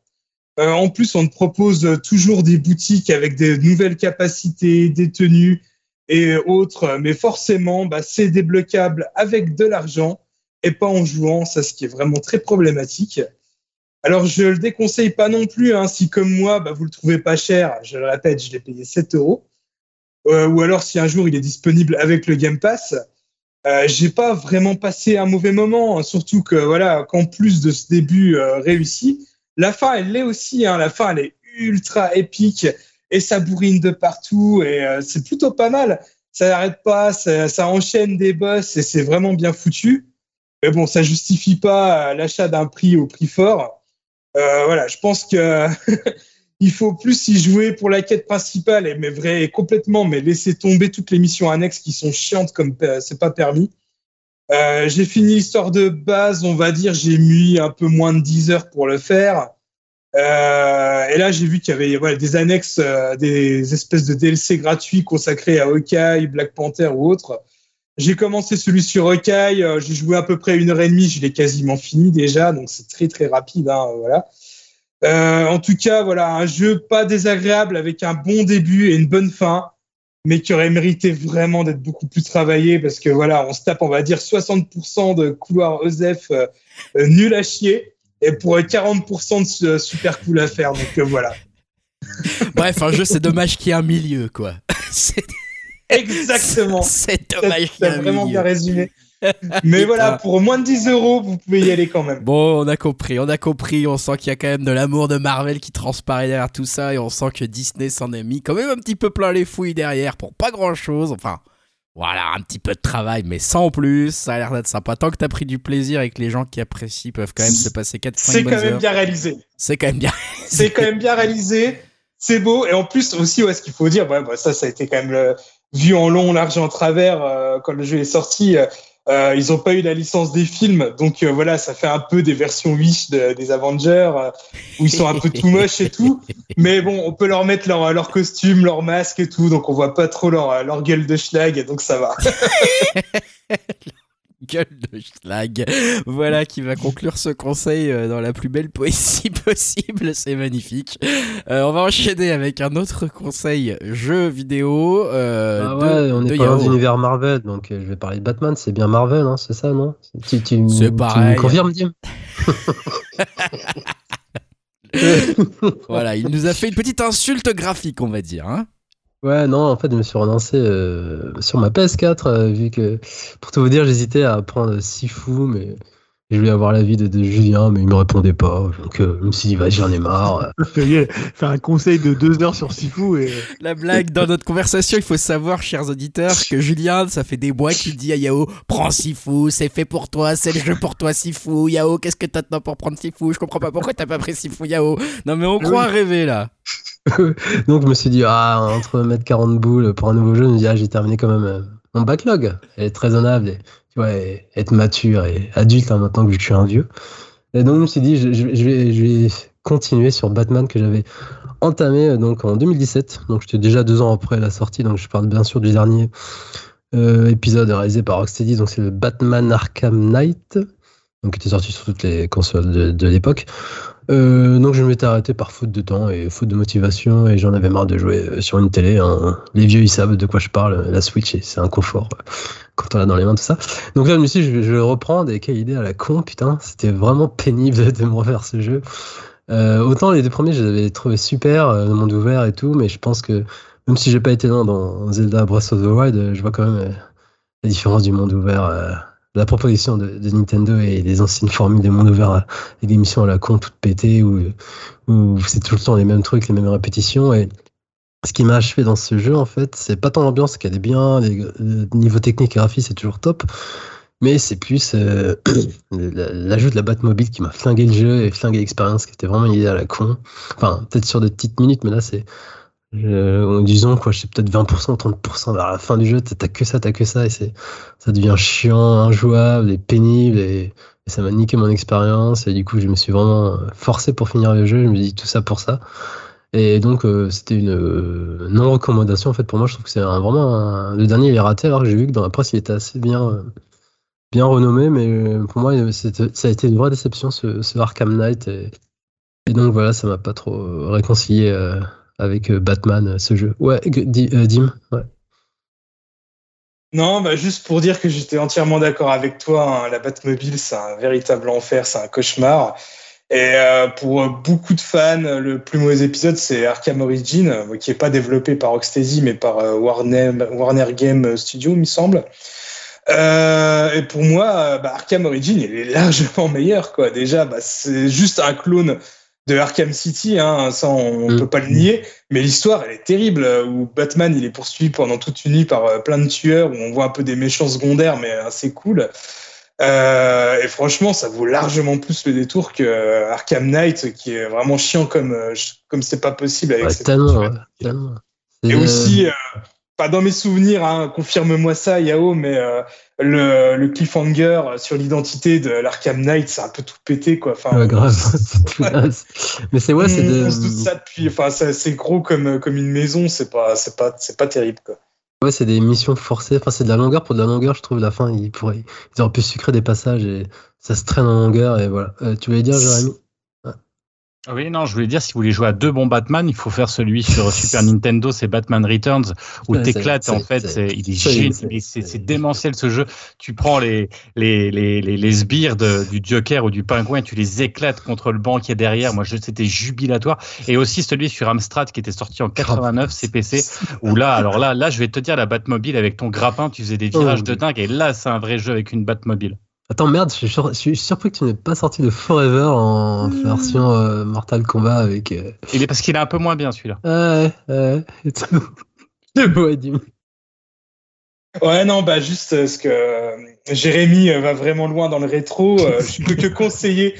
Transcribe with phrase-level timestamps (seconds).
[0.58, 5.62] Euh, en plus, on te propose toujours des boutiques avec des nouvelles capacités, des tenues
[6.08, 10.20] et autres, mais forcément, bah, c'est débloquable avec de l'argent
[10.62, 13.20] et pas en jouant, ça ce qui est vraiment très problématique.
[14.02, 17.18] Alors je le déconseille pas non plus, hein, si comme moi, bah, vous le trouvez
[17.18, 19.46] pas cher, je le répète, je l'ai payé 7 euros.
[20.26, 22.94] Euh, ou alors si un jour il est disponible avec le Game Pass,
[23.66, 27.70] euh, j'ai pas vraiment passé un mauvais moment, hein, surtout que voilà, qu'en plus de
[27.70, 32.14] ce début euh, réussi, la fin elle l'est aussi, hein, la fin elle est ultra
[32.14, 32.66] épique
[33.10, 36.00] et ça bourrine de partout et euh, c'est plutôt pas mal.
[36.32, 40.09] Ça n'arrête pas, ça, ça enchaîne des boss et c'est vraiment bien foutu.
[40.62, 43.82] Mais bon, ça justifie pas euh, l'achat d'un prix au prix fort.
[44.36, 45.66] Euh, voilà, je pense que
[46.60, 50.54] il faut plus y jouer pour la quête principale et mais vrai complètement, mais laisser
[50.54, 53.70] tomber toutes les missions annexes qui sont chiantes comme euh, c'est pas permis.
[54.50, 58.20] Euh, j'ai fini l'histoire de base, on va dire, j'ai mis un peu moins de
[58.20, 59.50] 10 heures pour le faire.
[60.16, 64.14] Euh, et là, j'ai vu qu'il y avait voilà, des annexes, euh, des espèces de
[64.14, 67.40] DLC gratuits consacrés à Hawkeye, Black Panther ou autres.
[68.00, 71.08] J'ai commencé celui sur Rocaille, euh, j'ai joué à peu près une heure et demie,
[71.08, 74.24] je l'ai quasiment fini déjà, donc c'est très très rapide, hein, voilà.
[75.04, 79.06] Euh, en tout cas, voilà, un jeu pas désagréable avec un bon début et une
[79.06, 79.66] bonne fin,
[80.26, 83.82] mais qui aurait mérité vraiment d'être beaucoup plus travaillé parce que voilà, on se tape,
[83.82, 86.46] on va dire, 60% de couloirs OZEF euh,
[86.96, 90.72] euh, nul à chier et pour euh, 40% de su- super cool à faire.
[90.72, 91.34] Donc voilà.
[92.54, 94.54] Bref, un jeu, c'est dommage qu'il y ait un milieu, quoi.
[95.98, 96.82] Exactement.
[96.82, 98.90] c'est dommage t'as un vraiment bien résumé.
[99.64, 102.20] Mais voilà, pour moins de 10 euros, vous pouvez y aller quand même.
[102.24, 104.70] Bon, on a compris, on a compris, on sent qu'il y a quand même de
[104.72, 108.22] l'amour de Marvel qui transparaît derrière tout ça et on sent que Disney s'en est
[108.22, 111.12] mis quand même un petit peu plein les fouilles derrière pour pas grand chose.
[111.12, 111.38] Enfin,
[111.94, 114.96] voilà, un petit peu de travail, mais sans plus, ça a l'air d'être sympa.
[114.96, 117.52] Tant que t'as pris du plaisir et que les gens qui apprécient peuvent quand même
[117.52, 119.36] se passer 4-5 C'est bonnes quand même bien réalisé.
[119.58, 120.12] c'est quand même bien.
[120.46, 121.78] C'est quand même bien réalisé.
[122.16, 122.64] C'est beau.
[122.66, 124.86] Et en plus, aussi, ouais, ce qu'il faut dire, ouais, bah, ça, ça a été
[124.86, 125.36] quand même le-
[125.72, 128.56] vu en long, large et en travers euh, quand le jeu est sorti.
[128.56, 128.66] euh,
[129.08, 131.98] euh, ils n'ont pas eu la licence des films, donc euh, voilà, ça fait un
[131.98, 134.30] peu des versions Wish de- des Avengers euh,
[134.78, 136.20] où ils sont un peu tout moches et tout.
[136.58, 139.72] Mais bon, on peut leur mettre leur, leur costume, leur masque et tout, donc on
[139.72, 142.14] voit pas trop leur, leur gueule de schlag, donc ça va.
[144.48, 145.64] Gueule de schlag.
[146.06, 150.14] Voilà qui va conclure ce conseil euh, dans la plus belle poésie possible.
[150.14, 150.98] C'est magnifique.
[151.50, 155.04] Euh, on va enchaîner avec un autre conseil jeu vidéo.
[155.06, 158.18] euh, Ah de- ouais, on de est pas dans l'univers Marvel, donc je vais parler
[158.18, 159.94] de Batman, c'est bien Marvel, hein, c'est ça, non?
[160.26, 161.36] Tu, tu, C'est pareil.
[161.36, 161.92] me confirmes, Dim
[165.88, 168.46] Voilà, il nous a fait une petite insulte graphique, on va dire.
[168.48, 168.66] hein.
[169.22, 172.98] Ouais, non, en fait, je me suis relancé euh, sur ma PS4, euh, vu que,
[173.40, 175.76] pour tout vous dire, j'hésitais à prendre Sifu, mais
[176.30, 178.70] je voulais avoir l'avis de, de Julien, mais il me répondait pas.
[178.82, 180.52] Donc, euh, je me suis dit, vas-y, j'en ai marre.
[181.34, 183.30] Faire un conseil de deux heures sur Sifu et
[183.60, 187.52] La blague dans notre conversation, il faut savoir, chers auditeurs, que Julien, ça fait des
[187.52, 190.96] mois qu'il dit à Yao Prends Sifu, c'est fait pour toi, c'est le jeu pour
[190.96, 191.68] toi, Sifu.
[191.68, 193.34] Yao, qu'est-ce que t'attends pour prendre Sifu?
[193.34, 194.98] Je comprends pas pourquoi t'as pas pris Sifu, Yao.
[195.26, 196.48] Non, mais on croit rêver là.
[197.68, 200.50] Donc, je me suis dit, ah, entre mettre 40 boules pour un nouveau jeu, je
[200.50, 201.62] me dis, ah, j'ai terminé quand même euh,
[201.94, 202.56] mon backlog.
[202.76, 203.58] Elle est raisonnable, et,
[203.90, 206.88] tu vois, et être mature et adulte, hein, maintenant que je suis un vieux.
[207.54, 209.28] Et donc, je me suis dit, je, vais,
[209.62, 211.04] continuer sur Batman que j'avais
[211.60, 213.22] entamé euh, donc en 2017.
[213.28, 214.82] Donc, j'étais déjà deux ans après la sortie.
[214.82, 216.10] Donc, je parle bien sûr du dernier
[216.94, 218.56] euh, épisode réalisé par Rocksteady.
[218.56, 220.58] Donc, c'est le Batman Arkham Knight.
[221.22, 223.46] Donc, qui était sorti sur toutes les consoles de l'époque.
[224.10, 227.28] Euh, donc, je m'étais arrêté par faute de temps et faute de motivation.
[227.28, 228.98] Et j'en avais marre de jouer euh, sur une télé.
[228.98, 229.38] hein.
[229.54, 230.88] Les vieux, ils savent de quoi je parle.
[230.90, 232.22] La Switch, c'est un confort euh,
[232.74, 233.58] quand on l'a dans les mains, tout ça.
[233.94, 235.30] Donc là, je me suis dit, je je vais le reprendre.
[235.30, 236.58] Et quelle idée à la con, putain.
[236.60, 238.82] C'était vraiment pénible de, me refaire ce jeu.
[239.50, 242.52] Euh, autant les deux premiers, je les avais trouvés super, euh, le monde ouvert et
[242.52, 243.44] tout, mais je pense que
[243.90, 246.52] même si j'ai pas été loin dans Zelda Breath of the Wild, euh, je vois
[246.52, 246.92] quand même euh,
[247.64, 248.92] la différence du monde ouvert, euh,
[249.34, 252.40] la proposition de, de Nintendo et des anciennes formules des mondes ouverts, euh,
[252.82, 254.40] et des missions à la con toutes pétées où,
[255.46, 257.32] c'est tout le temps les mêmes trucs, les mêmes répétitions.
[257.34, 257.48] Et
[258.26, 260.78] ce qui m'a achevé dans ce jeu, en fait, c'est pas tant l'ambiance qu'elle est
[260.80, 263.44] bien, les, le niveau technique et graphique, c'est toujours top.
[264.22, 265.34] Mais c'est plus euh,
[265.92, 269.26] la- l'ajout de la Batmobile qui m'a flingué le jeu et flingué l'expérience, qui était
[269.26, 270.18] vraiment idée à la con.
[270.56, 272.24] Enfin, peut-être sur des petites minutes, mais là, c'est.
[272.92, 276.64] Je- disons, quoi, je sais peut-être 20%, 30% vers la fin du jeu, t'as que
[276.64, 277.52] ça, t'as que ça, et c'est,
[277.98, 280.74] ça devient chiant, injouable et pénible, et,
[281.06, 284.54] ça m'a niqué mon expérience, et du coup, je me suis vraiment forcé pour finir
[284.54, 285.80] le jeu, je me dis tout ça pour ça.
[286.52, 290.00] Et donc, euh, c'était une euh, non-recommandation, en fait, pour moi, je trouve que c'est
[290.00, 292.58] vraiment le dernier, il est raté, alors que j'ai vu que dans la presse, il
[292.58, 293.28] était assez bien.
[293.28, 293.42] euh,
[294.32, 298.16] bien renommé, mais euh, pour moi, euh, ça a été une vraie déception ce, Arkham
[298.16, 298.48] Knight.
[298.48, 298.70] Et,
[299.48, 301.80] donc voilà, ça m'a pas trop euh, réconcilié euh,
[302.20, 303.54] avec euh, Batman, euh, ce jeu.
[303.58, 304.72] Ouais, euh, Dim.
[306.92, 309.84] Non, bah juste pour dire que j'étais entièrement d'accord avec toi.
[309.84, 312.76] hein, la Batmobile, c'est un véritable enfer, c'est un cauchemar.
[313.32, 313.54] Et
[313.96, 318.56] pour beaucoup de fans, le plus mauvais épisode, c'est Arkham Origin, qui est pas développé
[318.56, 322.24] par Rocksteady, mais par Warner, Warner Game Studio, il me semble.
[323.08, 326.90] Et pour moi, bah, Arkham Origin, il est largement meilleur.
[326.90, 327.10] Quoi.
[327.10, 328.98] Déjà, bah, c'est juste un clone
[329.50, 331.38] de Arkham City, hein, ça on Mm.
[331.38, 332.02] peut pas le nier.
[332.30, 335.84] Mais l'histoire, elle est terrible, où Batman, il est poursuivi pendant toute une nuit par
[335.84, 339.08] euh, plein de tueurs, où on voit un peu des méchants secondaires, mais assez cool.
[339.80, 344.46] Euh, et franchement, ça vaut largement plus le détour que euh, Arkham Knight, qui est
[344.46, 345.34] vraiment chiant comme
[345.88, 347.46] comme c'est pas possible avec Ouais, cette tellement, tuerie.
[347.48, 348.14] ouais, tellement.
[348.62, 349.30] Et euh, aussi, euh,
[350.00, 352.80] pas dans mes souvenirs, hein, confirme-moi ça, Yao, mais euh,
[353.18, 357.52] le, le cliffhanger sur l'identité de l'Arkham Knight, c'est un peu tout pété, quoi.
[357.52, 358.16] Enfin, ouais, grave.
[359.72, 360.46] Mais c'est ouais, c'est on, de.
[360.46, 361.28] on se doute ça depuis.
[361.28, 364.78] Enfin, ça- c'est gros comme comme une maison, c'est pas c'est pas c'est pas terrible,
[364.82, 364.94] quoi.
[365.44, 366.56] Ouais, c'est des missions forcées.
[366.56, 367.98] Enfin, c'est de la longueur pour de la longueur, je trouve.
[367.98, 368.84] La fin, ils, pourraient...
[369.14, 370.46] ils auraient pu sucrer des passages et
[370.78, 371.78] ça se traîne en longueur.
[371.78, 372.14] Et voilà.
[372.22, 373.12] Euh, tu voulais dire, Jérémy?
[374.48, 376.70] Oui, non, je voulais dire, si vous voulez jouer à deux bons Batman, il faut
[376.70, 379.34] faire celui sur Super Nintendo, c'est Batman Returns,
[379.68, 381.52] où Ouais, t'éclates, en fait, c'est, il est génial,
[381.82, 383.04] c'est, démentiel ce jeu.
[383.38, 387.34] Tu prends les, les, les, les, les sbires de- du Joker ou du Pingouin, tu
[387.34, 389.12] les éclates contre le banc qui est derrière.
[389.12, 390.38] Moi, c'était jubilatoire.
[390.68, 393.62] Et aussi celui sur Amstrad qui était sorti en 89 CPC,
[394.02, 396.80] où là, alors là, là, je vais te dire, la Batmobile avec ton grappin, tu
[396.82, 399.58] faisais des virages Oh, de dingue, et là, c'est un vrai jeu avec une Batmobile.
[399.90, 402.62] Attends, merde, je suis, sur- je suis surpris que tu n'aies pas sorti de Forever
[402.72, 405.32] en version euh, Mortal Kombat avec.
[405.32, 406.98] euh, Il est parce qu'il est un peu moins bien, celui-là.
[407.04, 408.04] Ouais, ouais.
[409.36, 409.68] Le beau.
[411.60, 413.36] Ouais, non, bah juste euh, ce que euh,
[413.68, 415.80] Jérémy euh, va vraiment loin dans le rétro.
[415.80, 417.16] euh, je peux que conseiller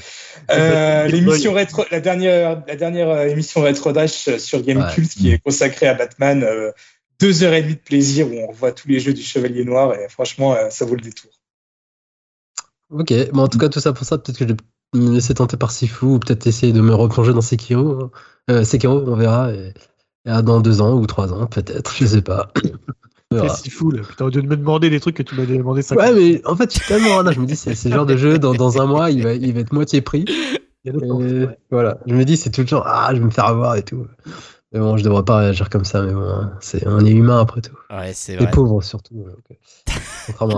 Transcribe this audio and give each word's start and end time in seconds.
euh, 0.49 1.07
l'émission 1.07 1.51
rétro, 1.51 1.83
la 1.91 1.99
dernière, 1.99 2.63
la 2.65 2.75
dernière 2.77 3.09
euh, 3.09 3.25
émission 3.25 3.61
Retro 3.61 3.91
Dash 3.91 4.29
euh, 4.29 4.39
sur 4.39 4.61
Game 4.61 4.77
Ouais. 4.77 4.93
Cult 4.93 5.09
qui 5.09 5.31
est 5.31 5.39
consacrée 5.39 5.87
à 5.87 5.93
Batman. 5.93 6.43
euh, 6.43 6.71
deux 7.19 7.43
heures 7.43 7.53
et 7.53 7.61
demie 7.61 7.75
de 7.75 7.79
plaisir 7.79 8.27
où 8.27 8.33
on 8.35 8.47
revoit 8.47 8.71
tous 8.71 8.87
les 8.87 8.99
jeux 9.01 9.13
du 9.13 9.21
Chevalier 9.21 9.63
Noir 9.65 9.93
et 9.93 10.07
franchement, 10.09 10.55
euh, 10.55 10.69
ça 10.69 10.85
vaut 10.85 10.95
le 10.95 11.01
détour. 11.01 11.29
Ok, 12.91 13.13
bon, 13.33 13.43
en 13.43 13.47
tout 13.47 13.57
cas, 13.57 13.69
tout 13.69 13.79
ça 13.79 13.93
pour 13.93 14.05
ça, 14.05 14.17
peut-être 14.17 14.37
que 14.37 14.45
je 14.47 14.53
vais 14.53 14.57
me 14.95 15.13
laisser 15.13 15.33
tenter 15.33 15.57
par 15.57 15.71
Sifu 15.71 16.05
ou 16.05 16.19
peut-être 16.19 16.45
essayer 16.47 16.73
de 16.73 16.81
me 16.81 16.93
replonger 16.93 17.33
dans 17.33 17.41
Sekiro. 17.41 18.11
Euh, 18.49 18.63
Sekiro, 18.63 19.01
on 19.07 19.15
verra. 19.15 19.51
Et, 19.53 19.73
et 20.25 20.29
à 20.29 20.41
dans 20.41 20.59
deux 20.61 20.81
ans 20.81 20.93
ou 20.93 21.05
trois 21.07 21.33
ans, 21.33 21.47
peut-être, 21.47 21.95
je 21.95 22.05
sais 22.05 22.21
pas. 22.21 22.51
C'est 23.31 23.69
fou, 23.69 23.91
là. 23.91 24.01
Putain, 24.03 24.25
au 24.25 24.29
lieu 24.29 24.41
de 24.41 24.47
me 24.47 24.57
demander 24.57 24.89
des 24.89 24.99
trucs 24.99 25.15
que 25.15 25.23
tu 25.23 25.35
m'as 25.35 25.45
demandé 25.45 25.81
ça. 25.81 25.95
Ouais, 25.95 26.13
mais 26.13 26.45
en 26.45 26.55
fait, 26.57 26.73
je 26.73 26.79
suis 26.79 26.87
tellement 26.87 27.15
radin, 27.15 27.31
je 27.31 27.39
me 27.39 27.45
dis, 27.45 27.55
c'est 27.55 27.85
le 27.85 27.95
genre 27.95 28.05
de 28.05 28.17
jeu, 28.17 28.37
dans, 28.37 28.53
dans 28.53 28.81
un 28.81 28.85
mois, 28.85 29.09
il 29.09 29.23
va, 29.23 29.33
il 29.33 29.53
va 29.53 29.61
être 29.61 29.71
moitié 29.71 30.01
prix. 30.01 30.25
Et 30.83 30.91
ouais. 30.91 31.57
Voilà, 31.69 31.97
je 32.07 32.13
me 32.13 32.25
dis, 32.25 32.35
c'est 32.35 32.49
tout 32.49 32.59
le 32.59 32.67
temps, 32.67 32.83
ah, 32.85 33.11
je 33.13 33.19
vais 33.19 33.25
me 33.25 33.29
faire 33.29 33.45
avoir 33.45 33.77
et 33.77 33.83
tout. 33.83 34.05
Mais 34.73 34.79
bon, 34.81 34.97
je 34.97 35.03
devrais 35.05 35.23
pas 35.23 35.37
réagir 35.37 35.69
comme 35.69 35.85
ça, 35.85 36.01
mais 36.01 36.11
bon, 36.11 36.49
c'est, 36.59 36.85
on 36.87 37.05
est 37.05 37.11
humain 37.11 37.39
après 37.39 37.61
tout. 37.61 37.77
Ouais, 37.89 38.11
c'est 38.13 38.33
Les 38.33 38.39
vrai. 38.43 38.51
pauvres 38.51 38.81
surtout. 38.83 39.25
euh, 39.25 39.55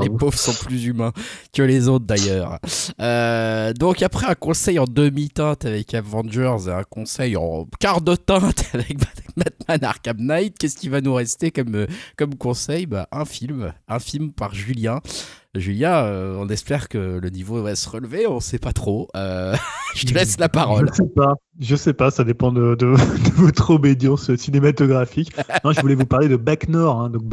Les 0.01 0.09
pauvres 0.09 0.37
sont 0.37 0.53
plus 0.53 0.85
humains 0.85 1.11
que 1.53 1.61
les 1.61 1.87
autres 1.87 2.05
d'ailleurs. 2.05 2.59
Euh, 2.99 3.73
donc 3.73 4.01
après 4.01 4.27
un 4.27 4.35
conseil 4.35 4.79
en 4.79 4.85
demi-teinte 4.85 5.65
avec 5.65 5.93
Avengers 5.93 6.67
et 6.67 6.71
un 6.71 6.83
conseil 6.83 7.37
en 7.37 7.67
quart 7.79 8.01
de 8.01 8.15
teinte 8.15 8.65
avec 8.73 8.97
Batman 9.35 9.83
Arkham 9.83 10.17
Knight, 10.17 10.57
qu'est-ce 10.57 10.77
qui 10.77 10.89
va 10.89 11.01
nous 11.01 11.13
rester 11.13 11.51
comme, 11.51 11.75
euh, 11.75 11.87
comme 12.17 12.35
conseil? 12.35 12.85
Bah, 12.85 13.07
Un 13.11 13.25
film, 13.25 13.73
un 13.87 13.99
film 13.99 14.31
par 14.31 14.53
Julien. 14.53 15.01
Julien, 15.55 16.05
euh, 16.05 16.35
on 16.39 16.49
espère 16.49 16.89
que 16.89 17.19
le 17.21 17.29
niveau 17.29 17.61
va 17.61 17.75
se 17.75 17.87
relever, 17.87 18.25
on 18.25 18.39
sait 18.39 18.57
pas 18.57 18.73
trop. 18.73 19.09
Euh, 19.15 19.55
je 19.95 20.07
te 20.07 20.13
laisse 20.13 20.39
la 20.39 20.49
parole. 20.49 20.89
Je 20.89 20.95
sais 20.95 21.09
pas, 21.15 21.35
je 21.59 21.75
sais 21.75 21.93
pas, 21.93 22.09
ça 22.09 22.23
dépend 22.23 22.51
de, 22.51 22.75
votre 23.35 23.69
obédience 23.69 24.35
cinématographique. 24.35 25.31
Non, 25.63 25.71
je 25.71 25.79
voulais 25.81 25.93
vous 25.93 26.07
parler 26.07 26.27
de 26.27 26.37
Bac 26.37 26.69
Nord, 26.69 27.01
hein. 27.01 27.09
donc 27.11 27.23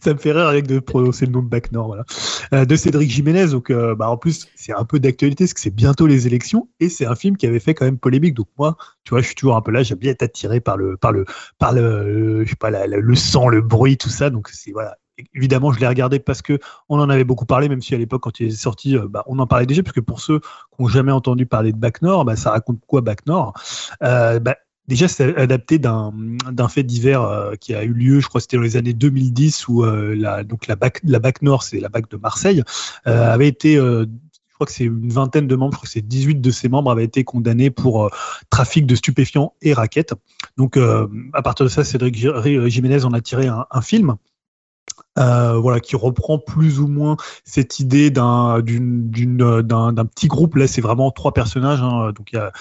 ça 0.00 0.12
me 0.12 0.18
fait 0.18 0.32
rire 0.32 0.46
avec 0.46 0.66
de 0.66 0.78
prononcer 0.78 1.24
le 1.24 1.32
nom 1.32 1.42
de 1.42 1.48
Bac 1.48 1.72
Nord, 1.72 1.86
voilà. 1.86 2.04
Euh, 2.52 2.66
de 2.66 2.76
Cédric 2.76 3.10
Jiménez, 3.10 3.46
donc 3.46 3.72
bah, 3.72 4.10
en 4.10 4.18
plus 4.18 4.46
c'est 4.54 4.74
un 4.74 4.84
peu 4.84 5.00
d'actualité 5.00 5.44
parce 5.44 5.54
que 5.54 5.60
c'est 5.60 5.74
bientôt 5.74 6.06
les 6.06 6.26
élections 6.26 6.68
et 6.80 6.90
c'est 6.90 7.06
un 7.06 7.14
film 7.14 7.38
qui 7.38 7.46
avait 7.46 7.60
fait 7.60 7.72
quand 7.72 7.86
même 7.86 7.98
polémique, 7.98 8.34
donc 8.34 8.48
moi, 8.58 8.76
tu 9.04 9.10
vois, 9.10 9.22
je 9.22 9.26
suis 9.26 9.34
toujours 9.34 9.56
un 9.56 9.62
peu 9.62 9.70
là, 9.70 9.82
j'aime 9.82 9.98
bien 9.98 10.12
être 10.12 10.22
attiré 10.22 10.60
par 10.60 10.76
le, 10.76 10.98
par 10.98 11.12
le, 11.12 11.24
par 11.58 11.72
le, 11.72 12.44
je 12.44 12.50
sais 12.50 12.56
pas, 12.56 12.70
la- 12.70 12.86
le 12.86 13.14
sang, 13.14 13.48
le 13.48 13.62
bruit, 13.62 13.96
tout 13.96 14.10
ça, 14.10 14.28
donc 14.28 14.50
c'est 14.50 14.72
voilà. 14.72 14.96
Évidemment, 15.34 15.72
je 15.72 15.80
l'ai 15.80 15.86
regardé 15.86 16.18
parce 16.18 16.42
que 16.42 16.58
on 16.88 17.00
en 17.00 17.08
avait 17.08 17.24
beaucoup 17.24 17.46
parlé, 17.46 17.68
même 17.68 17.80
si 17.80 17.94
à 17.94 17.98
l'époque, 17.98 18.22
quand 18.22 18.38
il 18.40 18.48
est 18.48 18.50
sorti, 18.50 18.96
euh, 18.96 19.06
bah, 19.08 19.24
on 19.26 19.38
en 19.38 19.46
parlait 19.46 19.66
déjà, 19.66 19.82
parce 19.82 19.94
que 19.94 20.00
pour 20.00 20.20
ceux 20.20 20.40
qui 20.40 20.82
n'ont 20.82 20.88
jamais 20.88 21.12
entendu 21.12 21.46
parler 21.46 21.72
de 21.72 21.78
Bac 21.78 22.02
Nord, 22.02 22.24
bah, 22.24 22.36
ça 22.36 22.50
raconte 22.50 22.80
quoi 22.86 23.00
Bac 23.00 23.26
Nord? 23.26 23.54
Euh, 24.02 24.38
bah, 24.38 24.56
Déjà, 24.88 25.08
c'est 25.08 25.34
adapté 25.36 25.80
d'un 25.80 26.12
fait 26.68 26.84
divers 26.84 27.22
euh, 27.22 27.54
qui 27.56 27.74
a 27.74 27.82
eu 27.82 27.92
lieu, 27.92 28.20
je 28.20 28.28
crois 28.28 28.40
c'était 28.40 28.56
dans 28.56 28.62
les 28.62 28.76
années 28.76 28.92
2010, 28.92 29.66
où 29.66 29.82
la, 29.82 30.44
donc 30.44 30.68
la 30.68 30.76
BAC, 30.76 31.00
la 31.02 31.18
BAC 31.18 31.42
Nord, 31.42 31.64
c'est 31.64 31.80
la 31.80 31.88
BAC 31.88 32.08
de 32.08 32.16
Marseille, 32.16 32.62
avait 33.04 33.48
été, 33.48 33.74
je 33.74 34.06
crois 34.54 34.64
que 34.64 34.72
c'est 34.72 34.84
une 34.84 35.08
vingtaine 35.08 35.48
de 35.48 35.56
membres, 35.56 35.72
je 35.72 35.78
crois 35.78 35.86
que 35.86 35.92
c'est 35.92 36.06
18 36.06 36.40
de 36.40 36.50
ses 36.52 36.68
membres 36.68 36.92
avaient 36.92 37.02
été 37.02 37.24
condamnés 37.24 37.70
pour 37.70 38.12
trafic 38.48 38.86
de 38.86 38.94
stupéfiants 38.94 39.54
et 39.60 39.72
raquettes. 39.72 40.14
Donc, 40.56 40.76
à 40.76 41.42
partir 41.42 41.66
de 41.66 41.68
ça, 41.68 41.82
Cédric 41.82 42.16
Jiménez 42.68 43.04
en 43.04 43.12
a 43.12 43.20
tiré 43.20 43.48
un 43.48 43.82
film. 43.82 44.14
Euh, 45.18 45.54
voilà, 45.58 45.80
qui 45.80 45.96
reprend 45.96 46.38
plus 46.38 46.78
ou 46.78 46.88
moins 46.88 47.16
cette 47.44 47.80
idée 47.80 48.10
d'un 48.10 48.60
d'une- 48.60 49.10
d'une- 49.10 49.62
d'un 49.62 49.92
d'un 49.92 50.04
petit 50.04 50.28
groupe. 50.28 50.56
Là, 50.56 50.66
c'est 50.66 50.82
vraiment 50.82 51.10
trois 51.10 51.32
personnages. 51.32 51.80
hein. 51.82 52.12
Donc, 52.12 52.32
il 52.32 52.36
y 52.36 52.38
a 52.38 52.52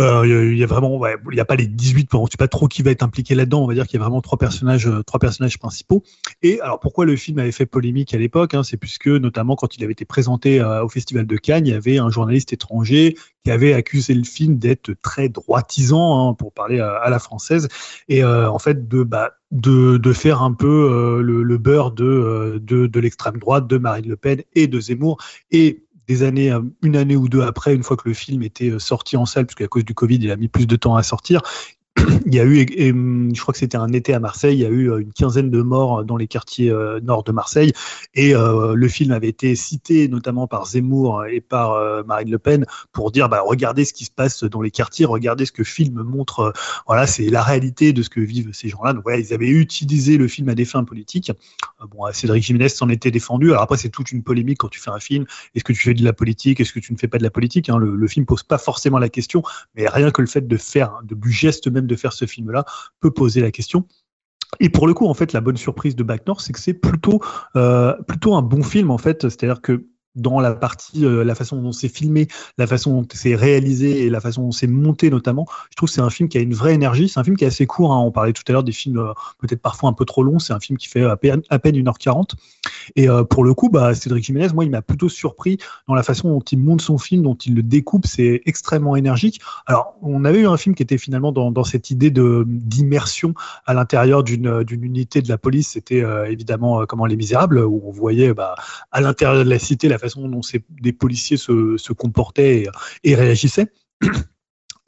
euh, 0.00 0.48
Il 0.52 0.58
y 0.58 0.62
a- 0.62 0.66
vraiment, 0.66 0.96
ouais, 0.96 1.16
il 1.30 1.34
n'y 1.34 1.40
a 1.40 1.44
pas 1.44 1.56
les 1.56 1.66
18, 1.66 2.14
on 2.14 2.24
ne 2.24 2.30
sait 2.30 2.36
pas 2.36 2.48
trop 2.48 2.68
qui 2.68 2.82
va 2.82 2.90
être 2.90 3.02
impliqué 3.02 3.34
là-dedans. 3.34 3.62
On 3.62 3.66
va 3.66 3.74
dire 3.74 3.86
qu'il 3.86 3.98
y 3.98 4.02
a 4.02 4.04
vraiment 4.04 4.20
trois 4.20 4.38
personnages, 4.38 4.86
euh, 4.86 5.02
trois 5.02 5.18
personnages 5.18 5.58
principaux. 5.58 6.02
Et 6.42 6.60
alors, 6.60 6.78
pourquoi 6.80 7.04
le 7.04 7.16
film 7.16 7.38
avait 7.38 7.52
fait 7.52 7.66
polémique 7.66 8.14
à 8.14 8.18
l'époque 8.18 8.54
hein, 8.54 8.62
C'est 8.62 8.76
puisque, 8.76 9.08
notamment, 9.08 9.56
quand 9.56 9.76
il 9.76 9.84
avait 9.84 9.92
été 9.92 10.04
présenté 10.04 10.60
euh, 10.60 10.84
au 10.84 10.88
Festival 10.88 11.26
de 11.26 11.36
Cannes, 11.36 11.66
il 11.66 11.70
y 11.70 11.76
avait 11.76 11.98
un 11.98 12.10
journaliste 12.10 12.52
étranger 12.52 13.16
qui 13.44 13.50
avait 13.50 13.72
accusé 13.72 14.14
le 14.14 14.24
film 14.24 14.58
d'être 14.58 14.92
très 15.02 15.28
droitisant, 15.28 16.30
hein, 16.30 16.34
pour 16.34 16.52
parler 16.52 16.80
à, 16.80 17.08
la 17.08 17.18
française, 17.18 17.68
et 18.08 18.24
en 18.24 18.58
fait 18.58 18.88
de, 18.88 19.04
bah, 19.04 19.30
de, 19.52 20.12
faire 20.12 20.42
un 20.42 20.52
peu 20.52 21.22
le, 21.22 21.56
beurre 21.56 21.92
de, 21.92 22.60
de, 22.60 23.00
l'extrême 23.00 23.38
droite, 23.38 23.66
de 23.66 23.78
Marine 23.78 24.08
Le 24.08 24.16
Pen 24.16 24.42
et 24.54 24.66
de 24.66 24.80
Zemmour. 24.80 25.18
Des 26.08 26.22
années, 26.22 26.50
euh, 26.50 26.62
une 26.82 26.96
année 26.96 27.16
ou 27.16 27.28
deux 27.28 27.42
après, 27.42 27.74
une 27.74 27.82
fois 27.82 27.96
que 27.96 28.08
le 28.08 28.14
film 28.14 28.42
était 28.42 28.70
euh, 28.70 28.78
sorti 28.78 29.16
en 29.16 29.26
salle, 29.26 29.46
puisqu'à 29.46 29.68
cause 29.68 29.84
du 29.84 29.94
Covid, 29.94 30.16
il 30.16 30.30
a 30.30 30.36
mis 30.36 30.48
plus 30.48 30.66
de 30.66 30.74
temps 30.74 30.96
à 30.96 31.02
sortir, 31.02 31.42
il 32.26 32.34
y 32.34 32.40
a 32.40 32.44
eu, 32.44 32.58
et, 32.58 32.88
je 32.88 33.40
crois 33.40 33.52
que 33.52 33.58
c'était 33.58 33.76
un 33.76 33.92
été 33.92 34.14
à 34.14 34.20
Marseille, 34.20 34.56
il 34.56 34.60
y 34.60 34.66
a 34.66 34.70
eu 34.70 34.90
euh, 34.90 34.98
une 34.98 35.12
quinzaine 35.12 35.50
de 35.50 35.62
morts 35.62 36.04
dans 36.04 36.16
les 36.16 36.26
quartiers 36.26 36.70
euh, 36.70 37.00
nord 37.00 37.24
de 37.24 37.32
Marseille, 37.32 37.72
et 38.14 38.34
euh, 38.34 38.74
le 38.74 38.88
film 38.88 39.12
avait 39.12 39.28
été 39.28 39.54
cité 39.54 40.08
notamment 40.08 40.46
par 40.46 40.66
Zemmour 40.66 41.26
et 41.26 41.40
par 41.40 41.72
euh, 41.72 42.02
Marine 42.04 42.30
Le 42.30 42.38
Pen 42.38 42.64
pour 42.92 43.10
dire, 43.10 43.28
bah, 43.28 43.42
regardez 43.44 43.84
ce 43.84 43.92
qui 43.92 44.04
se 44.04 44.10
passe 44.10 44.44
dans 44.44 44.60
les 44.60 44.70
quartiers, 44.70 45.06
regardez 45.06 45.46
ce 45.46 45.52
que 45.52 45.62
le 45.62 45.66
film 45.66 46.02
montre, 46.02 46.40
euh, 46.40 46.52
voilà, 46.86 47.06
c'est 47.06 47.28
la 47.30 47.42
réalité 47.42 47.92
de 47.92 48.02
ce 48.02 48.10
que 48.10 48.20
vivent 48.20 48.50
ces 48.52 48.68
gens-là. 48.68 48.92
Donc 48.92 49.02
voilà, 49.04 49.18
ils 49.18 49.32
avaient 49.32 49.48
utilisé 49.48 50.16
le 50.16 50.28
film 50.28 50.48
à 50.48 50.54
des 50.54 50.64
fins 50.64 50.84
politiques. 50.84 51.32
Euh, 51.80 51.86
bon, 51.86 52.04
Cédric 52.12 52.42
Jiménez 52.42 52.68
s'en 52.68 52.88
était 52.88 53.10
défendu. 53.10 53.50
Alors 53.50 53.62
après, 53.62 53.76
c'est 53.76 53.90
toute 53.90 54.12
une 54.12 54.22
polémique 54.22 54.58
quand 54.58 54.68
tu 54.68 54.80
fais 54.80 54.90
un 54.90 55.00
film. 55.00 55.24
Est-ce 55.54 55.64
que 55.64 55.72
tu 55.72 55.82
fais 55.82 55.94
de 55.94 56.04
la 56.04 56.12
politique? 56.12 56.60
Est-ce 56.60 56.72
que 56.72 56.80
tu 56.80 56.92
ne 56.92 56.98
fais 56.98 57.08
pas 57.08 57.18
de 57.18 57.24
la 57.24 57.30
politique? 57.30 57.68
Hein 57.68 57.78
le, 57.78 57.94
le, 57.94 58.08
film 58.08 58.26
pose 58.26 58.42
pas 58.42 58.58
forcément 58.58 58.98
la 58.98 59.08
question, 59.08 59.42
mais 59.74 59.86
rien 59.86 60.10
que 60.10 60.22
le 60.22 60.28
fait 60.28 60.46
de 60.46 60.56
faire, 60.56 61.00
de, 61.04 61.14
du 61.14 61.30
geste 61.30 61.68
même 61.68 61.86
de 61.88 61.96
faire 61.96 62.12
ce 62.12 62.26
film-là, 62.26 62.64
peut 63.00 63.10
poser 63.10 63.40
la 63.40 63.50
question. 63.50 63.86
Et 64.60 64.70
pour 64.70 64.86
le 64.86 64.94
coup, 64.94 65.06
en 65.06 65.14
fait, 65.14 65.32
la 65.32 65.40
bonne 65.40 65.56
surprise 65.56 65.94
de 65.94 66.02
Back 66.02 66.26
North, 66.26 66.40
c'est 66.40 66.52
que 66.52 66.60
c'est 66.60 66.74
plutôt, 66.74 67.20
euh, 67.56 67.94
plutôt 68.06 68.34
un 68.34 68.42
bon 68.42 68.62
film, 68.62 68.90
en 68.90 68.98
fait. 68.98 69.22
C'est-à-dire 69.22 69.60
que 69.60 69.86
dans 70.18 70.40
la 70.40 70.54
partie, 70.54 71.04
euh, 71.04 71.24
la 71.24 71.34
façon 71.34 71.60
dont 71.60 71.72
c'est 71.72 71.88
filmé, 71.88 72.28
la 72.58 72.66
façon 72.66 73.00
dont 73.00 73.08
c'est 73.12 73.34
réalisé 73.34 74.04
et 74.04 74.10
la 74.10 74.20
façon 74.20 74.42
dont 74.42 74.52
c'est 74.52 74.66
monté 74.66 75.10
notamment, 75.10 75.46
je 75.70 75.76
trouve 75.76 75.88
que 75.88 75.94
c'est 75.94 76.00
un 76.00 76.10
film 76.10 76.28
qui 76.28 76.38
a 76.38 76.40
une 76.40 76.54
vraie 76.54 76.74
énergie. 76.74 77.08
C'est 77.08 77.20
un 77.20 77.24
film 77.24 77.36
qui 77.36 77.44
est 77.44 77.48
assez 77.48 77.66
court. 77.66 77.92
Hein. 77.92 78.00
On 78.00 78.10
parlait 78.10 78.32
tout 78.32 78.42
à 78.48 78.52
l'heure 78.52 78.64
des 78.64 78.72
films 78.72 78.98
euh, 78.98 79.12
peut-être 79.38 79.62
parfois 79.62 79.88
un 79.88 79.92
peu 79.92 80.04
trop 80.04 80.22
longs. 80.22 80.38
C'est 80.38 80.52
un 80.52 80.60
film 80.60 80.78
qui 80.78 80.88
fait 80.88 81.04
à 81.04 81.16
peine, 81.16 81.42
à 81.48 81.58
peine 81.58 81.76
1h40. 81.76 82.32
Et 82.96 83.08
euh, 83.08 83.24
pour 83.24 83.44
le 83.44 83.54
coup, 83.54 83.68
bah, 83.70 83.94
Cédric 83.94 84.24
Jiménez, 84.24 84.48
moi, 84.52 84.64
il 84.64 84.70
m'a 84.70 84.82
plutôt 84.82 85.08
surpris 85.08 85.58
dans 85.86 85.94
la 85.94 86.02
façon 86.02 86.28
dont 86.28 86.40
il 86.40 86.58
monte 86.58 86.82
son 86.82 86.98
film, 86.98 87.22
dont 87.22 87.36
il 87.36 87.54
le 87.54 87.62
découpe. 87.62 88.06
C'est 88.06 88.42
extrêmement 88.46 88.96
énergique. 88.96 89.40
Alors, 89.66 89.94
on 90.02 90.24
avait 90.24 90.40
eu 90.40 90.46
un 90.46 90.56
film 90.56 90.74
qui 90.74 90.82
était 90.82 90.98
finalement 90.98 91.32
dans, 91.32 91.64
cette 91.64 91.90
idée 91.90 92.10
d'immersion 92.10 93.34
à 93.66 93.74
l'intérieur 93.74 94.22
d'une 94.22 94.64
unité 94.70 95.22
de 95.22 95.28
la 95.28 95.38
police. 95.38 95.70
C'était 95.70 96.04
évidemment 96.28 96.86
comment 96.86 97.04
Les 97.04 97.16
Misérables, 97.16 97.58
où 97.58 97.82
on 97.84 97.90
voyait 97.90 98.32
bah, 98.32 98.54
à 98.90 99.00
l'intérieur 99.00 99.44
de 99.44 99.48
la 99.48 99.58
cité 99.58 99.88
la 99.88 99.98
façon 99.98 100.07
dont 100.16 100.42
ces, 100.42 100.64
des 100.68 100.92
policiers 100.92 101.36
se, 101.36 101.76
se 101.76 101.92
comportaient 101.92 102.66
et, 103.04 103.14
réagissaient. 103.14 103.72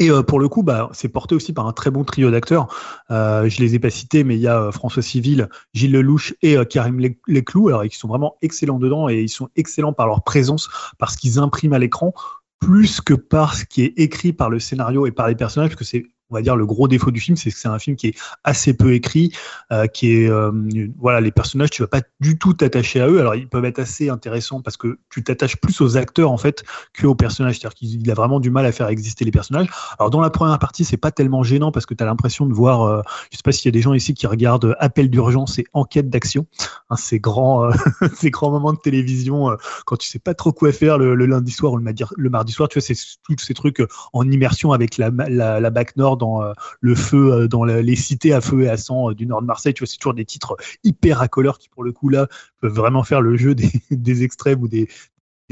Et 0.01 0.11
euh, 0.11 0.23
pour 0.23 0.41
le 0.41 0.49
coup, 0.49 0.63
bah, 0.63 0.89
c'est 0.93 1.11
porté 1.11 1.35
aussi 1.35 1.53
par 1.53 1.67
un 1.67 1.75
très 1.75 1.91
bon 1.91 2.05
trio 2.05 2.31
d'acteurs. 2.31 2.75
Euh, 3.11 3.49
je 3.51 3.61
les 3.61 3.75
ai 3.75 3.79
pas 3.79 3.91
cités, 3.91 4.25
mais 4.25 4.35
il 4.35 4.41
y 4.41 4.47
a 4.47 4.59
euh, 4.59 4.73
François 4.73 5.03
Civil, 5.03 5.49
Gilles 5.75 5.93
Lelouch 5.93 6.35
et 6.41 6.57
euh, 6.57 6.65
Karim 6.65 6.99
Leclou. 7.29 7.69
Alors, 7.69 7.85
ils 7.85 7.93
sont 7.93 8.09
vraiment 8.09 8.37
excellents 8.41 8.79
dedans 8.79 9.11
et 9.11 9.21
ils 9.21 9.29
sont 9.29 9.51
excellents 9.57 9.93
par 9.93 10.07
leur 10.07 10.25
présence, 10.25 10.71
parce 10.99 11.17
qu'ils 11.17 11.39
impriment 11.39 11.75
à 11.75 11.79
l'écran, 11.79 12.15
plus 12.61 13.03
que 13.03 13.13
par 13.13 13.55
ce 13.55 13.67
qui 13.67 13.83
est 13.83 13.93
écrit 13.99 14.33
par 14.33 14.49
le 14.49 14.59
scénario 14.59 15.07
et 15.07 15.13
par 15.13 15.29
les 15.29 15.35
personnages, 15.35 15.77
que 15.77 15.85
c'est 15.85 16.07
on 16.31 16.35
va 16.35 16.43
dire 16.43 16.57
le 16.57 16.67
gros 16.67 16.89
défaut 16.89 17.11
du 17.11 17.21
film, 17.21 17.37
c'est 17.37 17.51
que 17.51 17.59
c'est 17.59 17.69
un 17.69 17.79
film 17.79 17.97
qui 17.97 18.09
est 18.09 18.15
assez 18.45 18.75
peu 18.75 18.95
écrit, 18.95 19.33
euh, 19.73 19.87
qui 19.87 20.13
est 20.13 20.31
euh, 20.31 20.53
voilà 20.99 21.21
les 21.21 21.33
personnages, 21.33 21.71
tu 21.71 21.83
vas 21.83 21.89
pas 21.89 22.03
du 22.21 22.39
tout 22.39 22.55
t'attacher 22.55 23.01
à 23.01 23.09
eux. 23.09 23.21
Alors 23.21 23.35
ils 23.35 23.49
peuvent 23.49 23.65
être 23.65 23.81
assez 23.81 24.09
intéressants 24.09 24.63
parce 24.63 24.77
que 24.77 24.99
tu 25.11 25.25
t'attaches 25.25 25.57
plus 25.57 25.81
aux 25.81 25.97
acteurs 25.97 26.31
en 26.31 26.39
fait 26.39 26.65
que 26.93 27.07
aux 27.07 27.15
personnages. 27.15 27.59
C'est-à-dire 27.59 27.75
qu'il 27.75 28.11
a 28.11 28.15
vraiment 28.15 28.41
du 28.41 28.51
mal 28.51 28.67
à 28.67 28.73
faire 28.73 28.89
exister 28.89 29.25
les 29.25 29.31
personnages. 29.31 29.69
Alors 29.99 30.11
dans 30.11 30.21
la 30.21 30.31
première 30.31 30.59
partie, 30.59 30.85
c'est 30.85 30.97
pas 30.97 31.11
tellement 31.11 31.43
gênant 31.43 31.73
parce 31.73 31.87
que 31.87 31.95
tu 31.95 32.03
as 32.03 32.07
l'impression 32.07 32.47
de 32.47 32.55
voir, 32.55 32.83
euh, 32.83 33.03
je 33.31 33.37
sais 33.37 33.43
pas 33.43 33.53
s'il 33.53 33.67
y 33.67 33.69
a 33.69 33.73
des 33.73 33.83
gens 33.83 33.93
ici 33.93 34.15
qui 34.15 34.27
regardent 34.27 34.77
Appel 34.79 35.11
d'urgence 35.11 35.59
et 35.59 35.65
Enquête 35.73 36.11
d'action, 36.11 36.47
hein, 36.91 36.97
ces 36.97 37.21
grands 37.21 37.65
euh, 37.65 37.73
ces 38.15 38.31
grands 38.31 38.51
moments 38.51 38.73
de 38.73 38.79
télévision 38.79 39.57
quand 39.87 39.97
tu 39.97 40.09
sais 40.09 40.19
pas 40.19 40.35
trop 40.35 40.53
quoi 40.53 40.73
faire 40.73 40.99
le, 40.99 41.15
lundi 41.15 41.53
soir 41.53 41.73
ou 41.73 41.77
le, 41.77 41.83
mardi- 42.31 42.53
soir. 42.53 42.69
Tu 42.69 42.79
vois, 42.79 42.87
c'est 42.87 42.95
tous 43.25 43.45
ces 43.45 43.55
trucs 43.55 43.83
en 44.13 44.31
immersion 44.31 44.73
avec 44.73 44.97
la, 44.97 45.11
la, 45.11 45.61
la 45.61 45.71
BAC 45.71 45.97
Nord 45.97 46.20
dans 46.21 46.43
euh, 46.43 46.53
le 46.81 46.95
feu, 46.95 47.33
euh, 47.33 47.49
dans 47.49 47.65
les 47.65 47.97
cités 47.97 48.33
à 48.33 48.41
feu 48.41 48.63
et 48.63 48.69
à 48.69 48.77
sang 48.77 49.11
euh, 49.11 49.15
du 49.15 49.27
nord 49.27 49.43
de 49.43 49.47
Marseille. 49.47 49.75
Tu 49.75 49.81
vois, 49.83 49.89
c'est 49.89 49.97
toujours 49.97 50.15
des 50.15 50.25
titres 50.25 50.57
hyper 50.85 51.19
racoleurs 51.19 51.59
qui, 51.59 51.69
pour 51.69 51.83
le 51.83 51.93
coup, 51.93 52.09
là, 52.09 52.29
peuvent 52.61 52.73
vraiment 52.73 53.03
faire 53.03 53.21
le 53.21 53.37
jeu 53.37 53.55
des 53.55 54.23
extrêmes 54.23 54.63
ou 54.63 54.69
des, 54.69 54.89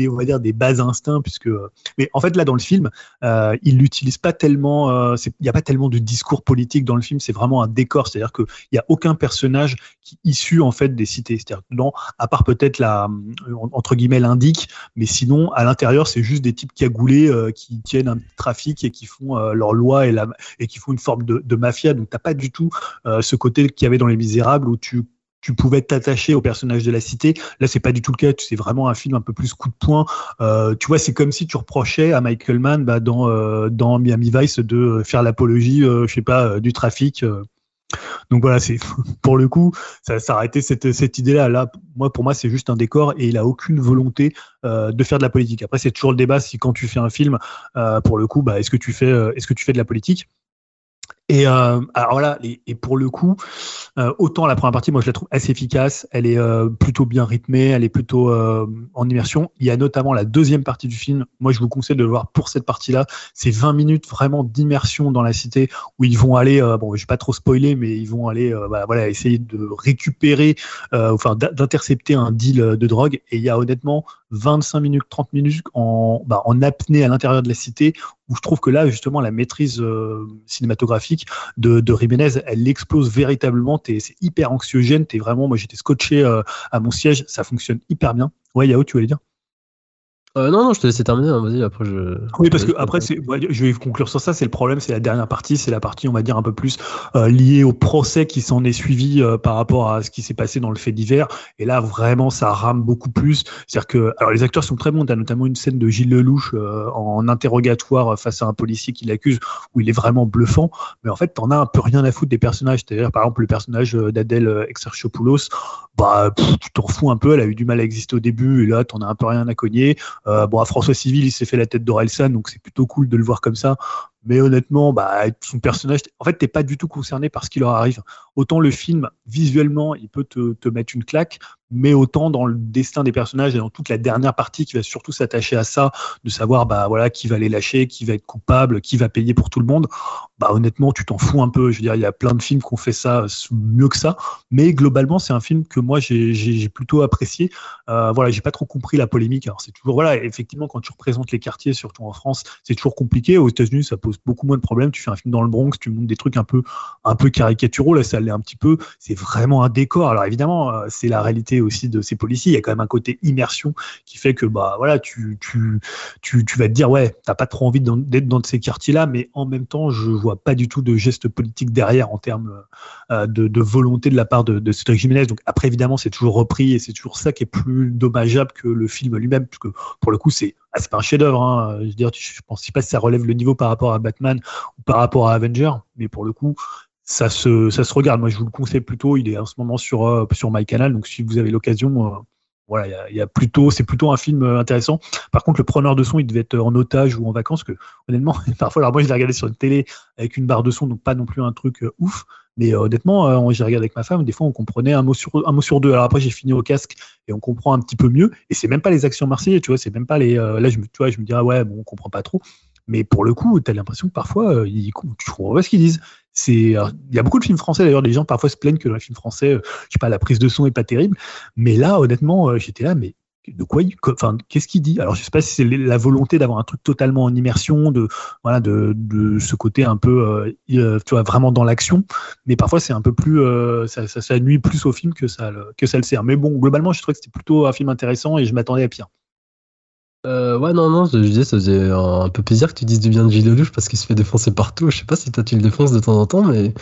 on 0.06 0.16
va 0.16 0.24
dire, 0.24 0.38
des 0.38 0.52
bas 0.52 0.80
instincts, 0.80 1.20
puisque. 1.22 1.48
Mais 1.96 2.10
en 2.12 2.20
fait, 2.20 2.36
là, 2.36 2.44
dans 2.44 2.54
le 2.54 2.60
film, 2.60 2.90
euh, 3.24 3.56
il 3.62 3.78
l'utilise 3.78 4.18
pas 4.18 4.32
tellement. 4.32 4.90
euh, 4.90 5.16
Il 5.40 5.42
n'y 5.42 5.48
a 5.48 5.52
pas 5.52 5.62
tellement 5.62 5.88
de 5.88 5.98
discours 5.98 6.44
politique 6.44 6.84
dans 6.84 6.94
le 6.96 7.02
film. 7.02 7.18
C'est 7.18 7.32
vraiment 7.32 7.62
un 7.62 7.68
décor. 7.68 8.06
C'est-à-dire 8.06 8.32
qu'il 8.32 8.46
n'y 8.72 8.78
a 8.78 8.84
aucun 8.88 9.14
personnage 9.14 9.76
qui 10.02 10.18
issu 10.24 10.60
en 10.60 10.70
fait 10.72 10.94
des 10.94 11.06
cités. 11.06 11.36
C'est-à-dire 11.36 11.62
non, 11.70 11.92
à 12.18 12.28
part 12.28 12.44
peut-être 12.44 12.78
la 12.78 13.08
euh, 13.48 13.54
entre 13.72 13.94
guillemets 13.94 14.20
l'indique, 14.20 14.68
mais 14.94 15.06
sinon 15.06 15.50
à 15.52 15.64
l'intérieur 15.64 16.06
c'est 16.06 16.22
juste 16.22 16.42
des 16.42 16.52
types 16.52 16.72
cagoulés 16.72 17.30
euh, 17.30 17.50
qui 17.50 17.80
tiennent 17.80 18.08
un 18.08 18.18
trafic 18.36 18.84
et 18.84 18.90
qui 18.90 19.06
font 19.06 19.36
euh, 19.36 19.52
leur 19.54 19.72
loi 19.72 20.06
et, 20.06 20.14
et 20.58 20.66
qui 20.66 20.78
font 20.78 20.92
une 20.92 20.98
forme 20.98 21.22
de, 21.24 21.42
de 21.44 21.56
mafia. 21.56 21.94
Donc 21.94 22.10
t'as 22.10 22.18
pas 22.18 22.34
du 22.34 22.50
tout 22.50 22.70
euh, 23.06 23.22
ce 23.22 23.36
côté 23.36 23.68
qu'il 23.68 23.86
y 23.86 23.88
avait 23.88 23.98
dans 23.98 24.06
Les 24.06 24.16
Misérables 24.16 24.68
où 24.68 24.76
tu 24.76 25.04
tu 25.48 25.54
pouvais 25.54 25.80
t'attacher 25.80 26.34
au 26.34 26.42
personnage 26.42 26.84
de 26.84 26.90
la 26.90 27.00
cité. 27.00 27.32
Là, 27.58 27.66
c'est 27.66 27.80
pas 27.80 27.92
du 27.92 28.02
tout 28.02 28.12
le 28.12 28.18
cas. 28.18 28.36
C'est 28.38 28.54
vraiment 28.54 28.90
un 28.90 28.94
film 28.94 29.14
un 29.14 29.22
peu 29.22 29.32
plus 29.32 29.54
coup 29.54 29.70
de 29.70 29.74
poing. 29.78 30.04
Euh, 30.42 30.74
tu 30.78 30.88
vois, 30.88 30.98
c'est 30.98 31.14
comme 31.14 31.32
si 31.32 31.46
tu 31.46 31.56
reprochais 31.56 32.12
à 32.12 32.20
Michael 32.20 32.58
Mann 32.58 32.84
bah, 32.84 33.00
dans 33.00 33.30
euh, 33.30 33.70
dans 33.70 33.98
Miami 33.98 34.30
Vice 34.30 34.58
de 34.58 35.00
faire 35.06 35.22
l'apologie, 35.22 35.84
euh, 35.84 36.06
je 36.06 36.12
sais 36.12 36.20
pas, 36.20 36.44
euh, 36.44 36.60
du 36.60 36.74
trafic. 36.74 37.22
euh. 37.22 37.42
Donc 38.30 38.42
voilà, 38.42 38.60
c'est 38.60 38.76
pour 39.22 39.38
le 39.38 39.48
coup, 39.48 39.72
ça, 40.02 40.18
arrêté 40.34 40.60
cette, 40.60 40.92
cette 40.92 41.16
idée-là. 41.16 41.48
Là, 41.48 41.72
moi, 41.96 42.12
pour 42.12 42.24
moi, 42.24 42.34
c'est 42.34 42.50
juste 42.50 42.68
un 42.68 42.76
décor 42.76 43.14
et 43.16 43.28
il 43.28 43.38
a 43.38 43.46
aucune 43.46 43.80
volonté 43.80 44.34
euh, 44.66 44.92
de 44.92 45.02
faire 45.02 45.16
de 45.16 45.22
la 45.22 45.30
politique. 45.30 45.62
Après, 45.62 45.78
c'est 45.78 45.92
toujours 45.92 46.10
le 46.10 46.18
débat 46.18 46.40
si 46.40 46.58
quand 46.58 46.74
tu 46.74 46.88
fais 46.88 47.00
un 47.00 47.08
film, 47.08 47.38
euh, 47.76 48.02
pour 48.02 48.18
le 48.18 48.26
coup, 48.26 48.42
bah, 48.42 48.60
est-ce 48.60 48.68
que 48.70 48.76
tu 48.76 48.92
fais, 48.92 49.06
euh, 49.10 49.32
est-ce 49.34 49.46
que 49.46 49.54
tu 49.54 49.64
fais 49.64 49.72
de 49.72 49.78
la 49.78 49.86
politique? 49.86 50.28
Et 51.28 51.46
euh, 51.46 51.80
et, 52.42 52.60
et 52.66 52.74
pour 52.74 52.96
le 52.96 53.10
coup, 53.10 53.36
euh, 53.98 54.12
autant 54.18 54.46
la 54.46 54.56
première 54.56 54.72
partie, 54.72 54.90
moi 54.90 55.00
je 55.00 55.06
la 55.06 55.12
trouve 55.12 55.28
assez 55.30 55.50
efficace, 55.50 56.06
elle 56.10 56.26
est 56.26 56.38
euh, 56.38 56.68
plutôt 56.68 57.04
bien 57.04 57.24
rythmée, 57.24 57.66
elle 57.66 57.84
est 57.84 57.88
plutôt 57.88 58.32
en 58.94 59.08
immersion. 59.08 59.50
Il 59.58 59.66
y 59.66 59.70
a 59.70 59.76
notamment 59.76 60.12
la 60.12 60.24
deuxième 60.24 60.64
partie 60.64 60.88
du 60.88 60.96
film, 60.96 61.26
moi 61.40 61.52
je 61.52 61.58
vous 61.58 61.68
conseille 61.68 61.96
de 61.96 62.02
le 62.04 62.08
voir 62.08 62.28
pour 62.28 62.48
cette 62.48 62.64
partie-là. 62.64 63.06
C'est 63.34 63.50
20 63.50 63.72
minutes 63.72 64.08
vraiment 64.08 64.44
d'immersion 64.44 65.12
dans 65.12 65.22
la 65.22 65.32
cité 65.32 65.68
où 65.98 66.04
ils 66.04 66.18
vont 66.18 66.36
aller, 66.36 66.60
bon 66.80 66.94
je 66.94 67.02
vais 67.02 67.06
pas 67.06 67.16
trop 67.16 67.32
spoiler, 67.32 67.74
mais 67.74 67.96
ils 67.96 68.08
vont 68.08 68.28
aller 68.28 68.54
bah, 68.70 68.84
voilà, 68.86 69.08
essayer 69.08 69.38
de 69.38 69.68
récupérer, 69.78 70.56
enfin 70.92 71.36
d'in- 71.36 71.52
d'intercepter 71.52 72.14
un 72.14 72.32
deal 72.32 72.56
de 72.56 72.86
drogue. 72.86 73.20
Et 73.30 73.36
il 73.36 73.42
y 73.42 73.50
a 73.50 73.58
honnêtement 73.58 74.04
25 74.30 74.80
minutes, 74.80 75.04
30 75.08 75.32
minutes 75.32 75.64
en, 75.74 76.22
bah, 76.26 76.42
en 76.44 76.60
apnée 76.62 77.04
à 77.04 77.08
l'intérieur 77.08 77.42
de 77.42 77.48
la 77.48 77.54
cité 77.54 77.94
où 78.28 78.36
je 78.36 78.40
trouve 78.40 78.60
que 78.60 78.70
là, 78.70 78.86
justement, 78.88 79.20
la 79.20 79.30
maîtrise 79.30 79.80
euh, 79.80 80.26
de, 81.56 81.80
de 81.80 81.96
Jiménez, 81.96 82.30
elle 82.46 82.66
explose 82.68 83.10
véritablement. 83.10 83.80
C'est 83.84 84.14
hyper 84.20 84.52
anxiogène. 84.52 85.06
T'es 85.06 85.18
vraiment, 85.18 85.48
moi, 85.48 85.56
j'étais 85.56 85.76
scotché 85.76 86.22
euh, 86.22 86.42
à 86.70 86.80
mon 86.80 86.90
siège. 86.90 87.24
Ça 87.26 87.44
fonctionne 87.44 87.80
hyper 87.88 88.14
bien. 88.14 88.32
Ouais, 88.54 88.68
Yao, 88.68 88.84
tu 88.84 88.92
voulais 88.92 89.06
dire? 89.06 89.18
Euh, 90.36 90.50
non, 90.50 90.62
non, 90.64 90.72
je 90.74 90.80
te 90.80 90.86
laissais 90.86 91.04
terminer. 91.04 91.30
hein, 91.30 91.40
Vas-y, 91.42 91.62
après 91.62 91.84
je. 91.84 92.18
Oui, 92.38 92.50
parce 92.50 92.64
que 92.64 92.72
après, 92.76 93.00
c'est, 93.00 93.18
ouais, 93.26 93.40
je 93.48 93.64
vais 93.64 93.72
conclure 93.72 94.08
sur 94.08 94.20
ça. 94.20 94.32
C'est 94.34 94.44
le 94.44 94.50
problème, 94.50 94.78
c'est 94.78 94.92
la 94.92 95.00
dernière 95.00 95.26
partie, 95.26 95.56
c'est 95.56 95.70
la 95.70 95.80
partie, 95.80 96.06
on 96.06 96.12
va 96.12 96.22
dire 96.22 96.36
un 96.36 96.42
peu 96.42 96.52
plus 96.52 96.76
euh, 97.16 97.28
liée 97.28 97.64
au 97.64 97.72
procès 97.72 98.26
qui 98.26 98.42
s'en 98.42 98.62
est 98.62 98.72
suivi 98.72 99.22
euh, 99.22 99.38
par 99.38 99.56
rapport 99.56 99.90
à 99.90 100.02
ce 100.02 100.10
qui 100.10 100.20
s'est 100.22 100.34
passé 100.34 100.60
dans 100.60 100.70
le 100.70 100.76
fait 100.76 100.92
divers. 100.92 101.28
Et 101.58 101.64
là, 101.64 101.80
vraiment, 101.80 102.28
ça 102.30 102.52
rame 102.52 102.82
beaucoup 102.82 103.10
plus. 103.10 103.44
C'est-à-dire 103.66 103.86
que, 103.86 104.14
alors, 104.18 104.30
les 104.30 104.42
acteurs 104.42 104.64
sont 104.64 104.76
très 104.76 104.90
bons. 104.90 105.06
T'as 105.06 105.16
notamment 105.16 105.46
une 105.46 105.56
scène 105.56 105.78
de 105.78 105.88
Gilles 105.88 106.10
Lelouch 106.10 106.54
en 106.54 107.26
interrogatoire 107.28 108.18
face 108.18 108.42
à 108.42 108.46
un 108.46 108.52
policier 108.52 108.92
qui 108.92 109.06
l'accuse, 109.06 109.38
où 109.74 109.80
il 109.80 109.88
est 109.88 109.92
vraiment 109.92 110.26
bluffant. 110.26 110.70
Mais 111.04 111.10
en 111.10 111.16
fait, 111.16 111.28
t'en 111.28 111.50
as 111.50 111.56
un 111.56 111.66
peu 111.66 111.80
rien 111.80 112.04
à 112.04 112.12
foutre 112.12 112.30
des 112.30 112.38
personnages. 112.38 112.80
C'est-à-dire, 112.86 113.10
par 113.10 113.22
exemple, 113.22 113.40
le 113.40 113.46
personnage 113.46 113.94
d'Adèle 113.94 114.66
Exarchopoulos, 114.68 115.48
bah, 115.96 116.30
pff, 116.36 116.58
tu 116.60 116.70
t'en 116.70 116.86
fous 116.86 117.10
un 117.10 117.16
peu. 117.16 117.34
Elle 117.34 117.40
a 117.40 117.46
eu 117.46 117.54
du 117.54 117.64
mal 117.64 117.80
à 117.80 117.82
exister 117.82 118.14
au 118.14 118.20
début, 118.20 118.64
et 118.64 118.66
là, 118.66 118.84
t'en 118.84 119.00
as 119.00 119.06
un 119.06 119.14
peu 119.14 119.26
rien 119.26 119.48
à 119.48 119.54
cogner. 119.54 119.96
Euh, 120.26 120.46
bon, 120.46 120.60
à 120.60 120.64
François 120.64 120.94
Civil, 120.94 121.24
il 121.24 121.32
s'est 121.32 121.44
fait 121.44 121.56
la 121.56 121.66
tête 121.66 121.84
d'Orelsan, 121.84 122.30
donc 122.30 122.48
c'est 122.48 122.60
plutôt 122.60 122.86
cool 122.86 123.08
de 123.08 123.16
le 123.16 123.24
voir 123.24 123.40
comme 123.40 123.56
ça. 123.56 123.76
Mais 124.24 124.40
honnêtement, 124.40 124.92
bah, 124.92 125.24
son 125.40 125.60
personnage, 125.60 126.00
en 126.18 126.24
fait, 126.24 126.34
t'es 126.34 126.48
pas 126.48 126.62
du 126.62 126.76
tout 126.76 126.88
concerné 126.88 127.28
par 127.28 127.44
ce 127.44 127.50
qui 127.50 127.60
leur 127.60 127.70
arrive. 127.70 128.02
Autant 128.36 128.60
le 128.60 128.70
film, 128.70 129.08
visuellement, 129.26 129.94
il 129.94 130.08
peut 130.08 130.24
te, 130.24 130.54
te 130.54 130.68
mettre 130.68 130.94
une 130.94 131.04
claque, 131.04 131.38
mais 131.70 131.92
autant 131.92 132.30
dans 132.30 132.46
le 132.46 132.54
destin 132.56 133.04
des 133.04 133.12
personnages 133.12 133.54
et 133.54 133.58
dans 133.58 133.70
toute 133.70 133.88
la 133.88 133.98
dernière 133.98 134.34
partie 134.34 134.64
qui 134.64 134.76
va 134.76 134.82
surtout 134.82 135.12
s'attacher 135.12 135.56
à 135.56 135.64
ça, 135.64 135.92
de 136.24 136.30
savoir, 136.30 136.66
bah, 136.66 136.88
voilà, 136.88 137.10
qui 137.10 137.28
va 137.28 137.38
les 137.38 137.48
lâcher, 137.48 137.86
qui 137.86 138.04
va 138.04 138.14
être 138.14 138.26
coupable, 138.26 138.80
qui 138.80 138.96
va 138.96 139.08
payer 139.08 139.34
pour 139.34 139.50
tout 139.50 139.60
le 139.60 139.66
monde. 139.66 139.86
Bah, 140.38 140.48
honnêtement, 140.50 140.92
tu 140.92 141.04
t'en 141.04 141.18
fous 141.18 141.42
un 141.42 141.48
peu. 141.48 141.70
Je 141.70 141.78
veux 141.78 141.82
dire, 141.82 141.94
il 141.94 142.00
y 142.00 142.06
a 142.06 142.12
plein 142.12 142.34
de 142.34 142.42
films 142.42 142.62
qui 142.62 142.72
ont 142.72 142.76
fait 142.76 142.92
ça 142.92 143.26
mieux 143.50 143.88
que 143.88 143.96
ça. 143.96 144.16
Mais 144.50 144.72
globalement, 144.72 145.18
c'est 145.18 145.32
un 145.32 145.40
film 145.40 145.66
que 145.66 145.80
moi, 145.80 146.00
j'ai 146.00 146.68
plutôt 146.68 147.02
apprécié. 147.02 147.50
Euh, 147.88 148.12
voilà, 148.12 148.30
j'ai 148.30 148.40
pas 148.40 148.50
trop 148.50 148.66
compris 148.66 148.96
la 148.96 149.06
polémique. 149.06 149.46
Alors 149.46 149.60
c'est 149.60 149.72
toujours 149.72 149.94
voilà, 149.94 150.22
effectivement 150.22 150.68
quand 150.68 150.80
tu 150.80 150.92
représentes 150.92 151.32
les 151.32 151.38
quartiers, 151.38 151.72
surtout 151.72 152.04
en 152.04 152.12
France, 152.12 152.44
c'est 152.62 152.74
toujours 152.74 152.94
compliqué. 152.94 153.38
Aux 153.38 153.48
États-Unis, 153.48 153.84
ça 153.84 153.96
beaucoup 154.26 154.46
moins 154.46 154.56
de 154.56 154.62
problèmes. 154.62 154.90
Tu 154.90 155.02
fais 155.02 155.10
un 155.10 155.16
film 155.16 155.32
dans 155.32 155.42
le 155.42 155.48
Bronx, 155.48 155.78
tu 155.80 155.90
montes 155.90 156.06
des 156.06 156.16
trucs 156.16 156.36
un 156.36 156.44
peu 156.44 156.62
un 157.04 157.14
peu 157.14 157.30
caricaturaux. 157.30 157.94
Là, 157.94 158.02
ça 158.02 158.20
l'est 158.20 158.30
un 158.30 158.40
petit 158.40 158.56
peu. 158.56 158.78
C'est 158.98 159.18
vraiment 159.18 159.62
un 159.62 159.68
décor. 159.68 160.08
Alors 160.10 160.24
évidemment, 160.24 160.72
euh, 160.72 160.86
c'est 160.88 161.08
la 161.08 161.22
réalité 161.22 161.60
aussi 161.60 161.88
de 161.88 162.00
ces 162.00 162.16
policiers. 162.16 162.52
Il 162.52 162.54
y 162.54 162.58
a 162.58 162.60
quand 162.60 162.72
même 162.72 162.80
un 162.80 162.86
côté 162.86 163.18
immersion 163.22 163.74
qui 164.04 164.18
fait 164.18 164.34
que 164.34 164.46
bah 164.46 164.74
voilà, 164.78 164.98
tu 164.98 165.38
tu 165.40 165.80
tu, 166.22 166.44
tu 166.44 166.58
vas 166.58 166.68
te 166.68 166.72
dire 166.72 166.90
ouais, 166.90 167.14
t'as 167.24 167.34
pas 167.34 167.46
trop 167.46 167.66
envie 167.66 167.80
d'être 167.80 168.28
dans 168.28 168.42
ces 168.42 168.60
quartiers-là, 168.60 169.06
mais 169.06 169.30
en 169.34 169.46
même 169.46 169.66
temps, 169.66 169.90
je 169.90 170.10
vois 170.10 170.36
pas 170.36 170.54
du 170.54 170.68
tout 170.68 170.82
de 170.82 170.96
geste 170.96 171.28
politique 171.28 171.72
derrière 171.72 172.12
en 172.12 172.18
termes 172.18 172.62
euh, 173.10 173.26
de, 173.26 173.60
volonté 173.60 174.10
de 174.10 174.16
la 174.16 174.24
part 174.24 174.44
de, 174.44 174.58
de 174.58 174.72
Cédric 174.72 175.00
Jiménez. 175.00 175.26
Donc 175.26 175.40
après, 175.46 175.68
évidemment, 175.68 175.96
c'est 175.96 176.10
toujours 176.10 176.34
repris 176.34 176.74
et 176.74 176.78
c'est 176.78 176.92
toujours 176.92 177.18
ça 177.18 177.32
qui 177.32 177.42
est 177.42 177.46
plus 177.46 177.90
dommageable 177.90 178.52
que 178.52 178.68
le 178.68 178.88
film 178.88 179.16
lui-même, 179.16 179.46
puisque 179.46 179.68
pour 180.00 180.12
le 180.12 180.18
coup, 180.18 180.30
c'est 180.30 180.54
ah, 180.72 180.80
c'est 180.80 180.90
pas 180.90 180.98
un 180.98 181.02
chef-d'œuvre. 181.02 181.42
Hein. 181.42 181.78
Je 181.80 181.86
veux 181.86 181.92
dire, 181.94 182.10
je 182.12 182.40
pense 182.46 182.70
pas 182.70 182.80
que 182.80 182.86
ça 182.86 182.98
relève 182.98 183.24
le 183.24 183.32
niveau 183.32 183.54
par 183.54 183.68
rapport 183.68 183.94
à 183.94 183.97
Batman 183.98 184.40
par 184.84 184.96
rapport 184.96 185.28
à 185.28 185.34
Avenger, 185.34 185.72
mais 185.96 186.08
pour 186.08 186.24
le 186.24 186.32
coup, 186.32 186.54
ça 187.04 187.30
se, 187.30 187.70
ça 187.70 187.84
se 187.84 187.94
regarde. 187.94 188.20
Moi, 188.20 188.28
je 188.28 188.36
vous 188.36 188.44
le 188.44 188.50
conseille 188.50 188.82
plutôt. 188.82 189.16
Il 189.16 189.28
est 189.28 189.38
en 189.38 189.46
ce 189.46 189.54
moment 189.58 189.78
sur, 189.78 190.06
euh, 190.06 190.28
sur 190.32 190.50
MyCanal, 190.52 190.92
donc 190.92 191.06
si 191.06 191.22
vous 191.22 191.38
avez 191.38 191.50
l'occasion, 191.50 192.06
euh, 192.06 192.18
voilà, 192.68 193.08
il 193.08 193.16
y 193.16 193.20
a, 193.20 193.26
plutôt, 193.26 193.70
c'est 193.70 193.82
plutôt 193.84 194.12
un 194.12 194.18
film 194.18 194.42
euh, 194.42 194.60
intéressant. 194.60 195.00
Par 195.32 195.42
contre, 195.42 195.58
le 195.58 195.64
preneur 195.64 195.96
de 195.96 196.02
son, 196.04 196.18
il 196.18 196.26
devait 196.26 196.40
être 196.40 196.58
en 196.58 196.74
otage 196.74 197.16
ou 197.16 197.26
en 197.26 197.32
vacances, 197.32 197.64
que 197.64 197.72
honnêtement, 198.08 198.36
parfois, 198.58 198.82
alors 198.82 198.92
moi, 198.92 199.02
je 199.02 199.08
l'ai 199.08 199.14
regardé 199.14 199.32
sur 199.32 199.48
une 199.48 199.56
télé 199.56 199.86
avec 200.18 200.36
une 200.36 200.46
barre 200.46 200.62
de 200.62 200.70
son, 200.70 200.86
donc 200.86 201.02
pas 201.02 201.14
non 201.14 201.24
plus 201.24 201.42
un 201.42 201.52
truc 201.52 201.82
euh, 201.82 201.92
ouf. 201.98 202.26
Mais 202.58 202.74
euh, 202.74 202.80
honnêtement, 202.80 203.28
euh, 203.28 203.52
j'ai 203.52 203.64
regardé 203.64 203.84
avec 203.84 203.96
ma 203.96 204.02
femme, 204.02 204.24
des 204.24 204.32
fois 204.32 204.46
on 204.46 204.52
comprenait 204.52 204.92
un 204.92 205.02
mot 205.02 205.14
sur 205.14 205.30
un 205.48 205.52
mot 205.52 205.60
sur 205.62 205.80
deux. 205.80 205.92
Alors 205.92 206.04
après 206.04 206.20
j'ai 206.20 206.30
fini 206.30 206.52
au 206.52 206.60
casque 206.60 206.96
et 207.28 207.32
on 207.32 207.38
comprend 207.38 207.72
un 207.72 207.78
petit 207.78 207.94
peu 207.94 208.08
mieux. 208.08 208.32
Et 208.50 208.54
c'est 208.54 208.66
même 208.66 208.80
pas 208.80 208.90
les 208.90 209.04
actions 209.04 209.28
marseillaises, 209.28 209.60
tu 209.62 209.70
vois, 209.70 209.78
c'est 209.78 209.94
même 209.94 210.06
pas 210.06 210.18
les. 210.18 210.36
euh, 210.36 210.58
là 210.58 210.68
je 210.68 210.78
me, 210.78 210.84
tu 210.84 210.98
vois, 210.98 211.08
je 211.10 211.18
me 211.20 211.24
dis 211.24 211.32
ah 211.32 211.44
ouais 211.44 211.64
bon 211.64 211.76
on 211.78 211.84
comprend 211.84 212.10
pas 212.10 212.22
trop. 212.22 212.42
Mais 212.88 213.04
pour 213.04 213.24
le 213.24 213.34
coup, 213.34 213.60
t'as 213.60 213.74
l'impression 213.74 214.08
que 214.08 214.12
parfois 214.12 214.52
euh, 214.52 214.68
ils, 214.68 214.86
tu 215.18 215.30
comprends 215.30 215.54
pas 215.54 215.62
ce 215.62 215.68
qu'ils 215.68 215.80
disent. 215.80 216.00
Il 216.46 216.70
y 216.70 217.18
a 217.18 217.22
beaucoup 217.22 217.38
de 217.38 217.44
films 217.44 217.58
français 217.58 217.84
d'ailleurs. 217.84 218.02
Les 218.02 218.12
gens 218.12 218.24
parfois 218.24 218.48
se 218.48 218.56
plaignent 218.56 218.78
que 218.78 218.88
dans 218.88 218.94
les 218.94 219.00
films 219.00 219.16
français, 219.16 219.54
euh, 219.54 219.60
je 219.64 219.92
sais 219.92 219.98
pas, 220.00 220.08
la 220.08 220.18
prise 220.18 220.38
de 220.38 220.48
son 220.48 220.66
est 220.66 220.70
pas 220.70 220.84
terrible. 220.84 221.16
Mais 221.56 221.76
là, 221.76 222.00
honnêtement, 222.00 222.48
euh, 222.48 222.58
j'étais 222.58 222.84
là, 222.84 222.94
mais 222.94 223.14
de 223.46 223.64
quoi 223.64 223.82
enfin, 224.06 224.36
qu'est-ce 224.48 224.68
qu'il 224.68 224.82
dit? 224.82 225.00
Alors, 225.00 225.14
je 225.14 225.22
sais 225.22 225.30
pas 225.30 225.40
si 225.40 225.54
c'est 225.54 225.64
la 225.64 225.96
volonté 225.96 226.38
d'avoir 226.38 226.58
un 226.58 226.64
truc 226.64 226.82
totalement 226.82 227.24
en 227.24 227.34
immersion, 227.34 227.90
de, 227.90 228.06
voilà, 228.42 228.60
de, 228.60 229.38
ce 229.38 229.56
côté 229.56 229.84
un 229.84 229.96
peu, 229.96 230.54
tu 230.68 230.78
vois, 231.10 231.22
vraiment 231.22 231.50
dans 231.50 231.64
l'action. 231.64 232.04
Mais 232.44 232.56
parfois, 232.56 232.78
c'est 232.78 232.92
un 232.92 233.00
peu 233.00 233.14
plus, 233.14 233.40
ça, 233.86 234.38
nuit 234.38 234.58
plus 234.58 234.84
au 234.84 234.92
film 234.92 235.14
que 235.14 235.28
ça 235.28 235.50
le 235.50 236.02
sert. 236.02 236.24
Mais 236.24 236.36
bon, 236.36 236.58
globalement, 236.58 236.92
je 236.92 237.00
trouvais 237.00 237.14
que 237.14 237.20
c'était 237.24 237.30
plutôt 237.30 237.66
un 237.66 237.72
film 237.72 237.88
intéressant 237.88 238.36
et 238.36 238.44
je 238.44 238.52
m'attendais 238.52 238.82
à 238.82 238.88
pire. 238.88 239.08
Euh, 240.26 240.58
ouais, 240.58 240.72
non, 240.72 240.90
non, 240.90 241.04
je 241.04 241.16
disais, 241.18 241.44
ça 241.44 241.56
faisait 241.56 241.90
un, 241.90 242.28
peu 242.28 242.42
plaisir 242.42 242.68
que 242.68 242.78
tu 242.78 242.84
dises 242.84 242.98
du 243.00 243.08
bien 243.08 243.24
de 243.24 243.30
Gilles 243.30 243.48
Lelouch 243.48 243.70
parce 243.70 243.88
qu'il 243.88 243.98
se 243.98 244.04
fait 244.06 244.16
défoncer 244.16 244.50
partout. 244.52 244.90
Je 244.90 244.98
sais 244.98 245.04
pas 245.04 245.14
si 245.16 245.30
toi 245.30 245.44
tu 245.44 245.54
le 245.54 245.62
défonces 245.62 245.92
de 245.92 246.00
temps 246.00 246.20
en 246.20 246.26
temps, 246.26 246.42
mais 246.42 246.74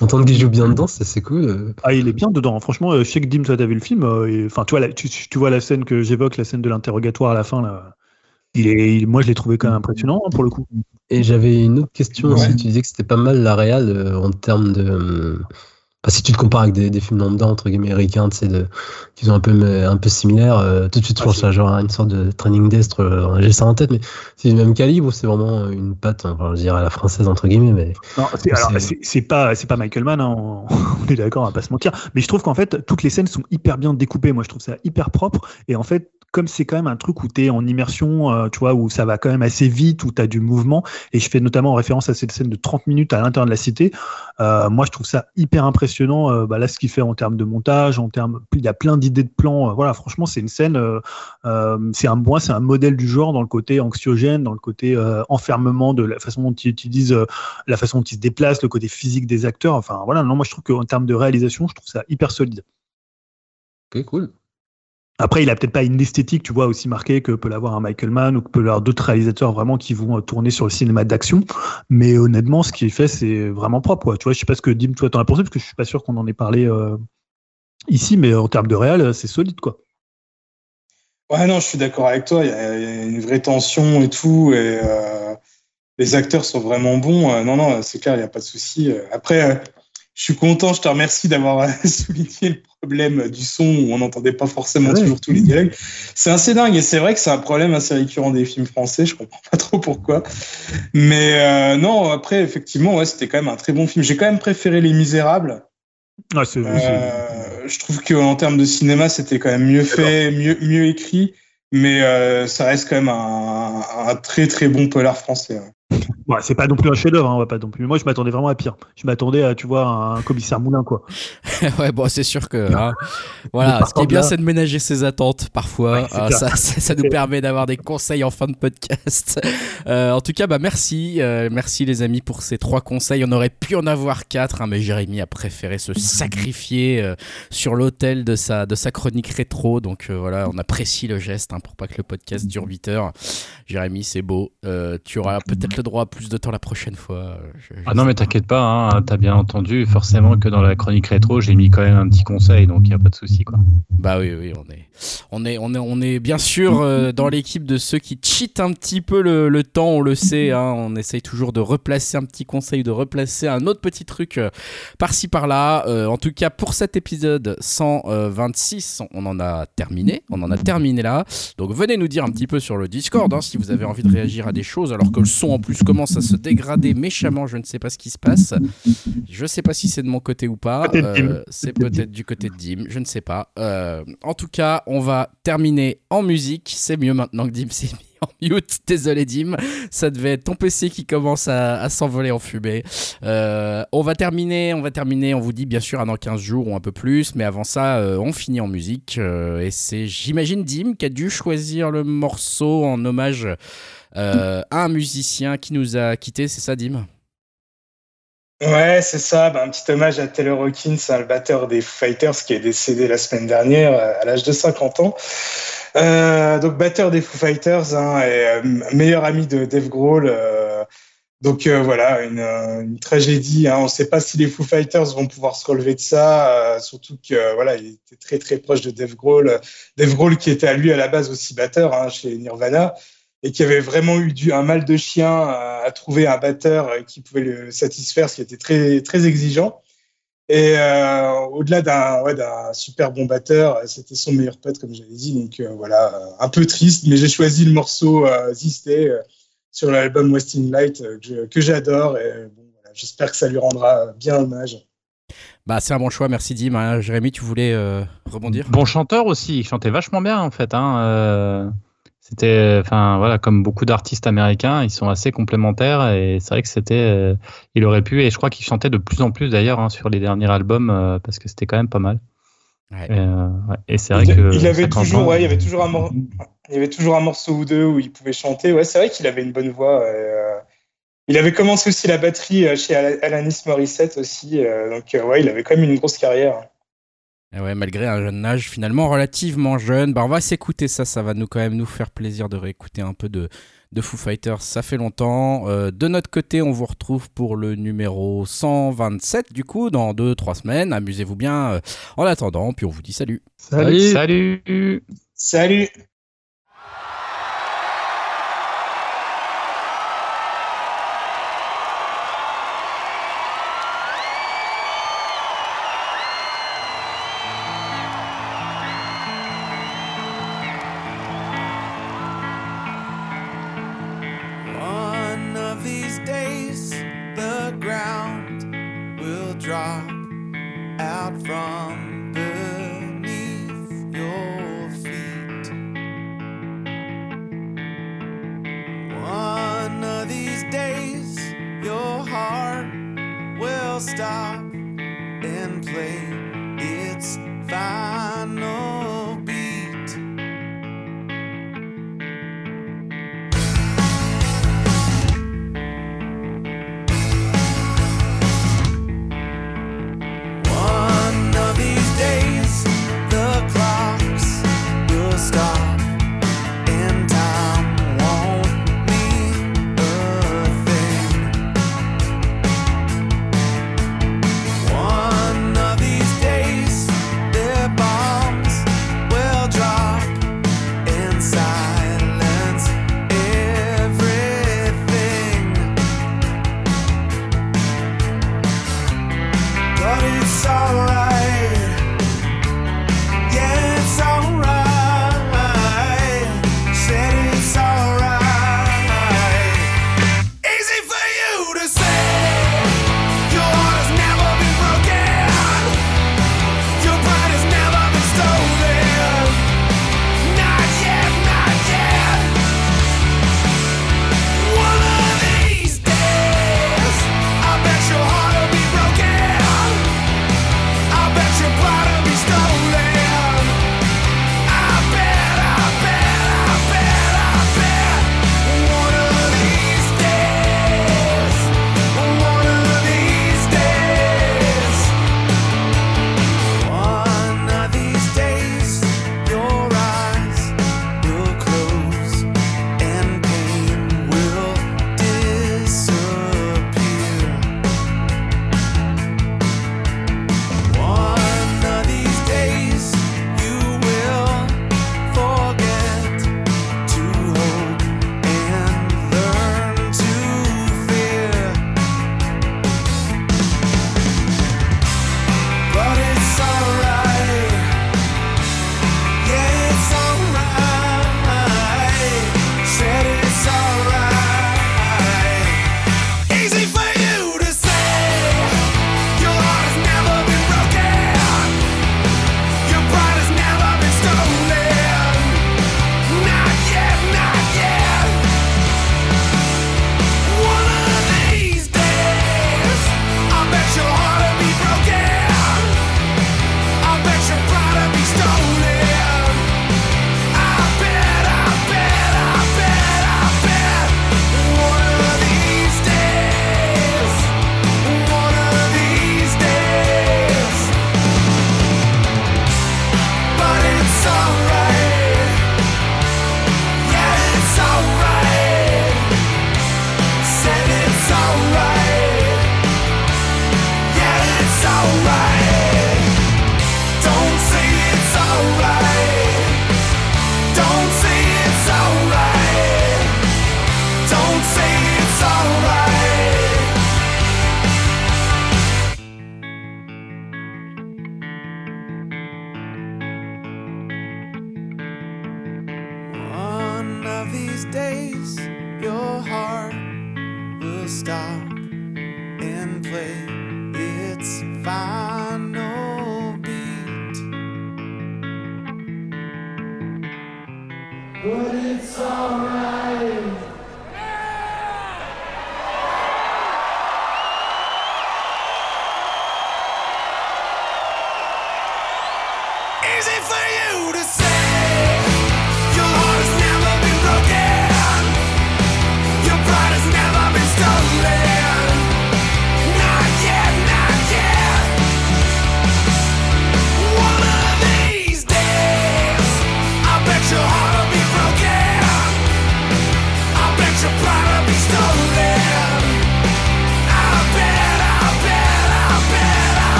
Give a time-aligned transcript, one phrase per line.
[0.00, 1.44] entendre qu'il joue bien dedans, c'est cool.
[1.44, 1.74] euh.
[1.82, 2.58] Ah, il est bien dedans.
[2.60, 4.04] Franchement, euh, je sais que Dim, toi, t'as vu le film.
[4.04, 6.62] euh, et- Enfin, tu vois, la, tu, tu vois la scène que j'évoque, la scène
[6.62, 7.96] de l'interrogatoire à la fin, là.
[8.54, 10.66] il est, il- moi, je l'ai trouvé quand même impressionnant hein, pour le coup.
[11.10, 12.34] Et j'avais une autre question Ouais.
[12.34, 12.56] aussi.
[12.56, 15.40] Tu disais que c'était pas mal la réal euh, en termes de.
[16.10, 18.66] Si tu te compares avec des, des films lambda, entre guillemets, américains, tu sais, de,
[19.14, 19.50] qui sont un peu,
[19.86, 22.30] un peu similaires, euh, tout de suite, je Ah, pense à genre une sorte de
[22.32, 23.00] training d'estre.
[23.00, 24.00] euh, J'ai ça en tête, mais
[24.36, 27.28] c'est du même calibre ou c'est vraiment une patte, enfin, je dirais à la française,
[27.28, 27.92] entre guillemets, mais.
[28.16, 30.66] Non, c'est, C'est- alors, c'est, c'est pas, c'est pas Michael Mann, hein, on,
[31.02, 31.90] on est d'accord, on va pas se mentir.
[32.14, 34.32] Mais je trouve qu'en fait, toutes les scènes sont hyper bien découpées.
[34.32, 35.40] Moi, je trouve ça hyper propre.
[35.66, 38.48] Et en fait, comme c'est quand même un truc où tu es en immersion, euh,
[38.48, 40.82] tu vois, où ça va quand même assez vite, où tu as du mouvement,
[41.12, 43.56] et je fais notamment référence à cette scène de 30 minutes à l'intérieur de la
[43.56, 43.92] cité,
[44.40, 46.32] euh, moi, je trouve ça hyper impressionnant.
[46.32, 48.74] euh, bah, là, ce qu'il fait en termes de montage, en termes, il y a
[48.74, 49.72] plein d'idées de plans.
[49.74, 50.76] voilà, franchement, c'est une scène,
[51.92, 54.98] c'est un, c'est un modèle du genre dans le côté anxiogène, dans le côté
[55.28, 57.16] enfermement de la façon dont il utilise
[57.68, 59.76] la façon dont il se déplace, le côté physique des acteurs.
[59.76, 62.64] Enfin, voilà, non, moi, je trouve qu'en termes de réalisation, je trouve ça hyper solide.
[63.94, 64.32] Ok, cool.
[65.18, 67.80] Après, il a peut-être pas une esthétique, tu vois, aussi marquée que peut l'avoir un
[67.80, 70.70] Michael Mann ou que peut l'avoir d'autres réalisateurs vraiment qui vont euh, tourner sur le
[70.70, 71.44] cinéma d'action.
[71.88, 74.16] Mais honnêtement, ce qu'il fait, c'est vraiment propre, quoi.
[74.16, 75.64] Tu vois, je sais pas ce que Dim, toi, t'en as pensé, parce que je
[75.64, 76.96] suis pas sûr qu'on en ait parlé euh,
[77.88, 79.78] ici, mais en termes de réal, c'est solide, quoi.
[81.30, 82.44] Ouais, non, je suis d'accord avec toi.
[82.44, 84.52] Il y, a, une vraie tension et tout.
[84.52, 85.34] Et euh,
[85.98, 87.30] les acteurs sont vraiment bons.
[87.32, 88.90] Euh, non, non, c'est clair, il n'y a pas de souci.
[88.90, 89.54] Euh, Après, euh,
[90.14, 93.98] je suis content, je te remercie d'avoir euh, souligné le problème du son où on
[93.98, 95.00] n'entendait pas forcément Ouais.
[95.00, 95.72] toujours tous les dialogues.
[96.14, 99.06] C'est assez dingue et c'est vrai que c'est un problème assez récurrent des films français.
[99.06, 100.22] Je comprends pas trop pourquoi.
[100.92, 104.04] Mais euh, non, après, effectivement, ouais, c'était quand même un très bon film.
[104.04, 105.62] J'ai quand même préféré Les Misérables.
[106.44, 110.86] C'est- Euh, je trouve qu'en termes de cinéma, c'était quand même mieux fait, mieux, mieux
[110.86, 111.34] écrit,
[111.72, 115.54] mais euh, ça reste quand même un, un très très bon polar français.
[115.54, 115.72] ouais.
[115.90, 117.86] Ouais, c'est pas non plus un chef-d'œuvre, hein, on va pas non plus.
[117.86, 118.74] Moi, je m'attendais vraiment à pire.
[118.96, 121.04] Je m'attendais à, tu vois, un commissaire Moulin, quoi.
[121.78, 122.74] ouais, bon, c'est sûr que.
[122.74, 122.92] hein,
[123.52, 126.02] voilà, ce qui est bien, là- c'est de ménager ses attentes parfois.
[126.02, 129.40] Ouais, Ah, ça, ça, ça nous permet d'avoir des conseils en fin de podcast.
[129.86, 133.22] Euh, en tout cas, bah merci, euh, merci les amis pour ces trois conseils.
[133.26, 137.14] On aurait pu en avoir quatre, hein, mais Jérémy a préféré se sacrifier euh,
[137.50, 139.82] sur l'autel de sa de sa chronique rétro.
[139.82, 143.12] Donc voilà, on apprécie le geste hein, pour pas que le podcast dure 8 heures.
[143.66, 144.52] Jérémy, c'est beau.
[145.04, 147.38] Tu auras peut-être le droit à plus de temps la prochaine fois.
[147.56, 148.60] Je- je Ah non, mais t'inquiète pas,
[148.92, 152.08] hein, t'as bien entendu forcément que dans la chronique rétro, j'ai mis quand même un
[152.08, 153.44] petit conseil, donc il n'y a pas de souci.
[153.44, 153.58] quoi.
[153.90, 154.88] Bah oui, oui, on est,
[155.32, 158.60] on est, on est, on est bien sûr euh, dans l'équipe de ceux qui cheatent
[158.60, 160.50] un petit peu le, le temps, on le sait.
[160.50, 164.38] hein, on essaye toujours de replacer un petit conseil, de replacer un autre petit truc
[164.38, 164.50] euh,
[164.98, 165.86] par-ci par-là.
[165.86, 170.22] Euh, en tout cas, pour cet épisode 126, on en a terminé.
[170.30, 171.24] On en a terminé là.
[171.58, 174.02] Donc venez nous dire un petit peu sur le Discord hein, si vous avez envie
[174.02, 176.94] de réagir à des choses, alors que le son en plus commence à se dégrader
[176.94, 177.46] méchamment.
[177.46, 178.54] Je ne sais pas ce qui se passe.
[179.28, 180.88] Je sais pas si c'est de mon côté ou pas.
[180.94, 182.84] Euh, c'est peut-être du côté de Dim.
[182.88, 183.52] Je ne sais pas.
[183.58, 186.72] Euh, en tout cas, on va terminer en musique.
[186.74, 188.78] C'est mieux maintenant que Dim s'est mis en mute.
[188.86, 189.56] Désolé Dim.
[189.90, 192.82] Ça devait être ton PC qui commence à, à s'envoler en fumée.
[193.22, 194.74] Euh, on va terminer.
[194.74, 195.34] On va terminer.
[195.34, 197.34] On vous dit bien sûr à dans 15 jours ou un peu plus.
[197.34, 199.16] Mais avant ça, euh, on finit en musique.
[199.18, 203.48] Euh, et c'est, j'imagine, Dim qui a dû choisir le morceau en hommage
[204.16, 206.48] euh, un musicien qui nous a quittés.
[206.48, 207.06] C'est ça, Dim
[208.62, 209.50] Ouais, c'est ça.
[209.50, 213.18] Bah, un petit hommage à Taylor Hawkins, le batteur des Fighters qui est décédé la
[213.18, 215.16] semaine dernière euh, à l'âge de 50 ans.
[215.96, 218.62] Euh, donc batteur des Foo Fighters hein, et
[218.94, 220.32] meilleur ami de Dave Grohl.
[221.40, 223.68] donc voilà, une, tragédie.
[223.68, 223.76] Hein.
[223.78, 227.16] On ne sait pas si les Foo Fighters vont pouvoir se relever de ça, surtout
[227.28, 229.60] que voilà, il était très très proche de Dave Grohl.
[229.96, 232.94] Dave Grohl qui était à lui à la base aussi batteur hein, chez Nirvana
[233.44, 236.88] et qui avait vraiment eu du, un mal de chien à, à trouver un batteur
[236.88, 239.80] euh, qui pouvait le satisfaire, ce qui était très très exigeant.
[240.48, 242.34] Et euh, au-delà d'un ouais,
[242.72, 245.32] super bon batteur, euh, c'était son meilleur pote, comme j'avais dit.
[245.34, 248.52] Donc euh, voilà, un peu triste, mais j'ai choisi le morceau euh,
[248.88, 249.18] euh,
[249.72, 252.18] sur l'album Wasting Light euh, que j'adore.
[252.18, 254.86] Et bon, voilà, j'espère que ça lui rendra bien hommage.
[255.66, 256.28] Bah, c'est un bon choix.
[256.28, 256.74] Merci, Dim.
[256.74, 258.68] Hein, Jérémy, tu voulais euh, rebondir?
[258.68, 260.74] Bon chanteur aussi, il chantait vachement bien en fait.
[260.74, 261.70] Hein, euh,
[262.26, 266.68] c'était, enfin voilà, comme beaucoup d'artistes américains, ils sont assez complémentaires et c'est vrai que
[266.68, 267.34] c'était, euh,
[267.74, 270.08] il aurait pu et je crois qu'il chantait de plus en plus d'ailleurs hein, sur
[270.08, 272.20] les derniers albums euh, parce que c'était quand même pas mal.
[272.90, 273.06] Ouais.
[273.10, 273.76] Et, euh, ouais.
[273.88, 275.84] Et c'est vrai il, que il avait 50 toujours, ans, ouais, il y avait toujours
[275.84, 276.12] un mor-
[276.70, 278.72] il y avait toujours un morceau ou deux où il pouvait chanter.
[278.72, 280.02] Ouais, c'est vrai qu'il avait une bonne voix.
[280.02, 280.58] et, euh,
[281.28, 284.64] il avait commencé aussi la batterie euh, chez Al- Alanis Morissette aussi.
[284.64, 286.68] euh, donc euh, ouais, il avait quand même une grosse carrière.
[287.56, 291.22] Et ouais, malgré un jeune âge finalement relativement jeune, bah on va s'écouter ça, ça
[291.22, 293.48] va nous quand même nous faire plaisir de réécouter un peu de,
[293.92, 295.68] de Foo Fighters, ça fait longtemps.
[295.68, 300.62] Euh, de notre côté, on vous retrouve pour le numéro 127 du coup, dans 2-3
[300.62, 300.92] semaines.
[300.92, 301.80] Amusez-vous bien euh,
[302.16, 303.42] en attendant, puis on vous dit salut.
[303.56, 304.10] Salut.
[304.10, 305.04] Salut.
[305.34, 305.88] Salut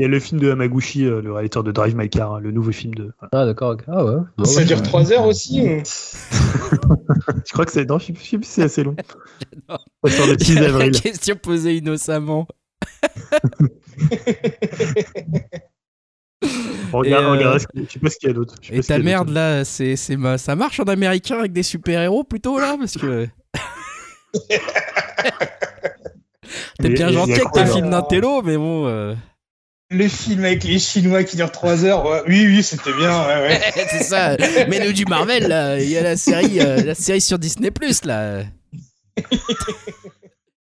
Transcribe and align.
Il 0.00 0.04
y 0.04 0.06
a 0.06 0.08
le 0.08 0.18
film 0.18 0.40
de 0.40 0.50
Hamaguchi, 0.50 1.04
euh, 1.04 1.20
le 1.20 1.30
réalisateur 1.30 1.62
de 1.62 1.72
Drive 1.72 1.94
My 1.94 2.08
Car, 2.08 2.32
hein, 2.36 2.40
le 2.40 2.52
nouveau 2.52 2.72
film 2.72 2.94
de. 2.94 3.12
Ah, 3.32 3.44
d'accord, 3.44 3.72
ok. 3.72 3.82
Ah, 3.86 4.02
ouais. 4.02 4.14
Bon, 4.38 4.44
Ça 4.46 4.60
ouais. 4.60 4.64
dure 4.64 4.80
3 4.80 5.12
heures 5.12 5.26
aussi 5.26 5.60
Je 5.84 7.52
crois 7.52 7.66
que 7.66 7.70
c'est. 7.70 7.84
Non, 7.86 7.98
je 7.98 8.06
sais 8.06 8.14
je 8.16 8.24
sais 8.30 8.36
plus 8.38 8.46
si 8.46 8.52
c'est 8.52 8.62
assez 8.62 8.82
long. 8.82 8.96
Ça 9.68 10.10
sort 10.10 10.26
le 10.26 10.38
6 10.42 10.54
La 10.54 10.68
avril. 10.68 10.92
question 10.92 11.36
posée 11.36 11.76
innocemment. 11.76 12.48
Regarde, 16.92 17.24
euh, 17.24 17.30
regarde 17.32 17.66
qu'il- 17.66 17.86
je 17.86 17.92
sais 17.92 17.98
pas 18.00 18.08
ce 18.08 18.16
qu'il 18.16 18.28
y 18.28 18.30
a 18.30 18.34
d'autre. 18.34 18.54
Et 18.70 18.80
ta 18.80 18.98
merde 18.98 19.28
là, 19.28 19.66
c'est, 19.66 19.96
c'est 19.96 20.16
ma- 20.16 20.38
ça 20.38 20.56
marche 20.56 20.80
en 20.80 20.84
américain 20.84 21.38
avec 21.40 21.52
des 21.52 21.62
super-héros 21.62 22.24
plutôt 22.24 22.58
là 22.58 22.76
Parce 22.78 22.96
que 22.96 23.28
t'es 26.80 26.88
bien 26.88 27.10
gentil 27.12 27.34
avec 27.34 27.52
tes 27.52 27.66
films 27.66 27.90
d'intello, 27.90 28.40
mais 28.42 28.56
bon. 28.56 28.86
euh, 28.86 29.14
Le 29.92 30.06
film 30.06 30.44
avec 30.44 30.62
les 30.62 30.78
Chinois 30.78 31.24
qui 31.24 31.34
dure 31.34 31.50
3 31.50 31.84
heures, 31.84 32.06
ouais. 32.06 32.22
oui, 32.28 32.46
oui, 32.46 32.62
c'était 32.62 32.92
bien. 32.92 33.26
Ouais, 33.26 33.48
ouais. 33.48 33.60
c'est 33.90 34.04
ça. 34.04 34.36
Mais 34.68 34.78
nous 34.78 34.92
du 34.92 35.04
Marvel, 35.04 35.48
là, 35.48 35.80
il 35.80 35.90
y 35.90 35.98
a 35.98 36.02
la 36.02 36.16
série, 36.16 36.60
euh, 36.60 36.80
la 36.84 36.94
série 36.94 37.20
sur 37.20 37.40
Disney 37.40 37.72
Plus 37.72 38.04
là. 38.04 38.44